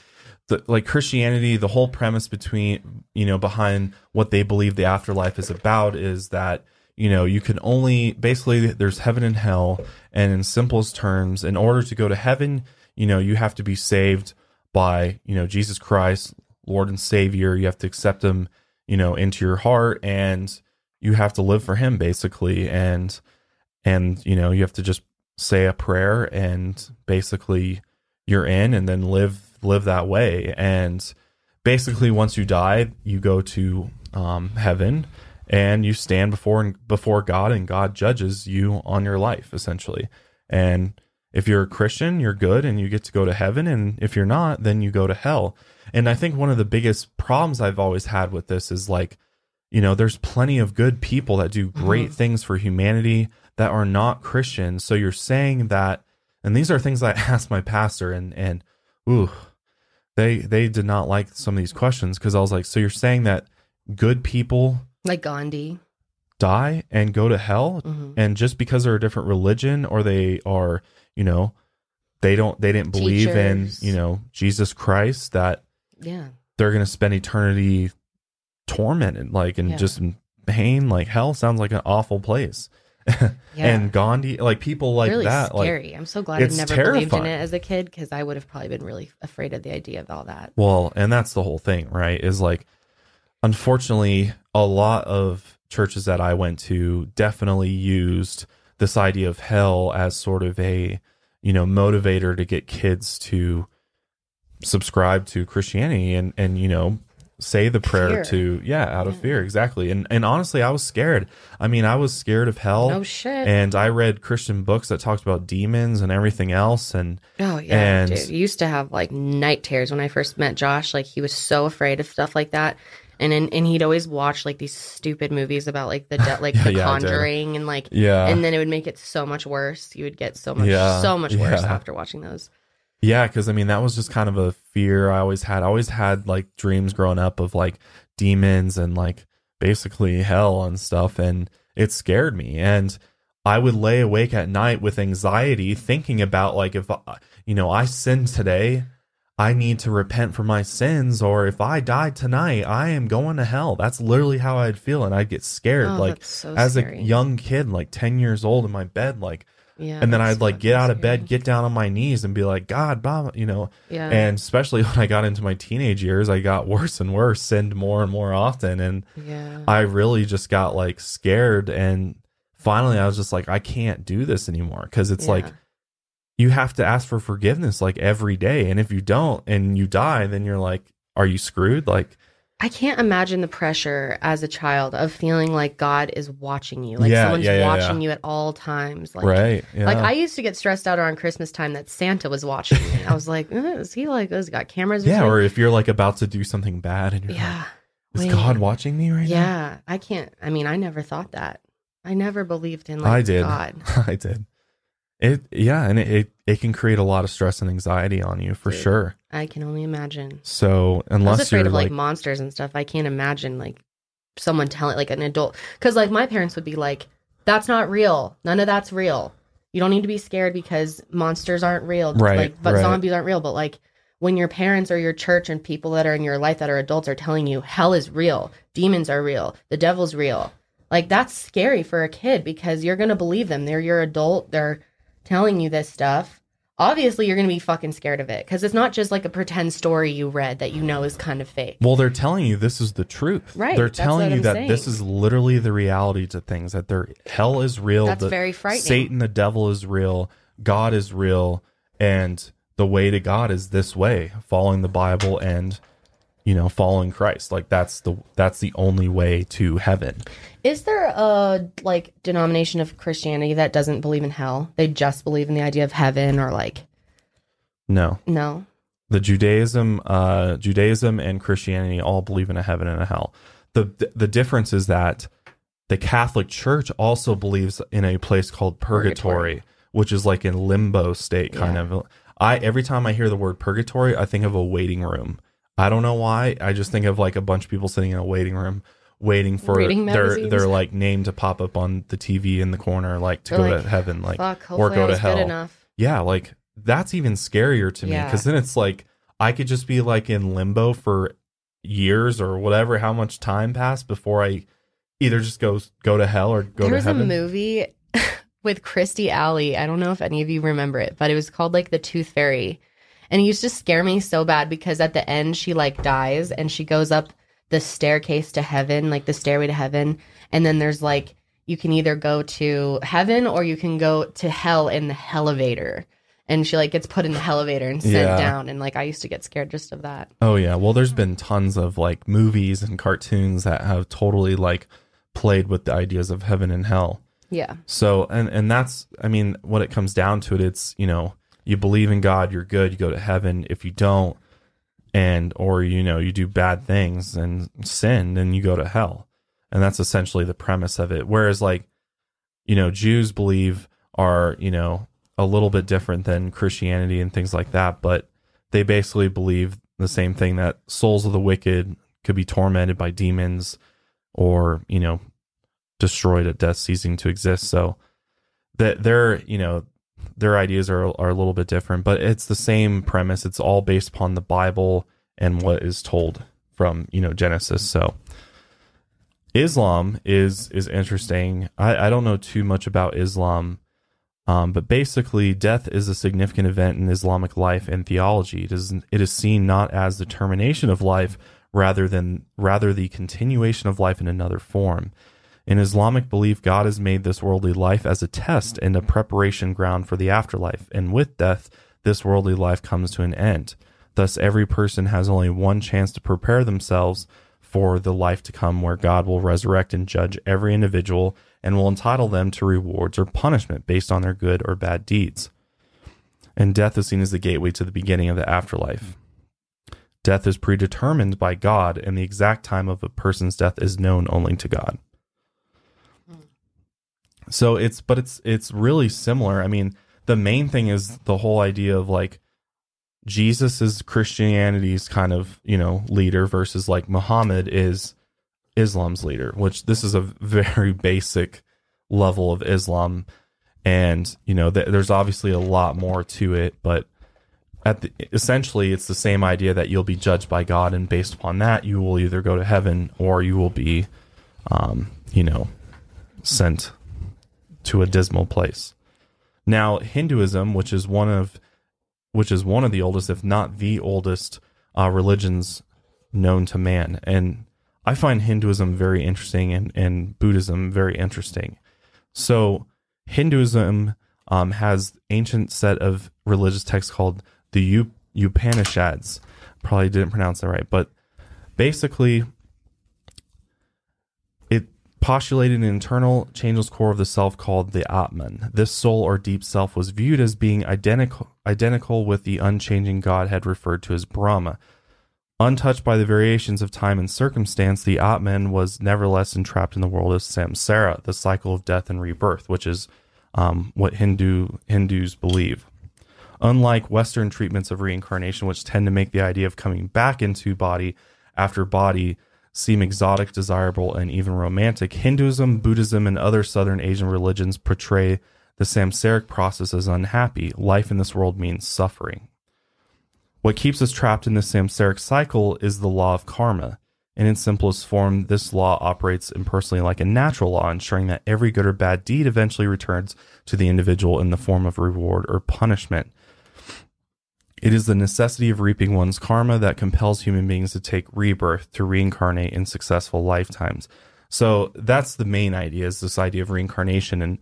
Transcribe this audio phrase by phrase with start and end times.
[0.48, 5.38] the like Christianity, the whole premise between you know behind what they believe the afterlife
[5.40, 6.64] is about is that
[6.96, 9.80] you know you can only basically there's heaven and hell,
[10.12, 12.64] and in simplest terms, in order to go to heaven,
[12.96, 14.34] you know you have to be saved
[14.74, 16.34] by you know Jesus Christ,
[16.66, 17.56] Lord and Savior.
[17.56, 18.50] You have to accept Him,
[18.88, 20.60] you know, into your heart and
[21.00, 23.20] you have to live for him basically and
[23.84, 25.02] and you know you have to just
[25.38, 27.82] say a prayer and basically
[28.26, 30.54] you're in and then live live that way.
[30.58, 31.14] And
[31.68, 35.06] basically once you die you go to um, heaven
[35.50, 40.08] and you stand before before God and God judges you on your life essentially.
[40.50, 40.94] And
[41.34, 43.68] if you're a Christian you're good and you get to go to heaven.
[43.68, 45.58] And if you're not then you go to hell.
[45.94, 49.18] And I think one of the biggest problems I've always had with this is like
[49.70, 53.84] you know there's plenty of good people that do great things for humanity that are
[53.86, 54.86] not Christians.
[54.86, 56.06] So you're saying that
[56.46, 58.64] and these are things I asked my pastor and and
[59.10, 59.30] ooh
[60.18, 62.90] they they did not like some of these questions because I was like, so you're
[62.90, 63.48] saying that
[63.96, 65.80] good people Like Gandhi.
[66.40, 68.14] die and go to hell, Mhm.
[68.18, 70.82] and just because they're a different religion or they are,
[71.16, 71.54] you know,
[72.22, 73.82] they don't they didn't believe Teachers.
[73.82, 75.64] in you know Jesus Christ that
[76.02, 76.30] Yeah.
[76.58, 77.92] they're gonna spend eternity
[78.66, 79.78] tormented like and Yeah.
[79.78, 80.02] just
[80.46, 82.70] pain like hell sounds like an awful place
[83.56, 83.74] Yeah.
[83.74, 85.94] and Gandhi like people like really that like scary.
[85.94, 88.48] I'm so glad I never believed in it as a kid because I would have
[88.48, 90.54] probably been really afraid of the idea of all that.
[90.56, 92.24] Well, and that's the whole thing, right?
[92.24, 92.68] Is like,
[93.42, 98.46] unfortunately, a lot of churches that I went to definitely used
[98.78, 101.00] this idea of hell as sort of a,
[101.42, 103.66] you know, motivator to get kids to
[104.64, 107.00] subscribe to Christianity and, and, you know,
[107.40, 108.24] say the prayer Fear.
[108.26, 109.44] to, yeah, out of fear.
[109.44, 109.92] Exactly.
[109.92, 111.28] And, and honestly, I was scared.
[111.60, 112.90] I mean, I was scared of hell.
[112.92, 113.48] Oh shit.
[113.48, 116.96] And I read Christian books that talked about demons and everything else.
[116.96, 118.30] And, Oh yeah, And- dude.
[118.30, 120.94] Used to have like night terrors when I first met Josh.
[120.94, 122.78] Like he was so afraid of stuff like that,
[123.20, 126.56] and then and he'd always watch like these stupid movies about like the de- like
[126.56, 128.28] Yeah, the yeah, Conjuring and like yeah.
[128.28, 129.96] and then it would make it so much worse.
[129.96, 131.74] You would get so much Yeah, so much worse yeah.
[131.74, 132.50] after watching those.
[133.02, 135.64] Yeah, because I mean that was just kind of a fear I always had.
[135.64, 137.80] I always had like dreams growing up of like
[138.18, 139.26] demons and like
[139.60, 142.58] basically hell and stuff, and it scared me.
[142.58, 142.98] And
[143.46, 147.70] I would lay awake at night with anxiety, thinking about like if I, you know
[147.70, 148.84] I sinned today,
[149.38, 153.38] I need to repent for my sins, or if I died tonight, I am going
[153.38, 153.76] to hell.
[153.76, 155.90] That's literally how I'd feel, and I'd get scared.
[155.90, 156.98] Oh, like so as scary.
[156.98, 159.46] a young kid, like ten years old, in my bed, like
[159.80, 162.34] Yeah, and then I'd like get out of bed, get down on my knees, and
[162.34, 163.70] be like, God, Bob, you know.
[163.90, 167.42] yeah, And especially when I got into my teenage years, I got worse and worse,
[167.42, 169.62] sinned more and more often, and yeah.
[169.68, 171.70] I really just got like scared.
[171.70, 172.16] And
[172.56, 175.46] finally, I was just like, I can't do this anymore because it's like
[176.38, 179.88] you have to ask for forgiveness like every day, and if you don't and you
[179.88, 180.84] die, then you're like,
[181.16, 181.88] are you screwed?
[181.88, 182.18] Like,
[182.60, 186.98] I can't imagine the pressure as a child of feeling like God is watching you,
[186.98, 189.66] like Yeah, someone's yeah, yeah, watching you at all times, like right?
[189.76, 193.04] Like I used to get stressed out around Christmas time that Santa was watching me.
[193.06, 195.06] I was like, "Uh, is he like, has he got cameras?
[195.06, 197.68] yeah, something?" or if you're like about to do something bad, and you're yeah, like,
[198.16, 198.32] is wait.
[198.32, 199.36] God watching me right now?
[199.36, 199.78] yeah.
[199.88, 200.34] I can't.
[200.42, 201.62] I mean, I never thought that.
[202.04, 203.44] I never believed in like I did.
[203.44, 203.76] God.
[204.08, 204.46] I did.
[205.20, 208.40] It yeah, and it, it it can create a lot of stress and anxiety on
[208.42, 208.80] you for Dude.
[208.82, 209.16] sure.
[209.32, 210.40] I can only imagine.
[210.44, 212.72] So I was unless afraid you're of like, like, monsters and stuff.
[212.76, 213.80] I can't imagine like
[214.38, 217.08] someone telling like an adult because like my parents would be like,
[217.46, 218.38] "That's not real.
[218.44, 219.34] None of that's real.
[219.74, 222.14] You don't need to be scared because monsters aren't real.
[222.14, 222.82] Right, Like, but right.
[222.82, 223.42] zombies aren't real.
[223.42, 223.80] But like."
[224.20, 226.80] When your parents or your church and people that are in your life that are
[226.80, 230.52] adults are telling you hell is real, demons are real, the devil's real,
[230.90, 233.66] like that's scary for a kid because you're gonna believe them.
[233.66, 234.50] They're your adult.
[234.50, 234.80] They're
[235.28, 236.40] telling you this stuff.
[236.80, 239.74] Obviously, you're gonna be fucking scared of it because it's not just like a pretend
[239.74, 241.78] story you read that you know is kind of fake.
[241.82, 243.56] well, they're telling you this is the truth.
[243.56, 246.74] Right, They're telling you I'm that this is literally the reality to things.
[246.74, 248.06] That there hell is real.
[248.06, 248.84] That's the- very frightening.
[248.84, 250.30] Satan, the devil is real.
[250.62, 251.64] God is real,
[252.00, 255.80] and the way to God is this way: following the Bible and
[256.46, 257.52] you know following Christ.
[257.52, 260.22] Like that's the that's the only way to heaven.
[260.68, 264.72] Is there a like denomination of Christianity that doesn't believe in hell?
[264.76, 266.86] They just believe in the idea of heaven or like
[267.88, 268.20] No.
[268.28, 268.66] no.
[269.10, 273.34] the Judaism, uh, Judaism and Christianity all believe in a heaven and a hell.
[273.74, 275.28] the The difference is that
[275.88, 279.64] the Catholic Church also believes in a place called purgatory, Purgatory.
[279.94, 281.82] which is like in limbo state, kind Yeah.
[281.98, 282.08] of.
[282.40, 285.40] I every time I hear the word purgatory, I think of a waiting room.
[285.78, 286.58] I don't know why.
[286.60, 288.82] I just think of like a bunch of people sitting in a waiting room,
[289.20, 290.50] waiting for Reading their magazines.
[290.52, 293.68] their like name to pop up on the TV in the corner, like to They're
[293.70, 294.70] go like, to heaven, like Fuck.
[294.72, 296.54] or go to hell yeah, like
[296.84, 298.26] that's even scarier to me Yeah.
[298.26, 299.06] because then it's like
[299.40, 301.36] I could just be like in limbo for
[301.84, 304.66] years or whatever, how much time passed before I
[305.20, 307.28] either just go go to hell or go there to was a heaven.
[307.28, 307.86] movie
[308.64, 309.76] with Kirstie Alley.
[309.78, 312.00] I don't know if any of you remember it, but it was called like The
[312.00, 312.80] Tooth Fairy.
[313.32, 316.52] And it used to scare me so bad because at the end she like dies
[316.52, 317.34] and she goes up
[317.70, 320.20] the staircase to heaven, like the stairway to heaven,
[320.52, 324.50] and then there's like you can either go to heaven or you can go to
[324.50, 326.06] hell in the elevator.
[326.50, 328.38] And she like gets put in the elevator and sent Yeah.
[328.38, 330.32] down, and like I used to get scared just of that.
[330.42, 330.76] Oh yeah.
[330.76, 334.88] Well, there's been tons of like movies and cartoons that have totally like
[335.34, 337.22] played with the ideas of heaven and hell.
[337.50, 341.08] Yeah, So, and and that's I mean, what it comes down to it it's, you
[341.08, 341.34] know,
[341.66, 343.66] you believe in God, you're good, you go to heaven.
[343.70, 344.36] If you don't
[345.14, 349.28] and or you know, you do bad things and sin, then you go to hell.
[349.72, 351.28] And that's essentially the premise of it.
[351.28, 351.84] Whereas like,
[352.66, 357.54] you know, Jews believe are, you know, a little bit different than Christianity and things
[357.54, 358.30] like that, but
[358.72, 363.12] they basically believe the same thing that souls of the wicked could be tormented by
[363.12, 363.78] demons
[364.34, 365.20] or, you know,
[366.00, 367.66] destroyed at death ceasing to exist.
[367.66, 367.98] So
[368.78, 369.86] that they're you know,
[370.36, 373.46] their ideas are are a little bit different, but it's the same premise.
[373.46, 375.08] It's all based upon the Bible
[375.38, 377.82] and what is told from, you know, Genesis.
[377.82, 378.16] So
[379.54, 381.70] Islam is is interesting.
[381.78, 383.80] I, I don't know too much about Islam.
[384.50, 388.64] Um, but basically, death is a significant event in Islamic life and theology.
[388.64, 391.38] It is it is seen not as the termination of life,
[391.74, 395.12] rather than rather the continuation of life in another form.
[395.68, 399.74] In Islamic belief, God has made this worldly life as a test and a preparation
[399.74, 401.70] ground for the afterlife, and with death,
[402.04, 403.76] this worldly life comes to an end.
[404.16, 407.28] Thus, every person has only one chance to prepare themselves
[407.60, 411.90] for the life to come, where God will resurrect and judge every individual and will
[411.90, 415.50] entitle them to rewards or punishment based on their good or bad deeds.
[416.56, 419.18] And death is seen as the gateway to the beginning of the afterlife.
[420.24, 424.28] Death is predetermined by God, and the exact time of a person's death is known
[424.30, 424.98] only to God.
[427.50, 429.62] So it's, but it's, it's really similar.
[429.62, 429.96] I mean,
[430.26, 432.40] the main thing is the whole idea of like
[433.26, 438.16] Jesus is Christianity's kind of, you know, leader versus like Muhammad is
[438.76, 441.62] Islam's leader, which this is a very basic
[442.10, 443.26] level of Islam.
[443.84, 447.08] And, you know, th- there's obviously a lot more to it, but
[447.86, 450.94] at the, essentially it's the same idea that you'll be judged by God.
[450.94, 454.08] And based upon that, you will either go to heaven or you will be,
[454.70, 455.70] um, you know,
[456.44, 456.92] sent
[457.88, 458.94] to a dismal place.
[459.66, 461.60] Now, Hinduism, which is one of
[462.32, 464.60] which is one of the oldest, if not the oldest,
[464.98, 465.82] uh, religions
[466.32, 467.20] known to man.
[467.24, 467.66] And
[468.06, 471.80] I find Hinduism very interesting and, and Buddhism very interesting.
[472.34, 472.86] So
[473.26, 474.14] Hinduism
[474.50, 479.42] um, has ancient set of religious texts called the U- Upanishads.
[479.82, 481.10] Probably didn't pronounce that right, but
[481.76, 482.44] basically,
[485.20, 488.70] postulated an internal changeless core of the self called the Atman.
[488.74, 493.66] This soul or deep self was viewed as being identical identical with the unchanging Godhead
[493.66, 494.78] referred to as Brahma.
[495.60, 500.08] Untouched by the variations of time and circumstance, the Atman was nevertheless entrapped in the
[500.08, 503.08] world of samsara, the cycle of death and rebirth, which is
[503.56, 505.88] um, what Hindu Hindus believe.
[506.62, 510.76] Unlike Western treatments of reincarnation, which tend to make the idea of coming back into
[510.76, 511.16] body
[511.56, 512.38] after body
[512.78, 518.40] seem exotic, desirable, and even romantic, Hinduism, Buddhism, and other Southern Asian religions portray
[518.78, 520.72] the samsaric process as unhappy.
[520.78, 522.48] Life in this world means suffering.
[523.62, 527.00] What keeps us trapped in this samsaric cycle is the law of karma.
[527.36, 531.72] In its simplest form, this law operates impersonally like a natural law, ensuring that every
[531.72, 535.60] good or bad deed eventually returns to the individual in the form of reward or
[535.60, 536.32] punishment.
[537.82, 541.92] It is the necessity of reaping one's karma that compels human beings to take rebirth,
[541.94, 544.08] to reincarnate in successful lifetimes.
[544.50, 547.60] So that's the main idea is this idea of reincarnation and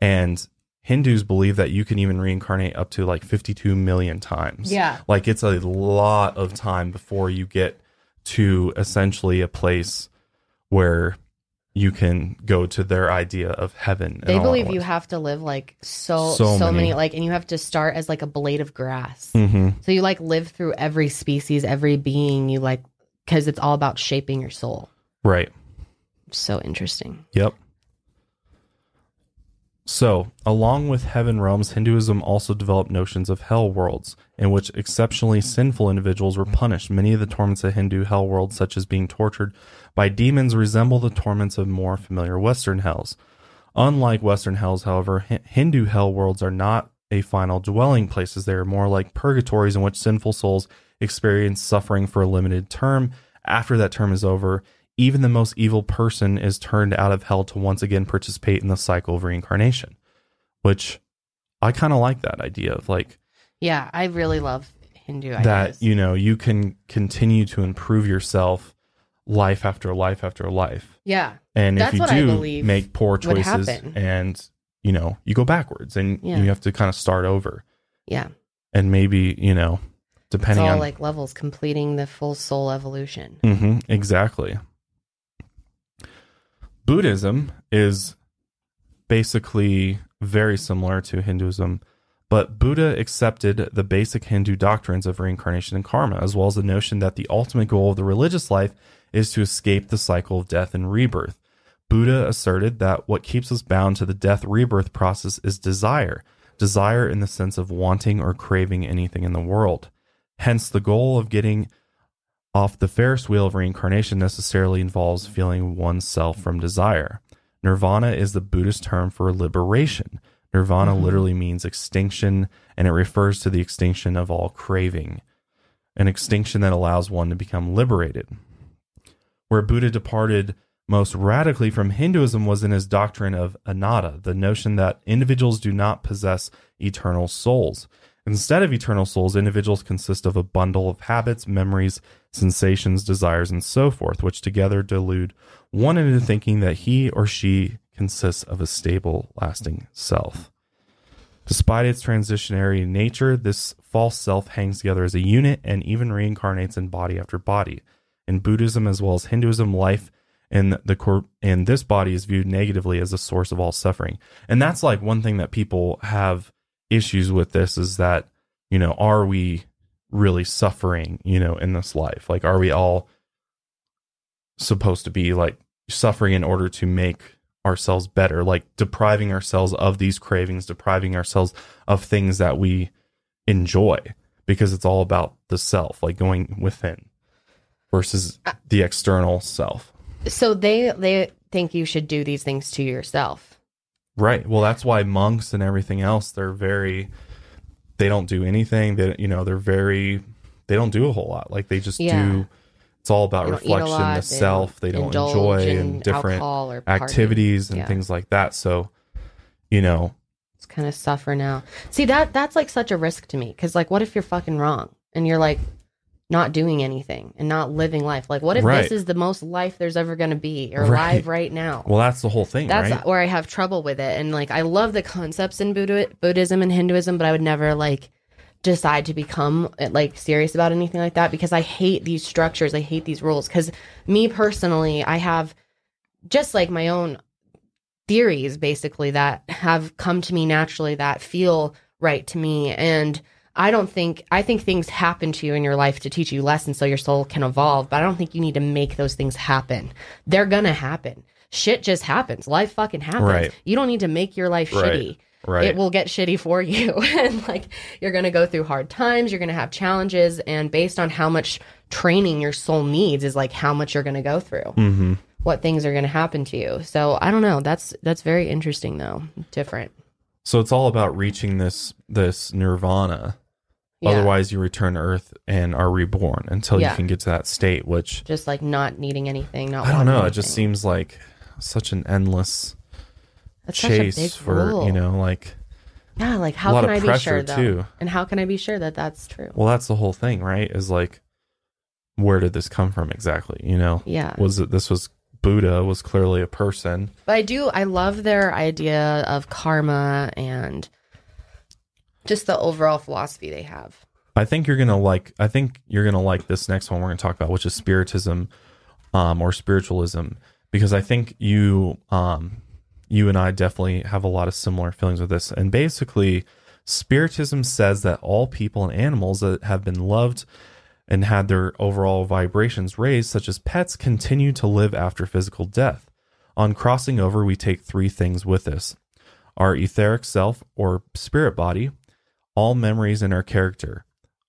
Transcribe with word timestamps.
and 0.00 0.46
Hindus 0.82 1.22
believe 1.22 1.56
that 1.56 1.70
you 1.70 1.84
can 1.84 1.98
even 1.98 2.20
reincarnate 2.20 2.74
up 2.74 2.88
to 2.90 3.04
like 3.04 3.22
52 3.22 3.76
million 3.76 4.20
times. 4.20 4.72
Yeah. 4.72 5.00
Like 5.06 5.28
it's 5.28 5.42
a 5.42 5.58
lot 5.60 6.36
of 6.38 6.54
time 6.54 6.92
before 6.92 7.28
you 7.28 7.46
get 7.46 7.78
to 8.24 8.72
essentially 8.76 9.42
a 9.42 9.48
place 9.48 10.08
where 10.70 11.16
you 11.78 11.92
can 11.92 12.36
go 12.44 12.66
to 12.66 12.82
their 12.82 13.10
idea 13.12 13.50
of 13.50 13.72
heaven. 13.74 14.20
They 14.26 14.38
believe 14.38 14.70
you 14.70 14.80
have 14.80 15.06
to 15.08 15.18
live 15.18 15.40
like 15.42 15.76
so 15.82 16.32
so, 16.32 16.58
So 16.58 16.66
many. 16.66 16.76
many. 16.88 16.94
like 16.94 17.14
and 17.14 17.24
you 17.24 17.30
have 17.30 17.46
to 17.48 17.58
start 17.58 17.94
as 17.94 18.08
like 18.08 18.22
a 18.22 18.26
blade 18.26 18.60
of 18.60 18.74
grass. 18.74 19.30
Mhm. 19.34 19.74
So 19.84 19.92
you 19.92 20.02
like 20.02 20.18
live 20.20 20.48
through 20.48 20.74
every 20.74 21.08
species, 21.08 21.64
every 21.64 21.96
being 21.96 22.48
you 22.48 22.58
like 22.60 22.82
cuz 23.26 23.46
it's 23.46 23.58
all 23.58 23.74
about 23.74 23.98
shaping 23.98 24.40
your 24.40 24.50
soul. 24.50 24.88
Right. 25.22 25.50
So 26.32 26.60
interesting. 26.60 27.24
Yep. 27.32 27.54
So, 29.90 30.32
along 30.44 30.88
with 30.90 31.04
heaven 31.04 31.40
realms, 31.40 31.72
Hinduism 31.72 32.22
also 32.22 32.52
developed 32.52 32.90
notions 32.90 33.30
of 33.30 33.40
hell 33.40 33.70
worlds, 33.72 34.16
in 34.36 34.50
which 34.50 34.70
exceptionally 34.74 35.40
sinful 35.40 35.88
individuals 35.88 36.36
were 36.36 36.44
punished. 36.44 36.90
Many 36.90 37.14
of 37.14 37.20
the 37.20 37.26
torments 37.26 37.64
of 37.64 37.72
Hindu 37.72 38.04
hell 38.04 38.28
worlds, 38.28 38.54
such 38.54 38.76
as 38.76 38.84
being 38.84 39.08
tortured 39.08 39.54
by 39.98 40.08
demons, 40.08 40.54
resemble 40.54 41.00
the 41.00 41.10
torments 41.10 41.58
of 41.58 41.66
more 41.66 41.96
familiar 41.96 42.38
Western 42.38 42.78
hells. 42.78 43.16
Unlike 43.74 44.22
Western 44.22 44.54
hells, 44.54 44.84
however, 44.84 45.24
Hi- 45.28 45.40
Hindu 45.42 45.86
hell 45.86 46.14
worlds 46.14 46.40
are 46.40 46.52
not 46.52 46.92
a 47.10 47.20
final 47.20 47.58
dwelling 47.58 48.06
places. 48.06 48.44
They 48.44 48.52
are 48.52 48.64
more 48.64 48.86
like 48.86 49.12
purgatories 49.12 49.74
in 49.74 49.82
which 49.82 49.98
sinful 49.98 50.34
souls 50.34 50.68
experience 51.00 51.60
suffering 51.60 52.06
for 52.06 52.22
a 52.22 52.28
limited 52.28 52.70
term. 52.70 53.10
After 53.44 53.76
that 53.76 53.90
term 53.90 54.12
is 54.12 54.24
over, 54.24 54.62
even 54.96 55.20
the 55.20 55.28
most 55.28 55.54
evil 55.56 55.82
person 55.82 56.38
is 56.38 56.60
turned 56.60 56.94
out 56.94 57.10
of 57.10 57.24
hell 57.24 57.42
to 57.42 57.58
once 57.58 57.82
again 57.82 58.06
participate 58.06 58.62
in 58.62 58.68
the 58.68 58.76
cycle 58.76 59.16
of 59.16 59.24
reincarnation, 59.24 59.96
which 60.62 61.00
I 61.60 61.72
kind 61.72 61.92
of 61.92 61.98
like 61.98 62.22
that 62.22 62.40
idea 62.40 62.72
of 62.72 62.88
like 62.88 63.18
Yeah, 63.60 63.90
I 63.92 64.04
really 64.04 64.38
love 64.38 64.72
Hindu 64.94 65.30
that, 65.42 65.82
you 65.82 65.96
know, 65.96 66.14
you 66.14 66.36
can 66.36 66.76
continue 66.86 67.46
to 67.46 67.62
improve 67.62 68.06
yourself 68.06 68.76
life 69.28 69.64
after 69.64 69.94
life 69.94 70.24
after 70.24 70.50
life. 70.50 70.98
Yeah. 71.04 71.34
And 71.54 71.78
if 71.78 71.92
you 71.94 72.06
do 72.06 72.62
make 72.64 72.92
poor 72.92 73.18
choices 73.18 73.68
and 73.68 74.40
you 74.82 74.92
know, 74.92 75.18
you 75.24 75.34
go 75.34 75.44
backwards 75.44 75.96
and 75.96 76.18
Yeah. 76.22 76.38
you 76.38 76.48
have 76.48 76.60
to 76.62 76.72
kind 76.72 76.88
of 76.88 76.94
start 76.94 77.24
over. 77.24 77.64
Yeah. 78.06 78.28
And 78.72 78.90
maybe, 78.90 79.34
you 79.38 79.54
know, 79.54 79.80
depending 80.30 80.64
all 80.64 80.72
on 80.72 80.78
like 80.78 80.98
levels 81.00 81.32
completing 81.34 81.96
the 81.96 82.06
full 82.06 82.34
soul 82.34 82.70
evolution. 82.70 83.38
hmm 83.42 83.78
exactly. 83.88 84.58
Buddhism 86.86 87.52
is 87.70 88.16
basically 89.08 89.98
very 90.22 90.56
similar 90.56 91.00
to 91.02 91.20
Hinduism, 91.22 91.80
but 92.30 92.58
Buddha 92.58 92.98
accepted 92.98 93.70
the 93.72 93.84
basic 93.84 94.24
Hindu 94.24 94.56
doctrines 94.56 95.06
of 95.06 95.18
reincarnation 95.18 95.76
and 95.76 95.84
karma, 95.84 96.16
as 96.16 96.36
well 96.36 96.48
as 96.48 96.56
the 96.56 96.62
notion 96.62 96.98
that 96.98 97.16
the 97.16 97.26
ultimate 97.30 97.68
goal 97.68 97.90
of 97.90 97.96
the 97.96 98.04
religious 98.04 98.50
life 98.50 98.74
is 99.12 99.32
to 99.32 99.40
escape 99.40 99.88
the 99.88 99.98
cycle 99.98 100.38
of 100.38 100.48
death 100.48 100.74
and 100.74 100.92
rebirth. 100.92 101.38
Buddha 101.88 102.28
asserted 102.28 102.78
that 102.78 103.08
what 103.08 103.22
keeps 103.22 103.50
us 103.50 103.62
bound 103.62 103.96
to 103.96 104.04
the 104.04 104.12
death 104.12 104.44
rebirth 104.44 104.92
process 104.92 105.40
is 105.42 105.58
desire, 105.58 106.22
desire 106.58 107.08
in 107.08 107.20
the 107.20 107.26
sense 107.26 107.56
of 107.56 107.70
wanting 107.70 108.20
or 108.20 108.34
craving 108.34 108.86
anything 108.86 109.24
in 109.24 109.32
the 109.32 109.40
world. 109.40 109.88
Hence, 110.40 110.68
the 110.68 110.80
goal 110.80 111.18
of 111.18 111.30
getting 111.30 111.68
off 112.54 112.78
the 112.78 112.88
Ferris 112.88 113.28
wheel 113.28 113.46
of 113.46 113.54
reincarnation 113.54 114.18
necessarily 114.18 114.80
involves 114.80 115.26
feeling 115.26 115.76
oneself 115.76 116.38
from 116.38 116.60
desire. 116.60 117.20
Nirvana 117.62 118.12
is 118.12 118.34
the 118.34 118.40
Buddhist 118.40 118.82
term 118.82 119.10
for 119.10 119.32
liberation. 119.32 120.20
Nirvana 120.52 120.92
mm-hmm. 120.92 121.04
literally 121.04 121.34
means 121.34 121.64
extinction, 121.64 122.48
and 122.76 122.88
it 122.88 122.92
refers 122.92 123.40
to 123.40 123.50
the 123.50 123.60
extinction 123.60 124.16
of 124.16 124.30
all 124.30 124.48
craving, 124.48 125.20
an 125.96 126.08
extinction 126.08 126.60
that 126.62 126.72
allows 126.72 127.10
one 127.10 127.28
to 127.30 127.36
become 127.36 127.74
liberated. 127.74 128.28
Where 129.48 129.62
Buddha 129.62 129.90
departed 129.90 130.54
most 130.88 131.14
radically 131.14 131.70
from 131.70 131.90
Hinduism 131.90 132.46
was 132.46 132.64
in 132.64 132.70
his 132.70 132.86
doctrine 132.86 133.34
of 133.34 133.56
anatta, 133.66 134.20
the 134.22 134.34
notion 134.34 134.76
that 134.76 135.00
individuals 135.04 135.60
do 135.60 135.70
not 135.70 136.02
possess 136.02 136.50
eternal 136.78 137.28
souls. 137.28 137.88
Instead 138.26 138.62
of 138.62 138.72
eternal 138.72 139.06
souls, 139.06 139.36
individuals 139.36 139.82
consist 139.82 140.26
of 140.26 140.36
a 140.36 140.42
bundle 140.42 140.88
of 140.88 141.00
habits, 141.00 141.46
memories, 141.46 142.00
sensations, 142.30 143.04
desires, 143.04 143.50
and 143.50 143.64
so 143.64 143.90
forth, 143.90 144.22
which 144.22 144.40
together 144.40 144.82
delude 144.82 145.34
one 145.70 145.98
into 145.98 146.20
thinking 146.20 146.60
that 146.60 146.74
he 146.74 147.10
or 147.10 147.26
she 147.26 147.78
consists 147.98 148.42
of 148.44 148.60
a 148.60 148.66
stable, 148.66 149.30
lasting 149.40 149.86
self. 149.92 150.50
Despite 151.46 151.86
its 151.86 152.02
transitionary 152.02 152.86
nature, 152.86 153.36
this 153.36 153.74
false 153.82 154.18
self 154.18 154.48
hangs 154.48 154.78
together 154.78 155.04
as 155.04 155.14
a 155.14 155.26
unit 155.26 155.60
and 155.64 155.82
even 155.82 156.10
reincarnates 156.10 156.76
in 156.76 156.88
body 156.88 157.18
after 157.18 157.38
body. 157.38 157.82
In 158.26 158.40
Buddhism 158.40 158.86
as 158.86 159.00
well 159.00 159.14
as 159.14 159.26
Hinduism, 159.26 159.74
life 159.74 160.10
in 160.50 160.78
the 160.84 160.96
cor- 160.96 161.24
in 161.42 161.64
this 161.64 161.82
body 161.82 162.14
is 162.14 162.26
viewed 162.26 162.46
negatively 162.46 163.00
as 163.00 163.12
a 163.12 163.18
source 163.18 163.50
of 163.50 163.58
all 163.58 163.72
suffering. 163.72 164.18
And 164.48 164.60
that's 164.60 164.82
like 164.82 165.02
one 165.02 165.22
thing 165.22 165.38
that 165.38 165.50
people 165.50 165.98
have 166.02 166.52
issues 166.90 167.32
with 167.32 167.52
this 167.52 167.78
is 167.78 167.96
that, 167.96 168.28
you 168.70 168.78
know, 168.78 168.92
are 168.92 169.26
we 169.26 169.64
really 170.10 170.44
suffering, 170.44 171.18
you 171.24 171.40
know, 171.40 171.56
in 171.56 171.72
this 171.72 171.94
life? 171.94 172.28
Like 172.28 172.44
are 172.44 172.58
we 172.58 172.70
all 172.70 173.08
supposed 174.58 175.04
to 175.04 175.10
be 175.10 175.32
like 175.32 175.58
suffering 175.88 176.34
in 176.34 176.44
order 176.44 176.68
to 176.68 176.86
make 176.86 177.37
ourselves 177.68 178.08
better, 178.08 178.42
like 178.42 178.64
depriving 178.76 179.32
ourselves 179.32 179.72
of 179.74 179.98
these 179.98 180.18
cravings, 180.18 180.66
depriving 180.66 181.14
ourselves 181.14 181.54
of 181.86 182.02
things 182.02 182.38
that 182.38 182.58
we 182.58 182.90
enjoy 183.46 183.98
because 184.46 184.72
it's 184.72 184.84
all 184.84 185.02
about 185.02 185.34
the 185.48 185.58
self, 185.58 186.02
like 186.02 186.16
going 186.16 186.58
within 186.60 187.04
versus 187.90 188.38
uh, 188.46 188.52
the 188.68 188.82
external 188.82 189.38
self. 189.40 189.92
So 190.26 190.54
they 190.54 190.92
they 190.96 191.30
think 191.52 191.74
you 191.74 191.84
should 191.84 192.08
do 192.08 192.24
these 192.24 192.42
things 192.42 192.70
to 192.72 192.82
yourself. 192.82 193.58
Right. 194.16 194.46
Well, 194.46 194.62
that's 194.62 194.84
why 194.84 195.02
monks 195.04 195.54
and 195.54 195.62
everything 195.62 196.00
else, 196.00 196.32
they're 196.32 196.52
very, 196.52 197.08
they 197.98 198.08
don't 198.08 198.26
do 198.26 198.42
anything. 198.44 198.96
They, 198.96 199.14
you 199.18 199.28
know, 199.28 199.44
they're 199.44 199.56
very, 199.56 200.22
they 200.66 200.74
don't 200.74 200.90
do 200.90 201.06
a 201.06 201.12
whole 201.12 201.28
lot. 201.28 201.50
Like 201.52 201.68
they 201.68 201.78
just 201.80 202.00
Yeah. 202.00 202.20
do, 202.32 202.46
it's 203.08 203.10
all 203.10 203.24
about 203.24 203.46
They 203.46 203.50
don't 203.52 203.62
eat 203.64 203.72
a 203.72 203.76
reflection, 203.84 204.14
the 204.16 204.20
self. 204.22 204.80
They 204.80 204.92
don't 204.92 205.04
enjoy 205.06 205.78
and 205.78 206.02
different 206.02 206.42
activities 206.86 207.70
and 207.70 207.78
Yeah. 207.78 207.86
things 207.86 208.10
like 208.10 208.28
that. 208.28 208.54
So, 208.54 208.90
you 209.70 209.80
know, 209.80 210.14
It's 210.56 210.66
kind 210.66 210.86
of 210.86 210.94
suffer 210.94 211.34
now. 211.34 211.62
See 211.90 212.04
that 212.04 212.34
that's 212.34 212.54
like 212.54 212.68
such 212.68 212.90
a 212.90 212.98
risk 212.98 213.26
to 213.28 213.38
me 213.38 213.46
because 213.46 213.74
like, 213.74 213.90
what 213.90 214.02
if 214.02 214.14
you're 214.14 214.20
fucking 214.22 214.58
wrong 214.58 214.90
and 215.14 215.26
you're 215.26 215.38
like 215.38 215.58
not 216.28 216.52
doing 216.52 216.82
anything 216.82 217.32
and 217.38 217.48
not 217.48 217.70
living 217.72 218.04
life? 218.04 218.28
Like, 218.28 218.42
what 218.42 218.58
if 218.58 218.64
Right. 218.64 218.82
this 218.82 218.92
is 218.92 219.06
the 219.06 219.14
most 219.14 219.42
life 219.42 219.78
there's 219.78 219.96
ever 219.96 220.14
going 220.14 220.28
to 220.30 220.36
be 220.36 220.74
or 220.76 220.82
Right. 220.84 221.12
alive 221.12 221.28
right 221.28 221.50
now? 221.52 221.84
well, 221.86 221.98
that's 222.00 222.20
the 222.20 222.28
whole 222.28 222.44
thing, 222.44 222.68
that's 222.68 222.90
right? 222.90 223.06
where 223.06 223.20
I 223.20 223.24
have 223.26 223.46
trouble 223.46 223.82
with 223.82 223.98
it. 224.00 224.20
And 224.20 224.32
like, 224.32 224.50
I 224.50 224.60
love 224.60 224.92
the 224.92 225.02
concepts 225.02 225.62
in 225.62 225.72
Buddha- 225.72 226.08
Buddhism 226.20 226.60
and 226.60 226.70
Hinduism, 226.70 227.16
but 227.16 227.26
I 227.26 227.32
would 227.32 227.40
never 227.40 227.74
like 227.74 228.10
decide 228.62 229.06
to 229.06 229.14
become 229.14 229.72
eh, 229.78 229.88
like 229.90 230.16
serious 230.18 230.54
about 230.54 230.72
anything 230.72 231.00
like 231.00 231.14
that 231.14 231.30
because 231.30 231.52
I 231.52 231.60
hate 231.60 232.04
these 232.04 232.24
structures. 232.26 232.74
I 232.74 232.80
hate 232.80 233.04
these 233.04 233.22
rules. 233.22 233.48
Because 233.48 233.70
me 234.06 234.28
personally, 234.28 235.04
I 235.04 235.16
have 235.16 235.54
just 236.28 236.54
like 236.54 236.70
my 236.70 236.88
own 236.88 237.18
theories 238.08 238.56
basically 238.56 239.10
that 239.12 239.42
have 239.48 239.96
come 239.96 240.20
to 240.22 240.34
me 240.34 240.46
naturally 240.46 240.94
that 240.94 241.20
feel 241.20 241.74
right 242.00 242.26
to 242.28 242.38
me. 242.38 242.72
And 242.74 243.20
I 243.54 243.70
don't 243.70 243.90
think, 243.90 244.24
I 244.30 244.42
think 244.42 244.62
things 244.62 244.88
happen 244.88 245.32
to 245.32 245.46
you 245.46 245.54
in 245.54 245.64
your 245.64 245.76
life 245.76 246.00
to 246.00 246.10
teach 246.10 246.32
you 246.32 246.42
lessons 246.42 246.78
so 246.78 246.84
your 246.84 246.96
soul 246.96 247.24
can 247.24 247.42
evolve, 247.42 247.90
but 247.90 247.96
I 247.96 248.00
don't 248.00 248.16
think 248.16 248.34
you 248.34 248.40
need 248.40 248.54
to 248.54 248.60
make 248.60 248.96
those 248.96 249.14
things 249.14 249.36
happen. 249.36 249.92
They're 250.26 250.46
gonna 250.46 250.72
happen. 250.72 251.24
Shit 251.50 251.82
just 251.82 252.02
happens. 252.02 252.46
Life 252.46 252.72
fucking 252.72 253.00
happens. 253.00 253.24
Right. 253.24 253.54
You 253.64 253.74
don't 253.76 253.88
need 253.88 254.00
to 254.00 254.08
make 254.08 254.36
your 254.36 254.48
life 254.48 254.72
Right. 254.72 254.92
shitty. 254.92 255.16
Right. 255.46 255.64
It 255.66 255.76
will 255.76 255.90
get 255.90 256.08
shitty 256.08 256.38
for 256.38 256.60
you. 256.60 256.92
and 257.18 257.46
like 257.48 257.64
you're 258.00 258.10
going 258.12 258.24
to 258.24 258.30
go 258.30 258.44
through 258.46 258.64
hard 258.64 258.90
times, 258.90 259.30
you're 259.30 259.38
going 259.38 259.48
to 259.48 259.54
have 259.54 259.70
challenges 259.70 260.40
and 260.40 260.70
based 260.70 260.98
on 260.98 261.10
how 261.10 261.28
much 261.28 261.60
training 261.90 262.40
your 262.40 262.52
soul 262.52 262.82
needs 262.84 263.24
is 263.24 263.36
like 263.36 263.52
how 263.52 263.72
much 263.72 263.94
you're 263.94 264.02
going 264.02 264.14
to 264.14 264.22
go 264.22 264.40
through. 264.40 264.72
mm-hmm. 264.76 265.14
What 265.44 265.62
things 265.62 265.86
are 265.86 265.92
going 265.92 266.02
to 266.02 266.08
happen 266.08 266.44
to 266.46 266.56
you. 266.56 266.82
So, 266.82 267.16
I 267.22 267.30
don't 267.30 267.42
know. 267.42 267.60
That's 267.60 267.94
that's 268.02 268.22
very 268.22 268.48
interesting 268.50 268.98
though. 268.98 269.22
Different. 269.52 269.92
So 270.44 270.58
it's 270.60 270.72
all 270.72 270.88
about 270.88 271.16
reaching 271.16 271.58
this 271.58 271.94
this 272.08 272.52
nirvana. 272.52 273.38
Yeah. 274.00 274.10
Otherwise, 274.10 274.50
you 274.52 274.58
return 274.58 274.94
to 274.94 275.00
Earth 275.00 275.32
and 275.46 275.74
are 275.74 275.90
reborn 275.90 276.46
until 276.48 276.80
Yeah. 276.80 276.90
you 276.90 276.96
can 276.96 277.06
get 277.06 277.20
to 277.20 277.26
that 277.30 277.46
state. 277.46 277.86
Which 277.86 278.24
just 278.24 278.46
like 278.48 278.62
not 278.62 278.98
needing 278.98 279.28
anything, 279.28 279.70
not 279.70 279.86
I 279.86 279.92
don't 279.92 280.06
know. 280.06 280.24
It 280.24 280.32
just 280.32 280.52
seems 280.52 280.84
like 280.84 281.18
such 281.60 281.92
an 281.92 282.04
endless 282.06 282.74
That's 283.68 283.78
such 283.78 283.90
a 283.90 283.98
big 283.98 284.14
chase 284.14 284.34
for 284.34 284.54
rule. 284.54 284.86
you 284.86 284.92
know, 284.92 285.16
like 285.18 285.54
Yeah, 286.16 286.36
like 286.36 286.54
how 286.56 286.80
can 286.80 286.90
I 286.90 286.98
be 287.00 287.16
sure 287.18 287.42
though? 287.42 287.54
too. 287.56 287.86
And 288.00 288.08
how 288.10 288.24
can 288.24 288.38
I 288.40 288.44
be 288.44 288.56
sure 288.56 288.78
that 288.78 288.94
that's 288.94 289.26
true? 289.28 289.50
well, 289.54 289.68
that's 289.68 289.86
the 289.86 289.94
whole 289.96 290.12
thing, 290.12 290.42
right? 290.42 290.70
Is 290.70 290.90
like, 290.90 291.20
where 292.16 292.40
did 292.40 292.52
this 292.52 292.68
come 292.68 292.90
from 292.90 293.10
exactly? 293.10 293.60
You 293.62 293.78
know, 293.78 294.02
Yeah. 294.04 294.34
was 294.38 294.58
it 294.58 294.70
this 294.70 294.90
was 294.90 295.08
Buddha 295.40 295.84
was 295.84 296.02
clearly 296.02 296.40
a 296.42 296.46
person? 296.48 297.10
But 297.24 297.36
I 297.36 297.42
do, 297.42 297.68
I 297.68 297.84
love 297.84 298.24
their 298.24 298.52
idea 298.52 299.22
of 299.28 299.48
karma 299.48 300.30
and 300.36 300.88
just 302.26 302.46
the 302.46 302.58
overall 302.58 302.98
philosophy 302.98 303.50
they 303.50 303.62
have. 303.62 304.04
I 304.34 304.44
think 304.44 304.66
you're 304.66 304.76
gonna 304.76 304.98
like. 304.98 305.32
I 305.38 305.48
think 305.48 305.80
you're 305.88 306.04
gonna 306.04 306.22
like 306.22 306.46
this 306.46 306.68
next 306.68 306.90
one 306.90 307.00
we're 307.00 307.08
gonna 307.08 307.16
talk 307.18 307.36
about, 307.36 307.50
which 307.50 307.66
is 307.66 307.74
spiritism, 307.74 308.48
um, 309.14 309.42
or 309.42 309.50
spiritualism, 309.52 310.28
because 310.70 310.92
I 310.92 311.00
think 311.00 311.34
you, 311.38 311.98
um, 312.10 312.62
you 313.08 313.28
and 313.28 313.36
I 313.36 313.50
definitely 313.50 314.02
have 314.02 314.24
a 314.24 314.28
lot 314.28 314.48
of 314.48 314.54
similar 314.54 314.92
feelings 314.92 315.20
with 315.20 315.30
this. 315.30 315.50
And 315.52 315.70
basically, 315.70 316.44
spiritism 316.84 317.64
says 317.64 318.02
that 318.02 318.20
all 318.20 318.46
people 318.46 318.84
and 318.84 318.92
animals 318.92 319.40
that 319.40 319.64
have 319.64 319.84
been 319.84 320.00
loved 320.00 320.44
and 321.06 321.24
had 321.24 321.48
their 321.48 321.72
overall 321.78 322.24
vibrations 322.24 322.98
raised, 322.98 323.30
such 323.30 323.48
as 323.48 323.58
pets, 323.58 323.96
continue 323.96 324.52
to 324.52 324.66
live 324.66 324.94
after 324.94 325.26
physical 325.26 325.64
death. 325.64 326.10
On 326.56 326.74
crossing 326.74 327.18
over, 327.18 327.44
we 327.44 327.56
take 327.56 327.80
three 327.80 328.08
things 328.08 328.44
with 328.44 328.68
us: 328.68 328.94
our 329.56 329.74
etheric 329.74 330.24
self 330.24 330.62
or 330.76 331.02
spirit 331.14 331.56
body, 331.56 331.90
all 332.54 332.74
memories, 332.74 333.22
and 333.22 333.32
our 333.32 333.42
character. 333.42 334.04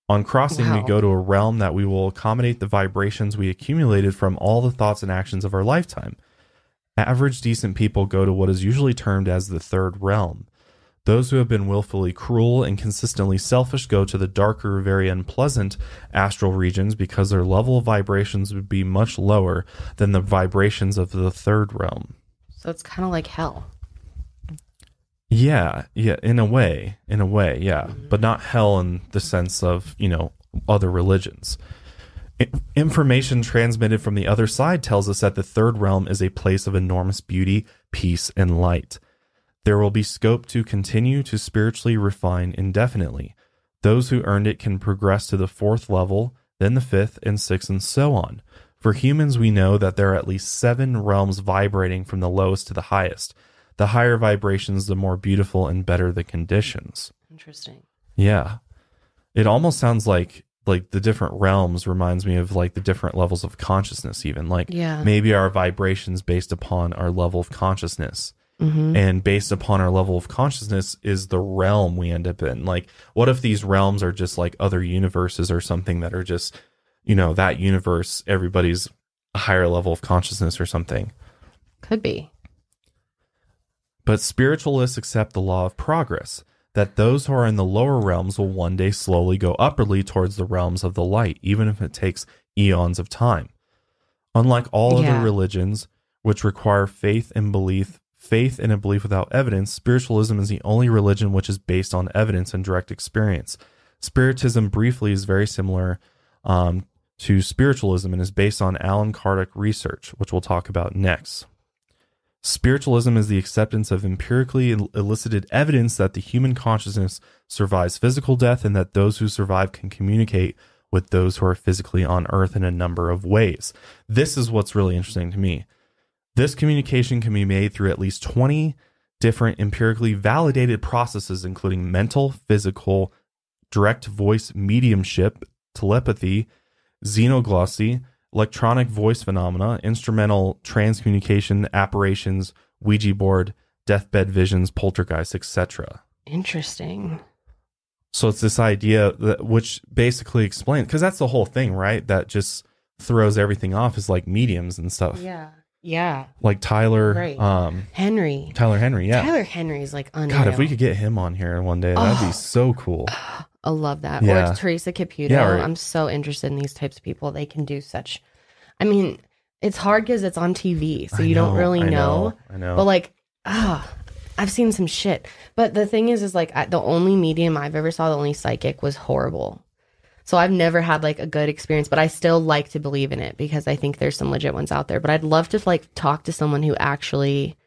On 0.09 0.23
crossing, 0.23 0.73
we 0.73 0.81
go 0.81 0.99
to 0.99 1.07
a 1.07 1.17
realm 1.17 1.59
that 1.59 1.75
we 1.75 1.85
will 1.85 2.07
accommodate 2.07 2.59
the 2.59 2.65
vibrations 2.65 3.37
we 3.37 3.47
accumulated 3.47 4.15
from 4.15 4.39
all 4.41 4.59
the 4.59 4.71
thoughts 4.71 5.03
and 5.03 5.11
actions 5.11 5.45
of 5.45 5.53
our 5.53 5.63
lifetime. 5.63 6.17
Average 7.03 7.41
decent 7.41 7.75
people 7.75 8.05
go 8.05 8.25
to 8.25 8.33
what 8.33 8.49
is 8.49 8.63
usually 8.63 8.93
termed 8.93 9.27
as 9.27 9.47
the 9.47 9.59
third 9.59 10.01
realm. 10.01 10.47
Those 11.05 11.31
who 11.31 11.37
have 11.37 11.47
been 11.47 11.67
willfully 11.67 12.13
cruel 12.13 12.63
and 12.63 12.77
consistently 12.77 13.37
selfish 13.37 13.87
go 13.87 14.05
to 14.05 14.17
the 14.17 14.27
darker, 14.27 14.79
very 14.81 15.09
unpleasant 15.09 15.77
astral 16.13 16.51
regions 16.51 16.93
because 16.93 17.29
their 17.29 17.43
level 17.43 17.77
of 17.77 17.85
vibrations 17.85 18.53
would 18.53 18.69
be 18.69 18.83
much 18.83 19.17
lower 19.17 19.65
than 19.97 20.11
the 20.11 20.19
vibrations 20.19 20.97
of 20.97 21.11
the 21.11 21.31
third 21.31 21.71
realm. 21.73 22.15
So 22.57 22.69
it's 22.69 22.83
kind 22.83 23.05
of 23.05 23.11
like 23.11 23.27
hell. 23.27 23.71
Yeah, 25.29 25.85
yeah, 25.93 26.17
in 26.21 26.39
a 26.39 26.45
way, 26.45 26.97
in 27.07 27.21
a 27.21 27.25
way, 27.25 27.59
yeah, 27.61 27.83
mm-hmm. 27.83 28.09
but 28.09 28.19
not 28.19 28.41
hell 28.41 28.79
in 28.79 29.01
the 29.11 29.19
sense 29.19 29.63
of 29.63 29.95
you 29.97 30.09
know 30.09 30.31
other 30.67 30.91
religions. 30.91 31.57
Information 32.75 33.41
transmitted 33.41 34.01
from 34.01 34.15
the 34.15 34.27
other 34.27 34.47
side 34.47 34.81
tells 34.81 35.09
us 35.09 35.19
that 35.19 35.35
the 35.35 35.43
third 35.43 35.77
realm 35.79 36.07
is 36.07 36.21
a 36.21 36.29
place 36.29 36.67
of 36.67 36.75
enormous 36.75 37.19
beauty, 37.19 37.65
peace, 37.91 38.31
and 38.37 38.61
light. 38.61 38.99
There 39.65 39.77
will 39.77 39.91
be 39.91 40.03
scope 40.03 40.45
to 40.47 40.63
continue 40.63 41.21
to 41.23 41.37
spiritually 41.37 41.97
refine 41.97 42.55
indefinitely. 42.57 43.35
Those 43.83 44.09
who 44.09 44.23
earned 44.23 44.47
it 44.47 44.59
can 44.59 44.79
progress 44.79 45.27
to 45.27 45.37
the 45.37 45.47
fourth 45.47 45.89
level, 45.89 46.35
then 46.59 46.73
the 46.73 46.81
fifth 46.81 47.19
and 47.23 47.39
sixth, 47.39 47.69
and 47.69 47.83
so 47.83 48.13
on. 48.13 48.41
For 48.79 48.93
humans, 48.93 49.37
we 49.37 49.51
know 49.51 49.77
that 49.77 49.97
there 49.97 50.13
are 50.13 50.15
at 50.15 50.27
least 50.27 50.47
seven 50.47 51.01
realms 51.03 51.39
vibrating 51.39 52.05
from 52.05 52.21
the 52.21 52.29
lowest 52.29 52.67
to 52.67 52.73
the 52.73 52.83
highest. 52.83 53.33
The 53.75 53.87
higher 53.87 54.17
vibrations, 54.17 54.87
the 54.87 54.95
more 54.95 55.17
beautiful 55.17 55.67
and 55.67 55.85
better 55.85 56.11
the 56.11 56.23
conditions. 56.23 57.11
Interesting. 57.29 57.83
Yeah. 58.15 58.57
It 59.35 59.47
almost 59.47 59.79
sounds 59.79 60.07
like 60.07 60.45
like 60.69 60.91
the 60.91 61.01
different 61.01 61.33
realms 61.33 61.85
reminds 61.85 62.25
me 62.25 62.37
of 62.37 62.55
like 62.55 62.73
the 62.75 62.79
different 62.81 63.17
levels 63.17 63.43
of 63.43 63.57
consciousness 63.57 64.25
even 64.25 64.47
like 64.47 64.67
Yeah. 64.69 65.03
maybe 65.03 65.33
our 65.33 65.49
vibrations 65.49 66.21
based 66.21 66.53
upon 66.53 66.93
our 66.93 67.11
level 67.11 67.39
of 67.41 67.49
consciousness 67.49 68.33
Mm-hmm. 68.61 68.93
and 68.97 69.23
based 69.23 69.53
upon 69.53 69.79
our 69.79 69.89
level 69.89 70.17
of 70.17 70.27
consciousness 70.27 70.97
is 71.01 71.27
the 71.29 71.39
realm 71.39 71.95
we 71.95 72.11
end 72.11 72.27
up 72.27 72.43
in 72.43 72.65
like 72.65 72.87
what 73.13 73.29
if 73.29 73.39
these 73.41 73.63
realms 73.63 74.03
are 74.03 74.11
just 74.11 74.37
like 74.37 74.53
other 74.59 74.83
universes 74.83 75.49
or 75.49 75.61
something 75.61 76.01
that 76.01 76.13
are 76.13 76.23
just 76.25 76.59
you 77.05 77.15
know 77.15 77.33
that 77.33 77.57
universe 77.57 78.21
everybody's 78.27 78.89
a 79.33 79.37
higher 79.37 79.65
level 79.69 79.93
of 79.93 80.01
consciousness 80.01 80.59
or 80.59 80.65
something 80.65 81.13
Could 81.79 82.01
be. 82.03 82.31
but 84.03 84.19
spiritualists 84.19 84.97
accept 84.97 85.31
the 85.31 85.39
law 85.41 85.65
of 85.65 85.77
progress 85.77 86.43
that 86.73 86.95
those 86.95 87.25
who 87.25 87.33
are 87.33 87.45
in 87.47 87.55
the 87.55 87.63
lower 87.63 87.99
realms 87.99 88.37
will 88.37 88.47
one 88.49 88.75
day 88.75 88.91
slowly 88.91 89.37
go 89.37 89.53
upwardly 89.53 90.03
towards 90.03 90.35
the 90.35 90.45
realms 90.45 90.83
of 90.83 90.93
the 90.93 91.03
light, 91.03 91.39
even 91.41 91.67
if 91.67 91.81
it 91.81 91.93
takes 91.93 92.25
eons 92.57 92.99
of 92.99 93.09
time. 93.09 93.49
Unlike 94.35 94.67
all 94.71 95.01
Yeah. 95.01 95.15
other 95.15 95.23
religions, 95.23 95.87
which 96.21 96.43
require 96.43 96.85
faith 96.85 97.31
and 97.35 97.51
belief, 97.51 97.99
faith 98.17 98.59
in 98.59 98.69
a 98.69 98.77
belief 98.77 99.03
without 99.03 99.27
evidence, 99.31 99.73
spiritualism 99.73 100.39
is 100.39 100.49
the 100.49 100.61
only 100.63 100.89
religion 100.89 101.31
which 101.31 101.49
is 101.49 101.57
based 101.57 101.93
on 101.93 102.09
evidence 102.13 102.53
and 102.53 102.63
direct 102.63 102.91
experience. 102.91 103.57
Spiritism, 103.99 104.69
briefly, 104.69 105.11
is 105.11 105.25
very 105.25 105.47
similar 105.47 105.99
um, 106.43 106.85
to 107.17 107.41
spiritualism 107.41 108.13
and 108.13 108.21
is 108.21 108.31
based 108.31 108.61
on 108.61 108.77
Allan 108.77 109.11
Kardec 109.11 109.47
research, 109.55 110.11
which 110.17 110.31
we'll 110.31 110.39
talk 110.41 110.69
about 110.69 110.95
next. 110.95 111.45
Spiritualism 112.41 113.17
is 113.17 113.27
the 113.27 113.37
acceptance 113.37 113.91
of 113.91 114.05
empirically 114.05 114.71
elicited 114.71 115.45
evidence 115.51 115.97
that 115.97 116.13
the 116.13 116.21
human 116.21 116.55
consciousness 116.55 117.19
survives 117.47 117.97
physical 117.97 118.37
death 118.37 118.63
and 118.63 118.75
that 118.75 118.93
those 118.93 119.17
who 119.17 119.27
survive 119.27 119.71
can 119.71 119.89
communicate 119.89 120.55
with 120.91 121.09
those 121.09 121.37
who 121.37 121.45
are 121.45 121.55
physically 121.55 122.03
on 122.05 122.25
earth 122.31 122.55
in 122.55 122.63
a 122.63 122.71
number 122.71 123.09
of 123.09 123.25
ways. 123.25 123.73
This 124.07 124.37
is 124.37 124.49
what's 124.49 124.73
really 124.73 124.95
interesting 124.95 125.31
to 125.31 125.37
me. 125.37 125.65
This 126.35 126.55
communication 126.55 127.19
can 127.19 127.33
be 127.33 127.45
made 127.45 127.73
through 127.73 127.91
at 127.91 127.99
least 127.99 128.23
20 128.23 128.75
different 129.19 129.59
empirically 129.59 130.13
validated 130.13 130.81
processes, 130.81 131.43
including 131.43 131.91
mental, 131.91 132.31
physical, 132.31 133.11
direct 133.69 134.05
voice 134.05 134.53
mediumship, 134.55 135.43
telepathy, 135.75 136.47
xenoglossy, 137.05 138.01
electronic 138.33 138.87
voice 138.87 139.23
phenomena, 139.23 139.79
instrumental 139.83 140.59
transcommunication, 140.63 141.67
apparitions, 141.73 142.53
Ouija 142.81 143.13
board, 143.15 143.53
deathbed 143.85 144.29
visions, 144.29 144.71
poltergeists, 144.71 145.35
etc. 145.35 146.03
Interesting. 146.25 147.19
So 148.13 148.27
it's 148.27 148.41
this 148.41 148.59
idea 148.59 149.11
that 149.13 149.45
which 149.45 149.81
basically 149.93 150.43
explains 150.45 150.87
because 150.87 151.01
that's 151.01 151.17
the 151.19 151.27
whole 151.27 151.45
thing, 151.45 151.73
right? 151.73 152.05
That 152.07 152.27
just 152.27 152.65
throws 152.99 153.37
everything 153.37 153.73
off 153.73 153.97
is 153.97 154.09
like 154.09 154.27
mediums 154.27 154.77
and 154.79 154.91
stuff. 154.91 155.19
Yeah. 155.19 155.49
Yeah. 155.81 156.25
Like 156.41 156.59
Tyler, 156.59 157.13
Right. 157.13 157.39
um, 157.39 157.83
Henry. 157.93 158.51
Tyler 158.53 158.77
Henry, 158.77 159.07
yeah. 159.07 159.21
Tyler 159.21 159.43
Henry's 159.43 159.93
like 159.93 160.09
unreal. 160.13 160.37
God, 160.37 160.47
if 160.47 160.57
we 160.57 160.67
could 160.67 160.77
get 160.77 160.97
him 160.97 161.17
on 161.17 161.35
here 161.35 161.61
one 161.61 161.79
day, 161.79 161.93
that'd 161.93 162.17
Oh. 162.21 162.27
be 162.27 162.33
so 162.33 162.73
cool. 162.73 163.07
I 163.63 163.71
love 163.71 164.03
that. 164.03 164.23
Yeah. 164.23 164.51
Or 164.51 164.55
Theresa 164.55 164.93
Caputo. 164.93 165.29
Yeah, 165.31 165.47
or- 165.47 165.59
I'm 165.59 165.75
so 165.75 166.09
interested 166.09 166.47
in 166.47 166.57
these 166.57 166.73
types 166.73 166.97
of 166.97 167.03
people. 167.03 167.31
They 167.31 167.45
can 167.45 167.65
do 167.65 167.81
such. 167.81 168.21
I 168.79 168.85
mean, 168.85 169.19
it's 169.61 169.77
hard 169.77 170.05
because 170.05 170.23
it's 170.23 170.37
on 170.37 170.53
TV, 170.53 171.09
so 171.09 171.17
I 171.23 171.25
you 171.25 171.35
don't 171.35 171.55
really 171.55 171.81
I 171.81 171.89
know. 171.89 172.33
I 172.49 172.57
know. 172.57 172.75
But 172.77 172.85
like, 172.85 173.11
ah, 173.45 173.93
I've 174.37 174.51
seen 174.51 174.71
some 174.71 174.87
shit. 174.87 175.27
But 175.55 175.73
the 175.73 175.85
thing 175.85 176.07
is, 176.09 176.23
is 176.23 176.33
like 176.33 176.55
I, 176.55 176.65
the 176.65 176.79
only 176.81 177.15
medium 177.17 177.57
I've 177.57 177.75
ever 177.75 177.91
saw, 177.91 178.09
the 178.09 178.15
only 178.15 178.33
psychic 178.33 178.81
was 178.81 178.95
horrible. 178.95 179.61
So 180.23 180.37
I've 180.37 180.51
never 180.51 180.79
had 180.79 181.03
like 181.03 181.19
a 181.19 181.25
good 181.25 181.49
experience, 181.49 181.87
but 181.89 181.99
I 181.99 182.07
still 182.07 182.39
like 182.39 182.69
to 182.69 182.79
believe 182.79 183.11
in 183.11 183.19
it 183.19 183.35
because 183.35 183.67
I 183.67 183.75
think 183.75 183.97
there's 183.97 184.15
some 184.15 184.31
legit 184.31 184.53
ones 184.53 184.71
out 184.71 184.87
there. 184.87 184.99
But 184.99 185.09
I'd 185.09 185.23
love 185.23 185.49
to 185.49 185.61
like 185.65 185.93
talk 185.95 186.23
to 186.25 186.31
someone 186.31 186.63
who 186.63 186.75
actually, 186.75 187.57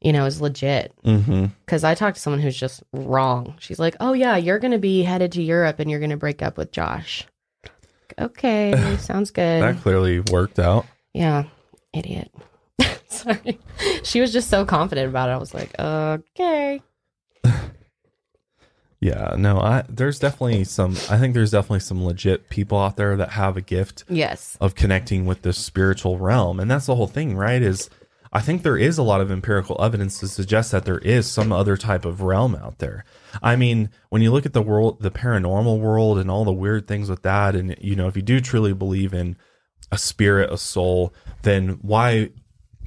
you 0.00 0.12
know, 0.12 0.26
is 0.26 0.40
legit. 0.40 0.92
mm-hmm. 1.04 1.46
Because 1.64 1.84
I 1.84 1.94
talked 1.94 2.16
to 2.16 2.22
someone 2.22 2.40
who's 2.40 2.56
just 2.56 2.82
wrong. 2.92 3.54
She's 3.58 3.78
like, 3.78 3.96
"Oh 4.00 4.12
yeah, 4.12 4.36
you're 4.36 4.58
gonna 4.58 4.78
be 4.78 5.02
headed 5.02 5.32
to 5.32 5.42
Europe 5.42 5.78
and 5.80 5.90
you're 5.90 6.00
gonna 6.00 6.16
break 6.16 6.42
up 6.42 6.56
with 6.56 6.70
Josh." 6.72 7.26
Okay, 8.18 8.96
sounds 9.00 9.30
good. 9.30 9.62
That 9.62 9.80
clearly 9.82 10.20
worked 10.20 10.58
out. 10.58 10.86
Yeah, 11.14 11.44
idiot. 11.92 12.30
Sorry. 13.08 13.58
She 14.02 14.20
was 14.20 14.32
just 14.32 14.48
so 14.50 14.64
confident 14.64 15.08
about 15.08 15.28
it. 15.28 15.32
I 15.32 15.36
was 15.36 15.52
like, 15.54 15.78
okay. 15.78 16.80
Yeah, 19.00 19.36
no, 19.38 19.60
I 19.60 19.84
there's 19.88 20.18
definitely 20.18 20.64
some 20.64 20.92
I 21.08 21.18
think 21.18 21.32
there's 21.34 21.52
definitely 21.52 21.80
some 21.80 22.04
legit 22.04 22.48
people 22.48 22.78
out 22.78 22.96
there 22.96 23.16
that 23.16 23.30
have 23.30 23.56
a 23.56 23.60
gift 23.60 24.02
Yes. 24.08 24.56
of 24.60 24.74
connecting 24.74 25.24
with 25.24 25.42
the 25.42 25.52
spiritual 25.52 26.18
realm. 26.18 26.58
And 26.58 26.68
that's 26.68 26.86
the 26.86 26.96
whole 26.96 27.06
thing, 27.06 27.36
right? 27.36 27.62
Is 27.62 27.88
I 28.32 28.40
think 28.40 28.62
there 28.62 28.76
is 28.76 28.98
a 28.98 29.02
lot 29.02 29.20
of 29.20 29.30
empirical 29.30 29.82
evidence 29.82 30.20
to 30.20 30.28
suggest 30.28 30.72
that 30.72 30.84
there 30.84 30.98
is 30.98 31.26
some 31.26 31.52
other 31.52 31.76
type 31.76 32.04
of 32.04 32.20
realm 32.20 32.54
out 32.54 32.78
there. 32.78 33.04
I 33.42 33.56
mean, 33.56 33.90
when 34.10 34.22
you 34.22 34.30
look 34.30 34.46
at 34.46 34.52
the 34.52 34.62
world, 34.62 35.00
the 35.00 35.10
paranormal 35.10 35.80
world 35.80 36.18
and 36.18 36.30
all 36.30 36.44
the 36.44 36.52
weird 36.52 36.86
things 36.86 37.08
with 37.08 37.22
that, 37.22 37.54
and 37.54 37.76
you 37.80 37.96
know, 37.96 38.08
if 38.08 38.16
you 38.16 38.22
do 38.22 38.40
truly 38.40 38.72
believe 38.72 39.14
in 39.14 39.36
a 39.90 39.98
spirit, 39.98 40.52
a 40.52 40.58
soul, 40.58 41.14
then 41.42 41.78
why 41.82 42.30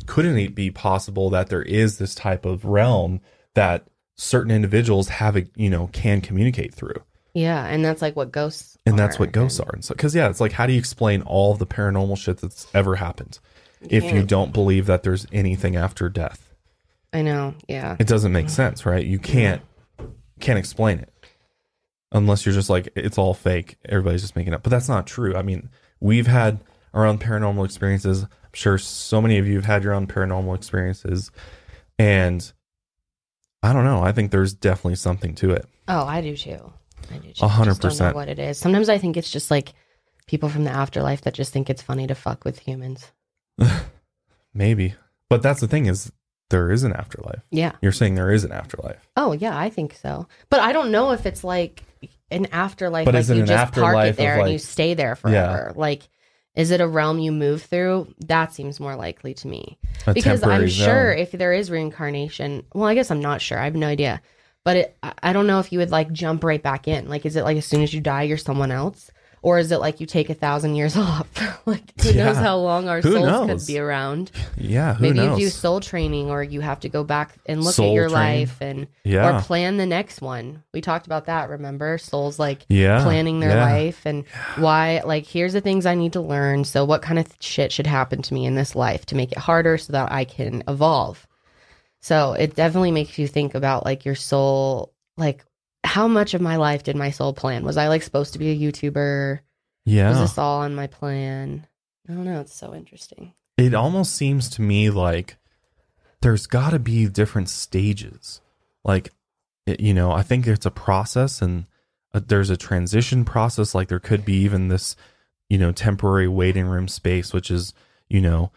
couldn't 0.06 0.38
it 0.38 0.56
be 0.56 0.72
possible 0.72 1.30
that 1.32 1.50
there 1.50 1.64
is 1.64 1.98
this 1.98 2.16
type 2.16 2.46
of 2.46 2.66
realm 2.66 3.22
that 3.54 3.88
certain 4.16 4.52
individuals 4.52 5.10
have 5.10 5.36
a, 5.36 5.46
you 5.56 5.70
know, 5.70 5.88
can 5.88 6.22
communicate 6.22 6.74
through? 6.74 7.02
Yeah, 7.34 7.66
and 7.66 7.84
that's 7.84 8.02
like 8.02 8.16
what 8.16 8.32
ghosts 8.32 8.78
and 8.86 9.00
that's 9.00 9.18
what 9.18 9.32
ghosts 9.32 9.60
are. 9.60 9.72
And 9.72 9.86
so, 9.86 9.94
because 9.96 10.14
yeah, 10.14 10.30
it's 10.30 10.42
like, 10.42 10.52
how 10.52 10.66
do 10.66 10.74
you 10.74 10.80
explain 10.80 11.22
all 11.22 11.54
the 11.54 11.66
paranormal 11.66 12.18
shit 12.18 12.38
that's 12.38 12.68
ever 12.74 12.98
happened 12.98 13.39
if 13.90 14.14
you 14.14 14.24
don't 14.24 14.54
believe 14.54 14.86
that 14.86 15.04
there's 15.04 15.26
anything 15.32 15.76
after 15.76 16.10
death? 16.10 16.54
I 17.14 17.22
know. 17.22 17.56
Yeah. 17.68 17.98
It 18.00 18.08
doesn't 18.08 18.32
make 18.32 18.50
sense, 18.50 18.86
right? 18.86 19.06
You 19.06 19.20
can't 19.20 19.62
can't 20.40 20.58
explain 20.58 20.98
it 21.00 21.14
unless 22.12 22.46
you're 22.46 22.56
just 22.56 22.70
like 22.70 22.90
it's 22.96 23.18
all 23.18 23.34
fake. 23.34 23.78
Everybody's 23.88 24.22
just 24.22 24.36
making 24.36 24.54
it 24.54 24.56
up, 24.56 24.64
but 24.64 24.70
that's 24.70 24.90
not 24.90 25.08
true. 25.08 25.36
I 25.36 25.42
mean, 25.42 25.70
we've 26.00 26.28
had 26.28 26.60
our 26.94 27.06
own 27.06 27.18
paranormal 27.18 27.66
experiences. 27.66 28.24
I'm 28.24 28.30
sure 28.54 28.78
so 28.78 29.22
many 29.22 29.38
of 29.38 29.48
you 29.48 29.56
have 29.56 29.66
had 29.66 29.84
your 29.84 29.94
own 29.94 30.08
paranormal 30.08 30.56
experiences, 30.56 31.32
and 32.00 32.52
I 33.64 33.74
don't 33.74 33.86
know. 33.86 34.02
I 34.02 34.12
think 34.12 34.32
there's 34.32 34.54
definitely 34.54 34.96
something 34.96 35.36
to 35.36 35.52
it. 35.52 35.66
Oh, 35.88 36.06
I 36.06 36.22
do 36.22 36.36
too. 36.36 36.74
I 37.12 37.18
do 37.18 37.32
too. 37.32 37.46
A 37.46 37.48
hundred 37.48 37.72
I 37.72 37.74
just 37.74 37.82
don't 37.82 37.90
know 37.90 37.96
percent. 37.96 38.16
what 38.16 38.30
it 38.30 38.40
is. 38.40 38.58
Sometimes 38.58 38.90
I 38.90 38.98
think 38.98 39.18
it's 39.18 39.32
just 39.32 39.52
like 39.52 39.74
people 40.28 40.50
from 40.50 40.64
the 40.64 40.72
afterlife 40.72 41.22
that 41.22 41.34
just 41.34 41.52
think 41.54 41.70
it's 41.70 41.82
funny 41.82 42.08
to 42.08 42.16
fuck 42.16 42.46
with 42.46 42.60
humans. 42.60 43.12
Maybe, 44.53 44.95
but 45.30 45.41
that's 45.41 45.62
the 45.62 45.68
thing 45.68 45.86
is 45.86 46.12
there 46.50 46.71
is 46.71 46.83
an 46.83 46.93
afterlife. 46.93 47.42
Yeah. 47.50 47.71
You're 47.82 47.92
saying 47.92 48.16
there 48.16 48.32
is 48.32 48.43
an 48.43 48.51
afterlife. 48.51 49.09
Oh 49.17 49.32
yeah, 49.32 49.58
I 49.58 49.70
think 49.70 49.96
so. 49.96 50.28
But 50.50 50.59
I 50.59 50.74
don't 50.74 50.92
know 50.92 51.12
if 51.12 51.25
it's 51.25 51.43
like 51.43 51.83
an 52.29 52.47
afterlife, 52.47 53.05
But 53.05 53.16
like 53.16 53.28
you 53.28 53.42
an 53.42 53.47
just 53.47 53.74
park 53.74 53.96
afterlife 53.96 54.13
it 54.13 54.17
there 54.17 54.39
and 54.39 54.51
you 54.51 54.59
stay 54.59 54.93
there 54.93 55.16
forever. 55.16 55.74
Like, 55.75 56.08
is 56.55 56.71
it 56.71 56.82
a 56.82 56.88
realm 56.88 57.20
you 57.20 57.32
move 57.32 57.63
through? 57.63 58.13
That 58.28 58.54
seems 58.54 58.79
more 58.79 58.96
likely 58.96 59.33
to 59.36 59.47
me. 59.47 59.78
A 60.05 60.13
because 60.13 60.43
I'm 60.43 60.67
sure 60.67 61.13
zone. 61.13 61.20
if 61.20 61.32
there 61.32 61.54
is 61.54 61.71
reincarnation, 61.71 62.66
well, 62.74 62.88
I 62.88 62.93
guess 62.93 63.09
I'm 63.09 63.21
not 63.21 63.42
sure. 63.42 63.58
I 63.58 63.66
have 63.66 63.75
no 63.75 63.88
idea. 63.88 64.21
But 64.63 64.78
it, 64.78 64.97
I 65.24 65.33
don't 65.33 65.47
know 65.47 65.59
if 65.59 65.71
you 65.71 65.79
would 65.79 65.89
like 65.92 66.12
jump 66.12 66.43
right 66.43 66.62
back 66.62 66.88
in. 66.88 67.08
Like, 67.09 67.25
is 67.25 67.36
it 67.36 67.43
like 67.43 67.58
as 67.58 67.66
soon 67.66 67.82
as 67.82 67.93
you 67.93 68.01
die, 68.01 68.24
you're 68.24 68.38
someone 68.38 68.71
else? 68.71 69.09
Or 69.43 69.58
is 69.58 69.72
it 69.72 69.80
like 69.80 70.00
you 70.00 70.05
take 70.05 70.30
a 70.30 70.36
thousand 70.36 70.76
years 70.76 70.96
off? 70.97 71.28
like, 71.66 72.00
who 72.01 72.13
knows 72.13 72.38
how 72.38 72.58
long 72.58 72.88
our 72.88 73.01
Who 73.01 73.13
souls 73.13 73.26
knows? 73.26 73.47
could 73.66 73.74
be 73.74 73.80
around? 73.80 74.30
Yeah, 74.55 74.93
who 74.93 75.01
Maybe 75.01 75.18
knows? 75.18 75.39
you 75.39 75.46
do 75.47 75.50
soul 75.50 75.80
training, 75.80 76.30
or 76.30 76.43
you 76.43 76.62
have 76.62 76.80
to 76.82 76.89
go 76.89 77.04
back 77.04 77.34
and 77.47 77.63
look 77.63 77.74
Soul 77.74 77.88
at 77.88 77.93
your 77.93 78.09
training. 78.09 78.39
life 78.42 78.58
and 78.62 78.88
Yeah. 79.04 79.39
or 79.39 79.42
plan 79.42 79.78
the 79.78 79.88
next 79.88 80.22
one. 80.22 80.62
We 80.76 80.82
talked 80.82 81.08
about 81.08 81.26
that. 81.26 81.50
Remember, 81.50 81.97
souls 81.97 82.38
like 82.38 82.66
Yeah, 82.70 83.01
planning 83.01 83.39
their 83.39 83.55
yeah. 83.55 83.66
life 83.66 84.05
and 84.05 84.26
why. 84.58 85.01
Like, 85.04 85.26
here's 85.26 85.54
the 85.54 85.62
things 85.62 85.88
I 85.88 85.96
need 85.96 86.13
to 86.13 86.22
learn. 86.22 86.63
So, 86.63 86.86
what 86.86 87.01
kind 87.01 87.18
of 87.18 87.26
shit 87.39 87.72
should 87.72 87.88
happen 87.88 88.22
to 88.22 88.34
me 88.36 88.46
in 88.46 88.54
this 88.54 88.76
life 88.76 89.08
to 89.08 89.16
make 89.16 89.32
it 89.32 89.39
harder 89.39 89.80
so 89.80 89.93
that 89.93 90.12
I 90.12 90.24
can 90.24 90.62
evolve? 90.68 91.28
So, 92.00 92.34
it 92.34 92.55
definitely 92.55 92.92
makes 92.92 93.18
you 93.18 93.28
think 93.28 93.55
about 93.55 93.86
like 93.86 94.05
your 94.05 94.16
soul. 94.16 94.93
Like, 95.18 95.43
how 95.83 96.08
much 96.08 96.33
of 96.33 96.41
my 96.41 96.55
life 96.58 96.83
did 96.83 96.95
my 96.95 97.12
soul 97.12 97.33
plan? 97.33 97.63
Was 97.63 97.78
I 97.78 97.87
like 97.87 98.03
supposed 98.03 98.33
to 98.33 98.39
be 98.39 98.51
a 98.51 98.71
YouTuber? 98.71 99.39
Yeah. 99.86 100.09
Was 100.09 100.20
this 100.20 100.37
all 100.37 100.62
on 100.62 100.75
my 100.75 100.87
plan? 100.87 101.67
I 102.09 102.13
don't 102.13 102.25
know. 102.25 102.39
It's 102.41 102.55
so 102.55 102.74
interesting. 102.75 103.33
it 103.58 103.74
almost 103.74 104.16
seems 104.16 104.49
to 104.51 104.62
me 104.62 104.89
like 104.89 105.37
there's 106.21 106.47
got 106.47 106.70
to 106.71 106.79
be 106.79 107.08
different 107.08 107.49
stages 107.49 108.41
like 108.83 109.12
it, 109.66 109.79
you 109.79 109.93
know 109.93 110.12
i 110.12 110.21
think 110.24 110.47
it's 110.47 110.66
a 110.66 110.71
process 110.71 111.41
and 111.41 111.66
uh 112.13 112.21
there's 112.25 112.49
a 112.49 112.58
transition 112.58 113.24
process 113.25 113.75
like 113.75 113.87
there 113.87 113.99
could 113.99 114.24
be 114.25 114.36
even 114.36 114.67
this 114.67 114.95
you 115.49 115.58
know 115.58 115.71
temporary 115.71 116.28
waiting 116.28 116.66
room 116.66 116.87
space 116.87 117.33
which 117.33 117.51
is 117.51 117.74
you 118.09 118.21
know 118.21 118.51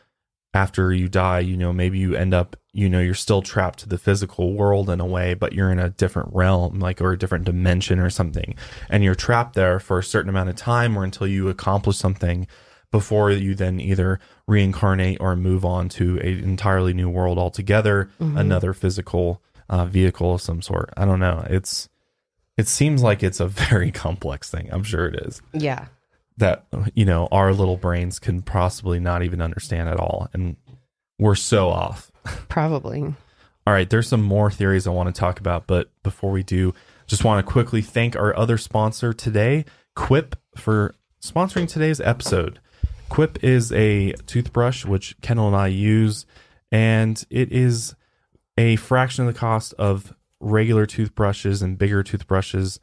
after 0.54 0.92
you 0.92 1.08
die 1.08 1.40
you 1.40 1.56
know 1.56 1.72
maybe 1.72 1.98
you 1.98 2.14
end 2.14 2.32
up 2.32 2.56
you 2.72 2.88
know 2.88 3.00
you're 3.00 3.14
still 3.14 3.42
trapped 3.42 3.80
to 3.80 3.88
the 3.88 3.98
physical 3.98 4.54
world 4.54 4.88
in 4.88 5.00
a 5.00 5.06
way 5.06 5.34
but 5.34 5.52
you're 5.52 5.70
in 5.70 5.78
a 5.78 5.90
different 5.90 6.32
realm 6.32 6.78
like 6.78 7.00
or 7.00 7.12
a 7.12 7.18
different 7.18 7.44
dimension 7.44 7.98
or 7.98 8.08
something 8.08 8.54
and 8.88 9.04
you're 9.04 9.14
trapped 9.14 9.54
there 9.54 9.78
for 9.78 9.98
a 9.98 10.04
certain 10.04 10.30
amount 10.30 10.48
of 10.48 10.56
time 10.56 10.96
or 10.96 11.04
until 11.04 11.26
you 11.26 11.48
accomplish 11.48 11.96
something 11.96 12.46
before 12.94 13.32
you 13.32 13.56
then 13.56 13.80
either 13.80 14.20
reincarnate 14.46 15.18
or 15.20 15.34
move 15.34 15.64
on 15.64 15.88
to 15.88 16.16
an 16.20 16.44
entirely 16.44 16.94
new 16.94 17.10
world 17.10 17.38
altogether, 17.38 18.08
another 18.20 18.72
physical 18.72 19.42
uh, 19.68 19.84
vehicle 19.84 20.34
of 20.34 20.40
some 20.40 20.62
sort. 20.62 20.90
I 20.96 21.04
don't 21.04 21.18
know. 21.18 21.44
It's 21.50 21.88
it 22.56 22.68
seems 22.68 23.02
like 23.02 23.24
it's 23.24 23.40
a 23.40 23.48
very 23.68 23.90
complex 23.90 24.48
thing. 24.48 24.68
I'm 24.70 24.84
sure 24.84 25.06
it 25.08 25.16
is 25.26 25.42
Yeah. 25.52 25.86
That 26.36 26.66
you 26.94 27.04
know 27.04 27.28
our 27.30 27.52
little 27.52 27.76
brains 27.76 28.18
can 28.18 28.42
possibly 28.42 28.98
not 28.98 29.22
even 29.22 29.40
understand 29.40 29.88
at 29.88 30.00
all, 30.00 30.28
and 30.32 30.56
we're 31.18 31.34
so 31.34 31.68
off. 31.68 32.10
Probably. 32.48 33.02
All 33.66 33.72
right, 33.72 33.88
there's 33.88 34.08
some 34.08 34.22
more 34.22 34.50
theories 34.50 34.86
I 34.86 34.90
want 34.90 35.14
to 35.14 35.18
talk 35.18 35.40
about, 35.40 35.66
but 35.66 35.90
before 36.02 36.30
we 36.30 36.42
do, 36.42 36.74
just 37.06 37.24
want 37.24 37.44
to 37.44 37.50
quickly 37.50 37.80
thank 37.80 38.14
our 38.14 38.36
other 38.36 38.58
sponsor 38.58 39.14
today, 39.14 39.64
Quip, 39.94 40.36
for 40.56 40.94
sponsoring 41.22 41.66
today's 41.66 42.00
episode. 42.00 42.60
Quip 43.08 43.42
is 43.42 43.72
a 43.72 44.12
toothbrush 44.26 44.84
which 44.84 45.18
Kendall 45.22 45.46
and 45.46 45.56
I 45.56 45.68
use, 45.68 46.26
and 46.70 47.22
it 47.30 47.52
is 47.52 47.94
a 48.58 48.76
fraction 48.76 49.26
of 49.26 49.32
the 49.32 49.38
cost 49.38 49.72
of 49.74 50.14
regular 50.40 50.84
toothbrushes 50.84 51.62
and 51.62 51.78
bigger 51.78 52.02
toothbrushes, 52.02 52.80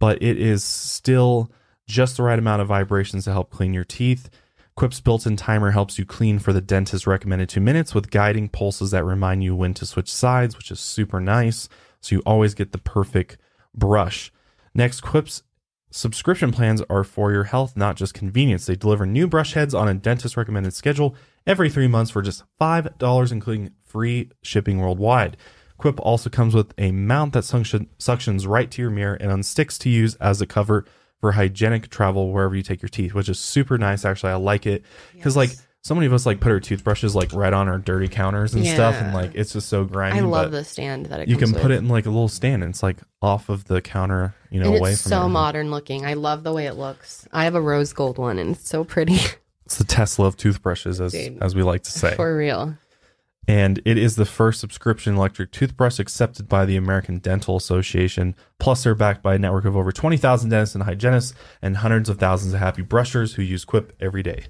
but 0.00 0.20
it 0.22 0.38
is 0.38 0.64
still 0.64 1.50
just 1.86 2.16
the 2.16 2.22
right 2.22 2.38
amount 2.38 2.62
of 2.62 2.68
vibrations 2.68 3.24
to 3.24 3.32
help 3.32 3.50
clean 3.50 3.74
your 3.74 3.84
teeth. 3.84 4.30
Quip's 4.76 5.00
built 5.00 5.26
in 5.26 5.36
timer 5.36 5.70
helps 5.70 5.98
you 5.98 6.04
clean 6.04 6.38
for 6.38 6.52
the 6.52 6.60
dentist's 6.60 7.06
recommended 7.06 7.48
two 7.48 7.60
minutes 7.60 7.94
with 7.94 8.10
guiding 8.10 8.48
pulses 8.48 8.90
that 8.90 9.04
remind 9.04 9.44
you 9.44 9.54
when 9.54 9.72
to 9.74 9.86
switch 9.86 10.12
sides, 10.12 10.56
which 10.56 10.70
is 10.70 10.80
super 10.80 11.20
nice. 11.20 11.68
So 12.00 12.16
you 12.16 12.22
always 12.26 12.54
get 12.54 12.72
the 12.72 12.78
perfect 12.78 13.38
brush. 13.74 14.32
Next, 14.74 15.00
Quip's 15.00 15.42
subscription 15.90 16.50
plans 16.50 16.82
are 16.90 17.04
for 17.04 17.30
your 17.30 17.44
health, 17.44 17.76
not 17.76 17.96
just 17.96 18.14
convenience. 18.14 18.66
They 18.66 18.74
deliver 18.74 19.06
new 19.06 19.28
brush 19.28 19.54
heads 19.54 19.74
on 19.74 19.86
a 19.86 19.94
dentist 19.94 20.36
recommended 20.36 20.74
schedule 20.74 21.14
every 21.46 21.70
three 21.70 21.86
months 21.86 22.10
for 22.10 22.20
just 22.20 22.42
$5, 22.60 23.32
including 23.32 23.70
free 23.84 24.30
shipping 24.42 24.80
worldwide. 24.80 25.36
Quip 25.78 26.00
also 26.00 26.30
comes 26.30 26.54
with 26.54 26.74
a 26.78 26.90
mount 26.90 27.32
that 27.34 27.44
suction, 27.44 27.88
suctions 27.98 28.46
right 28.46 28.70
to 28.72 28.82
your 28.82 28.90
mirror 28.90 29.14
and 29.14 29.30
unsticks 29.30 29.78
to 29.78 29.88
use 29.88 30.16
as 30.16 30.40
a 30.40 30.46
cover 30.46 30.84
for 31.24 31.32
hygienic 31.32 31.88
travel 31.88 32.30
wherever 32.32 32.54
you 32.54 32.62
take 32.62 32.82
your 32.82 32.90
teeth, 32.90 33.14
which 33.14 33.30
is 33.30 33.38
super 33.38 33.78
nice. 33.78 34.04
Actually, 34.04 34.32
I 34.32 34.34
like 34.34 34.66
it 34.66 34.84
because 35.14 35.38
like 35.38 35.48
so 35.80 35.94
many 35.94 36.06
of 36.06 36.12
us 36.12 36.26
like 36.26 36.38
put 36.38 36.52
our 36.52 36.60
toothbrushes 36.60 37.14
like 37.14 37.32
right 37.32 37.54
on 37.54 37.66
our 37.66 37.78
dirty 37.78 38.08
counters 38.08 38.52
and 38.52 38.66
stuff, 38.66 38.94
and 38.96 39.14
like 39.14 39.34
it's 39.34 39.54
just 39.54 39.70
so 39.70 39.84
grimy. 39.86 40.18
I 40.18 40.20
love 40.20 40.52
the 40.52 40.64
stand 40.64 41.06
that 41.06 41.20
it 41.20 41.28
You 41.28 41.38
can 41.38 41.54
put 41.54 41.70
it 41.70 41.76
in 41.76 41.88
like 41.88 42.04
a 42.04 42.10
little 42.10 42.28
stand, 42.28 42.62
and 42.62 42.68
it's 42.68 42.82
like 42.82 42.98
off 43.22 43.48
of 43.48 43.64
the 43.64 43.80
counter, 43.80 44.34
you 44.50 44.60
know, 44.60 44.66
and 44.66 44.76
away 44.76 44.92
it's 44.92 45.00
from 45.00 45.08
so 45.08 45.28
modern 45.30 45.70
looking. 45.70 46.04
I 46.04 46.12
love 46.12 46.42
the 46.42 46.52
way 46.52 46.66
it 46.66 46.74
looks. 46.74 47.26
I 47.32 47.44
have 47.44 47.54
a 47.54 47.60
rose 47.62 47.94
gold 47.94 48.18
one 48.18 48.38
and 48.38 48.54
it's 48.54 48.68
so 48.68 48.84
pretty 48.84 49.16
It's 49.64 49.78
the 49.78 49.84
Tesla 49.84 50.26
of 50.26 50.36
toothbrushes, 50.36 51.00
as 51.00 51.12
Dude. 51.12 51.42
as 51.42 51.54
we 51.54 51.62
like 51.62 51.84
to 51.84 51.90
say. 51.90 52.14
for 52.16 52.36
real. 52.36 52.76
And 53.46 53.80
it 53.84 53.98
is 53.98 54.16
the 54.16 54.24
first 54.24 54.60
subscription 54.60 55.16
electric 55.16 55.52
toothbrush 55.52 55.98
accepted 55.98 56.48
by 56.48 56.64
the 56.64 56.76
American 56.76 57.18
Dental 57.18 57.56
Association. 57.56 58.34
Plus, 58.58 58.84
they're 58.84 58.94
backed 58.94 59.22
by 59.22 59.34
a 59.34 59.38
network 59.38 59.64
of 59.64 59.76
over 59.76 59.92
20,000 59.92 60.50
dentists 60.50 60.74
and 60.74 60.84
hygienists 60.84 61.34
and 61.60 61.78
hundreds 61.78 62.08
of 62.08 62.18
thousands 62.18 62.54
of 62.54 62.60
happy 62.60 62.82
brushers 62.82 63.34
who 63.34 63.42
use 63.42 63.64
Quip 63.64 63.92
every 64.00 64.22
day. 64.22 64.44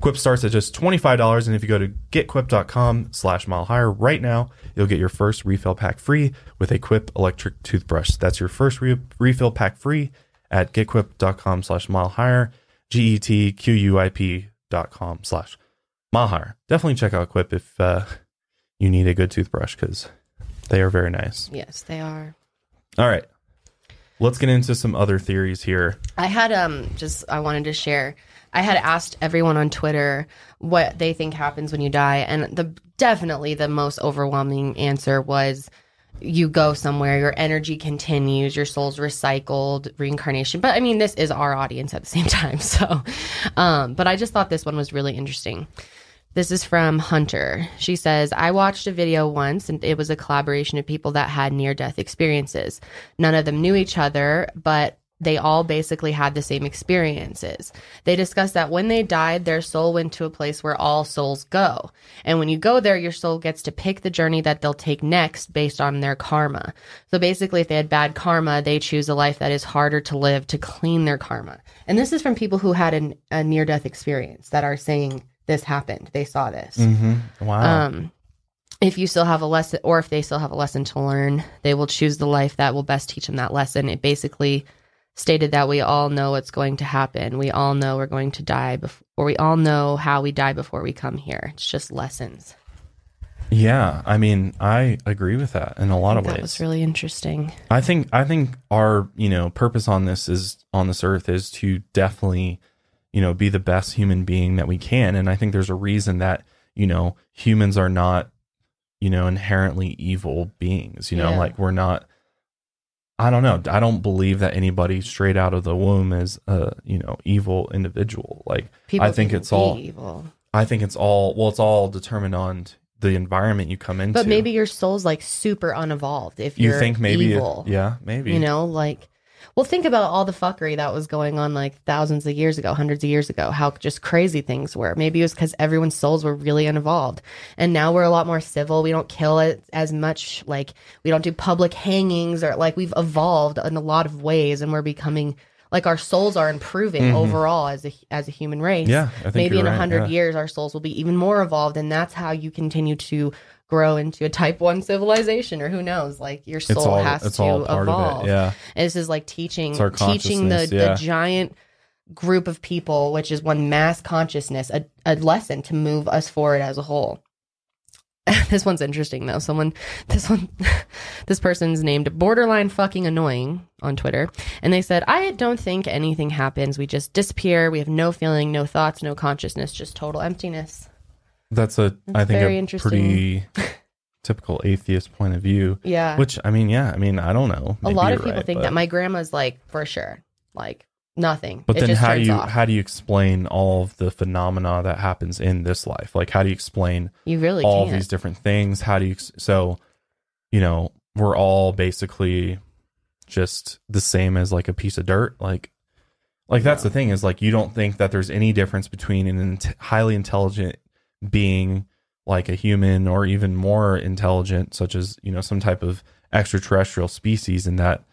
Quip 0.00 0.16
starts 0.16 0.42
at 0.42 0.50
just 0.50 0.74
$25, 0.74 1.46
and 1.46 1.54
if 1.54 1.62
you 1.62 1.68
go 1.68 1.78
to 1.78 1.92
getquip.com 2.10 3.08
slash 3.12 3.46
mile 3.46 3.66
higher 3.66 3.90
right 3.90 4.20
now, 4.20 4.50
you'll 4.74 4.86
get 4.86 4.98
your 4.98 5.08
first 5.08 5.44
refill 5.44 5.76
pack 5.76 6.00
free 6.00 6.32
with 6.58 6.72
a 6.72 6.78
Quip 6.78 7.12
electric 7.14 7.62
toothbrush. 7.62 8.16
That's 8.16 8.40
your 8.40 8.48
first 8.48 8.80
re- 8.80 8.98
refill 9.20 9.52
pack 9.52 9.76
free 9.76 10.10
at 10.50 10.72
getquip.com 10.72 11.62
slash 11.62 11.88
mile 11.88 12.08
higher, 12.08 12.50
G-E-T-Q-U-I-P 12.90 14.48
dot 14.70 14.90
com 14.90 15.20
slash 15.22 15.56
mile 16.12 16.26
higher. 16.26 16.56
Definitely 16.68 16.94
check 16.94 17.14
out 17.14 17.28
Quip 17.28 17.52
if 17.52 17.78
uh, 17.80 18.04
you 18.82 18.90
need 18.90 19.06
a 19.06 19.14
good 19.14 19.30
toothbrush 19.30 19.76
because 19.76 20.08
they 20.68 20.82
are 20.82 20.90
very 20.90 21.08
nice. 21.08 21.48
Yes, 21.52 21.82
they 21.82 22.00
are. 22.00 22.34
All 22.98 23.08
right. 23.08 23.24
Let's 24.18 24.38
get 24.38 24.48
into 24.48 24.74
some 24.74 24.96
other 24.96 25.20
theories 25.20 25.62
here. 25.62 26.00
I 26.18 26.26
had 26.26 26.50
um 26.50 26.90
just 26.96 27.24
I 27.28 27.38
wanted 27.38 27.64
to 27.64 27.72
share. 27.72 28.16
I 28.52 28.60
had 28.60 28.76
asked 28.78 29.16
everyone 29.22 29.56
on 29.56 29.70
Twitter 29.70 30.26
what 30.58 30.98
they 30.98 31.12
think 31.12 31.32
happens 31.32 31.70
when 31.70 31.80
you 31.80 31.90
die, 31.90 32.18
and 32.18 32.56
the 32.56 32.74
definitely 32.96 33.54
the 33.54 33.68
most 33.68 34.00
overwhelming 34.00 34.76
answer 34.76 35.22
was 35.22 35.70
you 36.20 36.48
go 36.48 36.74
somewhere, 36.74 37.20
your 37.20 37.34
energy 37.36 37.76
continues, 37.76 38.56
your 38.56 38.64
soul's 38.64 38.98
recycled, 38.98 39.92
reincarnation. 39.96 40.60
But 40.60 40.74
I 40.74 40.80
mean, 40.80 40.98
this 40.98 41.14
is 41.14 41.30
our 41.30 41.54
audience 41.54 41.94
at 41.94 42.02
the 42.02 42.08
same 42.08 42.26
time, 42.40 42.58
so. 42.58 43.00
Um, 43.56 43.94
but 43.94 44.08
I 44.08 44.16
just 44.16 44.32
thought 44.32 44.50
this 44.50 44.66
one 44.66 44.76
was 44.76 44.92
really 44.92 45.16
interesting. 45.16 45.68
This 46.34 46.50
is 46.50 46.64
from 46.64 46.98
Hunter. 46.98 47.68
She 47.78 47.94
says, 47.94 48.32
I 48.32 48.52
watched 48.52 48.86
a 48.86 48.92
video 48.92 49.28
once 49.28 49.68
and 49.68 49.84
it 49.84 49.98
was 49.98 50.08
a 50.08 50.16
collaboration 50.16 50.78
of 50.78 50.86
people 50.86 51.12
that 51.12 51.28
had 51.28 51.52
near 51.52 51.74
death 51.74 51.98
experiences. 51.98 52.80
None 53.18 53.34
of 53.34 53.44
them 53.44 53.60
knew 53.60 53.74
each 53.74 53.98
other, 53.98 54.48
but 54.54 54.98
they 55.20 55.36
all 55.36 55.62
basically 55.62 56.10
had 56.10 56.34
the 56.34 56.40
same 56.40 56.64
experiences. 56.64 57.70
They 58.04 58.16
discussed 58.16 58.54
that 58.54 58.70
when 58.70 58.88
they 58.88 59.02
died, 59.02 59.44
their 59.44 59.60
soul 59.60 59.92
went 59.92 60.14
to 60.14 60.24
a 60.24 60.30
place 60.30 60.64
where 60.64 60.74
all 60.80 61.04
souls 61.04 61.44
go. 61.44 61.90
And 62.24 62.38
when 62.38 62.48
you 62.48 62.56
go 62.56 62.80
there, 62.80 62.96
your 62.96 63.12
soul 63.12 63.38
gets 63.38 63.62
to 63.62 63.70
pick 63.72 64.00
the 64.00 64.10
journey 64.10 64.40
that 64.40 64.62
they'll 64.62 64.72
take 64.72 65.02
next 65.02 65.52
based 65.52 65.82
on 65.82 66.00
their 66.00 66.16
karma. 66.16 66.72
So 67.10 67.18
basically, 67.18 67.60
if 67.60 67.68
they 67.68 67.76
had 67.76 67.90
bad 67.90 68.14
karma, 68.14 68.62
they 68.62 68.78
choose 68.78 69.08
a 69.10 69.14
life 69.14 69.38
that 69.38 69.52
is 69.52 69.64
harder 69.64 70.00
to 70.00 70.18
live 70.18 70.46
to 70.48 70.58
clean 70.58 71.04
their 71.04 71.18
karma. 71.18 71.60
And 71.86 71.98
this 71.98 72.12
is 72.12 72.22
from 72.22 72.34
people 72.34 72.58
who 72.58 72.72
had 72.72 72.94
an, 72.94 73.14
a 73.30 73.44
near 73.44 73.66
death 73.66 73.86
experience 73.86 74.48
that 74.48 74.64
are 74.64 74.78
saying 74.78 75.22
this 75.46 75.64
happened. 75.64 76.10
They 76.12 76.24
saw 76.24 76.50
this. 76.50 76.76
Mm-hmm. 76.76 77.44
Wow. 77.44 77.86
Um, 77.86 78.12
if 78.80 78.98
you 78.98 79.06
still 79.06 79.24
have 79.24 79.42
a 79.42 79.46
lesson, 79.46 79.80
or 79.84 79.98
if 79.98 80.08
they 80.08 80.22
still 80.22 80.40
have 80.40 80.50
a 80.50 80.56
lesson 80.56 80.84
to 80.84 81.00
learn, 81.00 81.44
they 81.62 81.74
will 81.74 81.86
choose 81.86 82.18
the 82.18 82.26
life 82.26 82.56
that 82.56 82.74
will 82.74 82.82
best 82.82 83.08
teach 83.08 83.26
them 83.26 83.36
that 83.36 83.52
lesson. 83.52 83.88
It 83.88 84.02
basically 84.02 84.64
stated 85.14 85.52
that 85.52 85.68
we 85.68 85.80
all 85.80 86.08
know 86.08 86.32
what's 86.32 86.50
going 86.50 86.78
to 86.78 86.84
happen. 86.84 87.38
We 87.38 87.50
all 87.50 87.74
know 87.74 87.96
we're 87.96 88.06
going 88.06 88.32
to 88.32 88.42
die 88.42 88.76
before, 88.76 89.04
or 89.16 89.24
we 89.24 89.36
all 89.36 89.56
know 89.56 89.96
how 89.96 90.22
we 90.22 90.32
die 90.32 90.52
before 90.52 90.82
we 90.82 90.92
come 90.92 91.16
here. 91.16 91.52
It's 91.54 91.66
just 91.66 91.92
lessons. 91.92 92.56
yeah. 93.50 94.02
I 94.06 94.16
mean, 94.16 94.54
I 94.58 94.98
agree 95.06 95.36
with 95.36 95.52
that 95.52 95.78
in 95.78 95.90
a 95.90 95.98
lot 95.98 96.16
of 96.16 96.24
that 96.24 96.30
ways. 96.30 96.36
That 96.36 96.42
was 96.42 96.60
really 96.60 96.82
interesting. 96.82 97.52
I 97.70 97.80
think 97.82 98.08
I 98.12 98.24
think 98.24 98.56
our 98.70 99.10
you 99.14 99.28
know 99.28 99.50
purpose 99.50 99.86
on 99.86 100.06
this 100.06 100.28
is 100.28 100.64
on 100.72 100.86
this 100.88 101.04
earth 101.04 101.28
is 101.28 101.50
to 101.52 101.80
definitely 101.92 102.58
you 103.12 103.20
know 103.20 103.34
be 103.34 103.48
the 103.48 103.58
best 103.58 103.94
human 103.94 104.24
being 104.24 104.56
that 104.56 104.68
we 104.68 104.78
can, 104.78 105.14
and 105.14 105.28
I 105.28 105.36
think 105.36 105.52
there's 105.52 105.70
a 105.70 105.74
reason 105.74 106.18
that 106.18 106.44
you 106.74 106.86
know 106.86 107.16
humans 107.32 107.76
are 107.76 107.88
not 107.88 108.30
you 109.00 109.10
know 109.10 109.26
inherently 109.26 109.88
evil 109.98 110.50
beings. 110.58 111.10
You 111.12 111.18
know, 111.18 111.30
Yeah. 111.30 111.38
like 111.38 111.58
we're 111.58 111.70
not. 111.72 112.06
I 113.18 113.30
don't 113.30 113.42
know. 113.42 113.62
I 113.70 113.78
don't 113.78 114.00
believe 114.02 114.40
that 114.40 114.56
anybody 114.56 115.00
straight 115.00 115.36
out 115.36 115.54
of 115.54 115.62
the 115.64 115.76
womb 115.76 116.12
is 116.12 116.40
a 116.48 116.72
you 116.84 116.98
know 116.98 117.18
evil 117.24 117.70
individual. 117.72 118.42
Like 118.46 118.70
People 118.88 119.06
I 119.06 119.12
think 119.12 119.32
it's 119.32 119.52
all. 119.52 119.78
evil, 119.78 120.24
I 120.54 120.64
think 120.64 120.82
it's 120.82 120.96
all. 120.96 121.34
Well, 121.36 121.48
it's 121.48 121.60
all 121.60 121.88
determined 121.88 122.34
on 122.34 122.66
the 122.98 123.10
environment 123.10 123.68
you 123.70 123.76
come 123.76 124.00
into. 124.00 124.14
but 124.18 124.26
maybe 124.26 124.50
your 124.52 124.66
soul's 124.66 125.04
like 125.04 125.22
super 125.22 125.70
unevolved. 125.72 126.40
If 126.40 126.58
you 126.58 126.72
think 126.78 126.98
maybe. 126.98 127.26
evil, 127.26 127.64
yeah, 127.68 127.96
maybe. 128.04 128.32
You 128.32 128.38
know, 128.40 128.64
like, 128.64 129.08
well, 129.54 129.64
think 129.64 129.84
about 129.84 130.04
all 130.04 130.24
the 130.24 130.32
fuckery 130.32 130.76
that 130.76 130.94
was 130.94 131.06
going 131.06 131.38
on 131.38 131.52
like 131.52 131.82
thousands 131.82 132.26
of 132.26 132.32
years 132.32 132.56
ago, 132.56 132.72
hundreds 132.72 133.04
of 133.04 133.10
years 133.10 133.28
ago, 133.28 133.50
how 133.50 133.72
just 133.72 134.00
crazy 134.00 134.40
things 134.40 134.74
were. 134.74 134.94
Maybe 134.94 135.20
it 135.20 135.24
was 135.24 135.34
because 135.34 135.54
everyone's 135.58 135.94
souls 135.94 136.24
were 136.24 136.34
really 136.34 136.66
unevolved. 136.66 137.20
And 137.58 137.74
now 137.74 137.92
we're 137.92 138.02
a 138.02 138.10
lot 138.10 138.26
more 138.26 138.40
civil. 138.40 138.82
We 138.82 138.92
don't 138.92 139.10
kill 139.10 139.40
it 139.40 139.62
as 139.70 139.92
much. 139.92 140.42
Like, 140.46 140.70
we 141.04 141.10
don't 141.10 141.22
do 141.22 141.32
public 141.32 141.74
hangings 141.74 142.42
or 142.42 142.56
like 142.56 142.78
we've 142.78 142.94
evolved 142.96 143.58
in 143.58 143.76
a 143.76 143.80
lot 143.80 144.06
of 144.06 144.22
ways 144.22 144.62
and 144.62 144.72
we're 144.72 144.82
becoming. 144.82 145.36
Like 145.70 145.86
our 145.86 145.96
souls 145.96 146.36
are 146.36 146.50
improving 146.50 147.14
overall 147.14 147.66
as 147.66 147.86
a 147.86 147.94
as 148.10 148.28
a 148.28 148.30
human 148.30 148.60
race. 148.60 148.88
Mm-hmm. 148.88 149.24
Yeah, 149.24 149.30
maybe 149.34 149.58
in 149.58 149.66
a 149.66 149.70
right, 149.70 149.78
hundred 149.78 150.02
yeah. 150.02 150.08
years 150.08 150.36
our 150.36 150.46
souls 150.46 150.74
will 150.74 150.82
be 150.82 151.00
even 151.00 151.16
more 151.16 151.40
evolved, 151.40 151.78
and 151.78 151.90
that's 151.90 152.12
how 152.12 152.32
you 152.32 152.50
continue 152.50 152.94
to 152.94 153.32
grow 153.72 153.96
into 153.96 154.26
a 154.26 154.28
type 154.28 154.60
one 154.60 154.82
civilization, 154.82 155.62
or 155.62 155.70
who 155.70 155.82
knows? 155.82 156.20
Like 156.20 156.46
your 156.46 156.60
soul 156.60 156.88
all. 156.88 157.02
has 157.02 157.22
to 157.36 157.62
evolve. 157.62 158.26
Yeah. 158.26 158.52
And 158.76 158.84
this 158.84 158.96
is 158.96 159.08
like 159.08 159.24
teaching 159.24 159.72
teaching 159.96 160.50
the, 160.50 160.68
yeah. 160.70 160.88
the 160.88 160.94
giant 160.96 161.56
group 162.12 162.48
of 162.48 162.60
people, 162.60 163.14
which 163.14 163.32
is 163.32 163.42
one 163.42 163.70
mass 163.70 164.02
consciousness, 164.02 164.68
a, 164.68 164.84
a 165.06 165.16
lesson 165.16 165.62
to 165.62 165.74
move 165.74 166.06
us 166.06 166.28
forward 166.28 166.60
as 166.60 166.76
a 166.76 166.82
whole. 166.82 167.22
this 168.50 168.66
one's 168.66 168.82
interesting 168.82 169.24
though. 169.24 169.38
Someone, 169.38 169.72
this 170.08 170.28
one, 170.28 170.50
this 171.26 171.40
person's 171.40 171.82
named 171.82 172.18
borderline 172.18 172.68
fucking 172.68 173.06
annoying 173.06 173.66
on 173.80 173.96
Twitter. 173.96 174.28
And 174.60 174.70
they 174.70 174.82
said, 174.82 175.02
I 175.08 175.30
don't 175.30 175.58
think 175.58 175.88
anything 175.88 176.28
happens. 176.28 176.76
We 176.76 176.86
just 176.86 177.14
disappear. 177.14 177.70
We 177.70 177.78
have 177.78 177.88
no 177.88 178.12
feeling, 178.12 178.52
no 178.52 178.66
thoughts, 178.66 179.02
no 179.02 179.14
consciousness, 179.14 179.72
just 179.72 179.96
total 179.96 180.20
emptiness. 180.20 180.90
That's 181.52 181.78
a 181.78 181.96
I 182.08 182.12
That's 182.24 182.28
think 182.28 182.40
very 182.40 182.56
a 182.56 182.58
interesting. 182.58 182.90
pretty 182.90 183.44
typical 184.24 184.60
atheist 184.64 185.12
point 185.12 185.34
of 185.34 185.42
view. 185.42 185.78
Yeah. 185.84 186.16
Which 186.16 186.38
I 186.44 186.50
mean, 186.50 186.68
yeah, 186.68 186.90
I 186.92 186.96
mean, 186.96 187.18
I 187.18 187.32
don't 187.32 187.48
know. 187.48 187.76
a 187.84 187.90
lot 187.90 188.12
of 188.12 188.20
people 188.20 188.32
right, 188.32 188.46
think 188.46 188.58
but- 188.58 188.62
that 188.64 188.72
my 188.72 188.86
grandma's 188.86 189.32
like, 189.32 189.60
for 189.68 189.84
sure, 189.86 190.24
like 190.54 190.86
nothing. 191.16 191.62
But 191.66 191.76
It 191.76 191.80
then 191.80 191.88
just 191.90 192.00
how 192.00 192.14
do 192.14 192.20
you 192.22 192.32
off. 192.32 192.48
how 192.48 192.64
do 192.64 192.72
you 192.72 192.80
explain 192.80 193.46
all 193.46 193.82
of 193.82 193.96
the 193.98 194.10
phenomena 194.10 194.80
that 194.82 194.98
happens 194.98 195.40
in 195.40 195.62
this 195.64 195.86
life? 195.86 196.14
Like 196.14 196.30
how 196.30 196.42
do 196.42 196.48
you 196.48 196.54
explain 196.54 197.10
you 197.26 197.38
really 197.38 197.64
all 197.64 197.86
these 197.86 198.08
different 198.08 198.38
things? 198.38 198.80
How 198.80 198.98
do 198.98 199.04
you 199.04 199.16
so 199.36 199.78
you 200.50 200.60
know, 200.60 200.92
we're 201.16 201.36
all 201.36 201.72
basically 201.72 202.58
just 203.26 203.78
the 203.88 204.00
same 204.00 204.36
as 204.36 204.52
like 204.52 204.68
a 204.68 204.74
piece 204.74 204.98
of 204.98 205.06
dirt 205.06 205.36
like 205.40 205.70
like 206.48 206.62
that's 206.62 206.82
the 206.82 206.90
thing 206.90 207.08
is 207.08 207.24
like 207.24 207.40
you 207.40 207.50
don't 207.50 207.74
think 207.74 207.96
that 207.96 208.10
there's 208.12 208.28
any 208.28 208.52
difference 208.52 208.88
between 208.88 209.26
an 209.26 209.38
int- 209.40 209.74
highly 209.78 210.14
intelligent 210.14 210.76
being 211.28 211.86
like 212.26 212.48
a 212.48 212.54
human 212.54 213.08
or 213.08 213.26
even 213.26 213.56
more 213.56 213.96
intelligent 213.96 214.74
such 214.74 214.94
as 214.94 215.18
you 215.22 215.32
know 215.32 215.40
some 215.40 215.60
type 215.60 215.82
of 215.82 216.02
extraterrestrial 216.32 217.08
species 217.08 217.66
and 217.66 217.78
that 217.78 218.04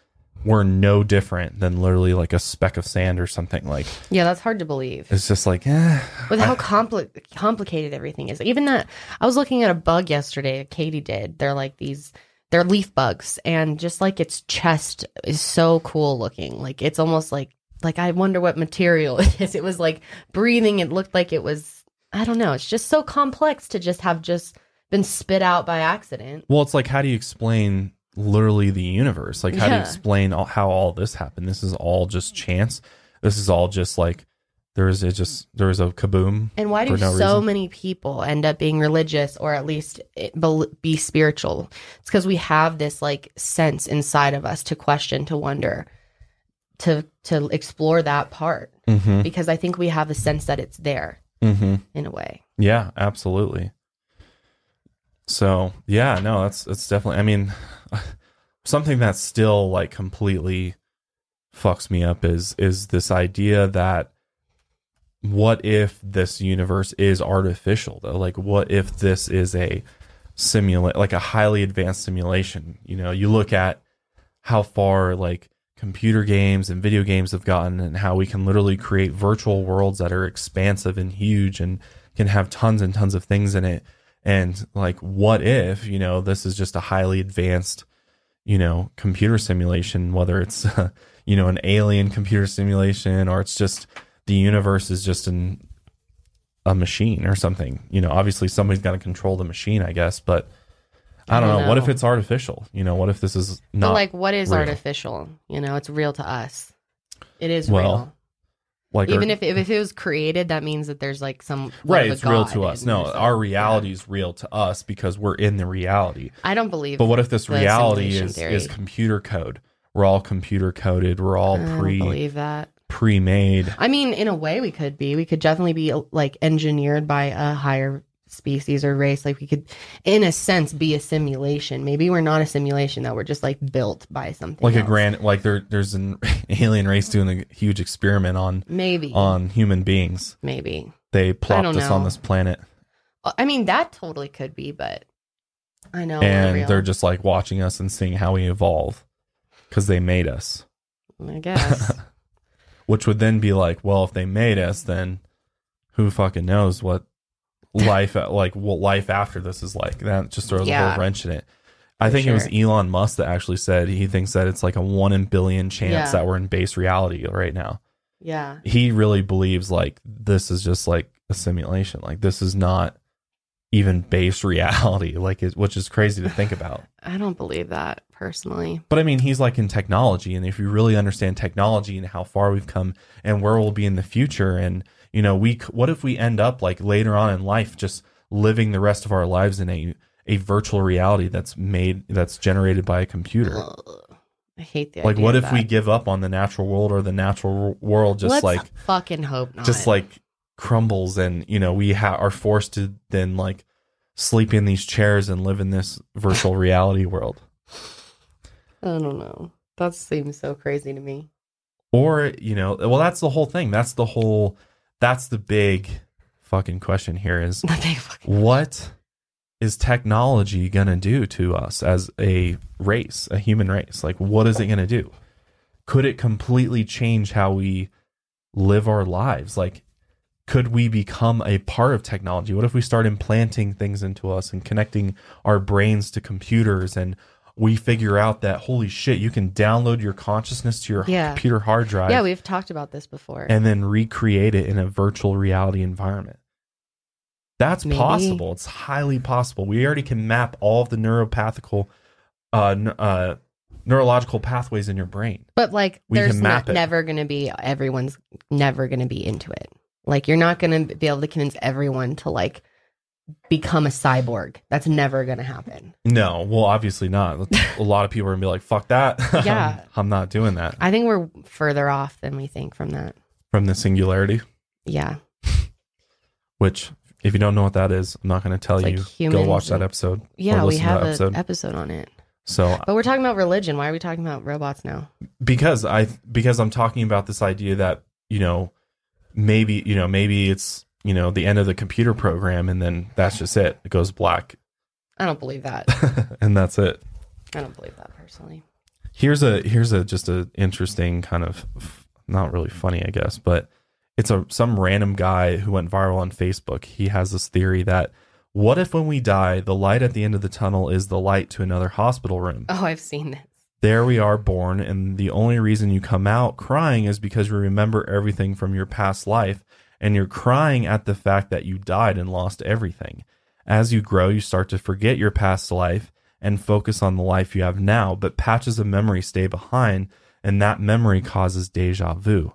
we're 0.45 0.63
no 0.63 1.03
different 1.03 1.59
than 1.59 1.81
literally 1.81 2.13
like 2.13 2.31
a 2.33 2.39
speck 2.39 2.77
of 2.77 2.85
sand 2.85 3.19
or 3.19 3.27
something 3.27 3.67
like 3.67 3.85
yeah, 4.09 4.23
that's 4.23 4.39
hard 4.39 4.59
to 4.59 4.65
believe. 4.65 5.07
it's 5.11 5.27
just 5.27 5.45
like 5.45 5.67
eh, 5.67 5.99
with 6.29 6.39
how 6.39 6.55
compli- 6.55 7.09
complicated 7.35 7.93
everything 7.93 8.29
is. 8.29 8.41
Even 8.41 8.65
that, 8.65 8.87
I 9.19 9.25
was 9.25 9.35
looking 9.35 9.63
at 9.63 9.71
a 9.71 9.75
bug 9.75 10.09
yesterday. 10.09 10.65
Katie 10.69 11.01
did. 11.01 11.37
They're 11.37 11.53
like 11.53 11.77
these. 11.77 12.13
They're 12.51 12.63
leaf 12.63 12.95
bugs, 12.95 13.37
and 13.45 13.79
just 13.79 14.01
like 14.01 14.19
its 14.19 14.41
chest 14.41 15.05
is 15.23 15.41
so 15.41 15.81
cool 15.81 16.17
looking. 16.17 16.57
Like 16.57 16.81
it's 16.81 16.99
almost 16.99 17.31
like 17.31 17.49
like 17.83 17.99
I 17.99 18.11
wonder 18.11 18.39
what 18.39 18.57
material 18.57 19.19
it 19.19 19.41
is. 19.41 19.55
It 19.55 19.63
was 19.63 19.79
like 19.79 20.01
breathing. 20.31 20.79
It 20.79 20.91
looked 20.91 21.13
like 21.13 21.33
it 21.33 21.43
was. 21.43 21.78
I 22.11 22.25
don't 22.25 22.37
know. 22.37 22.53
It's 22.53 22.67
just 22.67 22.87
so 22.87 23.03
complex 23.03 23.67
to 23.69 23.79
just 23.79 24.01
have 24.01 24.21
just 24.21 24.57
been 24.89 25.03
spit 25.03 25.41
out 25.41 25.65
by 25.65 25.79
accident. 25.79 26.45
Well, 26.47 26.61
it's 26.61 26.73
like 26.73 26.87
how 26.87 27.01
do 27.01 27.07
you 27.07 27.15
explain 27.15 27.93
literally 28.15 28.71
the 28.71 28.83
universe? 28.83 29.43
Like 29.43 29.55
how 29.55 29.67
do 29.69 29.75
you 29.75 29.81
explain 29.81 30.33
all, 30.33 30.45
how 30.45 30.69
all 30.69 30.91
this 30.91 31.13
happened? 31.13 31.47
This 31.47 31.63
is 31.63 31.73
all 31.75 32.07
just 32.07 32.35
chance. 32.35 32.81
This 33.21 33.37
is 33.37 33.49
all 33.49 33.67
just 33.67 33.97
like 33.97 34.25
there 34.75 34.87
is 34.87 35.03
a 35.03 35.11
just 35.11 35.47
there 35.53 35.69
is 35.69 35.79
a 35.79 35.87
kaboom. 35.87 36.49
And 36.57 36.71
why 36.71 36.85
do 36.85 36.91
no 36.91 37.17
so 37.17 37.35
reason. 37.35 37.45
many 37.45 37.67
people 37.67 38.23
end 38.23 38.45
up 38.45 38.57
being 38.57 38.79
religious 38.79 39.37
or 39.37 39.53
at 39.53 39.65
least 39.65 40.01
it- 40.15 40.33
be 40.81 40.97
spiritual? 40.97 41.69
It's 41.99 42.09
because 42.09 42.25
we 42.25 42.37
have 42.37 42.77
this 42.77 43.01
like 43.01 43.31
sense 43.35 43.87
inside 43.87 44.33
of 44.33 44.45
us 44.45 44.63
to 44.63 44.75
question, 44.75 45.25
to 45.25 45.37
wonder, 45.37 45.85
to 46.79 47.05
to 47.25 47.47
explore 47.49 48.01
that 48.01 48.31
part. 48.31 48.73
Mm-hmm. 48.87 49.21
Because 49.21 49.49
I 49.49 49.57
think 49.57 49.77
we 49.77 49.89
have 49.89 50.09
a 50.09 50.15
sense 50.15 50.45
that 50.45 50.59
it's 50.59 50.77
there 50.77 51.21
Mm-hmm. 51.41 51.75
in 51.93 52.05
a 52.05 52.11
way. 52.11 52.43
Yeah, 52.57 52.91
absolutely. 52.97 53.71
So 55.27 55.73
yeah, 55.85 56.19
no, 56.19 56.43
that's 56.43 56.63
that's 56.63 56.87
definitely. 56.87 57.19
I 57.19 57.23
mean, 57.23 57.53
something 58.65 58.99
that 58.99 59.15
still 59.15 59.69
like 59.69 59.91
completely 59.91 60.75
fucks 61.55 61.89
me 61.91 62.03
up 62.03 62.25
is 62.25 62.55
is 62.57 62.87
this 62.87 63.11
idea 63.11 63.67
that 63.67 64.11
what 65.21 65.63
if 65.65 65.99
this 66.01 66.39
universe 66.41 66.93
is 66.93 67.21
artificial 67.21 67.99
though? 68.01 68.17
Like, 68.17 68.37
what 68.37 68.71
if 68.71 68.97
this 68.97 69.27
is 69.27 69.53
a 69.55 69.83
simulate, 70.35 70.95
like 70.95 71.13
a 71.13 71.19
highly 71.19 71.63
advanced 71.63 72.03
simulation? 72.03 72.79
You 72.83 72.95
know, 72.97 73.11
you 73.11 73.29
look 73.29 73.53
at 73.53 73.81
how 74.41 74.63
far 74.63 75.15
like 75.15 75.49
computer 75.79 76.25
games 76.25 76.69
and 76.69 76.83
video 76.83 77.03
games 77.03 77.31
have 77.31 77.45
gotten 77.45 77.79
and 77.79 77.95
how 77.95 78.13
we 78.13 78.25
can 78.25 78.45
literally 78.45 78.75
create 78.75 79.13
virtual 79.13 79.63
worlds 79.63 79.99
that 79.99 80.11
are 80.11 80.25
expansive 80.25 80.97
and 80.97 81.13
huge 81.13 81.61
and 81.61 81.79
can 82.17 82.27
have 82.27 82.49
tons 82.49 82.81
and 82.81 82.93
tons 82.93 83.15
of 83.15 83.23
things 83.23 83.55
in 83.55 83.63
it. 83.63 83.81
And 84.23 84.67
like 84.73 84.99
what 84.99 85.41
if 85.41 85.87
you 85.87 85.97
know 85.97 86.19
this 86.19 86.45
is 86.45 86.57
just 86.57 86.75
a 86.75 86.81
highly 86.81 87.21
advanced 87.21 87.85
you 88.43 88.57
know 88.57 88.91
computer 88.97 89.37
simulation 89.37 90.11
whether 90.11 90.41
it's 90.41 90.67
you 91.25 91.37
know 91.37 91.47
an 91.47 91.59
alien 91.63 92.09
computer 92.09 92.45
simulation 92.45 93.29
or 93.29 93.39
it's 93.39 93.55
just 93.55 93.87
the 94.25 94.35
universe 94.35 94.91
is 94.91 95.05
just 95.05 95.27
an 95.27 95.65
a 96.65 96.75
machine 96.75 97.25
or 97.25 97.35
something. 97.35 97.87
You 97.89 98.01
know 98.01 98.11
obviously 98.11 98.49
somebody's 98.49 98.83
got 98.83 98.91
to 98.91 98.99
control 98.99 99.37
the 99.37 99.45
machine 99.45 99.81
i 99.81 99.93
guess 99.93 100.19
but 100.19 100.49
i 101.29 101.39
don't, 101.39 101.49
don't 101.49 101.61
know. 101.63 101.67
what 101.69 101.77
if 101.77 101.87
it's 101.89 102.03
artificial 102.03 102.65
you 102.73 102.83
know 102.83 102.95
what 102.95 103.09
if 103.09 103.21
this 103.21 103.35
is 103.35 103.61
but 103.71 103.79
not 103.79 103.93
like, 103.93 104.13
what 104.13 104.33
is 104.33 104.49
real. 104.49 104.59
artificial? 104.59 105.29
You 105.47 105.61
know, 105.61 105.75
it's 105.75 105.89
real 105.89 106.13
to 106.13 106.27
us. 106.27 106.73
It 107.39 107.49
is 107.51 107.69
Well, 107.69 107.83
real. 107.97 108.13
like 108.93 109.09
Even 109.09 109.29
our- 109.29 109.33
if, 109.35 109.43
if 109.43 109.69
it 109.69 109.79
was 109.79 109.91
created, 109.93 110.49
that 110.49 110.63
means 110.63 110.87
that 110.87 110.99
there's 110.99 111.21
like 111.21 111.41
some 111.43 111.71
right 111.85 112.09
it's 112.11 112.23
real 112.23 112.45
to 112.45 112.63
us 112.65 112.83
no 112.83 113.05
our 113.05 113.35
reality 113.37 113.91
is 113.91 114.07
real 114.09 114.33
to 114.33 114.53
us 114.53 114.83
because 114.83 115.17
we're 115.17 115.35
in 115.35 115.57
the 115.57 115.65
reality 115.65 116.31
I 116.43 116.53
don't 116.55 116.69
believe. 116.69 116.97
but 116.97 117.05
what 117.05 117.19
if 117.19 117.29
this 117.29 117.49
reality 117.49 118.09
is 118.17 118.35
theory. 118.35 118.55
is 118.55 118.67
computer 118.67 119.21
code 119.21 119.61
we're 119.93 120.05
all 120.05 120.21
computer 120.21 120.71
coded 120.71 121.19
we're 121.19 121.37
all 121.37 121.55
I 121.55 121.65
don't 121.65 121.79
pre 121.79 121.97
believe 121.99 122.33
that. 122.35 122.69
pre-made 122.87 123.73
I 123.77 123.87
mean, 123.87 124.13
in 124.13 124.27
a 124.27 124.35
way, 124.35 124.61
we 124.61 124.71
could 124.71 124.97
be. 124.97 125.15
We 125.15 125.25
could 125.25 125.39
definitely 125.39 125.73
be 125.73 125.93
like 126.11 126.37
engineered 126.41 127.07
by 127.07 127.25
a 127.25 127.53
higher 127.53 128.03
species 128.29 128.85
or 128.85 128.95
race. 128.95 129.25
Like 129.25 129.39
we 129.39 129.47
could, 129.47 129.65
in 130.05 130.23
a 130.23 130.31
sense, 130.31 130.71
be 130.71 130.95
a 130.95 130.99
simulation. 130.99 131.83
Maybe 131.83 132.09
we're 132.09 132.21
not 132.21 132.41
a 132.41 132.45
simulation; 132.45 133.03
that 133.03 133.15
we're 133.15 133.23
just 133.23 133.43
like 133.43 133.57
built 133.71 134.07
by 134.09 134.31
something. 134.31 134.63
like 134.63 134.75
a 134.75 134.79
else. 134.79 134.87
grand 134.87 135.19
like 135.21 135.41
there 135.41 135.65
there's 135.69 135.93
an 135.95 136.17
alien 136.49 136.87
race 136.87 137.09
doing 137.09 137.29
a 137.41 137.53
huge 137.53 137.79
experiment 137.79 138.37
on 138.37 138.63
Maybe. 138.67 139.11
on 139.13 139.49
human 139.49 139.83
beings 139.83 140.37
maybe. 140.41 140.91
they 141.11 141.33
plopped 141.33 141.75
us 141.75 141.89
on 141.91 142.03
this 142.03 142.17
planet 142.17 142.59
uh, 143.23 143.33
I 143.37 143.43
mean, 143.43 143.65
that 143.65 143.91
totally 143.91 144.29
could 144.29 144.55
be, 144.55 144.71
but 144.71 145.03
I 145.93 146.05
know. 146.05 146.21
and 146.21 146.65
they're 146.69 146.81
just 146.81 147.03
like 147.03 147.21
watching 147.23 147.61
us 147.61 147.79
and 147.81 147.91
seeing 147.91 148.13
how 148.13 148.33
we 148.35 148.49
evolve 148.49 149.03
because 149.69 149.87
they 149.87 149.99
made 149.99 150.27
us 150.27 150.65
I 151.27 151.39
guess. 151.39 151.91
which 152.85 153.05
would 153.05 153.19
then 153.19 153.39
be 153.39 153.51
like 153.53 153.79
well 153.83 154.03
if 154.05 154.13
they 154.13 154.25
made 154.25 154.57
us 154.57 154.83
then 154.83 155.19
who 155.93 156.09
fucking 156.09 156.45
knows 156.45 156.81
what 156.81 157.03
life 157.85 158.15
like 158.15 158.55
what 158.55 158.79
life 158.79 159.09
after 159.09 159.39
this 159.39 159.61
is 159.63 159.75
like 159.75 159.99
that 159.99 160.29
just 160.29 160.49
throws 160.49 160.67
a 160.67 160.89
whole 160.89 160.99
wrench 160.99 161.25
in 161.25 161.31
it 161.31 161.45
I 162.01 162.09
think 162.09 162.27
it 162.27 162.31
was. 162.31 162.47
Elon 162.53 162.89
Musk 162.89 163.17
that 163.17 163.27
actually 163.27 163.57
said 163.57 163.89
he 163.89 164.03
mm-hmm. 164.03 164.11
thinks 164.11 164.31
that 164.33 164.47
it's 164.47 164.63
like 164.63 164.77
a 164.77 164.81
one 164.81 165.11
in 165.11 165.25
billion 165.25 165.69
chance 165.69 165.91
Yeah. 165.91 166.11
that 166.13 166.25
we're 166.25 166.37
in 166.37 166.47
base 166.47 166.77
reality 166.77 167.25
right 167.27 167.53
now. 167.53 167.81
yeah. 168.21 168.59
he 168.63 168.91
really 168.91 169.21
believes 169.21 169.69
like 169.69 169.99
this 170.05 170.49
is 170.49 170.63
just 170.63 170.87
like 170.87 171.11
a 171.29 171.33
simulation 171.33 171.99
like 172.01 172.21
this 172.21 172.41
is 172.41 172.55
not 172.55 172.95
even 173.71 174.01
base 174.01 174.43
reality 174.45 175.17
like 175.17 175.43
it, 175.43 175.55
which 175.57 175.77
is 175.77 175.89
crazy 175.89 176.21
to 176.23 176.29
think 176.29 176.51
about 176.51 176.83
I 177.03 177.17
don't 177.17 177.37
believe 177.37 177.69
that 177.69 178.01
personally. 178.11 178.81
but 178.89 178.97
i 178.99 179.03
mean 179.03 179.19
he's 179.19 179.39
like 179.39 179.57
in 179.57 179.67
technology 179.67 180.35
and 180.35 180.45
if 180.45 180.57
you 180.59 180.69
really 180.69 180.95
understand 180.95 181.37
technology 181.37 181.97
and 181.97 182.07
how 182.07 182.23
far 182.23 182.51
we've 182.51 182.67
come 182.67 182.93
and 183.23 183.41
where 183.41 183.57
we'll 183.59 183.71
be 183.71 183.85
in 183.85 183.95
the 183.95 184.03
future 184.03 184.57
and 184.57 184.83
you 185.13 185.21
know 185.21 185.35
we 185.35 185.55
what 185.71 185.89
if 185.89 186.03
we 186.03 186.17
end 186.17 186.39
up 186.39 186.61
like 186.61 186.79
later 186.81 187.15
on 187.15 187.33
in 187.33 187.41
life 187.43 187.75
just 187.75 188.03
living 188.31 188.71
the 188.71 188.79
rest 188.79 189.05
of 189.05 189.11
our 189.11 189.25
lives 189.25 189.59
in 189.59 189.69
a 189.69 189.93
a 190.27 190.37
virtual 190.37 190.81
reality 190.81 191.27
that's 191.27 191.57
made 191.57 192.03
that's 192.07 192.37
generated 192.37 192.85
by 192.85 193.01
a 193.01 193.05
computer 193.05 193.57
Ugh. 193.57 194.15
I 194.57 194.61
hate 194.61 194.93
the 194.93 195.01
like 195.03 195.17
what 195.17 195.35
if 195.35 195.51
we 195.53 195.63
give 195.63 195.87
up 195.87 196.07
on 196.07 196.19
the 196.21 196.27
natural 196.29 196.67
world 196.67 196.91
or 196.91 197.01
the 197.01 197.13
natural 197.13 197.77
world 197.79 198.19
just 198.19 198.31
Let's 198.31 198.43
like 198.43 198.75
fucking 198.79 199.23
hope 199.23 199.55
not. 199.55 199.65
just 199.65 199.87
like 199.87 200.05
crumbles 200.57 201.17
and 201.17 201.45
you 201.47 201.59
know 201.59 201.71
we 201.73 201.93
ha- 201.93 202.15
are 202.17 202.29
forced 202.29 202.73
to 202.73 202.93
then 203.09 203.37
like 203.37 203.63
sleep 204.15 204.53
in 204.53 204.65
these 204.65 204.85
chairs 204.85 205.29
and 205.29 205.41
live 205.45 205.61
in 205.61 205.69
this 205.69 206.01
virtual 206.15 206.55
reality 206.67 207.05
world 207.05 207.41
I 208.83 208.97
don't 208.97 209.17
know. 209.19 209.51
That 209.77 209.93
seems 209.95 210.37
so 210.39 210.55
crazy 210.55 210.93
to 210.93 210.99
me. 210.99 211.29
or 211.91 212.33
you 212.39 212.53
know 212.55 212.75
well 212.75 212.97
that's 212.97 213.19
the 213.21 213.29
whole 213.29 213.45
thing 213.45 213.71
that's 213.71 213.93
the 213.93 214.05
whole 214.05 214.57
that's 214.99 215.27
the 215.27 215.37
big 215.37 215.89
fucking 216.41 216.79
question 216.79 217.17
here 217.17 217.41
is 217.41 217.61
The 217.67 217.79
big 217.81 217.97
fucking 217.97 218.41
what 218.41 218.91
is 219.59 219.77
technology 219.77 220.69
going 220.69 220.87
to 220.87 220.95
do 220.95 221.25
to 221.25 221.55
us 221.55 221.83
as 221.83 222.09
a 222.19 222.57
race 222.79 223.27
a 223.31 223.39
human 223.39 223.69
race? 223.69 224.03
Like 224.03 224.19
what 224.19 224.47
is 224.47 224.59
it 224.59 224.67
going 224.67 224.79
to 224.79 224.87
do? 224.87 225.11
Could 225.85 226.05
it 226.05 226.17
completely 226.17 226.85
change 226.85 227.31
how 227.33 227.51
we 227.51 227.89
live 228.53 228.87
our 228.87 229.05
lives? 229.05 229.57
Like 229.57 229.83
could 230.47 230.69
we 230.69 230.87
become 230.87 231.43
a 231.45 231.59
part 231.59 231.93
of 231.93 232.01
technology? 232.01 232.55
What 232.55 232.65
if 232.65 232.73
we 232.73 232.81
start 232.81 233.05
implanting 233.05 233.73
things 233.73 234.01
into 234.01 234.31
us 234.31 234.51
and 234.51 234.65
connecting 234.65 235.15
our 235.45 235.59
brains 235.59 236.09
to 236.11 236.21
computers 236.21 236.97
and 236.97 237.15
we 237.59 237.75
figure 237.75 238.17
out 238.17 238.39
that 238.39 238.61
holy 238.61 238.87
shit, 238.87 239.19
you 239.19 239.29
can 239.29 239.51
download 239.51 240.01
your 240.01 240.13
consciousness 240.13 240.81
to 240.81 240.93
your 240.93 241.03
Yeah. 241.07 241.33
computer 241.33 241.59
hard 241.59 241.89
drive 241.89 242.09
Yeah, 242.09 242.21
we've 242.21 242.41
talked 242.41 242.69
about 242.71 242.91
this 242.91 243.05
before. 243.05 243.45
and 243.49 243.65
then 243.65 243.83
recreate 243.83 244.55
it 244.55 244.65
in 244.65 244.77
a 244.79 244.85
virtual 244.85 245.35
reality 245.35 245.81
environment. 245.83 246.39
That's 247.59 247.83
Maybe. 247.83 247.97
possible. 247.97 248.53
It's 248.53 248.65
highly 248.65 249.19
possible. 249.19 249.65
We 249.65 249.85
already 249.85 250.03
can 250.03 250.25
map 250.25 250.55
all 250.61 250.81
of 250.81 250.87
the 250.87 250.95
neuropathical, 250.95 251.87
uh, 252.53 252.75
uh, 252.97 253.35
neurological 253.85 254.39
pathways 254.39 254.87
in 254.87 254.95
your 254.95 255.05
brain. 255.05 255.43
But 255.55 255.73
like, 255.73 256.01
We 256.07 256.19
there's 256.19 256.31
can 256.35 256.41
map 256.43 256.67
not, 256.67 256.73
never 256.73 257.03
going 257.03 257.17
to 257.17 257.25
be 257.25 257.51
everyone's 257.59 258.17
never 258.49 258.87
going 258.87 259.01
to 259.01 259.05
be 259.07 259.25
into 259.25 259.51
it. 259.51 259.67
Like, 260.05 260.29
you're 260.29 260.37
not 260.37 260.59
going 260.59 260.87
to 260.87 260.95
be 260.95 261.07
able 261.07 261.19
to 261.19 261.27
convince 261.27 261.57
everyone 261.61 262.15
to 262.17 262.29
like 262.29 262.61
become 263.49 263.85
a 263.85 263.89
cyborg. 263.89 264.57
That's 264.69 264.87
never 264.87 265.25
going 265.25 265.37
to 265.37 265.43
happen. 265.43 265.93
No, 266.05 266.41
well, 266.47 266.65
obviously 266.65 267.09
not. 267.09 267.47
a 267.77 267.83
lot 267.83 268.05
of 268.05 268.11
people 268.11 268.29
are 268.29 268.33
gonna 268.33 268.41
be 268.41 268.47
like, 268.47 268.61
"Fuck 268.61 268.87
that." 268.89 269.19
Yeah. 269.45 269.81
I'm 269.95 270.09
not 270.09 270.29
doing 270.29 270.55
that 270.55 270.75
I 270.79 270.91
think 270.91 271.05
we're 271.05 271.29
further 271.45 271.89
off 271.89 272.19
than 272.21 272.35
we 272.35 272.47
think 272.47 272.75
from 272.75 272.89
that. 272.91 273.15
from 273.51 273.65
the 273.65 273.75
singularity. 273.75 274.41
Yeah. 274.85 275.15
Which, 276.57 276.91
if 277.23 277.33
you 277.33 277.39
don't 277.39 277.55
know 277.55 277.63
what 277.63 277.73
that 277.73 277.91
is, 277.91 278.15
I'm 278.23 278.27
not 278.27 278.43
going 278.43 278.57
to 278.57 278.67
tell 278.67 278.77
It's 278.77 278.83
like 278.83 278.93
you. 279.19 279.29
Go 279.29 279.37
humans 279.37 279.47
watch 279.47 279.67
that 279.67 279.81
episode. 279.81 280.21
Yeah, 280.37 280.65
we 280.65 280.77
have 280.77 281.01
an 281.01 281.07
episode. 281.07 281.35
episode 281.35 281.75
on 281.75 281.91
it. 281.91 282.09
So 282.45 282.65
uh, 282.67 282.79
But 282.85 282.95
we're 282.95 283.03
talking 283.03 283.21
about 283.21 283.35
religion. 283.35 283.77
Why 283.77 283.89
are 283.89 283.91
we 283.91 283.99
talking 283.99 284.25
about 284.25 284.43
robots 284.45 284.83
now? 284.83 285.09
because 285.43 285.85
I 285.85 286.07
because 286.31 286.59
I'm 286.59 286.69
talking 286.69 287.03
about 287.03 287.27
this 287.27 287.41
idea 287.41 287.75
that 287.75 288.03
you 288.29 288.39
know 288.39 288.71
maybe 289.35 289.83
you 289.85 289.95
know 289.95 290.07
maybe 290.07 290.49
it's 290.49 290.85
you 291.03 291.13
know 291.13 291.31
the 291.31 291.45
end 291.45 291.59
of 291.59 291.65
the 291.65 291.73
computer 291.73 292.13
program 292.13 292.69
and 292.69 292.81
then 292.81 293.07
that's 293.15 293.37
just 293.39 293.55
it. 293.57 293.79
It 293.83 293.89
goes 293.89 294.11
black 294.11 294.55
I 295.17 295.25
don't 295.25 295.39
believe 295.39 295.63
that. 295.63 296.37
and 296.41 296.55
that's 296.55 296.77
it. 296.77 297.01
I 297.53 297.59
don't 297.61 297.75
believe 297.75 297.95
that 297.97 298.15
personally. 298.15 298.63
Here's 299.13 299.43
a 299.43 299.61
here's 299.61 299.91
a 299.91 300.05
just 300.05 300.29
a 300.29 300.49
interesting 300.55 301.21
kind 301.21 301.43
of 301.43 301.65
not 302.27 302.53
really 302.53 302.69
funny 302.69 303.03
I 303.05 303.09
guess, 303.11 303.37
but 303.37 303.69
it's 304.17 304.31
a 304.31 304.45
some 304.49 304.79
random 304.79 305.15
guy 305.15 305.57
who 305.57 305.71
went 305.71 305.91
viral 305.91 306.17
on 306.17 306.31
Facebook. 306.31 306.85
He 306.85 307.07
has 307.09 307.31
this 307.31 307.47
theory 307.47 307.83
that 307.83 308.11
what 308.53 308.77
if 308.77 308.93
when 308.93 309.07
we 309.07 309.19
die, 309.19 309.59
the 309.59 309.75
light 309.75 310.01
at 310.01 310.13
the 310.13 310.23
end 310.23 310.35
of 310.35 310.41
the 310.41 310.49
tunnel 310.49 310.89
is 310.89 311.07
the 311.07 311.19
light 311.19 311.49
to 311.51 311.63
another 311.63 311.89
hospital 311.89 312.41
room? 312.41 312.65
Oh, 312.67 312.83
I've 312.83 312.99
seen 312.99 313.31
this. 313.31 313.39
there 313.81 314.03
we 314.03 314.19
are 314.19 314.37
born 314.37 314.79
and 314.79 315.17
the 315.17 315.29
only 315.29 315.59
reason 315.59 315.89
you 315.91 316.01
come 316.01 316.27
out 316.27 316.57
crying 316.57 317.05
is 317.05 317.19
because 317.19 317.49
you 317.49 317.55
remember 317.55 318.09
everything 318.09 318.55
from 318.55 318.73
your 318.75 318.85
past 318.85 319.27
life 319.27 319.63
and 320.01 320.15
you're 320.15 320.25
crying 320.27 320.85
at 320.85 321.05
the 321.05 321.15
fact 321.15 321.49
that 321.49 321.65
you 321.65 321.77
died 321.77 322.17
and 322.17 322.29
lost 322.31 322.61
everything 322.63 323.23
as 323.65 323.93
you 323.93 324.01
grow 324.01 324.29
you 324.29 324.39
start 324.41 324.69
to 324.69 324.77
forget 324.77 325.17
your 325.17 325.31
past 325.31 325.71
life 325.71 326.11
and 326.41 326.63
focus 326.63 327.01
on 327.03 327.15
the 327.15 327.23
life 327.23 327.55
you 327.55 327.63
have 327.63 327.79
now 327.79 328.15
but 328.15 328.37
patches 328.37 328.79
of 328.79 328.87
memory 328.87 329.21
stay 329.21 329.47
behind 329.47 330.07
and 330.43 330.61
that 330.61 330.79
memory 330.79 331.21
causes 331.21 331.69
deja 331.69 332.13
vu 332.13 332.53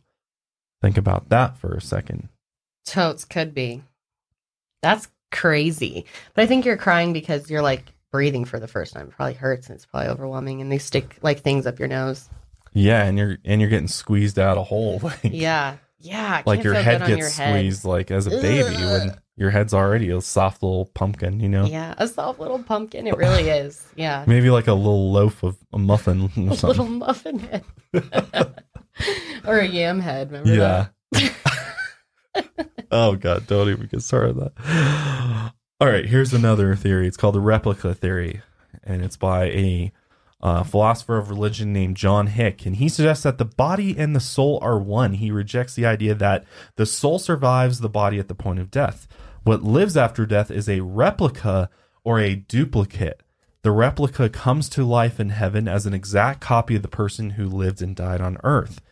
think 0.83 0.97
about 0.97 1.29
that 1.29 1.57
for 1.59 1.75
a 1.75 1.81
second 1.81 2.29
Totes 2.87 3.25
could 3.25 3.55
be. 3.55 3.83
That's 4.83 5.09
crazy. 5.33 6.05
But 6.35 6.43
I 6.43 6.47
think 6.47 6.67
you're 6.67 6.77
crying 6.77 7.15
because 7.15 7.49
you're 7.51 7.63
like 7.63 7.83
breathing 8.13 8.45
for 8.45 8.61
the 8.61 8.69
first 8.69 8.93
time. 8.93 9.07
It 9.09 9.17
probably 9.17 9.33
hurts 9.33 9.69
and 9.69 9.77
it's 9.77 9.87
probably 9.87 10.11
overwhelming 10.11 10.61
and 10.61 10.71
they 10.71 10.77
stick 10.77 11.17
like 11.23 11.41
things 11.41 11.67
up 11.67 11.79
your 11.79 11.89
nose. 11.89 12.29
yeah 12.75 13.05
and 13.05 13.17
you're 13.17 13.39
and 13.45 13.61
you're 13.61 13.71
getting 13.71 13.89
squeezed 13.89 14.39
out 14.39 14.59
a 14.59 14.63
hole 14.63 15.01
like, 15.03 15.19
Yeah. 15.25 15.77
Yeah. 16.05 16.43
like 16.47 16.63
your 16.63 16.75
head 16.75 17.01
gets 17.07 17.19
your 17.19 17.29
head. 17.31 17.55
squeezed 17.55 17.85
like 17.85 18.11
as 18.11 18.27
a 18.27 18.31
baby 18.31 18.75
when 18.77 19.17
your 19.37 19.51
head's 19.51 19.73
already 19.75 20.11
a 20.11 20.21
soft 20.21 20.63
little 20.63 20.87
pumpkin 20.95 21.41
you 21.41 21.49
know 21.49 21.65
Yeah. 21.65 21.95
A 21.99 22.07
soft 22.07 22.39
little 22.39 22.63
pumpkin. 22.63 23.07
It 23.07 23.17
really 23.17 23.49
is. 23.49 23.85
Yeah. 23.97 24.25
Maybe 24.29 24.51
like 24.51 24.67
a 24.69 24.75
little 24.75 25.11
loaf 25.13 25.43
of 25.43 25.57
a 25.73 25.79
muffin 25.79 26.23
or 26.23 26.25
A 26.53 26.57
something. 26.57 26.69
little 26.69 26.85
muffin 26.89 27.39
head. 27.41 27.65
or 29.47 29.59
a 29.59 29.67
yam 29.67 30.01
head. 30.01 30.31
Remember 30.31 30.55
yeah. 30.55 30.87
oh 32.91 33.17
god, 33.17 33.47
don't 33.47 33.69
even 33.69 33.87
get 33.87 34.03
started 34.03 34.37
on 34.39 34.51
that. 34.57 35.53
All 35.81 35.89
right, 35.89 36.07
here's 36.07 36.33
another 36.33 36.77
theory. 36.77 37.07
It's 37.07 37.17
called 37.17 37.35
the 37.35 37.41
replica 37.41 37.95
theory, 37.95 38.41
and 38.85 39.03
it's 39.03 39.17
by 39.17 39.47
a 39.47 39.93
uh, 40.45 40.63
philosopher 40.63 41.17
of 41.17 41.31
religion 41.31 41.73
named 41.73 41.97
John 41.97 42.27
Hick, 42.27 42.67
and 42.67 42.77
he 42.77 42.91
suggests 42.91 43.25
that 43.25 43.39
the 43.39 43.47
body 43.47 43.97
and 43.97 44.15
the 44.15 44.21
soul 44.21 44.59
are 44.61 44.79
one. 44.79 45.15
He 45.15 45.31
rejects 45.31 45.75
the 45.75 45.87
idea 45.87 46.15
that 46.15 46.45
the 46.77 46.85
soul 46.85 47.19
survives 47.19 47.81
the 47.81 47.89
body 47.89 48.19
at 48.19 48.29
the 48.29 48.35
point 48.35 48.59
of 48.59 48.71
death. 48.71 49.09
What 49.43 49.63
lives 49.63 49.97
after 49.97 50.27
death 50.27 50.51
is 50.51 50.69
a 50.69 50.81
replica 50.81 51.71
or 52.05 52.21
a 52.21 52.35
duplicate. 52.35 53.23
The 53.63 53.71
replica 53.71 54.29
comes 54.29 54.69
to 54.71 54.85
life 54.85 55.19
in 55.19 55.31
heaven 55.31 55.67
as 55.67 55.87
an 55.87 55.95
exact 55.95 56.43
copy 56.43 56.77
of 56.77 56.83
the 56.83 56.89
person 56.89 57.31
who 57.31 57.49
lived 57.49 57.81
and 57.81 57.97
died 57.97 58.21
on 58.21 58.37
earth. 58.45 58.83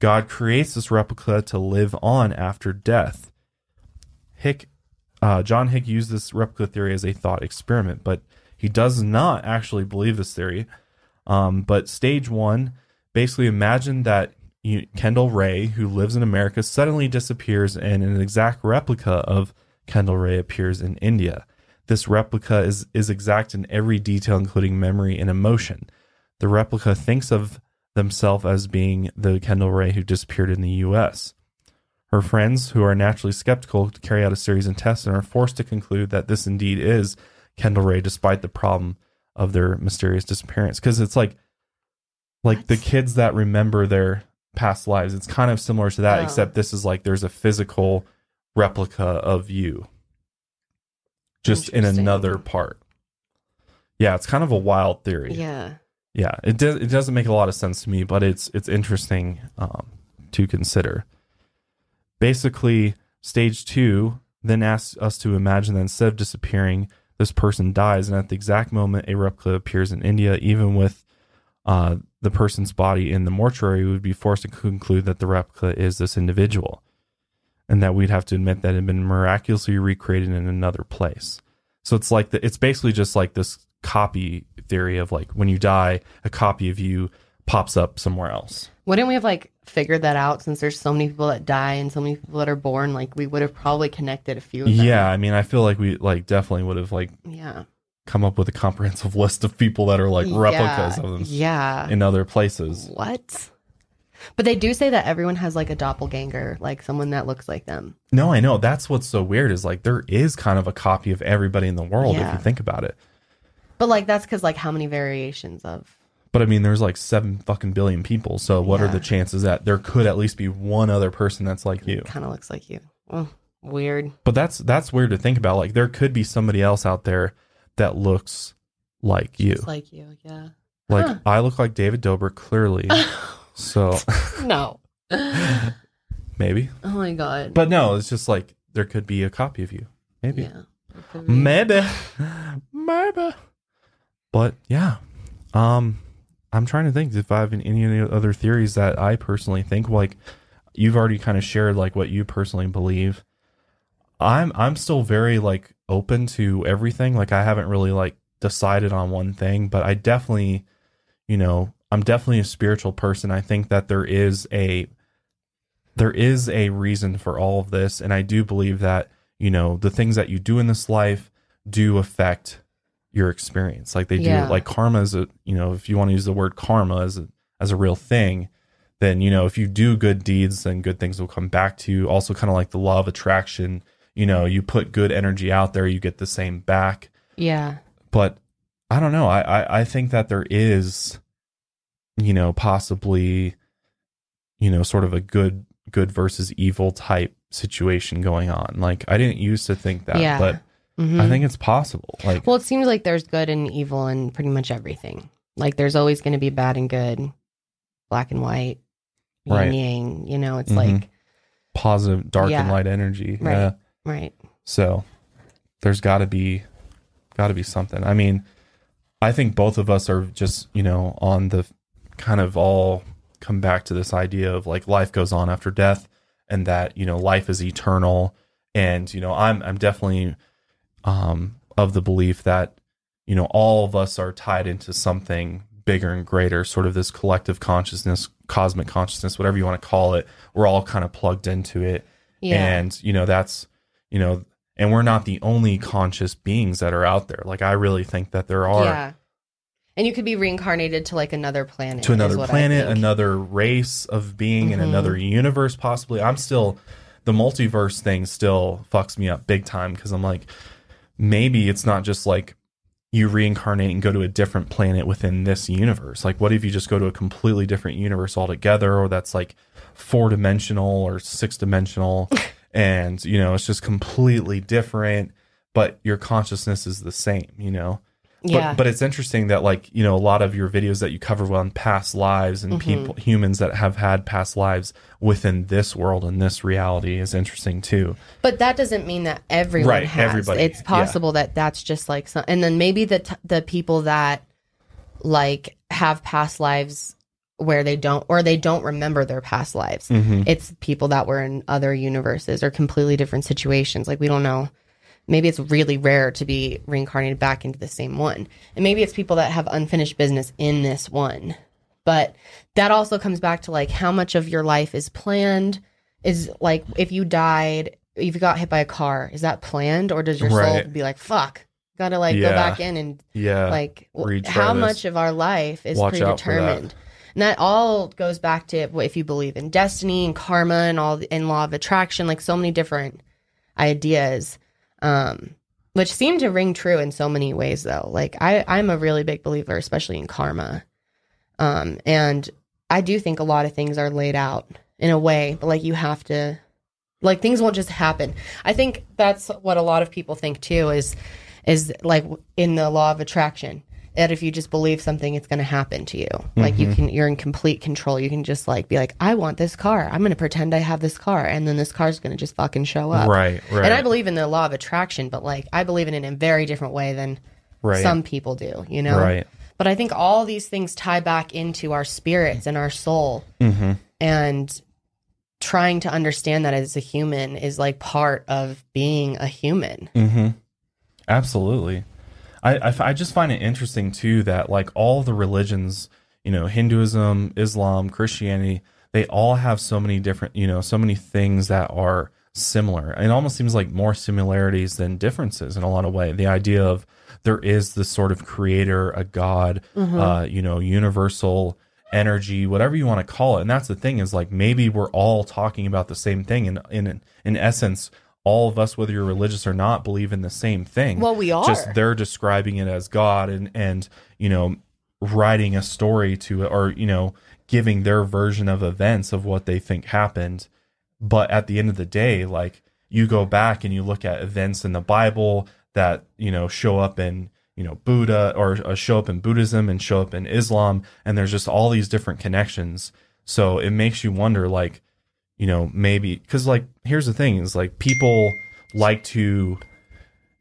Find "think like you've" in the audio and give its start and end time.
149.62-150.96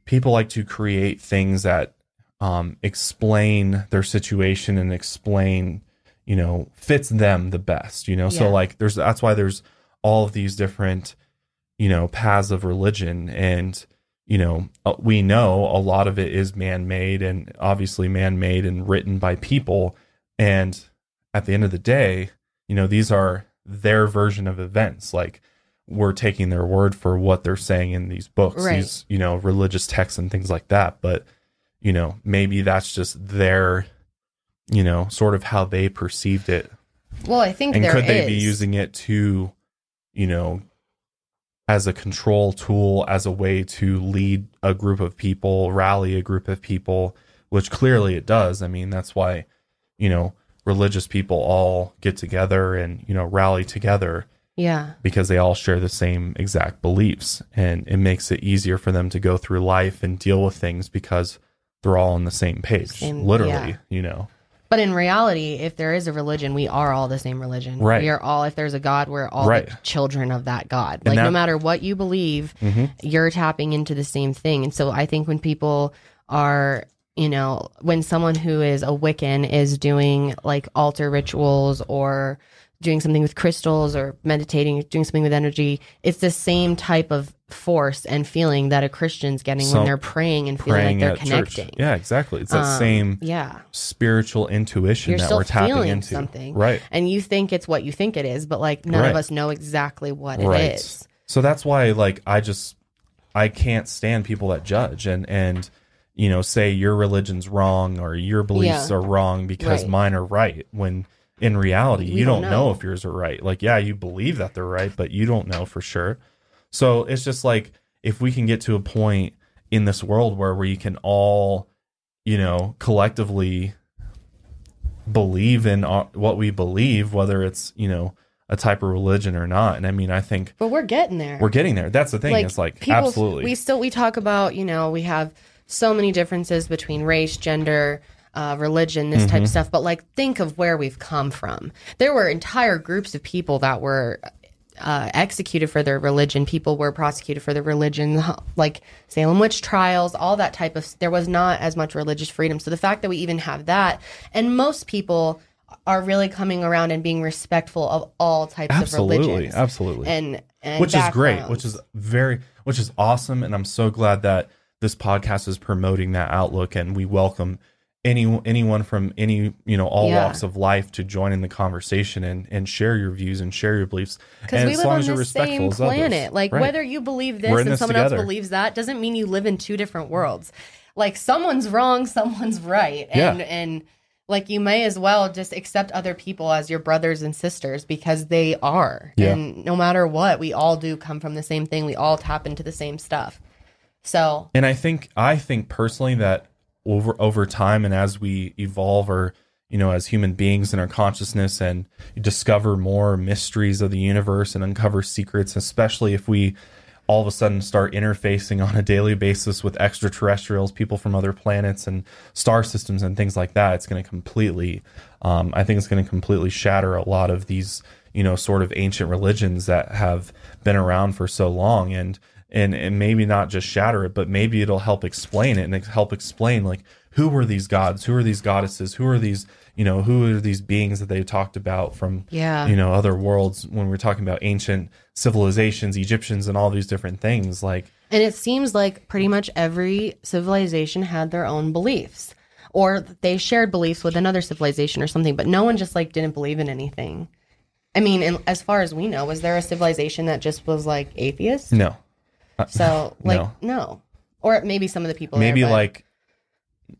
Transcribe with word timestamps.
people 0.05 0.31
like 0.31 0.49
to 0.49 0.63
create 0.63 1.21
things 1.21 1.63
that 1.63 1.95
um, 2.43 2.77
explain 2.83 3.85
their 3.89 4.03
situation 4.03 4.77
and 4.77 4.91
explain, 4.91 5.81
you 6.25 6.35
know, 6.35 6.69
fits 6.75 7.07
them 7.07 7.51
the 7.51 7.59
best, 7.59 8.09
you 8.09 8.17
know? 8.17 8.27
So 8.29 8.49
like 8.49 8.77
there's 8.79 8.95
that's 8.95 9.21
why 9.21 9.33
there's 9.33 9.63
all 10.01 10.25
of 10.25 10.33
these 10.33 10.57
different, 10.57 11.15
you 11.77 11.87
know, 11.87 12.09
paths 12.09 12.51
of 12.51 12.65
religion. 12.65 13.29
And 13.29 13.85
you 14.25 14.37
know, 14.37 14.69
uh, 14.85 14.95
we 14.99 15.21
know 15.21 15.65
a 15.65 15.79
lot 15.79 16.07
of 16.07 16.17
it 16.19 16.33
is 16.33 16.55
man-made 16.55 17.21
and 17.21 17.51
obviously 17.59 18.07
man-made 18.07 18.65
and 18.65 18.87
written 18.87 19.19
by 19.19 19.35
people. 19.35 19.95
And 20.37 20.81
at 21.33 21.45
the 21.45 21.53
end 21.53 21.63
of 21.63 21.71
the 21.71 21.79
day, 21.79 22.29
you 22.67 22.75
know, 22.75 22.87
these 22.87 23.11
are 23.11 23.45
their 23.65 24.07
version 24.07 24.47
of 24.47 24.59
events 24.59 25.13
like 25.13 25.41
we're 25.87 26.13
taking 26.13 26.49
their 26.49 26.65
word 26.65 26.95
for 26.95 27.17
what 27.17 27.43
they're 27.43 27.55
saying 27.55 27.91
in 27.91 28.07
these 28.09 28.27
books, 28.27 28.63
Right. 28.63 28.77
these, 28.77 29.05
you 29.09 29.17
know, 29.17 29.35
religious 29.35 29.85
texts 29.85 30.17
and 30.17 30.31
things 30.31 30.49
like 30.49 30.67
that. 30.69 31.01
But, 31.01 31.25
you 31.81 31.91
know, 31.91 32.15
maybe 32.23 32.61
that's 32.61 32.93
just 32.93 33.27
their, 33.27 33.85
you 34.71 34.83
know, 34.83 35.07
sort 35.09 35.35
of 35.35 35.43
how 35.43 35.65
they 35.65 35.89
perceived 35.89 36.47
it. 36.47 36.71
Well, 37.27 37.41
I 37.41 37.51
think 37.51 37.75
And 37.75 37.85
could 37.85 38.05
they 38.05 38.25
be 38.25 38.33
using 38.33 38.73
it 38.73 38.93
to, 38.93 39.51
you 40.13 40.27
know, 40.27 40.61
as 41.67 41.87
a 41.87 41.93
control 41.93 42.53
tool, 42.53 43.05
as 43.07 43.25
a 43.25 43.31
way 43.31 43.63
to 43.63 43.99
lead 43.99 44.47
a 44.61 44.73
group 44.73 44.99
of 44.99 45.15
people, 45.15 45.71
rally 45.71 46.15
a 46.15 46.21
group 46.21 46.47
of 46.47 46.61
people, 46.61 47.15
which 47.49 47.71
clearly 47.71 48.15
it 48.15 48.25
does. 48.25 48.61
I 48.61 48.67
mean, 48.67 48.89
that's 48.89 49.15
why, 49.15 49.45
you 49.97 50.09
know, 50.09 50.33
religious 50.65 51.07
people 51.07 51.37
all 51.37 51.93
get 52.01 52.17
together 52.17 52.75
and, 52.75 53.03
you 53.07 53.13
know, 53.13 53.25
rally 53.25 53.65
together 53.65 54.25
Yeah. 54.55 54.91
because 55.01 55.27
they 55.27 55.37
all 55.37 55.55
share 55.55 55.79
the 55.79 55.89
same 55.89 56.33
exact 56.37 56.81
beliefs 56.81 57.41
and 57.55 57.87
it 57.87 57.97
makes 57.97 58.31
it 58.31 58.43
easier 58.43 58.77
for 58.77 58.91
them 58.91 59.09
to 59.09 59.19
go 59.19 59.37
through 59.37 59.63
life 59.63 60.03
and 60.03 60.17
deal 60.19 60.43
with 60.43 60.55
things 60.55 60.89
because 60.89 61.39
they're 61.81 61.97
all 61.97 62.13
on 62.13 62.23
the 62.23 62.31
same 62.31 62.61
page 62.61 62.89
Same- 62.91 63.25
literally 63.25 63.51
yeah. 63.71 63.77
you 63.89 64.01
know 64.01 64.27
But 64.69 64.79
in 64.79 64.93
reality, 64.93 65.55
if 65.55 65.75
there 65.75 65.93
is 65.93 66.07
a 66.07 66.13
religion, 66.13 66.55
we 66.55 66.67
are 66.67 66.91
all 66.93 67.07
the 67.07 67.19
same 67.19 67.39
religion. 67.39 67.77
Right. 67.77 68.01
We 68.01 68.09
are 68.09 68.19
all, 68.19 68.43
if 68.45 68.55
there's 68.55 68.73
a 68.73 68.79
God, 68.79 69.07
we're 69.07 69.27
all 69.27 69.47
Right. 69.47 69.67
the 69.69 69.77
children 69.83 70.31
of 70.31 70.45
that 70.45 70.67
God. 70.67 71.01
Like, 71.05 71.15
no 71.17 71.29
matter 71.29 71.57
what 71.59 71.83
you 71.83 71.95
believe, 71.95 72.55
Mhm. 72.59 72.89
you're 73.03 73.29
tapping 73.29 73.73
into 73.73 73.93
the 73.93 74.03
same 74.03 74.33
thing. 74.33 74.63
And 74.63 74.73
so 74.73 74.89
I 74.89 75.05
think 75.05 75.27
when 75.27 75.37
people 75.37 75.93
are, 76.27 76.85
you 77.15 77.29
know, 77.29 77.67
when 77.81 78.01
someone 78.03 78.35
who 78.35 78.61
is 78.61 78.83
a 78.83 78.87
Wiccan 78.87 79.49
is 79.51 79.77
doing 79.77 80.33
like 80.43 80.67
altar 80.75 81.09
rituals 81.11 81.81
or 81.87 82.39
doing 82.81 82.99
something 82.99 83.21
with 83.21 83.35
crystals 83.35 83.95
or 83.95 84.15
meditating, 84.23 84.81
doing 84.89 85.03
something 85.05 85.23
with 85.23 85.31
energy, 85.33 85.79
it's 86.01 86.17
the 86.19 86.31
same 86.31 86.75
type 86.75 87.11
of 87.11 87.33
force 87.49 88.03
and 88.05 88.27
feeling 88.27 88.69
that 88.69 88.83
a 88.83 88.89
Christian's 88.89 89.43
getting 89.43 89.65
So, 89.67 89.75
when 89.75 89.85
they're 89.85 89.97
praying 89.97 90.49
and 90.49 90.57
feeling 90.59 90.73
praying 90.81 90.99
like 90.99 91.07
they're 91.09 91.17
connecting. 91.17 91.65
church 91.67 91.75
yeah 91.77 91.93
exactly 91.93 92.41
it's 92.41 92.51
that 92.51 92.65
Um, 92.65 92.79
same 92.79 93.17
Yeah. 93.21 93.59
spiritual 93.71 94.47
intuition 94.47 95.11
You're 95.11 95.19
that 95.19 95.25
still 95.25 95.37
we're 95.37 95.43
tapping 95.43 95.67
feeling 95.75 95.89
into 95.89 96.15
something. 96.15 96.55
right 96.55 96.81
and 96.91 97.07
you 97.09 97.21
think 97.21 97.53
it's 97.53 97.67
what 97.67 97.83
you 97.83 97.91
think 97.91 98.17
it 98.17 98.25
is, 98.25 98.47
but 98.47 98.59
like 98.59 98.85
none 98.87 99.01
Right. 99.03 99.09
of 99.11 99.15
us 99.15 99.29
know 99.29 99.49
exactly 99.51 100.11
what 100.11 100.39
it 100.39 100.51
is. 100.73 101.07
so 101.27 101.41
that's 101.41 101.63
why 101.63 101.91
like 101.91 102.21
i 102.25 102.41
just 102.41 102.75
i 103.35 103.47
can't 103.49 103.87
stand 103.87 104.25
people 104.25 104.47
that 104.49 104.63
judge 104.63 105.05
and 105.05 105.29
and 105.29 105.69
you 106.15 106.29
know 106.29 106.41
say 106.41 106.69
your 106.71 106.95
religion's 106.95 107.47
wrong 107.49 107.99
or 107.99 108.15
your 108.15 108.43
beliefs 108.43 108.89
Yeah. 108.89 108.97
are 108.97 109.01
wrong 109.01 109.47
because 109.47 109.81
Right. 109.81 109.89
mine 109.89 110.13
are 110.13 110.23
right 110.25 110.65
when 110.71 111.05
in 111.41 111.57
reality 111.57 112.05
We 112.11 112.19
you 112.19 112.25
don't 112.25 112.43
don't 112.43 112.51
know. 112.51 112.65
know. 112.67 112.71
if 112.71 112.83
yours 112.83 113.03
are 113.05 113.11
right 113.11 113.41
like 113.43 113.61
yeah 113.61 113.77
you 113.77 113.95
believe 113.95 114.37
that 114.37 114.53
they're 114.53 114.65
right 114.65 114.91
but 114.95 115.11
you 115.11 115.25
don't 115.25 115.47
know 115.47 115.65
for 115.65 115.81
sure 115.81 116.19
so 116.71 117.03
it's 117.05 117.23
just 117.23 117.43
like 117.43 117.71
if 118.03 118.21
we 118.21 118.31
can 118.31 118.45
get 118.45 118.61
to 118.61 118.75
a 118.75 118.79
point 118.79 119.33
in 119.71 119.85
this 119.85 120.03
world 120.03 120.37
where 120.37 120.53
we 120.53 120.75
can 120.77 120.97
all 121.01 121.67
you 122.25 122.37
know 122.37 122.75
collectively 122.79 123.73
believe 125.11 125.65
in 125.65 125.83
our, 125.83 126.05
what 126.13 126.37
we 126.37 126.49
believe 126.51 127.13
whether 127.13 127.43
it's 127.43 127.73
you 127.75 127.87
know 127.89 128.13
a 128.49 128.55
type 128.55 128.83
of 128.83 128.89
religion 128.89 129.35
or 129.35 129.47
not 129.47 129.75
and 129.75 129.85
i 129.87 129.91
mean 129.91 130.09
i 130.11 130.21
think 130.21 130.53
But 130.57 130.67
we're 130.67 130.83
getting 130.83 131.17
there. 131.17 131.37
we're 131.41 131.49
getting 131.49 131.75
there. 131.75 131.89
That's 131.89 132.11
the 132.11 132.19
thing. 132.19 132.35
it's 132.45 132.57
like 132.57 132.79
people- 132.79 133.07
absolutely. 133.07 133.45
We 133.45 133.55
still 133.55 133.79
we 133.79 133.89
talk 133.89 134.15
about 134.17 134.55
you 134.55 134.63
know 134.63 134.91
we 134.91 135.01
have 135.03 135.33
so 135.67 135.93
many 135.93 136.11
differences 136.11 136.67
between 136.67 137.03
race, 137.03 137.37
gender, 137.37 138.01
uh, 138.33 138.55
religion, 138.59 139.09
this 139.09 139.21
Mm-hmm. 139.23 139.29
type 139.29 139.41
of 139.43 139.49
stuff. 139.49 139.71
But 139.71 139.83
like 139.83 140.03
think 140.13 140.39
of 140.39 140.57
where 140.57 140.75
we've 140.77 140.99
come 140.99 141.29
from. 141.31 141.71
There 141.99 142.13
were 142.13 142.27
entire 142.27 142.77
groups 142.77 143.15
of 143.15 143.23
people 143.23 143.59
that 143.59 143.81
were. 143.81 144.19
Uh, 144.81 145.07
executed 145.13 145.67
for 145.67 145.83
their 145.83 145.99
religion. 145.99 146.47
People 146.47 146.77
were 146.77 146.91
prosecuted 146.91 147.43
for 147.43 147.53
their 147.53 147.61
religion, 147.61 148.19
like 148.55 148.81
Salem 149.07 149.37
witch 149.37 149.61
trials, 149.61 150.15
all 150.15 150.35
that 150.37 150.51
type 150.51 150.75
of. 150.75 150.97
There 150.97 151.11
was 151.11 151.27
not 151.27 151.61
as 151.61 151.75
much 151.75 151.93
religious 151.93 152.27
freedom. 152.27 152.59
So 152.59 152.71
the 152.71 152.75
fact 152.77 153.03
that 153.03 153.09
we 153.09 153.17
even 153.17 153.37
have 153.37 153.67
that, 153.67 154.01
and 154.33 154.57
most 154.57 154.87
people 154.87 155.39
are 155.85 156.01
really 156.01 156.27
coming 156.27 156.63
around 156.63 156.89
and 156.89 157.03
being 157.03 157.21
respectful 157.21 157.87
of 157.87 158.11
all 158.19 158.47
types 158.47 158.75
of 158.75 158.81
absolutely, 158.81 159.19
religions, 159.27 159.53
absolutely. 159.53 160.07
and, 160.07 160.41
and 160.63 160.81
which 160.81 160.95
is 160.95 161.03
great. 161.11 161.43
Which 161.43 161.65
is 161.65 161.79
very, 161.93 162.39
which 162.63 162.79
is 162.79 162.91
awesome, 162.97 163.43
and 163.43 163.53
I'm 163.53 163.65
so 163.65 163.91
glad 163.91 164.23
that 164.23 164.49
this 164.83 164.95
podcast 164.95 165.47
is 165.47 165.57
promoting 165.57 166.11
that 166.11 166.29
outlook, 166.29 166.75
and 166.75 166.95
we 166.95 167.05
welcome 167.05 167.57
any 168.05 168.25
anyone 168.43 168.83
from 168.83 169.13
any 169.17 169.53
you 169.65 169.77
know 169.77 169.87
all 169.87 170.09
Yeah. 170.09 170.25
walks 170.25 170.43
of 170.43 170.57
life 170.57 170.91
to 170.91 171.05
join 171.05 171.31
in 171.31 171.39
the 171.41 171.47
conversation 171.47 172.23
and 172.25 172.47
and 172.51 172.67
share 172.67 172.97
your 172.97 173.11
views 173.11 173.39
and 173.39 173.53
share 173.53 173.77
your 173.77 173.85
beliefs. 173.87 174.19
Because 174.41 174.65
we 174.65 174.71
as 174.73 174.77
live 174.79 174.85
long 174.85 174.93
on 174.95 174.99
as 174.99 175.07
you're 175.07 175.15
the 175.15 175.19
respectful 175.19 175.57
same 175.57 175.67
as 175.71 175.81
others. 175.81 175.95
planet. 175.95 176.33
Like 176.33 176.51
Right. 176.51 176.61
whether 176.61 176.83
you 176.83 176.99
believe 176.99 177.41
this 177.41 177.49
and 177.49 177.71
this 177.71 177.79
someone 177.79 177.95
together. 177.95 178.17
else 178.17 178.23
believes 178.25 178.49
that 178.49 178.75
doesn't 178.75 178.99
mean 178.99 179.15
you 179.15 179.25
live 179.25 179.45
in 179.45 179.57
two 179.57 179.77
different 179.77 180.09
worlds. 180.09 180.51
Like 180.97 181.15
someone's 181.15 181.69
wrong, 181.69 182.05
someone's 182.05 182.59
right. 182.59 183.07
And 183.09 183.39
Yeah. 183.39 183.45
and 183.45 183.83
like 184.27 184.49
you 184.49 184.59
may 184.59 184.83
as 184.83 184.99
well 184.99 185.31
just 185.31 185.53
accept 185.53 185.91
other 185.93 186.13
people 186.13 186.51
as 186.51 186.69
your 186.69 186.79
brothers 186.79 187.21
and 187.21 187.33
sisters 187.33 187.85
because 187.85 188.27
they 188.27 188.55
are. 188.61 189.13
Yeah. 189.15 189.31
And 189.31 189.63
no 189.63 189.75
matter 189.77 190.05
what, 190.05 190.39
we 190.39 190.51
all 190.51 190.75
do 190.75 190.97
come 190.97 191.19
from 191.21 191.35
the 191.35 191.43
same 191.43 191.65
thing. 191.65 191.85
We 191.85 191.95
all 191.95 192.17
tap 192.17 192.45
into 192.45 192.63
the 192.63 192.71
same 192.73 192.97
stuff. 192.99 193.39
So 194.03 194.49
And 194.53 194.65
I 194.65 194.73
think 194.73 195.09
I 195.15 195.37
think 195.37 195.69
personally 195.69 196.15
that 196.15 196.47
over 196.85 197.15
over 197.19 197.45
time 197.45 197.85
and 197.85 197.93
as 197.93 198.19
we 198.19 198.53
evolve 198.59 199.09
our 199.09 199.33
you 199.69 199.77
know 199.77 199.91
as 199.91 200.07
human 200.07 200.33
beings 200.33 200.73
in 200.73 200.79
our 200.79 200.87
consciousness 200.87 201.61
and 201.61 201.85
discover 202.19 202.75
more 202.75 203.15
mysteries 203.15 203.81
of 203.81 203.91
the 203.91 203.99
universe 203.99 204.55
and 204.55 204.63
uncover 204.63 205.01
secrets, 205.01 205.55
especially 205.55 206.13
if 206.13 206.27
we 206.27 206.55
all 207.07 207.21
of 207.21 207.27
a 207.27 207.31
sudden 207.31 207.61
start 207.61 207.93
interfacing 207.93 208.65
on 208.65 208.75
a 208.75 208.81
daily 208.81 209.13
basis 209.13 209.63
with 209.63 209.75
extraterrestrials, 209.77 210.71
people 210.71 210.97
from 210.97 211.13
other 211.13 211.33
planets 211.33 211.85
and 211.85 212.03
star 212.33 212.63
systems 212.63 213.03
and 213.03 213.17
things 213.17 213.35
like 213.35 213.53
that, 213.53 213.73
it's 213.75 213.85
going 213.85 214.01
to 214.01 214.07
completely, 214.07 214.81
um, 215.21 215.51
I 215.53 215.63
think 215.63 215.77
it's 215.77 215.87
going 215.87 216.03
to 216.03 216.09
completely 216.09 216.49
shatter 216.49 216.95
a 216.95 217.07
lot 217.07 217.29
of 217.29 217.47
these, 217.47 217.83
you 218.13 218.23
know, 218.23 218.37
sort 218.37 218.61
of 218.61 218.71
ancient 218.75 219.09
religions 219.09 219.65
that 219.65 219.91
have 219.91 220.31
been 220.63 220.77
around 220.77 221.13
for 221.13 221.27
so 221.27 221.49
long. 221.49 221.93
And, 221.93 222.17
and, 222.53 222.73
and 222.75 222.99
maybe 222.99 223.25
not 223.25 223.49
just 223.49 223.67
shatter 223.67 224.05
it, 224.05 224.13
but 224.13 224.29
maybe 224.29 224.61
it'll 224.61 224.79
help 224.79 225.03
explain 225.03 225.57
it 225.57 225.63
and 225.63 225.85
help 225.85 226.13
explain 226.13 226.63
like 226.63 226.81
who 227.11 227.27
were 227.27 227.45
these 227.45 227.67
gods, 227.67 228.05
who 228.05 228.15
are 228.15 228.23
these 228.23 228.41
goddesses, 228.41 228.93
who 228.95 229.05
are 229.07 229.19
these, 229.19 229.45
you 229.75 229.83
know, 229.83 230.01
who 230.03 230.35
are 230.35 230.39
these 230.39 230.61
beings 230.61 230.99
that 230.99 231.09
they 231.09 231.23
talked 231.23 231.55
about 231.57 231.95
from, 231.95 232.25
Yeah. 232.29 232.67
you 232.67 232.75
know, 232.75 232.93
other 232.93 233.15
worlds 233.15 233.67
when 233.67 233.89
we're 233.89 233.97
talking 233.97 234.23
about 234.23 234.39
ancient 234.43 234.89
civilizations, 235.15 235.97
Egyptians, 235.97 236.47
and 236.47 236.57
all 236.57 236.69
these 236.69 236.87
different 236.87 237.19
things. 237.19 237.63
Like, 237.63 237.85
And 238.11 238.21
it 238.21 238.35
seems 238.35 238.75
like 238.75 239.07
pretty 239.07 239.27
much 239.27 239.49
every 239.55 240.15
civilization 240.23 241.01
had 241.03 241.31
their 241.31 241.45
own 241.45 241.71
beliefs 241.71 242.35
or 242.71 243.01
they 243.21 243.37
shared 243.37 243.71
beliefs 243.71 244.03
with 244.03 244.15
another 244.15 244.41
civilization 244.41 245.01
or 245.03 245.07
something, 245.07 245.35
but 245.35 245.47
no 245.47 245.63
one 245.63 245.77
just 245.77 245.95
like 245.95 246.11
didn't 246.13 246.33
believe 246.33 246.59
in 246.59 246.69
anything. 246.69 247.27
I 247.95 247.99
mean, 247.99 248.23
and 248.23 248.39
as 248.47 248.61
far 248.63 248.81
as 248.81 248.93
we 248.93 249.07
know, 249.07 249.25
was 249.25 249.41
there 249.41 249.55
a 249.57 249.61
civilization 249.61 250.25
that 250.25 250.41
just 250.41 250.65
was 250.65 250.85
like 250.87 251.09
atheist? 251.15 251.71
no, 251.71 251.95
So, 252.69 253.15
like, 253.23 253.39
No. 253.39 253.51
no. 253.61 254.01
Or 254.41 254.61
maybe 254.61 254.87
some 254.87 255.03
of 255.03 255.07
the 255.09 255.15
people 255.15 255.39
maybe 255.39 255.61
there, 255.61 255.69
but- 255.69 255.73
like 255.73 256.05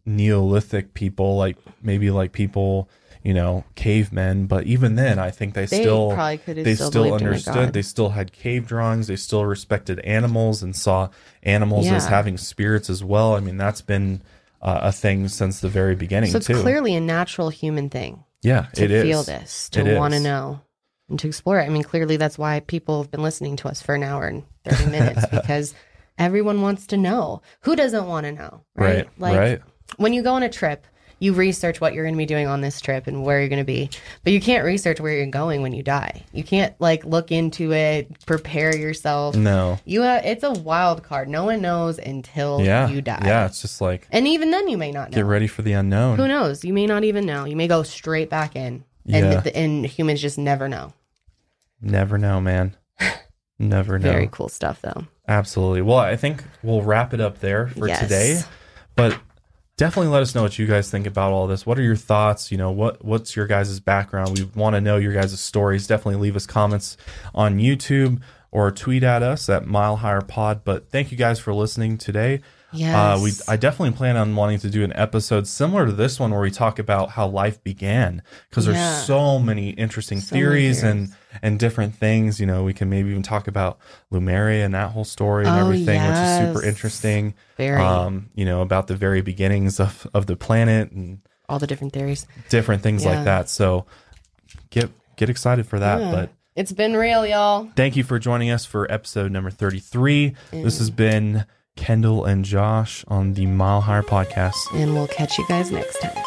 Neolithic 0.06 0.94
people, 0.94 1.38
like 1.38 1.58
maybe 1.82 2.10
like 2.10 2.32
people, 2.32 2.90
you 3.24 3.34
know, 3.34 3.64
cavemen. 3.76 4.48
But 4.48 4.66
even 4.66 4.96
then, 4.96 5.20
I 5.20 5.30
think 5.32 5.54
they, 5.54 5.66
They 5.66 5.82
still 5.82 6.14
probably 6.14 6.38
could 6.40 6.58
have 6.58 6.66
they 6.66 6.76
still 6.76 6.90
still 6.90 7.04
believed 7.04 7.22
in 7.22 7.28
a 7.28 7.30
understood. 7.32 7.74
They 7.74 7.82
still 7.82 8.10
had 8.10 8.32
cave 8.32 8.66
drawings. 8.68 9.08
They 9.08 9.16
still 9.16 9.46
respected 9.46 10.00
animals 10.00 10.64
and 10.64 10.76
saw 10.76 11.10
animals 11.44 11.88
as 11.88 12.08
having 12.08 12.38
spirits 12.38 12.90
as 12.90 13.04
well. 13.04 13.36
I 13.36 13.40
mean, 13.40 13.58
that's 13.58 13.82
been 13.82 14.22
uh, 14.62 14.80
a 14.84 14.92
thing 14.92 15.28
since 15.28 15.60
the 15.60 15.70
very 15.70 15.96
beginning 15.96 16.32
so 16.32 16.38
it's 16.38 16.48
too. 16.48 16.62
clearly 16.62 16.96
a 16.96 17.02
natural 17.02 17.50
human 17.50 17.90
thing 17.90 18.24
yeah, 18.42 18.68
it 18.74 18.74
is 18.74 18.78
to 18.80 18.84
it 18.86 18.92
is. 18.92 19.04
feel 19.04 19.24
this, 19.24 19.70
It 19.76 19.84
to 19.84 19.98
want 19.98 20.14
to 20.14 20.20
know, 20.22 20.62
and 21.10 21.20
to 21.20 21.28
explore 21.28 21.60
it. 21.60 21.66
I 21.66 21.70
mean, 21.70 21.84
clearly 21.84 22.18
that's 22.18 22.38
why 22.38 22.60
people 22.62 23.02
have 23.02 23.12
been 23.12 23.24
listening 23.24 23.56
to 23.58 23.68
us 23.68 23.82
for 23.82 23.96
an 23.96 24.04
hour 24.04 24.26
and 24.28 24.44
30 24.66 24.92
minutes 24.92 25.26
because 25.32 25.74
everyone 26.18 26.62
wants 26.62 26.88
to 26.88 26.98
know. 26.98 27.42
Who 27.62 27.76
doesn't 27.76 28.08
want 28.08 28.26
to 28.26 28.32
know? 28.32 28.62
Right. 28.76 29.08
Right, 29.18 29.38
right. 29.38 29.62
when 29.98 30.14
you 30.14 30.24
go 30.24 30.34
on 30.34 30.44
a 30.44 30.50
trip, 30.50 30.86
you 31.20 31.32
research 31.34 31.80
what 31.80 31.94
you're 31.94 32.04
going 32.04 32.16
to 32.16 32.18
be 32.18 32.26
doing 32.26 32.48
on 32.48 32.60
this 32.60 32.82
trip 32.82 33.08
and 33.08 33.24
where 33.24 33.40
you're 33.40 33.48
going 33.48 33.60
to 33.62 33.64
be, 33.66 33.90
but 34.26 34.34
you 34.34 34.42
can't 34.42 34.66
research 34.66 35.00
where 35.00 35.14
you're 35.16 35.26
going 35.28 35.62
when 35.62 35.72
you 35.72 35.82
die. 35.82 36.24
You 36.34 36.44
can't 36.44 36.74
like 36.82 37.06
look 37.06 37.32
into 37.32 37.72
it, 37.72 38.26
prepare 38.26 38.76
yourself. 38.76 39.34
No. 39.36 39.80
You 39.86 40.04
uh, 40.04 40.22
it's 40.26 40.44
a 40.44 40.52
wild 40.52 41.04
card. 41.04 41.30
No 41.30 41.46
one 41.46 41.62
knows 41.62 41.98
until 41.98 42.60
Yeah. 42.62 42.90
you 42.90 43.02
die. 43.02 43.22
Yeah. 43.24 43.46
It's 43.46 43.62
just 43.62 43.80
like 43.80 44.06
And 44.12 44.28
even 44.28 44.52
then 44.52 44.68
you 44.68 44.78
may 44.78 44.92
not 44.92 45.12
know. 45.12 45.16
get 45.16 45.26
ready 45.26 45.48
for 45.48 45.62
the 45.62 45.74
unknown. 45.74 46.18
Who 46.18 46.28
knows? 46.28 46.66
You 46.66 46.74
may 46.74 46.88
not 46.88 47.06
even 47.06 47.26
know. 47.26 47.46
You 47.46 47.56
may 47.56 47.68
go 47.68 47.84
straight 47.84 48.30
back 48.30 48.56
in. 48.58 48.84
And 49.06 49.16
Yeah. 49.34 49.40
the, 49.42 49.56
and 49.56 49.86
humans 49.86 50.22
just 50.22 50.38
never 50.38 50.68
know. 50.70 50.94
Never 51.82 52.18
know, 52.18 52.40
man. 52.40 52.76
Never 53.60 54.00
know. 54.00 54.12
Very 54.12 54.28
cool 54.32 54.50
stuff 54.50 54.82
though. 54.82 55.06
Absolutely. 55.28 55.82
Well, 55.82 55.98
I 56.00 56.16
think 56.16 56.44
we'll 56.64 56.82
wrap 56.82 57.14
it 57.14 57.22
up 57.22 57.40
there 57.40 57.68
for 57.68 57.88
Yes. 57.88 58.02
today. 58.02 58.42
But 58.96 59.18
definitely 59.78 60.12
let 60.12 60.22
us 60.22 60.34
know 60.36 60.42
what 60.42 60.58
you 60.60 60.66
guys 60.66 60.90
think 60.90 61.06
about 61.08 61.32
all 61.32 61.48
this. 61.48 61.66
What 61.66 61.78
are 61.78 61.84
your 61.84 61.96
thoughts? 61.96 62.52
You 62.52 62.58
know, 62.58 62.72
what 62.72 63.04
what's 63.06 63.36
your 63.36 63.48
guys' 63.48 63.80
background? 63.80 64.38
We 64.38 64.46
want 64.56 64.76
to 64.76 64.82
know 64.82 64.98
your 64.98 65.14
guys' 65.14 65.40
stories. 65.40 65.88
Definitely 65.88 66.22
leave 66.22 66.36
us 66.36 66.46
comments 66.48 66.98
on 67.36 67.58
YouTube 67.60 68.22
or 68.52 68.70
tweet 68.72 69.04
at 69.04 69.22
us 69.24 69.50
at 69.50 69.66
Mile 69.66 69.98
Higher 69.98 70.22
Pod. 70.22 70.64
But 70.64 70.90
thank 70.90 71.12
you 71.12 71.18
guys 71.18 71.40
for 71.40 71.54
listening 71.54 71.98
today. 71.98 72.42
Uh, 72.74 73.20
we 73.22 73.32
I 73.48 73.56
definitely 73.58 73.96
plan 73.96 74.18
on 74.18 74.36
wanting 74.36 74.60
to 74.60 74.70
do 74.70 74.84
an 74.84 74.92
episode 74.96 75.48
similar 75.48 75.86
to 75.86 75.92
this 75.92 76.20
one 76.20 76.32
where 76.32 76.42
we 76.42 76.52
talk 76.52 76.80
about 76.80 77.12
how 77.12 77.28
life 77.28 77.64
began 77.64 78.22
because 78.50 78.66
Yeah. 78.68 78.74
there's 78.74 79.06
so 79.06 79.40
many 79.40 79.70
interesting 79.72 80.20
So 80.22 80.36
many 80.36 80.46
theories, 80.46 80.82
theories. 80.82 80.84
and 80.84 81.16
and 81.42 81.60
different 81.60 81.96
things. 81.96 82.40
You 82.40 82.46
know, 82.46 82.64
we 82.64 82.74
can 82.74 82.90
maybe 82.90 83.10
even 83.10 83.24
talk 83.24 83.48
about 83.48 83.78
Lemuria 84.12 84.66
and 84.66 84.74
that 84.74 84.92
whole 84.92 85.06
story 85.06 85.46
and 85.46 85.56
Oh, 85.56 85.60
everything, 85.60 86.02
which 86.02 86.18
is 86.18 86.38
super 86.40 86.64
interesting. 86.66 87.34
Very. 87.58 87.82
Um, 87.82 88.30
you 88.36 88.46
know, 88.46 88.62
about 88.62 88.88
the 88.88 88.96
very 88.96 89.22
beginnings 89.22 89.80
of 89.80 90.08
of 90.14 90.26
the 90.26 90.36
planet 90.36 90.92
and 90.92 91.20
All 91.50 91.60
the 91.60 91.68
different 91.68 91.94
theories. 91.94 92.26
different 92.50 92.82
things 92.84 93.04
Yeah. 93.04 93.16
like 93.16 93.26
that. 93.26 93.50
So 93.50 93.86
get 94.70 94.90
get 95.16 95.30
excited 95.30 95.68
for 95.68 95.80
that. 95.80 96.02
Yeah. 96.02 96.12
But 96.12 96.30
It's 96.56 96.72
been 96.72 96.96
real, 96.96 97.26
y'all. 97.26 97.68
thank 97.76 97.96
you 97.96 98.04
for 98.04 98.20
joining 98.20 98.50
us 98.52 98.66
for 98.66 98.92
episode 98.92 99.32
number 99.32 99.50
33. 99.50 100.36
This 100.52 100.78
has 100.80 100.90
been 100.92 101.46
Kendall 101.76 102.26
and 102.26 102.46
Josh 102.46 103.04
on 103.08 103.34
the 103.34 103.46
Mile 103.46 103.82
Higher 103.82 104.04
podcast. 104.04 104.56
And 104.74 104.94
we'll 104.94 105.08
catch 105.08 105.38
you 105.38 105.46
guys 105.48 105.72
next 105.72 106.00
time. 106.00 106.24